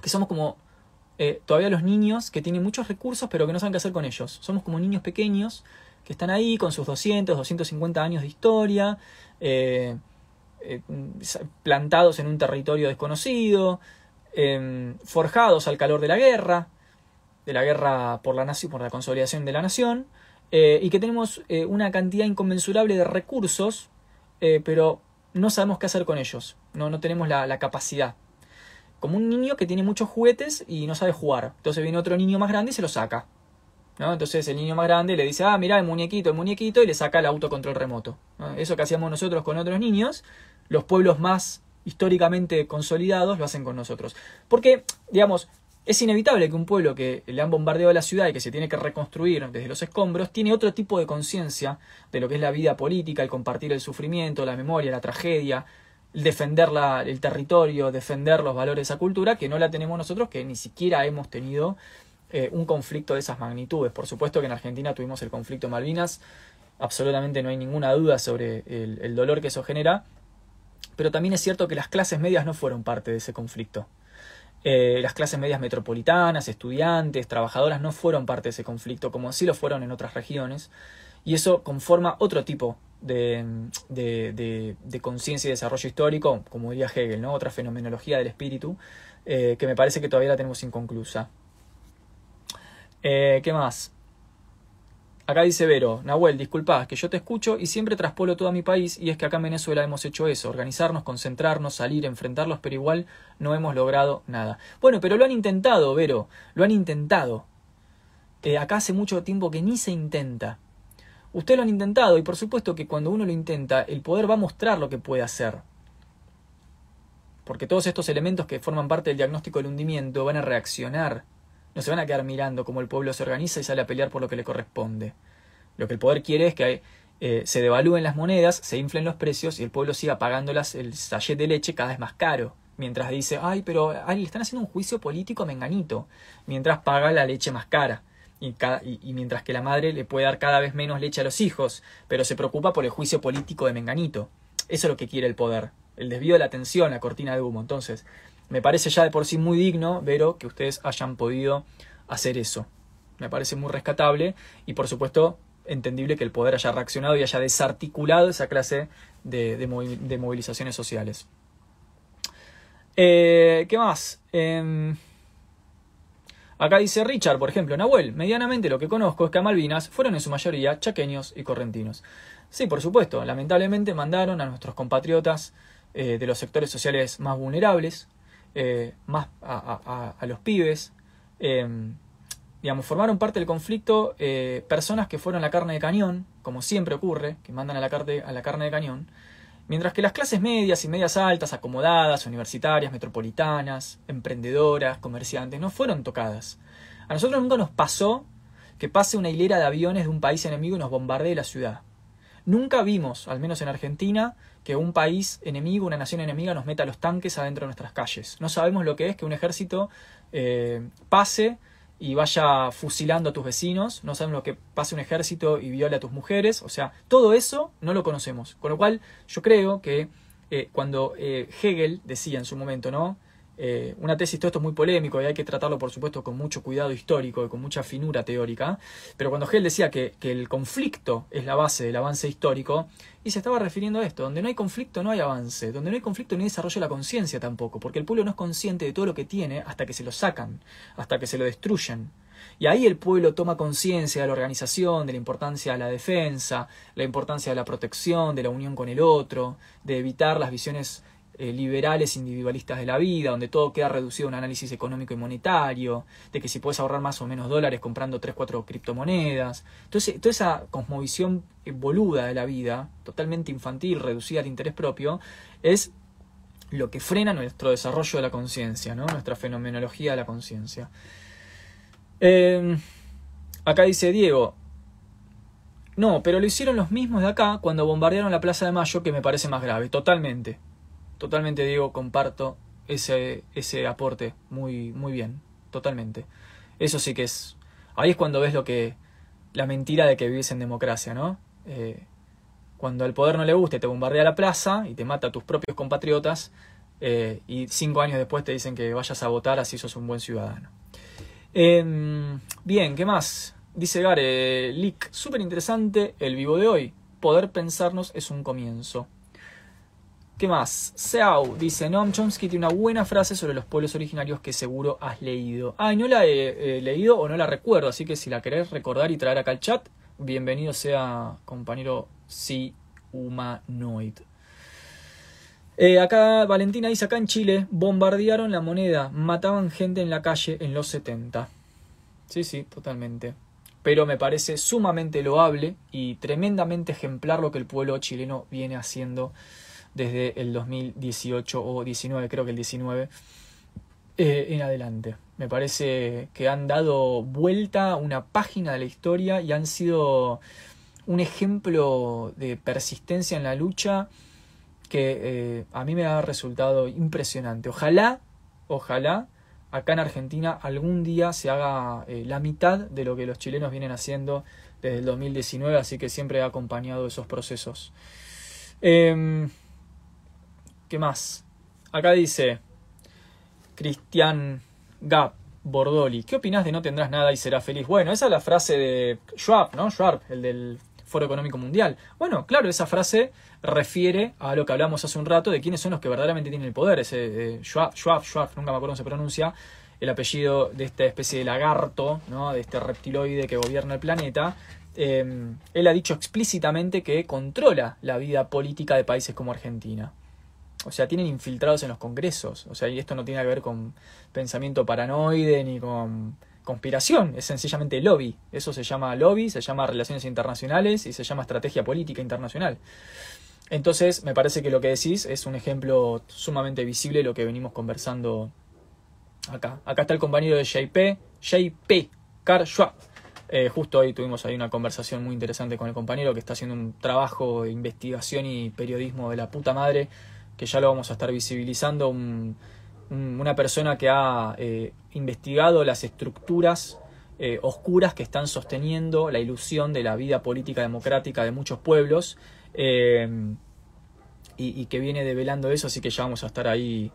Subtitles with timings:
[0.00, 0.56] que somos como
[1.18, 4.04] eh, todavía los niños que tienen muchos recursos, pero que no saben qué hacer con
[4.04, 4.38] ellos.
[4.40, 5.64] Somos como niños pequeños
[6.04, 8.96] que están ahí con sus 200, 250 años de historia,
[9.40, 9.96] eh,
[10.60, 10.82] eh,
[11.64, 13.80] plantados en un territorio desconocido,
[14.34, 16.68] em, forjados al calor de la guerra,
[17.44, 20.06] de la guerra por la, por la consolidación de la nación,
[20.50, 23.90] eh, y que tenemos eh, una cantidad inconmensurable de recursos,
[24.40, 25.00] eh, pero
[25.34, 28.14] no sabemos qué hacer con ellos, no, no tenemos la, capacidad.
[29.00, 31.52] Como un niño que tiene muchos juguetes y no sabe jugar.
[31.58, 33.26] Entonces viene otro niño más grande y se lo saca.
[33.98, 34.12] ¿no?
[34.12, 36.94] Entonces el niño más grande le dice, ah, mira el muñequito, el muñequito, y le
[36.94, 38.16] saca el autocontrol remoto.
[38.56, 40.24] Eso que hacíamos nosotros con otros niños,
[40.68, 44.16] los pueblos más históricamente consolidados lo hacen con nosotros.
[44.48, 45.48] Porque, digamos,
[45.88, 48.68] es inevitable que un pueblo que le han bombardeado la ciudad y que se tiene
[48.68, 51.78] que reconstruir desde los escombros, tiene otro tipo de conciencia
[52.12, 55.64] de lo que es la vida política, el compartir el sufrimiento, la memoria, la tragedia,
[56.12, 56.68] el defender
[57.06, 60.56] el territorio, defender los valores de esa cultura, que no la tenemos nosotros, que ni
[60.56, 61.78] siquiera hemos tenido
[62.32, 63.90] eh, un conflicto de esas magnitudes.
[63.90, 66.20] Por supuesto que en Argentina tuvimos el conflicto Malvinas,
[66.78, 70.04] absolutamente no hay ninguna duda sobre el, el dolor que eso genera,
[70.96, 73.86] pero también es cierto que las clases medias no fueron parte de ese conflicto.
[74.64, 79.46] Eh, las clases medias metropolitanas, estudiantes, trabajadoras no fueron parte de ese conflicto como sí
[79.46, 80.70] lo fueron en otras regiones
[81.24, 83.44] y eso conforma otro tipo de,
[83.88, 87.32] de, conciencia y desarrollo histórico, como diría Hegel, ¿no?
[87.32, 88.76] otra fenomenología del espíritu,
[89.24, 91.28] eh, que me parece que todavía la tenemos inconclusa.
[93.02, 93.92] Eh, ¿Qué más?
[95.28, 98.62] Acá dice Vero, Nahuel, disculpa, que yo te escucho y siempre traspolo todo a mi
[98.62, 102.76] país y es que acá en Venezuela hemos hecho eso, organizarnos, concentrarnos, salir, enfrentarlos, pero
[102.76, 103.04] igual
[103.38, 104.58] no hemos logrado nada.
[104.80, 107.44] Bueno, pero lo han intentado, Vero, lo han intentado.
[108.42, 110.60] Eh, acá hace mucho tiempo que ni se intenta.
[111.34, 114.32] Ustedes lo han intentado y por supuesto que cuando uno lo intenta, el poder va
[114.32, 115.58] a mostrar lo que puede hacer.
[117.44, 121.24] Porque todos estos elementos que forman parte del diagnóstico del hundimiento van a reaccionar
[121.74, 124.10] no se van a quedar mirando cómo el pueblo se organiza y sale a pelear
[124.10, 125.14] por lo que le corresponde.
[125.76, 126.82] Lo que el poder quiere es que
[127.20, 130.94] eh, se devalúen las monedas, se inflen los precios y el pueblo siga pagándolas el
[130.94, 132.54] sachet de leche cada vez más caro.
[132.76, 136.06] Mientras dice, ay, pero ay, le están haciendo un juicio político a Menganito.
[136.46, 138.02] Mientras paga la leche más cara.
[138.40, 138.54] Y,
[139.02, 141.82] y, mientras que la madre le puede dar cada vez menos leche a los hijos,
[142.06, 144.28] pero se preocupa por el juicio político de Menganito.
[144.68, 145.70] Eso es lo que quiere el poder.
[145.96, 147.60] El desvío de la atención, la cortina de humo.
[147.60, 148.06] Entonces,
[148.48, 151.64] me parece ya de por sí muy digno, Vero, que ustedes hayan podido
[152.08, 152.66] hacer eso.
[153.18, 154.34] Me parece muy rescatable
[154.66, 158.88] y por supuesto entendible que el poder haya reaccionado y haya desarticulado esa clase
[159.24, 159.66] de,
[160.18, 161.26] movilizaciones sociales.
[162.96, 164.20] Eh, ¿Qué más?
[164.32, 164.96] Em,
[166.58, 170.14] acá dice Richard, por ejemplo, Nahuel, medianamente lo que conozco es que a Malvinas fueron
[170.14, 172.02] en su mayoría chaqueños y correntinos.
[172.50, 175.52] Sí, por supuesto, lamentablemente mandaron a nuestros compatriotas
[175.94, 178.08] eh, de los sectores sociales más vulnerables,
[178.54, 180.92] eh, más a, los pibes.
[181.38, 181.94] Em,
[182.62, 186.94] digamos, formaron parte del conflicto eh, personas que fueron la carne de cañón, como siempre
[186.94, 189.06] ocurre, que mandan a la, carne, a la carne de cañón,
[189.68, 196.02] mientras que las clases medias y medias altas, acomodadas, universitarias, metropolitanas, emprendedoras, comerciantes, no fueron
[196.02, 196.58] tocadas.
[197.08, 198.24] A nosotros nunca nos pasó
[198.78, 201.82] que pase una hilera de aviones de un país enemigo y nos bombardee la ciudad.
[202.44, 204.36] Nunca vimos, al menos en Argentina,
[204.68, 208.36] que un país enemigo, una nación enemiga, nos meta los tanques adentro de nuestras calles.
[208.38, 209.88] No sabemos lo que es que un ejército
[210.30, 211.56] eh, pase
[211.98, 215.96] y vaya fusilando a tus vecinos, no sabemos lo que pase un ejército y viole
[215.96, 218.56] a tus mujeres, o sea, todo eso no lo conocemos.
[218.56, 220.08] Con lo cual, yo creo que
[220.50, 223.16] eh, cuando eh, Hegel decía en su momento, ¿no?
[223.60, 226.38] Eh, una tesis, todo esto es muy polémico y hay que tratarlo, por supuesto, con
[226.38, 228.78] mucho cuidado histórico y con mucha finura teórica.
[229.16, 232.88] Pero cuando Hegel decía que, que, el conflicto es la base del avance histórico,
[233.24, 235.96] y se estaba refiriendo a esto: donde no hay conflicto no hay avance, donde no
[235.96, 238.92] hay conflicto no desarrollo de la conciencia tampoco, porque el pueblo no es consciente de
[238.92, 240.60] todo lo que tiene hasta que se lo sacan,
[240.96, 242.10] hasta que se lo destruyen.
[242.60, 246.68] Y ahí el pueblo toma conciencia de la organización, de la importancia de la defensa,
[246.94, 251.02] la importancia de la protección, de la unión con el otro, de evitar las visiones
[251.38, 255.16] eh, liberales individualistas de la vida, donde todo queda reducido a un análisis económico y
[255.16, 259.64] monetario, de que si puedes ahorrar más o menos dólares comprando 3, 4 criptomonedas.
[259.84, 265.20] Entonces, toda esa cosmovisión eh, boluda de la vida, totalmente infantil, reducida al interés propio,
[265.62, 265.92] es
[266.70, 269.06] lo que frena nuestro desarrollo de la conciencia, ¿no?
[269.06, 270.90] nuestra fenomenología de la conciencia.
[272.20, 272.80] Em,
[273.64, 274.54] acá dice Diego,
[275.96, 279.12] no, pero lo hicieron los mismos de acá cuando bombardearon la Plaza de Mayo, que
[279.12, 280.58] me parece más grave, totalmente.
[281.18, 285.40] Totalmente, Diego, comparto ese, ese aporte muy, muy bien,
[285.70, 286.24] totalmente.
[286.78, 287.56] Eso sí que es.
[287.96, 288.94] Ahí es cuando ves lo que.
[289.52, 291.38] la mentira de que vives en democracia, ¿no?
[291.66, 292.04] Eh,
[292.78, 295.42] cuando al poder no le guste, te bombardea la plaza y te mata a tus
[295.42, 296.52] propios compatriotas,
[297.00, 300.20] eh, y cinco años después te dicen que vayas a votar así sos un buen
[300.20, 300.70] ciudadano.
[301.54, 303.54] Em, bien, ¿qué más?
[303.74, 306.92] Dice Gare, Lick, súper interesante el vivo de hoy.
[307.20, 309.06] Poder pensarnos es un comienzo.
[310.38, 310.92] ¿Qué más?
[310.94, 315.20] Seau dice, Noam Chomsky tiene una buena frase sobre los pueblos originarios que seguro has
[315.20, 315.74] leído.
[315.78, 319.10] Ah, no la he leído o no la recuerdo, así que si la querés recordar
[319.10, 322.72] y traer acá al chat, bienvenido sea compañero Si
[323.10, 324.12] Humanoid.
[325.76, 330.56] Eh, acá Valentina dice, acá en Chile bombardearon la moneda, mataban gente en la calle
[330.60, 331.48] en los 70.
[332.28, 333.34] Sí, sí, totalmente.
[333.82, 339.32] Pero me parece sumamente loable y tremendamente ejemplar lo que el pueblo chileno viene haciendo
[339.98, 343.08] desde el 2018 o 19, creo que el 19,
[344.16, 345.16] eh, en adelante.
[345.36, 350.40] Me parece que han dado vuelta una página de la historia y han sido
[351.06, 354.08] un ejemplo de persistencia en la lucha
[354.88, 357.68] que eh, a mí me ha resultado impresionante.
[357.68, 358.20] Ojalá,
[358.68, 359.28] ojalá,
[359.70, 363.70] acá en Argentina algún día se haga eh, la mitad de lo que los chilenos
[363.70, 364.44] vienen haciendo
[364.80, 367.92] desde el 2019, así que siempre he acompañado esos procesos.
[368.80, 369.50] Em,
[370.88, 371.44] ¿Qué más?
[371.92, 372.60] Acá dice
[373.74, 374.62] Cristian
[375.02, 376.22] Gap Bordoli.
[376.22, 377.86] ¿Qué opinas de no tendrás nada y serás feliz?
[377.86, 379.90] Bueno, esa es la frase de Schwab, ¿no?
[379.90, 381.98] Schwab, el del Foro Económico Mundial.
[382.18, 383.32] Bueno, claro, esa frase
[383.62, 386.66] refiere a lo que hablamos hace un rato de quiénes son los que verdaderamente tienen
[386.66, 387.00] el poder.
[387.00, 389.52] Ese eh, Schwab, Schwab, Schwab, nunca me acuerdo cómo se pronuncia,
[390.00, 392.50] el apellido de esta especie de lagarto, ¿no?
[392.54, 394.56] de este reptiloide que gobierna el planeta.
[394.96, 400.12] Eh, él ha dicho explícitamente que controla la vida política de países como Argentina
[400.84, 402.66] o sea, tienen infiltrados en los congresos.
[402.68, 403.94] O sea, y esto no tiene que ver con
[404.32, 408.36] pensamiento paranoide ni con conspiración, es sencillamente lobby.
[408.52, 412.76] Eso se llama lobby, se llama relaciones internacionales y se llama estrategia política internacional.
[413.70, 417.44] Entonces, me parece que lo que decís es un ejemplo sumamente visible de lo que
[417.44, 418.50] venimos conversando
[419.50, 419.80] acá.
[419.84, 422.10] Acá está el compañero de JP, JP,
[422.44, 422.92] Carl Schwab.
[423.50, 426.74] Eh, justo hoy tuvimos ahí una conversación muy interesante con el compañero que está haciendo
[426.74, 430.08] un trabajo de investigación y periodismo de la puta madre
[430.58, 436.98] que ya lo vamos a estar visibilizando, una persona que ha eh, investigado las estructuras
[437.38, 442.36] eh, oscuras que están sosteniendo la ilusión de la vida política democrática de muchos pueblos
[442.74, 443.54] eh,
[444.56, 447.12] y, que viene develando eso, así que ya vamos a estar ahí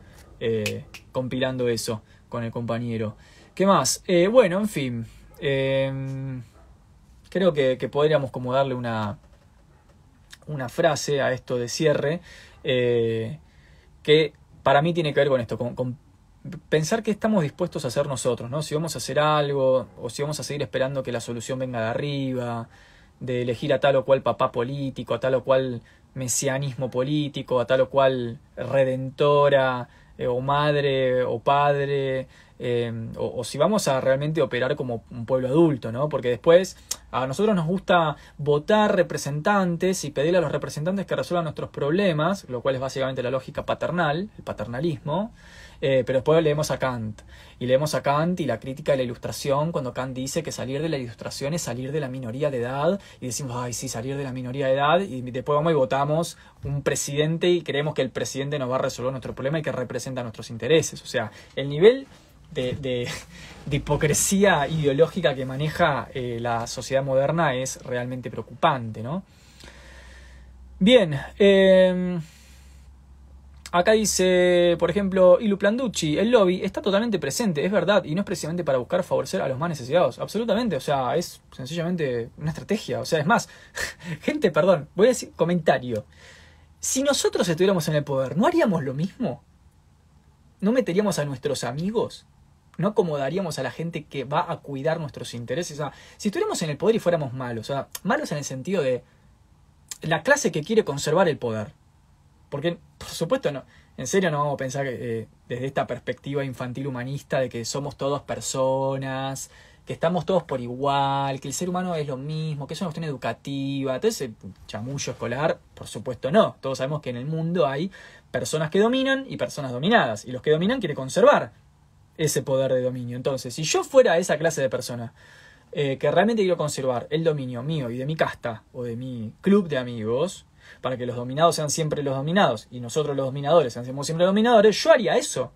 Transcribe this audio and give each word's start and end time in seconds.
compilando 1.12 1.68
eso 1.68 2.02
con 2.30 2.46
el 2.46 2.52
compañero. 2.52 3.18
¿Qué 3.54 3.66
más? 3.66 4.02
bueno, 4.32 4.60
en 4.60 4.70
fin, 4.70 5.06
creo 7.30 7.54
que, 7.54 7.78
que 7.78 7.90
podríamos 7.90 8.32
como 8.32 8.54
darle 8.54 8.76
una, 8.76 9.20
una 10.48 10.70
frase 10.70 11.22
a 11.22 11.34
esto 11.34 11.58
de 11.58 11.68
cierre. 11.68 12.22
Eh, 12.64 13.40
que 14.02 14.34
para 14.64 14.82
mí 14.82 14.94
tiene 14.94 15.14
que 15.14 15.20
ver 15.20 15.30
con 15.30 15.42
esto, 15.42 15.58
con, 15.58 15.98
pensar 16.70 17.04
qué 17.04 17.12
estamos 17.12 17.44
dispuestos 17.44 17.86
a 17.86 17.88
hacer 17.88 18.08
nosotros, 18.08 18.50
¿no? 18.50 18.62
Si 18.62 18.76
vamos 18.76 18.96
a 18.96 18.98
hacer 18.98 19.20
algo 19.20 19.88
o 20.02 20.10
si 20.10 20.22
vamos 20.22 20.40
a 20.40 20.44
seguir 20.44 20.62
esperando 20.62 21.04
que 21.04 21.12
la 21.12 21.22
solución 21.22 21.60
venga 21.60 21.82
de 21.82 21.88
arriba, 21.88 22.70
de 23.20 23.44
elegir 23.44 23.74
a 23.74 23.80
tal 23.80 23.96
o 23.98 24.06
cual 24.06 24.22
papá 24.22 24.52
político, 24.52 25.14
a 25.14 25.20
tal 25.20 25.36
o 25.36 25.44
cual 25.44 25.82
mesianismo 26.16 26.90
político, 26.90 27.60
a 27.60 27.66
tal 27.66 27.82
o 27.82 27.90
cual 27.90 28.40
redentora 28.56 29.88
eh, 30.18 30.28
o 30.28 30.42
madre 30.42 31.24
o 31.24 31.40
padre, 31.40 32.28
Em, 32.66 33.12
o, 33.18 33.44
si 33.44 33.58
vamos 33.58 33.90
a 33.90 34.00
realmente 34.00 34.42
operar 34.42 34.78
como 34.78 35.04
un 35.12 35.26
pueblo 35.26 35.50
adulto, 35.50 35.92
¿no? 35.92 36.08
Porque 36.08 36.30
después 36.30 36.78
a 37.12 37.28
nosotros 37.28 37.54
nos 37.58 37.68
gusta 37.68 38.16
votar 38.38 38.96
representantes 38.96 40.06
y 40.06 40.12
pedirle 40.12 40.38
a 40.38 40.42
los 40.42 40.52
representantes 40.54 41.06
que 41.06 41.14
resuelvan 41.14 41.44
nuestros 41.44 41.72
problemas, 41.72 42.48
lo 42.48 42.62
cual 42.62 42.76
es 42.76 42.82
básicamente 42.82 43.22
la 43.22 43.32
lógica 43.32 43.66
paternal, 43.66 44.30
el 44.38 44.44
paternalismo, 44.46 45.34
eh, 45.82 46.06
pero 46.06 46.20
después 46.20 46.42
leemos 46.42 46.72
a 46.72 46.80
Kant. 46.80 47.24
Y 47.60 47.66
leemos 47.66 47.96
a 47.96 48.02
Kant 48.02 48.40
y 48.40 48.46
la 48.46 48.62
crítica 48.62 48.94
de 48.94 49.00
la 49.00 49.04
ilustración, 49.04 49.74
cuando 49.74 49.94
Kant 49.94 50.16
dice 50.16 50.42
que 50.42 50.54
salir 50.54 50.82
de 50.82 50.88
la 50.88 50.98
ilustración 50.98 51.54
es 51.54 51.64
salir 51.64 51.92
de 51.92 52.00
la 52.00 52.08
minoría 52.08 52.50
de 52.50 52.60
edad, 52.60 52.98
y 53.20 53.26
decimos, 53.26 53.58
ay, 53.58 53.74
sí, 53.74 53.90
salir 53.90 54.16
de 54.16 54.24
la 54.24 54.32
minoría 54.32 54.68
de 54.68 54.74
edad, 54.76 55.02
y 55.02 55.20
después 55.32 55.58
vamos 55.58 55.74
y 55.74 55.76
votamos 55.76 56.38
un 56.64 56.82
presidente 56.82 57.50
y 57.50 57.62
creemos 57.62 57.94
que 57.94 58.04
el 58.04 58.10
presidente 58.10 58.58
nos 58.58 58.72
va 58.72 58.76
a 58.76 58.80
resolver 58.80 59.12
nuestro 59.12 59.36
problema 59.36 59.60
y 59.60 59.64
que 59.64 59.74
representa 59.74 60.22
nuestros 60.24 60.50
intereses. 60.50 61.02
O 61.02 61.08
sea, 61.08 61.30
el 61.58 61.68
nivel 61.68 62.08
de, 62.54 63.08
hipocresía 63.72 64.68
ideológica 64.68 65.36
que 65.36 65.46
maneja 65.46 66.08
eh, 66.14 66.38
la 66.40 66.68
sociedad 66.68 67.04
moderna 67.04 67.56
es 67.56 67.82
realmente 67.84 68.30
preocupante, 68.30 69.02
¿no? 69.02 69.24
Bien, 70.80 71.18
em, 71.40 72.22
acá 73.72 73.94
dice, 73.94 74.76
por 74.78 74.90
ejemplo, 74.90 75.40
Ilu 75.40 75.58
Planducci, 75.58 76.18
el 76.18 76.30
lobby 76.30 76.62
está 76.62 76.82
totalmente 76.82 77.20
presente, 77.20 77.66
es 77.66 77.72
verdad, 77.72 78.04
y 78.04 78.16
no 78.16 78.22
es 78.22 78.26
precisamente 78.26 78.64
para 78.64 78.78
buscar 78.78 79.04
favorecer 79.04 79.42
a 79.42 79.48
los 79.48 79.58
más 79.58 79.70
necesitados, 79.70 80.20
absolutamente, 80.20 80.76
o 80.76 80.82
sea, 80.82 81.16
es 81.16 81.42
sencillamente 81.56 82.30
una 82.38 82.50
estrategia, 82.50 83.00
o 83.00 83.06
sea, 83.06 83.20
es 83.20 83.26
más, 83.26 83.48
gente, 84.22 84.52
perdón, 84.52 84.90
voy 84.96 85.08
a 85.08 85.10
decir 85.10 85.32
comentario, 85.36 86.06
si 86.80 87.02
nosotros 87.02 87.48
estuviéramos 87.48 87.88
en 87.88 87.96
el 87.96 88.04
poder, 88.04 88.36
¿no 88.36 88.46
haríamos 88.46 88.84
lo 88.84 88.94
mismo? 88.94 89.42
¿No 90.60 90.74
meteríamos 90.74 91.18
a 91.18 91.24
nuestros 91.24 91.64
amigos 91.64 92.26
no 92.78 92.90
acomodaríamos 92.90 93.60
a 93.60 93.64
la 93.64 93.72
gente 93.72 94.06
que 94.06 94.24
va 94.24 94.52
a 94.52 94.58
cuidar 94.58 95.00
nuestros 95.00 95.34
intereses. 95.34 95.80
Si 96.18 96.28
estuviéramos 96.28 96.62
en 96.62 96.70
el 96.70 96.78
poder 96.78 96.96
y 96.96 97.00
fuéramos 97.00 97.34
malos, 97.34 97.70
o 97.70 97.74
sea, 97.74 97.88
malos 98.04 98.32
en 98.32 98.40
el 98.40 98.44
sentido 98.44 98.82
de 98.82 99.04
la 100.02 100.24
clase 100.24 100.52
que 100.52 100.64
quiere 100.64 100.84
conservar 100.84 101.28
el 101.28 101.38
poder. 101.38 101.72
Porque, 102.50 102.78
por 102.98 103.10
supuesto, 103.10 103.52
no, 103.52 103.64
En 103.98 104.08
serio 104.08 104.32
no 104.32 104.40
vamos 104.40 104.56
a 104.56 104.58
pensar 104.58 104.86
eh, 104.88 105.28
desde 105.48 105.66
esta 105.68 105.86
perspectiva 105.86 106.44
infantil 106.44 106.88
humanista 106.88 107.40
de 107.40 107.50
que 107.50 107.64
somos 107.64 107.96
todos 107.96 108.22
personas, 108.24 109.52
que 109.86 109.94
estamos 109.94 110.26
todos 110.26 110.44
por 110.44 110.62
igual, 110.62 111.40
que 111.40 111.48
el 111.48 111.54
ser 111.54 111.70
humano 111.70 111.94
es 111.96 112.08
lo 112.08 112.18
mismo, 112.18 112.66
que 112.68 112.74
es 112.74 112.82
una 112.82 112.88
cuestión 112.88 113.06
educativa, 113.06 114.00
todo 114.00 114.10
ese 114.10 114.32
chamullo 114.68 115.12
escolar, 115.12 115.60
por 115.76 115.88
supuesto 115.88 116.32
no. 116.32 116.56
Todos 116.62 116.80
sabemos 116.80 117.02
que 117.02 117.12
en 117.12 117.18
el 117.18 117.26
mundo 117.26 117.68
hay 117.68 117.92
personas 118.32 118.72
que 118.72 118.80
dominan 118.80 119.26
y 119.28 119.38
personas 119.38 119.72
dominadas, 119.72 120.26
y 120.26 120.32
los 120.32 120.42
que 120.42 120.52
dominan 120.52 120.80
quieren 120.80 120.96
conservar 120.96 121.52
ese 122.18 122.44
poder 122.44 122.74
de 122.74 122.82
dominio. 122.82 123.18
Entonces, 123.18 123.54
si 123.54 123.64
yo 123.64 123.84
fuera 123.84 124.18
esa 124.18 124.38
clase 124.38 124.62
de 124.62 124.70
persona 124.70 125.14
eh, 125.72 125.98
que 125.98 126.12
realmente 126.12 126.44
quiero 126.44 126.58
conservar 126.58 127.08
el 127.10 127.24
dominio 127.24 127.64
mío 127.64 127.90
y 127.90 127.98
de 127.98 128.06
mi 128.06 128.16
casta 128.16 128.64
o 128.74 128.84
de 128.84 128.96
mi 128.96 129.34
club 129.42 129.68
de 129.68 129.78
amigos, 129.78 130.46
para 130.82 130.98
que 130.98 131.06
los 131.06 131.16
dominados 131.16 131.56
sean 131.56 131.70
siempre 131.70 132.04
los 132.04 132.16
dominados 132.16 132.68
y 132.72 132.80
nosotros 132.80 133.16
los 133.16 133.26
dominadores 133.26 133.74
seamos 133.74 134.06
siempre 134.06 134.26
dominadores, 134.26 134.82
yo 134.82 134.92
haría 134.92 135.18
eso. 135.18 135.52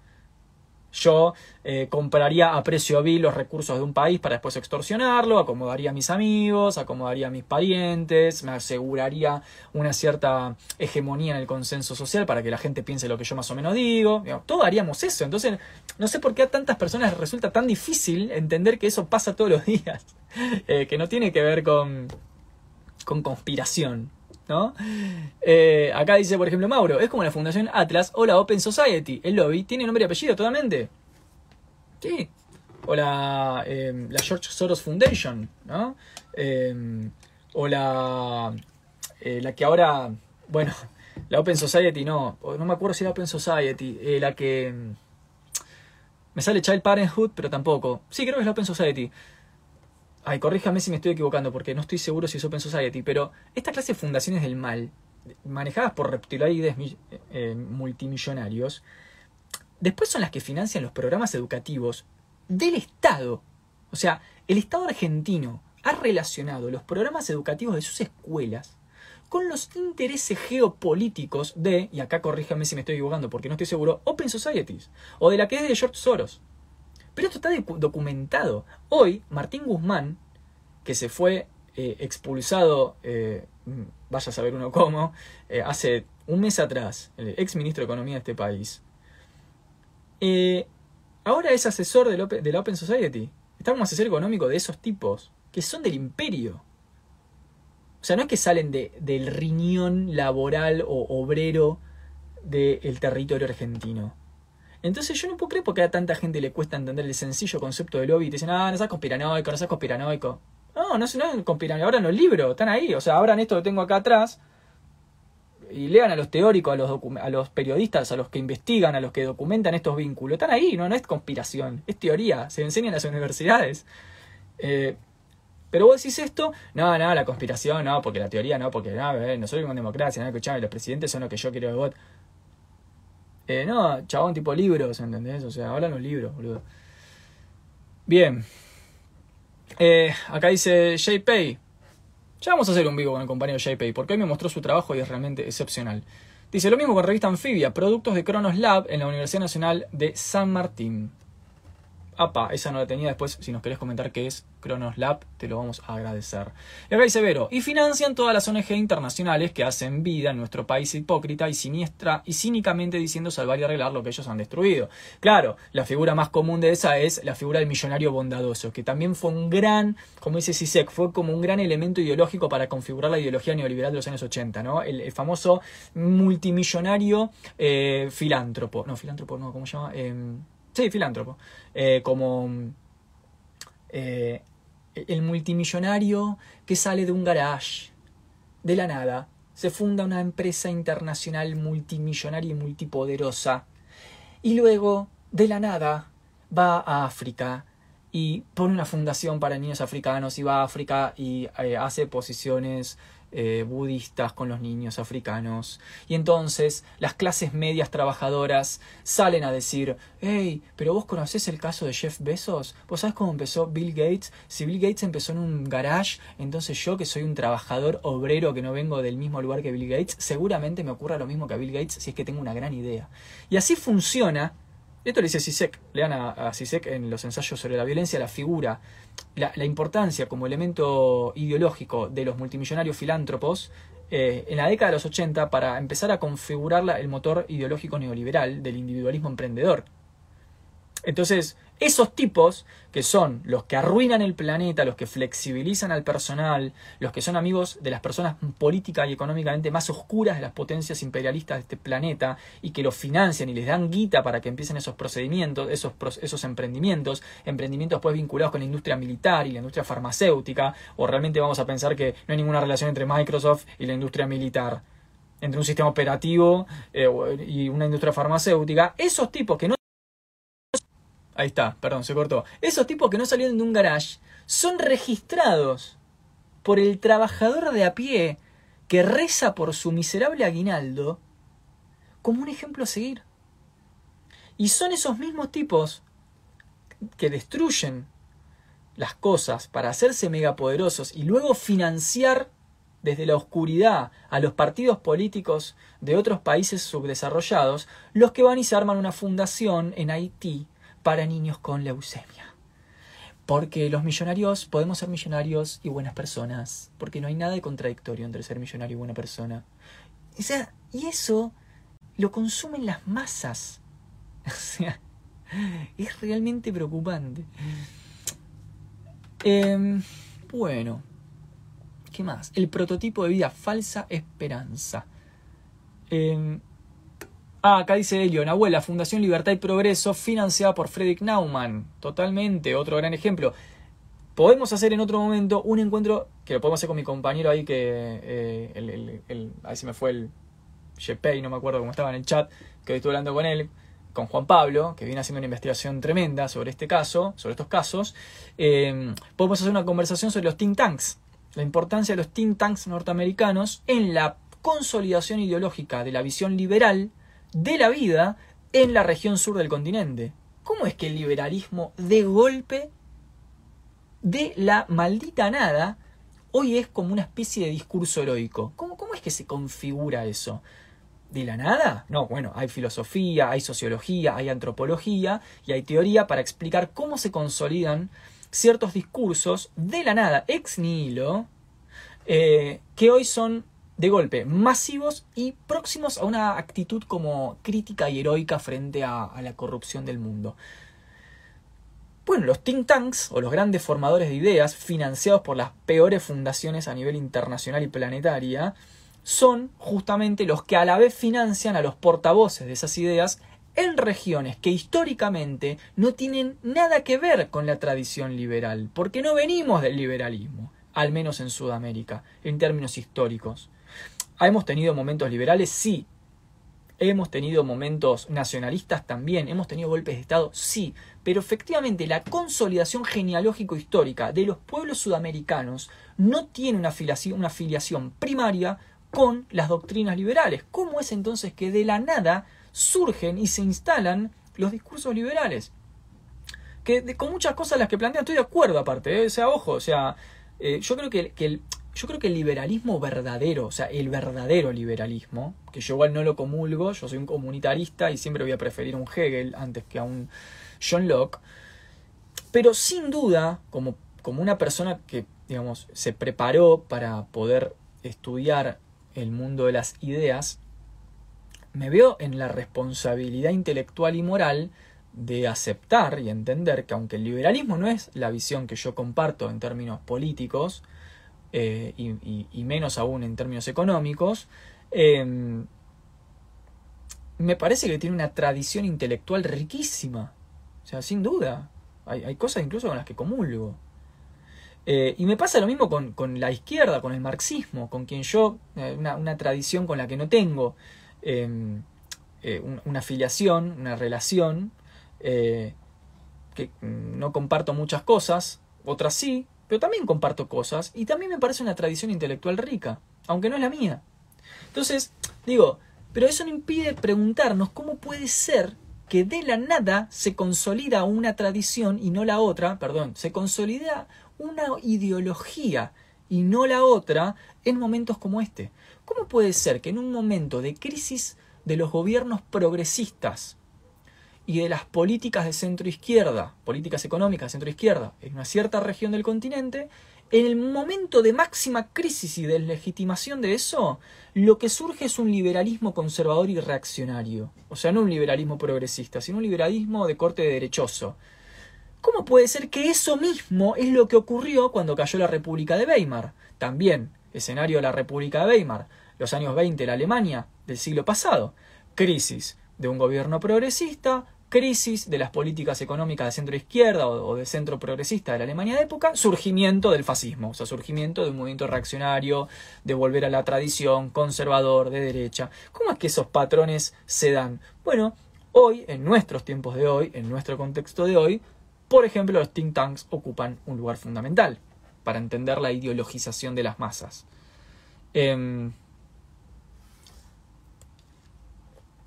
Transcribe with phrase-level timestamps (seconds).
[0.93, 1.34] Yo
[1.64, 5.93] eh, compraría a precio vil los recursos de un país para después extorsionarlo, acomodaría a
[5.93, 9.41] mis amigos, acomodaría a mis parientes, me aseguraría
[9.73, 13.35] una cierta hegemonía en el consenso social para que la gente piense lo que yo
[13.35, 14.23] más o menos digo.
[14.45, 15.23] Todo haríamos eso.
[15.26, 15.59] Entonces,
[15.97, 19.51] no sé por qué a tantas personas resulta tan difícil entender que eso pasa todos
[19.51, 20.05] los días,
[20.68, 22.07] eh, que no tiene que ver con,
[23.05, 24.09] con conspiración.
[24.48, 24.74] ¿No?
[25.41, 29.22] Eh, acá dice, por ejemplo, Mauro, es como la Fundación Atlas o la Open Society.
[29.24, 30.90] El lobby tiene nombre y apellido totalmente.
[31.99, 32.30] Sí.
[32.86, 35.95] O la, em, la George Soros Foundation, ¿no?
[36.34, 37.11] Em,
[37.53, 38.53] o la,
[39.22, 40.11] eh, la que ahora,
[40.48, 40.74] bueno,
[41.30, 44.68] la Open Society no, no me acuerdo si era Open Society, eh, la que...
[44.68, 44.95] Em,
[46.34, 48.02] me sale Child Parenthood, pero tampoco.
[48.11, 49.11] Sí, creo que es la Open Society.
[50.30, 53.32] Ay, corríjame si me estoy equivocando, porque no estoy seguro si es Open Society, pero
[53.56, 54.91] esta clase de fundaciones del mal,
[55.45, 56.76] manejadas por reptiloides
[57.32, 58.84] eh, multimillonarios,
[59.80, 62.04] después son las que financian los programas educativos
[62.49, 63.41] del Estado.
[63.90, 68.76] O sea, el Estado argentino ha relacionado los programas educativos de sus escuelas
[69.30, 73.68] con los intereses geopolíticos de, y acá corríjame si me estoy equivocando porque no estoy
[73.68, 74.90] seguro, Open Societies,
[75.20, 76.41] o de la que es de George Soros.
[77.18, 77.49] Pero esto está
[77.80, 78.64] documentado.
[78.89, 80.19] Hoy, Martín Guzmán,
[80.84, 83.48] que se fue eh, expulsado, eh,
[84.11, 85.14] vaya a saber uno cómo,
[85.49, 88.84] eh, hace un mes atrás, el ex ministro de Economía de este país,
[91.23, 93.31] ahora es asesor de, la Open Society.
[93.57, 96.61] Está como asesor económico de esos tipos, que son del imperio.
[97.99, 101.80] O sea, no es que salen del riñón laboral o obrero
[102.44, 104.14] del territorio argentino.
[104.84, 107.99] Entonces yo no puedo creer porque a tanta gente le cuesta entender el sencillo concepto
[107.99, 110.40] de lobby y te dicen, ah, no seas conspiranoico, no seas conspiranoico.
[110.76, 113.82] No, no, es conspiranoico, ahora los libros, están ahí, o sea, abran esto que tengo
[113.82, 114.40] acá atrás
[115.72, 119.02] y lean a los teóricos, a los, a los periodistas, a los que investigan, a
[119.02, 120.36] los que documentan estos vínculos.
[120.36, 123.86] Están ahí, no, no es conspiración, es teoría, se enseña en las universidades.
[124.60, 124.95] Eh,
[125.70, 129.18] pero vos decís esto, no, no, la conspiración, no, porque la teoría no, porque no,
[129.18, 131.91] eh, nosotros en democracia, no, escuchame, los presidentes son lo que yo quiero de vos.
[133.48, 135.44] Eh, no, chabón, tipo libros, ¿entendés?
[135.44, 136.61] O sea, hablan los libros, boludo.
[138.06, 138.44] Bien.
[139.80, 141.57] Eh, acá dice JPay.
[142.41, 144.61] Ya vamos a hacer un vivo con el compañero JPay, porque hoy me mostró su
[144.61, 146.03] trabajo y es realmente excepcional.
[146.52, 150.15] Dice lo mismo con revista Anfibia, productos de Cronos Lab en la Universidad Nacional de
[150.15, 151.11] San Martín.
[152.18, 153.38] Apa, esa no la tenía después.
[153.39, 156.52] Si nos querés comentar qué es Cronos Lab, te lo vamos a agradecer.
[156.89, 160.65] Y acá dice Vero, y financian todas las ONG internacionales que hacen vida en nuestro
[160.65, 164.89] país hipócrita y siniestra y cínicamente diciendo salvar y arreglar lo que ellos han destruido.
[165.19, 169.15] Claro, la figura más común de esa es la figura del millonario bondadoso, que también
[169.15, 173.19] fue un gran, como dice Sisek, fue como un gran elemento ideológico para configurar la
[173.19, 174.81] ideología neoliberal de los años 80, ¿no?
[174.81, 175.61] El, famoso
[175.95, 178.84] multimillonario eh, filántropo.
[178.85, 179.91] No, filántropo, no, ¿cómo se llama?
[179.95, 180.41] Em,
[180.78, 181.40] Sí, filántropo.
[181.74, 182.48] Eh, como
[183.90, 184.44] eh,
[184.94, 186.38] el multimillonario
[186.68, 187.90] que sale de un garage,
[188.62, 193.66] de la nada, se funda una empresa internacional multimillonaria y multipoderosa.
[194.44, 196.12] Y luego, de la nada,
[196.56, 197.66] va a África
[198.12, 202.99] y pone una fundación para niños africanos y va a África y eh, hace posiciones
[203.32, 205.80] eh, budistas con los niños africanos.
[206.08, 211.86] Y entonces las clases medias trabajadoras salen a decir, hey, pero vos conocés el caso
[211.86, 215.64] de Jeff Bezos, vos sabés cómo empezó Bill Gates, si Bill Gates empezó en un
[215.66, 219.72] garage, entonces yo que soy un trabajador obrero que no vengo del mismo lugar que
[219.72, 222.40] Bill Gates, seguramente me ocurra lo mismo que a Bill Gates si es que tengo
[222.40, 223.10] una gran idea.
[223.49, 224.54] Y así funciona
[225.10, 228.28] esto lo dice Sisek, lean a, a Sisek en los ensayos sobre la violencia, la
[228.28, 228.82] figura,
[229.35, 233.72] la, importancia como elemento ideológico de los multimillonarios filántropos
[234.10, 238.64] eh, en la década de los 80 para empezar a configurar el motor ideológico neoliberal
[238.64, 239.85] del individualismo emprendedor.
[241.07, 246.73] Entonces, esos tipos, que son los que arruinan el planeta, los que flexibilizan al personal,
[246.99, 251.01] los que son amigos de las personas política y económicamente más oscuras de las potencias
[251.03, 254.75] imperialistas de este planeta y que los financian y les dan guita para que empiecen
[254.75, 259.85] esos procedimientos, esos, esos emprendimientos, emprendimientos pues vinculados con la industria militar y la industria
[259.85, 263.93] farmacéutica, o realmente vamos a pensar que no hay ninguna relación entre Microsoft y la
[263.93, 264.81] industria militar.
[265.39, 267.07] entre un sistema operativo eh,
[267.47, 269.77] y una industria farmacéutica, esos tipos que no...
[271.38, 272.45] Ahí está, perdón, se cortó.
[272.61, 275.95] Esos tipos que no salieron de un garage son registrados
[276.64, 278.39] por el trabajador de a pie
[278.88, 281.19] que reza por su miserable aguinaldo
[282.23, 283.22] como un ejemplo a seguir.
[284.57, 286.01] Y son esos mismos tipos
[287.18, 288.07] que destruyen
[288.95, 292.49] las cosas para hacerse megapoderosos y luego financiar
[293.03, 298.64] desde la oscuridad a los partidos políticos de otros países subdesarrollados, los que van y
[298.64, 300.65] se arman una fundación en Haití
[301.07, 302.53] para niños con leucemia.
[303.45, 308.25] Porque los millonarios podemos ser millonarios y buenas personas, porque no hay nada de contradictorio
[308.25, 309.63] entre ser millonario y buena persona.
[310.38, 311.53] O sea, y eso
[312.17, 313.79] lo consumen las masas.
[314.47, 314.99] O sea,
[315.97, 317.45] es realmente preocupante.
[319.45, 320.03] Em,
[320.51, 321.01] bueno,
[322.11, 322.51] ¿qué más?
[322.53, 325.05] El prototipo de vida falsa esperanza.
[326.09, 326.59] Em,
[327.68, 331.85] ah, acá dice Elio, abuela, Fundación Libertad y Progreso, financiada por Frederick Naumann.
[331.99, 333.53] Totalmente, otro gran ejemplo.
[334.35, 337.65] Podemos hacer en otro momento un encuentro, que lo podemos hacer con mi compañero ahí,
[337.65, 337.76] que
[338.23, 340.30] eh, ahí se me fue el
[341.35, 342.49] y no me acuerdo cómo estaba en el chat,
[342.85, 343.69] que hoy estuve hablando con él,
[344.14, 348.15] con Juan Pablo, que viene haciendo una investigación tremenda sobre este caso, sobre estos casos,
[348.57, 351.19] eh, podemos hacer una conversación sobre los think tanks,
[351.53, 357.11] la importancia de los think tanks norteamericanos en la consolidación ideológica de la visión liberal
[357.53, 358.38] de la vida
[358.74, 360.34] en la región sur del continente.
[360.64, 362.90] ¿Cómo es que el liberalismo de golpe,
[364.22, 365.98] de la maldita nada,
[366.52, 368.74] hoy es como una especie de discurso heroico?
[368.76, 370.61] ¿Cómo, cómo es que se configura eso?
[371.32, 372.06] de la nada?
[372.10, 377.32] No, bueno, hay filosofía, hay sociología, hay antropología y hay teoría para explicar cómo se
[377.32, 378.10] consolidan
[378.52, 381.48] ciertos discursos de la nada, ex nihilo,
[382.26, 383.65] eh, que hoy son
[383.98, 389.56] de golpe masivos y próximos a una actitud como crítica y heroica frente a, la
[389.56, 390.56] corrupción del mundo.
[392.26, 396.88] Bueno, los think tanks o los grandes formadores de ideas, financiados por las peores fundaciones
[396.88, 398.76] a nivel internacional y planetaria,
[399.24, 403.40] son justamente los que a la vez financian a los portavoces de esas ideas
[403.76, 409.34] en regiones que históricamente no tienen nada que ver con la tradición liberal, porque no
[409.36, 413.69] venimos del liberalismo, al menos en Sudamérica, en términos históricos.
[414.39, 415.69] ¿Hemos tenido momentos liberales?
[415.69, 416.05] Sí.
[416.99, 419.05] ¿Hemos tenido momentos nacionalistas?
[419.05, 419.47] También.
[419.47, 420.51] ¿Hemos tenido golpes de Estado?
[420.53, 420.93] Sí.
[421.23, 428.77] Pero efectivamente la consolidación genealógico-histórica de los pueblos sudamericanos no tiene una afiliación, primaria
[429.11, 430.64] con las doctrinas liberales.
[430.69, 435.72] ¿Cómo es entonces que de la nada surgen y se instalan los discursos liberales?
[436.84, 439.26] Que con muchas cosas las que plantean estoy de acuerdo aparte, ¿eh?
[439.26, 440.15] o sea, ojo, o sea,
[440.59, 441.61] eh, yo creo que, el,
[441.98, 446.24] yo creo que el liberalismo verdadero, o sea, el verdadero liberalismo, que yo igual no
[446.24, 449.84] lo comulgo, yo soy un comunitarista y siempre voy a preferir a un Hegel antes
[449.84, 450.30] que a un
[450.80, 451.40] John Locke,
[452.52, 458.78] pero sin duda, como, como una persona que, digamos, se preparó para poder estudiar
[459.15, 460.60] el mundo de las ideas,
[461.74, 464.69] me veo en la responsabilidad intelectual y moral
[465.14, 469.49] de aceptar y entender que aunque el liberalismo no es la visión que yo comparto
[469.49, 470.84] en términos políticos,
[471.53, 474.48] eh, y, menos aún en términos económicos,
[474.91, 475.65] em,
[477.38, 480.34] me parece que tiene una tradición intelectual riquísima.
[480.84, 481.69] O sea, sin duda.
[482.06, 483.76] Hay, hay cosas incluso con las que comulgo.
[484.86, 488.57] Eh, y me pasa lo mismo con, la izquierda, con el marxismo, con quien yo,
[488.78, 490.76] eh, una, tradición con la que no tengo
[491.22, 491.84] em,
[492.86, 494.72] una afiliación, una relación,
[495.19, 495.74] que
[496.82, 501.76] no comparto muchas cosas, otras sí, pero también comparto cosas, y también me parece una
[501.76, 504.02] tradición intelectual rica, aunque no es la mía.
[504.68, 505.11] Entonces,
[505.45, 505.80] digo,
[506.14, 508.76] pero eso no impide preguntarnos cómo puede ser
[509.10, 514.07] que de la nada se consolida una tradición y no la otra, perdón, se consolida
[514.38, 515.94] una ideología
[516.30, 518.72] y no la otra en momentos como este.
[519.06, 523.56] ¿Cómo puede ser que en un momento de crisis de los gobiernos progresistas
[524.48, 528.80] y de las políticas de centro izquierda, políticas económicas de centro izquierda, en una cierta
[528.80, 529.90] región del continente,
[530.32, 533.99] en el momento de máxima crisis y deslegitimación de eso,
[534.34, 537.52] lo que surge es un liberalismo conservador y reaccionario.
[537.69, 541.15] O sea, no un liberalismo progresista, sino un liberalismo de corte derechoso,
[542.02, 545.86] ¿Cómo puede ser que eso mismo es lo que ocurrió cuando cayó la República de
[545.86, 546.32] Weimar?
[546.57, 548.88] También, escenario de la República de Weimar,
[549.19, 551.53] los años 20 de la Alemania del siglo pasado.
[551.95, 557.45] Crisis de un gobierno progresista, crisis de las políticas económicas de centro izquierda o, de
[557.45, 561.38] centro progresista de la Alemania de época, surgimiento del fascismo, o sea, surgimiento de un
[561.38, 562.48] movimiento reaccionario,
[562.84, 565.49] de volver a la tradición, conservador, de derecha.
[565.72, 567.60] ¿Cómo es que esos patrones se dan?
[567.84, 568.15] Bueno,
[568.53, 571.41] hoy, en nuestros tiempos de hoy, en nuestro contexto de hoy,
[571.88, 574.60] por ejemplo, los think tanks ocupan un lugar fundamental
[575.03, 577.26] para entender la ideologización de las masas.
[578.14, 578.72] Em,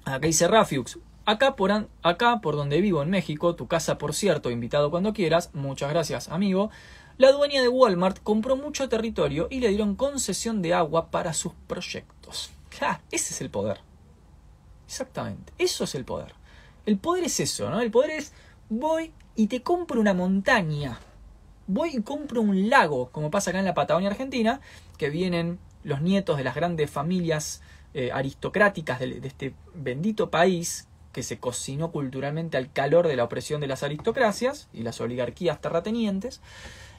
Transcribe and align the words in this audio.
acá 0.05 0.27
dice 0.27 0.49
Rafiux, 0.49 0.99
Acá 1.31 1.55
por, 1.55 1.71
acá 2.03 2.41
por 2.41 2.57
donde 2.57 2.81
vivo 2.81 3.05
en 3.05 3.11
México, 3.11 3.55
tu 3.55 3.69
casa 3.69 3.99
por 3.99 4.15
cierto, 4.15 4.51
invitado 4.51 4.91
cuando 4.91 5.13
quieras, 5.13 5.51
muchas 5.53 5.89
gracias 5.89 6.29
amigo, 6.29 6.71
la 7.19 7.31
dueña 7.31 7.63
de 7.63 7.69
Walmart 7.69 8.21
compró 8.21 8.57
mucho 8.57 8.89
territorio 8.89 9.47
y 9.49 9.61
le 9.61 9.69
dieron 9.69 9.95
concesión 9.95 10.61
de 10.61 10.75
agua 10.75 11.13
para 11.13 11.33
sus 11.33 11.53
proyectos. 11.69 12.51
Claro, 12.69 12.99
ese 13.13 13.33
es 13.33 13.41
el 13.43 13.49
poder. 13.49 13.79
Exactamente, 14.89 15.53
eso 15.57 15.85
es 15.85 15.95
el 15.95 16.05
poder. 16.05 16.35
El 16.85 16.99
poder 16.99 17.23
es 17.23 17.39
eso, 17.39 17.71
¿no? 17.71 17.81
El 17.81 17.93
poder 17.93 18.11
es 18.11 18.33
voy 18.69 19.13
y 19.37 19.47
te 19.47 19.63
compro 19.63 20.01
una 20.01 20.15
montaña. 20.15 20.99
Voy 21.69 21.91
y 21.95 22.03
compro 22.03 22.41
un 22.41 22.69
lago, 22.69 23.11
como 23.11 23.31
pasa 23.31 23.51
acá 23.51 23.61
en 23.61 23.67
la 23.67 23.75
Patagonia 23.75 24.11
Argentina, 24.11 24.61
que 24.99 25.11
vienen 25.11 25.61
los 25.85 26.01
nietos 26.01 26.39
de 26.39 26.43
las 26.43 26.57
grandes 26.57 26.91
familias 26.91 27.63
eh, 27.95 28.11
aristocráticas 28.13 28.99
de, 28.99 29.21
este 29.23 29.55
bendito 29.75 30.29
país 30.29 30.89
que 31.13 31.23
se 31.23 31.39
cocinó 31.39 31.91
culturalmente 31.91 32.57
al 32.57 32.73
calor 32.73 33.09
de 33.09 33.17
la 33.17 33.25
opresión 33.25 33.61
de 33.61 33.67
las 33.67 33.83
aristocracias 33.83 34.69
y 34.73 34.83
las 34.83 35.01
oligarquías 35.01 35.61
terratenientes, 35.61 36.41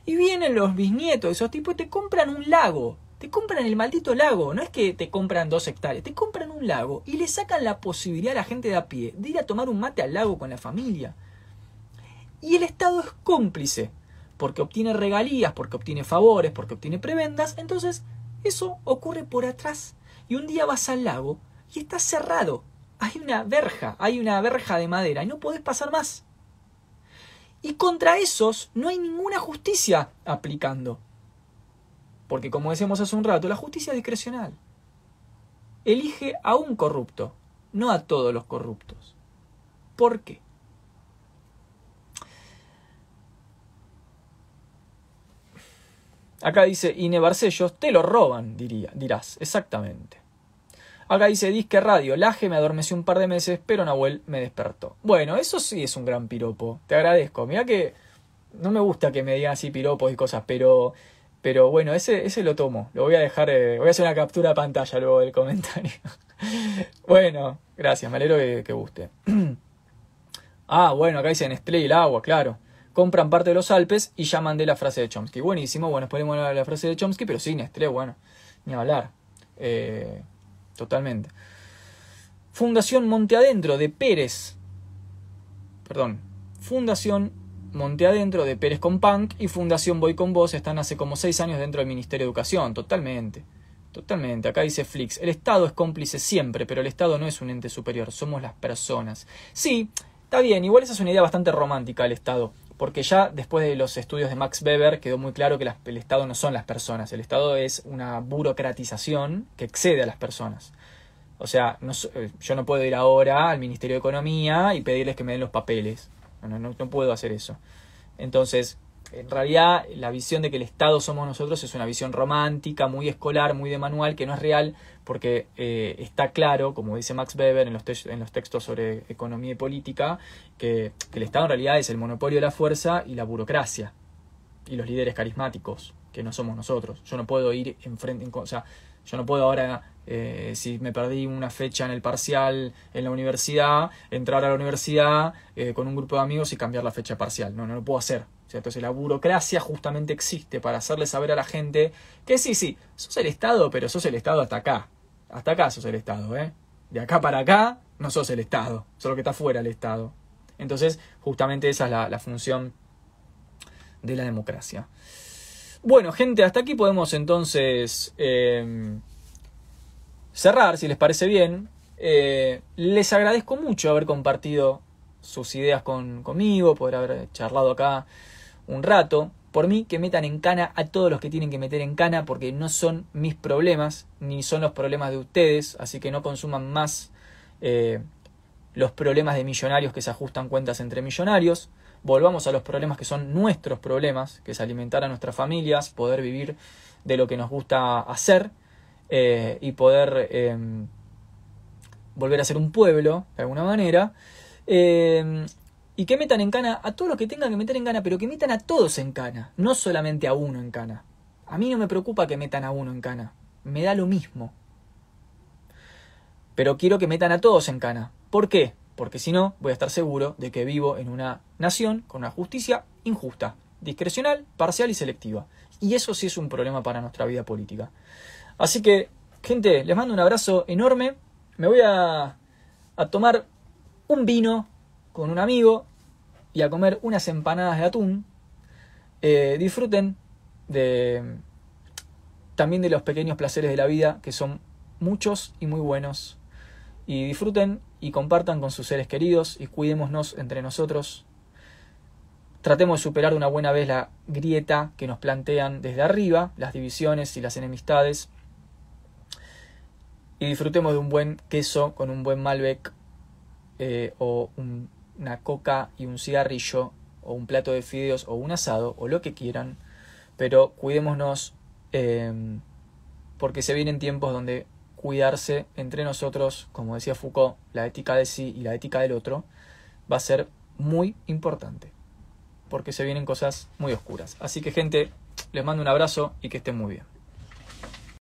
y 0.05 0.15
vienen 0.15 0.55
los 0.55 0.75
bisnietos 0.75 1.29
de 1.29 1.33
esos 1.33 1.51
tipos 1.51 1.73
y 1.73 1.77
te 1.77 1.89
compran 1.89 2.29
un 2.29 2.49
lago, 2.49 2.97
te 3.19 3.29
compran 3.29 3.65
el 3.65 3.75
maldito 3.75 4.15
lago, 4.15 4.53
no 4.53 4.63
es 4.63 4.69
que 4.69 4.93
te 4.93 5.11
compran 5.11 5.49
dos 5.49 5.67
hectáreas, 5.67 6.03
te 6.03 6.13
compran 6.13 6.49
un 6.49 6.65
lago 6.65 7.03
y 7.05 7.17
le 7.17 7.27
sacan 7.27 7.63
la 7.63 7.79
posibilidad 7.79 8.31
a 8.31 8.41
la 8.41 8.43
gente 8.43 8.69
de 8.69 8.75
a 8.75 8.87
pie 8.87 9.13
de 9.15 9.29
ir 9.29 9.37
a 9.37 9.45
tomar 9.45 9.69
un 9.69 9.79
mate 9.79 10.01
al 10.01 10.13
lago 10.13 10.39
con 10.39 10.49
la 10.49 10.57
familia. 10.57 11.15
Y 12.41 12.55
el 12.55 12.63
Estado 12.63 13.01
es 13.01 13.11
cómplice, 13.23 13.91
porque 14.37 14.63
obtiene 14.63 14.93
regalías, 14.93 15.53
porque 15.53 15.75
obtiene 15.75 16.03
favores, 16.03 16.51
porque 16.51 16.73
obtiene 16.73 16.97
prebendas, 16.97 17.55
entonces 17.59 18.01
eso 18.43 18.79
ocurre 18.85 19.23
por 19.23 19.45
atrás. 19.45 19.93
Y 20.27 20.33
un 20.33 20.47
día 20.47 20.65
vas 20.65 20.89
al 20.89 21.03
lago 21.03 21.37
y 21.71 21.79
está 21.79 21.99
cerrado, 21.99 22.63
hay 23.01 23.19
una 23.19 23.43
verja, 23.43 23.95
hay 23.97 24.19
una 24.19 24.39
verja 24.41 24.77
de 24.77 24.87
madera 24.87 25.23
y 25.23 25.25
no 25.25 25.39
podés 25.39 25.59
pasar 25.59 25.91
más. 25.91 26.23
Y 27.63 27.73
contra 27.73 28.19
esos 28.19 28.69
no 28.75 28.89
hay 28.89 28.99
ninguna 28.99 29.39
justicia 29.39 30.11
aplicando. 30.23 30.99
Porque 32.27 32.51
como 32.51 32.69
decíamos 32.69 32.99
hace 33.01 33.15
un 33.15 33.23
rato, 33.23 33.49
la 33.49 33.55
justicia 33.55 33.91
es 33.91 33.97
discrecional. 33.97 34.53
Elige 35.83 36.35
a 36.43 36.55
un 36.55 36.75
corrupto, 36.75 37.33
no 37.73 37.89
a 37.89 38.03
todos 38.03 38.35
los 38.35 38.45
corruptos. 38.45 39.15
¿Por 39.95 40.19
qué? 40.19 40.39
Acá 46.43 46.63
dice 46.63 46.93
Ine 46.95 47.17
Barcellos, 47.17 47.79
te 47.79 47.91
lo 47.91 48.03
roban, 48.03 48.57
diría, 48.57 48.91
dirás, 48.93 49.37
exactamente. 49.41 50.20
Acá 51.11 51.25
dice 51.25 51.51
Disque 51.51 51.81
Radio, 51.81 52.15
Laje 52.15 52.47
me 52.47 52.55
adormeció 52.55 52.95
un 52.95 53.03
par 53.03 53.19
de 53.19 53.27
meses, 53.27 53.59
pero 53.65 53.83
Nahuel 53.83 54.21
me 54.27 54.39
despertó. 54.39 54.95
Bueno, 55.03 55.35
eso 55.35 55.59
sí 55.59 55.83
es 55.83 55.97
un 55.97 56.05
gran 56.05 56.29
piropo. 56.29 56.79
Te 56.87 56.95
agradezco. 56.95 57.45
Mira 57.45 57.65
que 57.65 57.93
no 58.53 58.71
me 58.71 58.79
gusta 58.79 59.11
que 59.11 59.21
me 59.21 59.35
digan 59.35 59.51
así 59.51 59.71
piropos 59.71 60.09
y 60.09 60.15
cosas, 60.15 60.43
pero 60.47 60.93
pero 61.41 61.69
bueno, 61.69 61.93
ese, 61.93 62.25
ese 62.25 62.43
lo 62.43 62.55
tomo. 62.55 62.89
Lo 62.93 63.03
voy 63.03 63.15
a 63.15 63.19
dejar, 63.19 63.49
eh, 63.49 63.77
voy 63.77 63.89
a 63.89 63.91
hacer 63.91 64.05
una 64.05 64.15
captura 64.15 64.51
de 64.51 64.55
pantalla 64.55 64.99
luego 64.99 65.19
del 65.19 65.33
comentario. 65.33 65.91
bueno, 67.05 67.59
gracias, 67.75 68.09
me 68.09 68.15
alegro 68.15 68.37
que, 68.63 68.71
guste. 68.71 69.09
ah, 70.69 70.93
bueno, 70.93 71.19
acá 71.19 71.27
dice 71.27 71.49
Nestlé 71.49 71.79
y 71.79 71.85
el 71.87 71.91
agua, 71.91 72.21
claro. 72.21 72.57
Compran 72.93 73.29
parte 73.29 73.49
de 73.49 73.55
los 73.55 73.69
Alpes 73.69 74.13
y 74.15 74.23
llaman 74.23 74.55
de 74.55 74.65
la 74.65 74.77
frase 74.77 75.01
de 75.01 75.09
Chomsky. 75.09 75.41
Buenísimo, 75.41 75.89
bueno, 75.89 76.05
esperemos 76.05 76.37
la, 76.37 76.53
la 76.53 76.63
frase 76.63 76.87
de 76.87 76.95
Chomsky, 76.95 77.25
pero 77.25 77.37
sí, 77.37 77.53
Nestlé, 77.53 77.87
bueno, 77.87 78.15
ni 78.63 78.75
hablar. 78.75 79.09
Eh, 79.57 80.21
totalmente. 80.75 81.29
Fundación 82.53 83.07
Monte 83.07 83.35
Adentro 83.35 83.77
de 83.77 83.89
Pérez. 83.89 84.55
Perdón. 85.87 86.19
Fundación 86.59 87.31
Monte 87.73 88.05
Adentro 88.05 88.43
de 88.43 88.57
Pérez 88.57 88.79
con 88.79 88.99
Punk 88.99 89.33
y 89.39 89.47
Fundación 89.47 89.99
Voy 89.99 90.15
con 90.15 90.33
Vos 90.33 90.53
están 90.53 90.77
hace 90.77 90.97
como 90.97 91.15
seis 91.15 91.39
años 91.39 91.59
dentro 91.59 91.79
del 91.79 91.87
Ministerio 91.87 92.25
de 92.25 92.29
Educación. 92.29 92.73
Totalmente. 92.73 93.43
Totalmente. 93.91 94.49
Acá 94.49 94.61
dice 94.61 94.85
Flix. 94.85 95.17
El 95.17 95.29
Estado 95.29 95.65
es 95.65 95.71
cómplice 95.71 96.19
siempre, 96.19 96.65
pero 96.65 96.81
el 96.81 96.87
Estado 96.87 97.17
no 97.17 97.27
es 97.27 97.41
un 97.41 97.49
ente 97.49 97.69
superior, 97.69 98.11
somos 98.11 98.41
las 98.41 98.53
personas. 98.53 99.27
Sí, 99.53 99.89
está 100.23 100.41
bien. 100.41 100.63
Igual 100.63 100.83
esa 100.83 100.93
es 100.93 100.99
una 100.99 101.11
idea 101.11 101.21
bastante 101.21 101.51
romántica 101.51 102.05
el 102.05 102.11
Estado 102.11 102.53
porque 102.81 103.03
ya 103.03 103.29
después 103.29 103.63
de 103.63 103.75
los 103.75 103.95
estudios 103.95 104.31
de 104.31 104.35
Max 104.35 104.63
Weber 104.63 104.99
quedó 104.99 105.19
muy 105.19 105.33
claro 105.33 105.59
que 105.59 105.71
el 105.85 105.97
Estado 105.97 106.25
no 106.25 106.33
son 106.33 106.51
las 106.51 106.63
personas, 106.63 107.13
el 107.13 107.19
Estado 107.19 107.55
es 107.55 107.83
una 107.85 108.19
burocratización 108.21 109.45
que 109.55 109.65
excede 109.65 110.01
a 110.01 110.07
las 110.07 110.15
personas. 110.15 110.73
O 111.37 111.45
sea, 111.45 111.77
eh, 112.15 112.31
yo 112.39 112.55
no 112.55 112.65
puedo 112.65 112.83
ir 112.83 112.95
ahora 112.95 113.51
al 113.51 113.59
Ministerio 113.59 113.93
de 113.93 113.99
Economía 113.99 114.73
y 114.73 114.81
pedirles 114.81 115.15
que 115.15 115.23
me 115.23 115.33
den 115.33 115.41
los 115.41 115.51
papeles. 115.51 116.09
No, 116.41 116.57
no, 116.57 116.73
no 116.75 116.89
puedo 116.89 117.11
hacer 117.11 117.31
eso. 117.31 117.55
Entonces, 118.17 118.79
en 119.13 119.29
realidad 119.29 119.85
la 119.95 120.09
visión 120.09 120.41
de 120.41 120.49
que 120.49 120.57
el 120.57 120.63
Estado 120.63 120.99
somos 121.01 121.27
nosotros 121.27 121.63
es 121.63 121.75
una 121.75 121.85
visión 121.85 122.13
romántica, 122.13 122.87
muy 122.87 123.09
escolar, 123.09 123.53
muy 123.53 123.69
de 123.69 123.77
manual, 123.77 124.15
que 124.15 124.25
no 124.25 124.33
es 124.33 124.39
real 124.39 124.75
porque 125.03 125.47
eh, 125.57 125.95
está 125.99 126.31
claro, 126.31 126.73
como 126.73 126.95
dice 126.95 127.13
Max 127.13 127.35
Weber 127.35 127.67
en 127.67 127.73
los, 127.73 128.05
en 128.05 128.19
los 128.19 128.31
textos 128.31 128.63
sobre 128.63 129.03
economía 129.09 129.51
y 129.51 129.55
política, 129.55 130.19
que, 130.57 130.93
el 131.13 131.23
Estado 131.23 131.45
en 131.45 131.49
realidad 131.49 131.79
es 131.79 131.89
el 131.89 131.97
monopolio 131.97 132.37
de 132.37 132.41
la 132.41 132.51
fuerza 132.51 133.03
y 133.05 133.15
la 133.15 133.23
burocracia 133.23 133.93
y 134.67 134.75
los 134.75 134.87
líderes 134.87 135.13
carismáticos, 135.13 135.93
que 136.13 136.23
no 136.23 136.31
somos 136.31 136.55
nosotros. 136.55 137.03
Yo 137.03 137.17
no 137.17 137.25
puedo 137.25 137.51
ir 137.51 137.75
en 137.83 137.97
frente, 137.97 138.27
o 138.31 138.45
sea, 138.45 138.63
yo 139.05 139.17
no 139.17 139.25
puedo 139.25 139.43
ahora, 139.43 139.91
eh, 140.05 140.53
si 140.55 140.79
me 140.79 140.93
perdí 140.93 141.25
una 141.25 141.49
fecha 141.49 141.85
en 141.85 141.91
el 141.91 142.01
parcial 142.01 142.73
en 142.93 143.03
la 143.03 143.11
universidad, 143.11 143.89
entrar 144.11 144.45
a 144.45 144.49
la 144.49 144.55
universidad 144.55 145.33
eh, 145.55 145.73
con 145.73 145.87
un 145.87 145.95
grupo 145.95 146.15
de 146.15 146.21
amigos 146.21 146.53
y 146.53 146.57
cambiar 146.57 146.83
la 146.83 146.91
fecha 146.91 147.17
parcial. 147.17 147.55
No, 147.55 147.65
no 147.65 147.75
lo 147.75 147.83
puedo 147.83 147.97
hacer. 147.99 148.23
Entonces 148.57 148.81
la 148.81 148.89
burocracia 148.89 149.59
justamente 149.59 150.13
existe 150.13 150.59
para 150.59 150.79
hacerle 150.79 151.05
saber 151.05 151.31
a 151.31 151.35
la 151.35 151.43
gente 151.43 151.91
que 152.25 152.37
sí, 152.37 152.55
sí, 152.55 152.77
sos 152.95 153.15
el 153.17 153.27
Estado, 153.27 153.69
pero 153.69 153.89
sos 153.89 154.05
el 154.05 154.15
Estado 154.15 154.41
hasta 154.41 154.57
acá. 154.57 154.87
Hasta 155.29 155.51
acá 155.51 155.69
sos 155.71 155.85
el 155.85 155.95
Estado, 155.95 156.35
¿eh? 156.35 156.51
De 156.89 156.99
acá 156.99 157.21
para 157.21 157.39
acá 157.39 157.79
no 157.99 158.11
sos 158.11 158.29
el 158.29 158.39
Estado, 158.39 158.85
solo 158.97 159.15
que 159.15 159.21
está 159.21 159.33
fuera 159.33 159.61
del 159.61 159.71
Estado. 159.71 160.13
Entonces, 160.57 160.99
justamente 161.21 161.69
esa 161.69 161.85
es 161.85 162.11
la, 162.11 162.19
función 162.19 162.73
de 164.03 164.15
la 164.15 164.23
democracia. 164.23 164.87
Bueno, 165.83 166.11
gente, 166.11 166.43
hasta 166.43 166.59
aquí 166.59 166.75
podemos 166.75 167.13
entonces 167.13 168.13
eh, 168.17 168.99
cerrar, 170.33 170.77
si 170.77 170.87
les 170.87 170.97
parece 170.97 171.25
bien. 171.27 171.69
Eh, 171.97 172.61
les 172.75 173.13
agradezco 173.13 173.55
mucho 173.55 173.89
haber 173.89 174.05
compartido 174.05 174.81
sus 175.21 175.53
ideas 175.55 175.83
con, 175.83 176.23
conmigo, 176.23 176.75
poder 176.75 176.95
haber 176.95 177.31
charlado 177.31 177.71
acá 177.71 178.05
un 178.71 178.83
rato. 178.83 179.31
Por 179.51 179.67
mí, 179.67 179.83
que 179.83 179.99
metan 179.99 180.23
en 180.23 180.39
cana 180.39 180.71
a 180.75 180.85
todos 180.85 181.11
los 181.11 181.19
que 181.19 181.29
tienen 181.29 181.49
que 181.49 181.59
meter 181.59 181.81
en 181.81 181.95
cana, 181.95 182.23
porque 182.25 182.53
no 182.53 182.69
son 182.69 183.05
mis 183.11 183.35
problemas, 183.35 184.07
ni 184.19 184.43
son 184.43 184.61
los 184.61 184.71
problemas 184.71 185.11
de 185.11 185.17
ustedes, 185.17 185.75
así 185.79 185.99
que 185.99 186.09
no 186.09 186.21
consuman 186.23 186.71
más 186.71 187.11
eh, 187.59 188.01
los 188.73 188.91
problemas 188.91 189.35
de 189.35 189.43
millonarios 189.43 189.91
que 189.91 190.01
se 190.01 190.09
ajustan 190.09 190.47
cuentas 190.47 190.79
entre 190.79 191.01
millonarios. 191.01 191.69
Volvamos 192.03 192.47
a 192.47 192.53
los 192.53 192.63
problemas 192.63 192.97
que 192.97 193.05
son 193.05 193.33
nuestros 193.33 193.79
problemas, 193.79 194.41
que 194.45 194.51
es 194.51 194.61
alimentar 194.61 195.03
a 195.03 195.09
nuestras 195.09 195.35
familias, 195.35 195.89
poder 195.89 196.21
vivir 196.21 196.55
de 197.03 197.17
lo 197.17 197.27
que 197.27 197.35
nos 197.35 197.49
gusta 197.49 197.99
hacer 197.99 198.51
eh, 199.09 199.57
y 199.59 199.73
poder 199.73 200.29
em, 200.31 200.87
volver 202.15 202.39
a 202.39 202.45
ser 202.45 202.55
un 202.55 202.71
pueblo, 202.71 203.25
de 203.35 203.43
alguna 203.43 203.65
manera. 203.65 204.13
Em, 204.65 205.45
y 206.01 206.05
que 206.07 206.17
metan 206.17 206.41
en 206.41 206.49
cana 206.49 206.81
a 206.81 206.93
todos 206.93 207.09
los 207.09 207.15
que 207.15 207.27
tengan 207.27 207.51
que 207.51 207.57
meter 207.57 207.75
en 207.75 207.85
cana, 207.85 208.01
pero 208.01 208.17
que 208.17 208.27
metan 208.27 208.49
a 208.49 208.57
todos 208.57 208.97
en 208.97 209.11
cana, 209.11 209.53
no 209.55 209.75
solamente 209.75 210.27
a 210.27 210.33
uno 210.33 210.59
en 210.59 210.71
cana. 210.71 211.03
A 211.45 211.59
mí 211.59 211.69
no 211.69 211.77
me 211.77 211.87
preocupa 211.87 212.25
que 212.25 212.37
metan 212.37 212.63
a 212.63 212.71
uno 212.71 212.91
en 212.91 213.01
cana, 213.01 213.33
me 213.63 213.83
da 213.83 213.93
lo 213.93 214.07
mismo. 214.07 214.51
Pero 216.55 216.75
quiero 216.75 216.97
que 216.97 217.05
metan 217.05 217.31
a 217.31 217.39
todos 217.39 217.69
en 217.69 217.77
cana. 217.77 218.11
¿Por 218.31 218.49
qué? 218.49 218.73
Porque 218.95 219.19
si 219.19 219.31
no, 219.31 219.53
voy 219.59 219.69
a 219.69 219.73
estar 219.73 219.91
seguro 219.91 220.33
de 220.39 220.49
que 220.49 220.65
vivo 220.65 220.97
en 220.97 221.07
una 221.07 221.41
nación 221.59 222.03
con 222.07 222.21
una 222.21 222.31
justicia 222.31 222.83
injusta, 223.03 223.53
discrecional, 223.79 224.43
parcial 224.57 224.89
y 224.89 224.95
selectiva. 224.95 225.45
Y 225.79 225.93
eso 225.93 226.15
sí 226.15 226.25
es 226.25 226.35
un 226.35 226.49
problema 226.49 226.81
para 226.81 227.01
nuestra 227.01 227.27
vida 227.27 227.43
política. 227.43 227.91
Así 228.57 228.81
que, 228.81 229.09
gente, 229.43 229.83
les 229.83 229.95
mando 229.95 230.15
un 230.15 230.19
abrazo 230.19 230.65
enorme. 230.67 231.13
Me 231.57 231.67
voy 231.67 231.81
a, 231.81 232.37
a 232.95 233.05
tomar 233.11 233.45
un 234.07 234.25
vino 234.25 234.67
con 235.13 235.29
un 235.29 235.37
amigo 235.37 235.85
y 236.53 236.61
a 236.61 236.69
comer 236.69 236.99
unas 237.01 237.27
empanadas 237.27 237.77
de 237.79 237.85
atún. 237.85 238.25
Eh, 239.21 239.57
disfruten 239.59 240.15
de 240.67 241.37
también 242.55 242.81
de 242.81 242.89
los 242.89 243.01
pequeños 243.01 243.37
placeres 243.37 243.71
de 243.71 243.77
la 243.77 243.87
vida, 243.87 244.19
que 244.21 244.31
son 244.31 244.59
muchos 244.99 245.53
y 245.59 245.67
muy 245.67 245.79
buenos. 245.79 246.37
Y 247.07 247.25
disfruten 247.25 247.81
y 247.99 248.11
compartan 248.11 248.61
con 248.61 248.71
sus 248.71 248.87
seres 248.87 249.07
queridos 249.07 249.59
y 249.59 249.67
cuidémonos 249.67 250.35
entre 250.37 250.61
nosotros. 250.61 251.25
Tratemos 252.61 252.99
de 252.99 253.03
superar 253.03 253.33
una 253.33 253.47
buena 253.47 253.71
vez 253.71 253.87
la 253.87 254.09
grieta 254.27 254.91
que 254.95 255.07
nos 255.07 255.17
plantean 255.17 255.81
desde 255.81 256.03
arriba, 256.03 256.51
las 256.57 256.73
divisiones 256.73 257.35
y 257.35 257.41
las 257.41 257.57
enemistades. 257.57 258.29
Y 260.37 260.45
disfrutemos 260.45 260.93
de 260.93 260.99
un 260.99 261.09
buen 261.09 261.41
queso 261.49 261.95
con 261.95 262.11
un 262.11 262.21
buen 262.21 262.41
Malbec 262.41 262.93
eh, 263.79 264.13
o 264.19 264.51
una 265.21 265.39
coca 265.39 265.89
y 265.97 266.07
un 266.07 266.19
cigarrillo 266.19 266.91
o 267.23 267.33
un 267.33 267.47
plato 267.47 267.71
de 267.71 267.83
fideos 267.83 268.27
o 268.27 268.33
un 268.33 268.51
asado 268.51 268.95
o 268.97 269.07
lo 269.07 269.21
que 269.21 269.33
quieran. 269.33 269.77
Pero 270.35 270.71
cuidémonos 270.71 271.53
eh, 271.93 272.33
porque 273.37 273.61
se 273.61 273.73
vienen 273.73 273.99
tiempos 273.99 274.33
donde 274.33 274.65
cuidarse 274.95 275.65
entre 275.75 276.03
nosotros, 276.03 276.67
como 276.71 276.95
decía 276.95 277.15
Foucault, 277.15 277.55
la 277.73 277.85
ética 277.85 278.15
de 278.15 278.25
sí 278.25 278.53
y 278.57 278.61
la 278.61 278.75
ética 278.75 278.99
del 278.99 279.13
otro, 279.13 279.45
va 280.11 280.17
a 280.17 280.19
ser 280.19 280.47
muy 280.77 281.15
importante 281.27 281.91
porque 282.69 282.93
se 282.93 283.03
vienen 283.03 283.25
cosas 283.25 283.67
muy 283.77 283.93
oscuras. 283.93 284.37
Así 284.39 284.61
que 284.61 284.71
gente, 284.71 285.11
les 285.51 285.65
mando 285.65 285.81
un 285.81 285.87
abrazo 285.87 286.33
y 286.41 286.49
que 286.49 286.57
estén 286.57 286.77
muy 286.77 286.93
bien. 286.95 287.10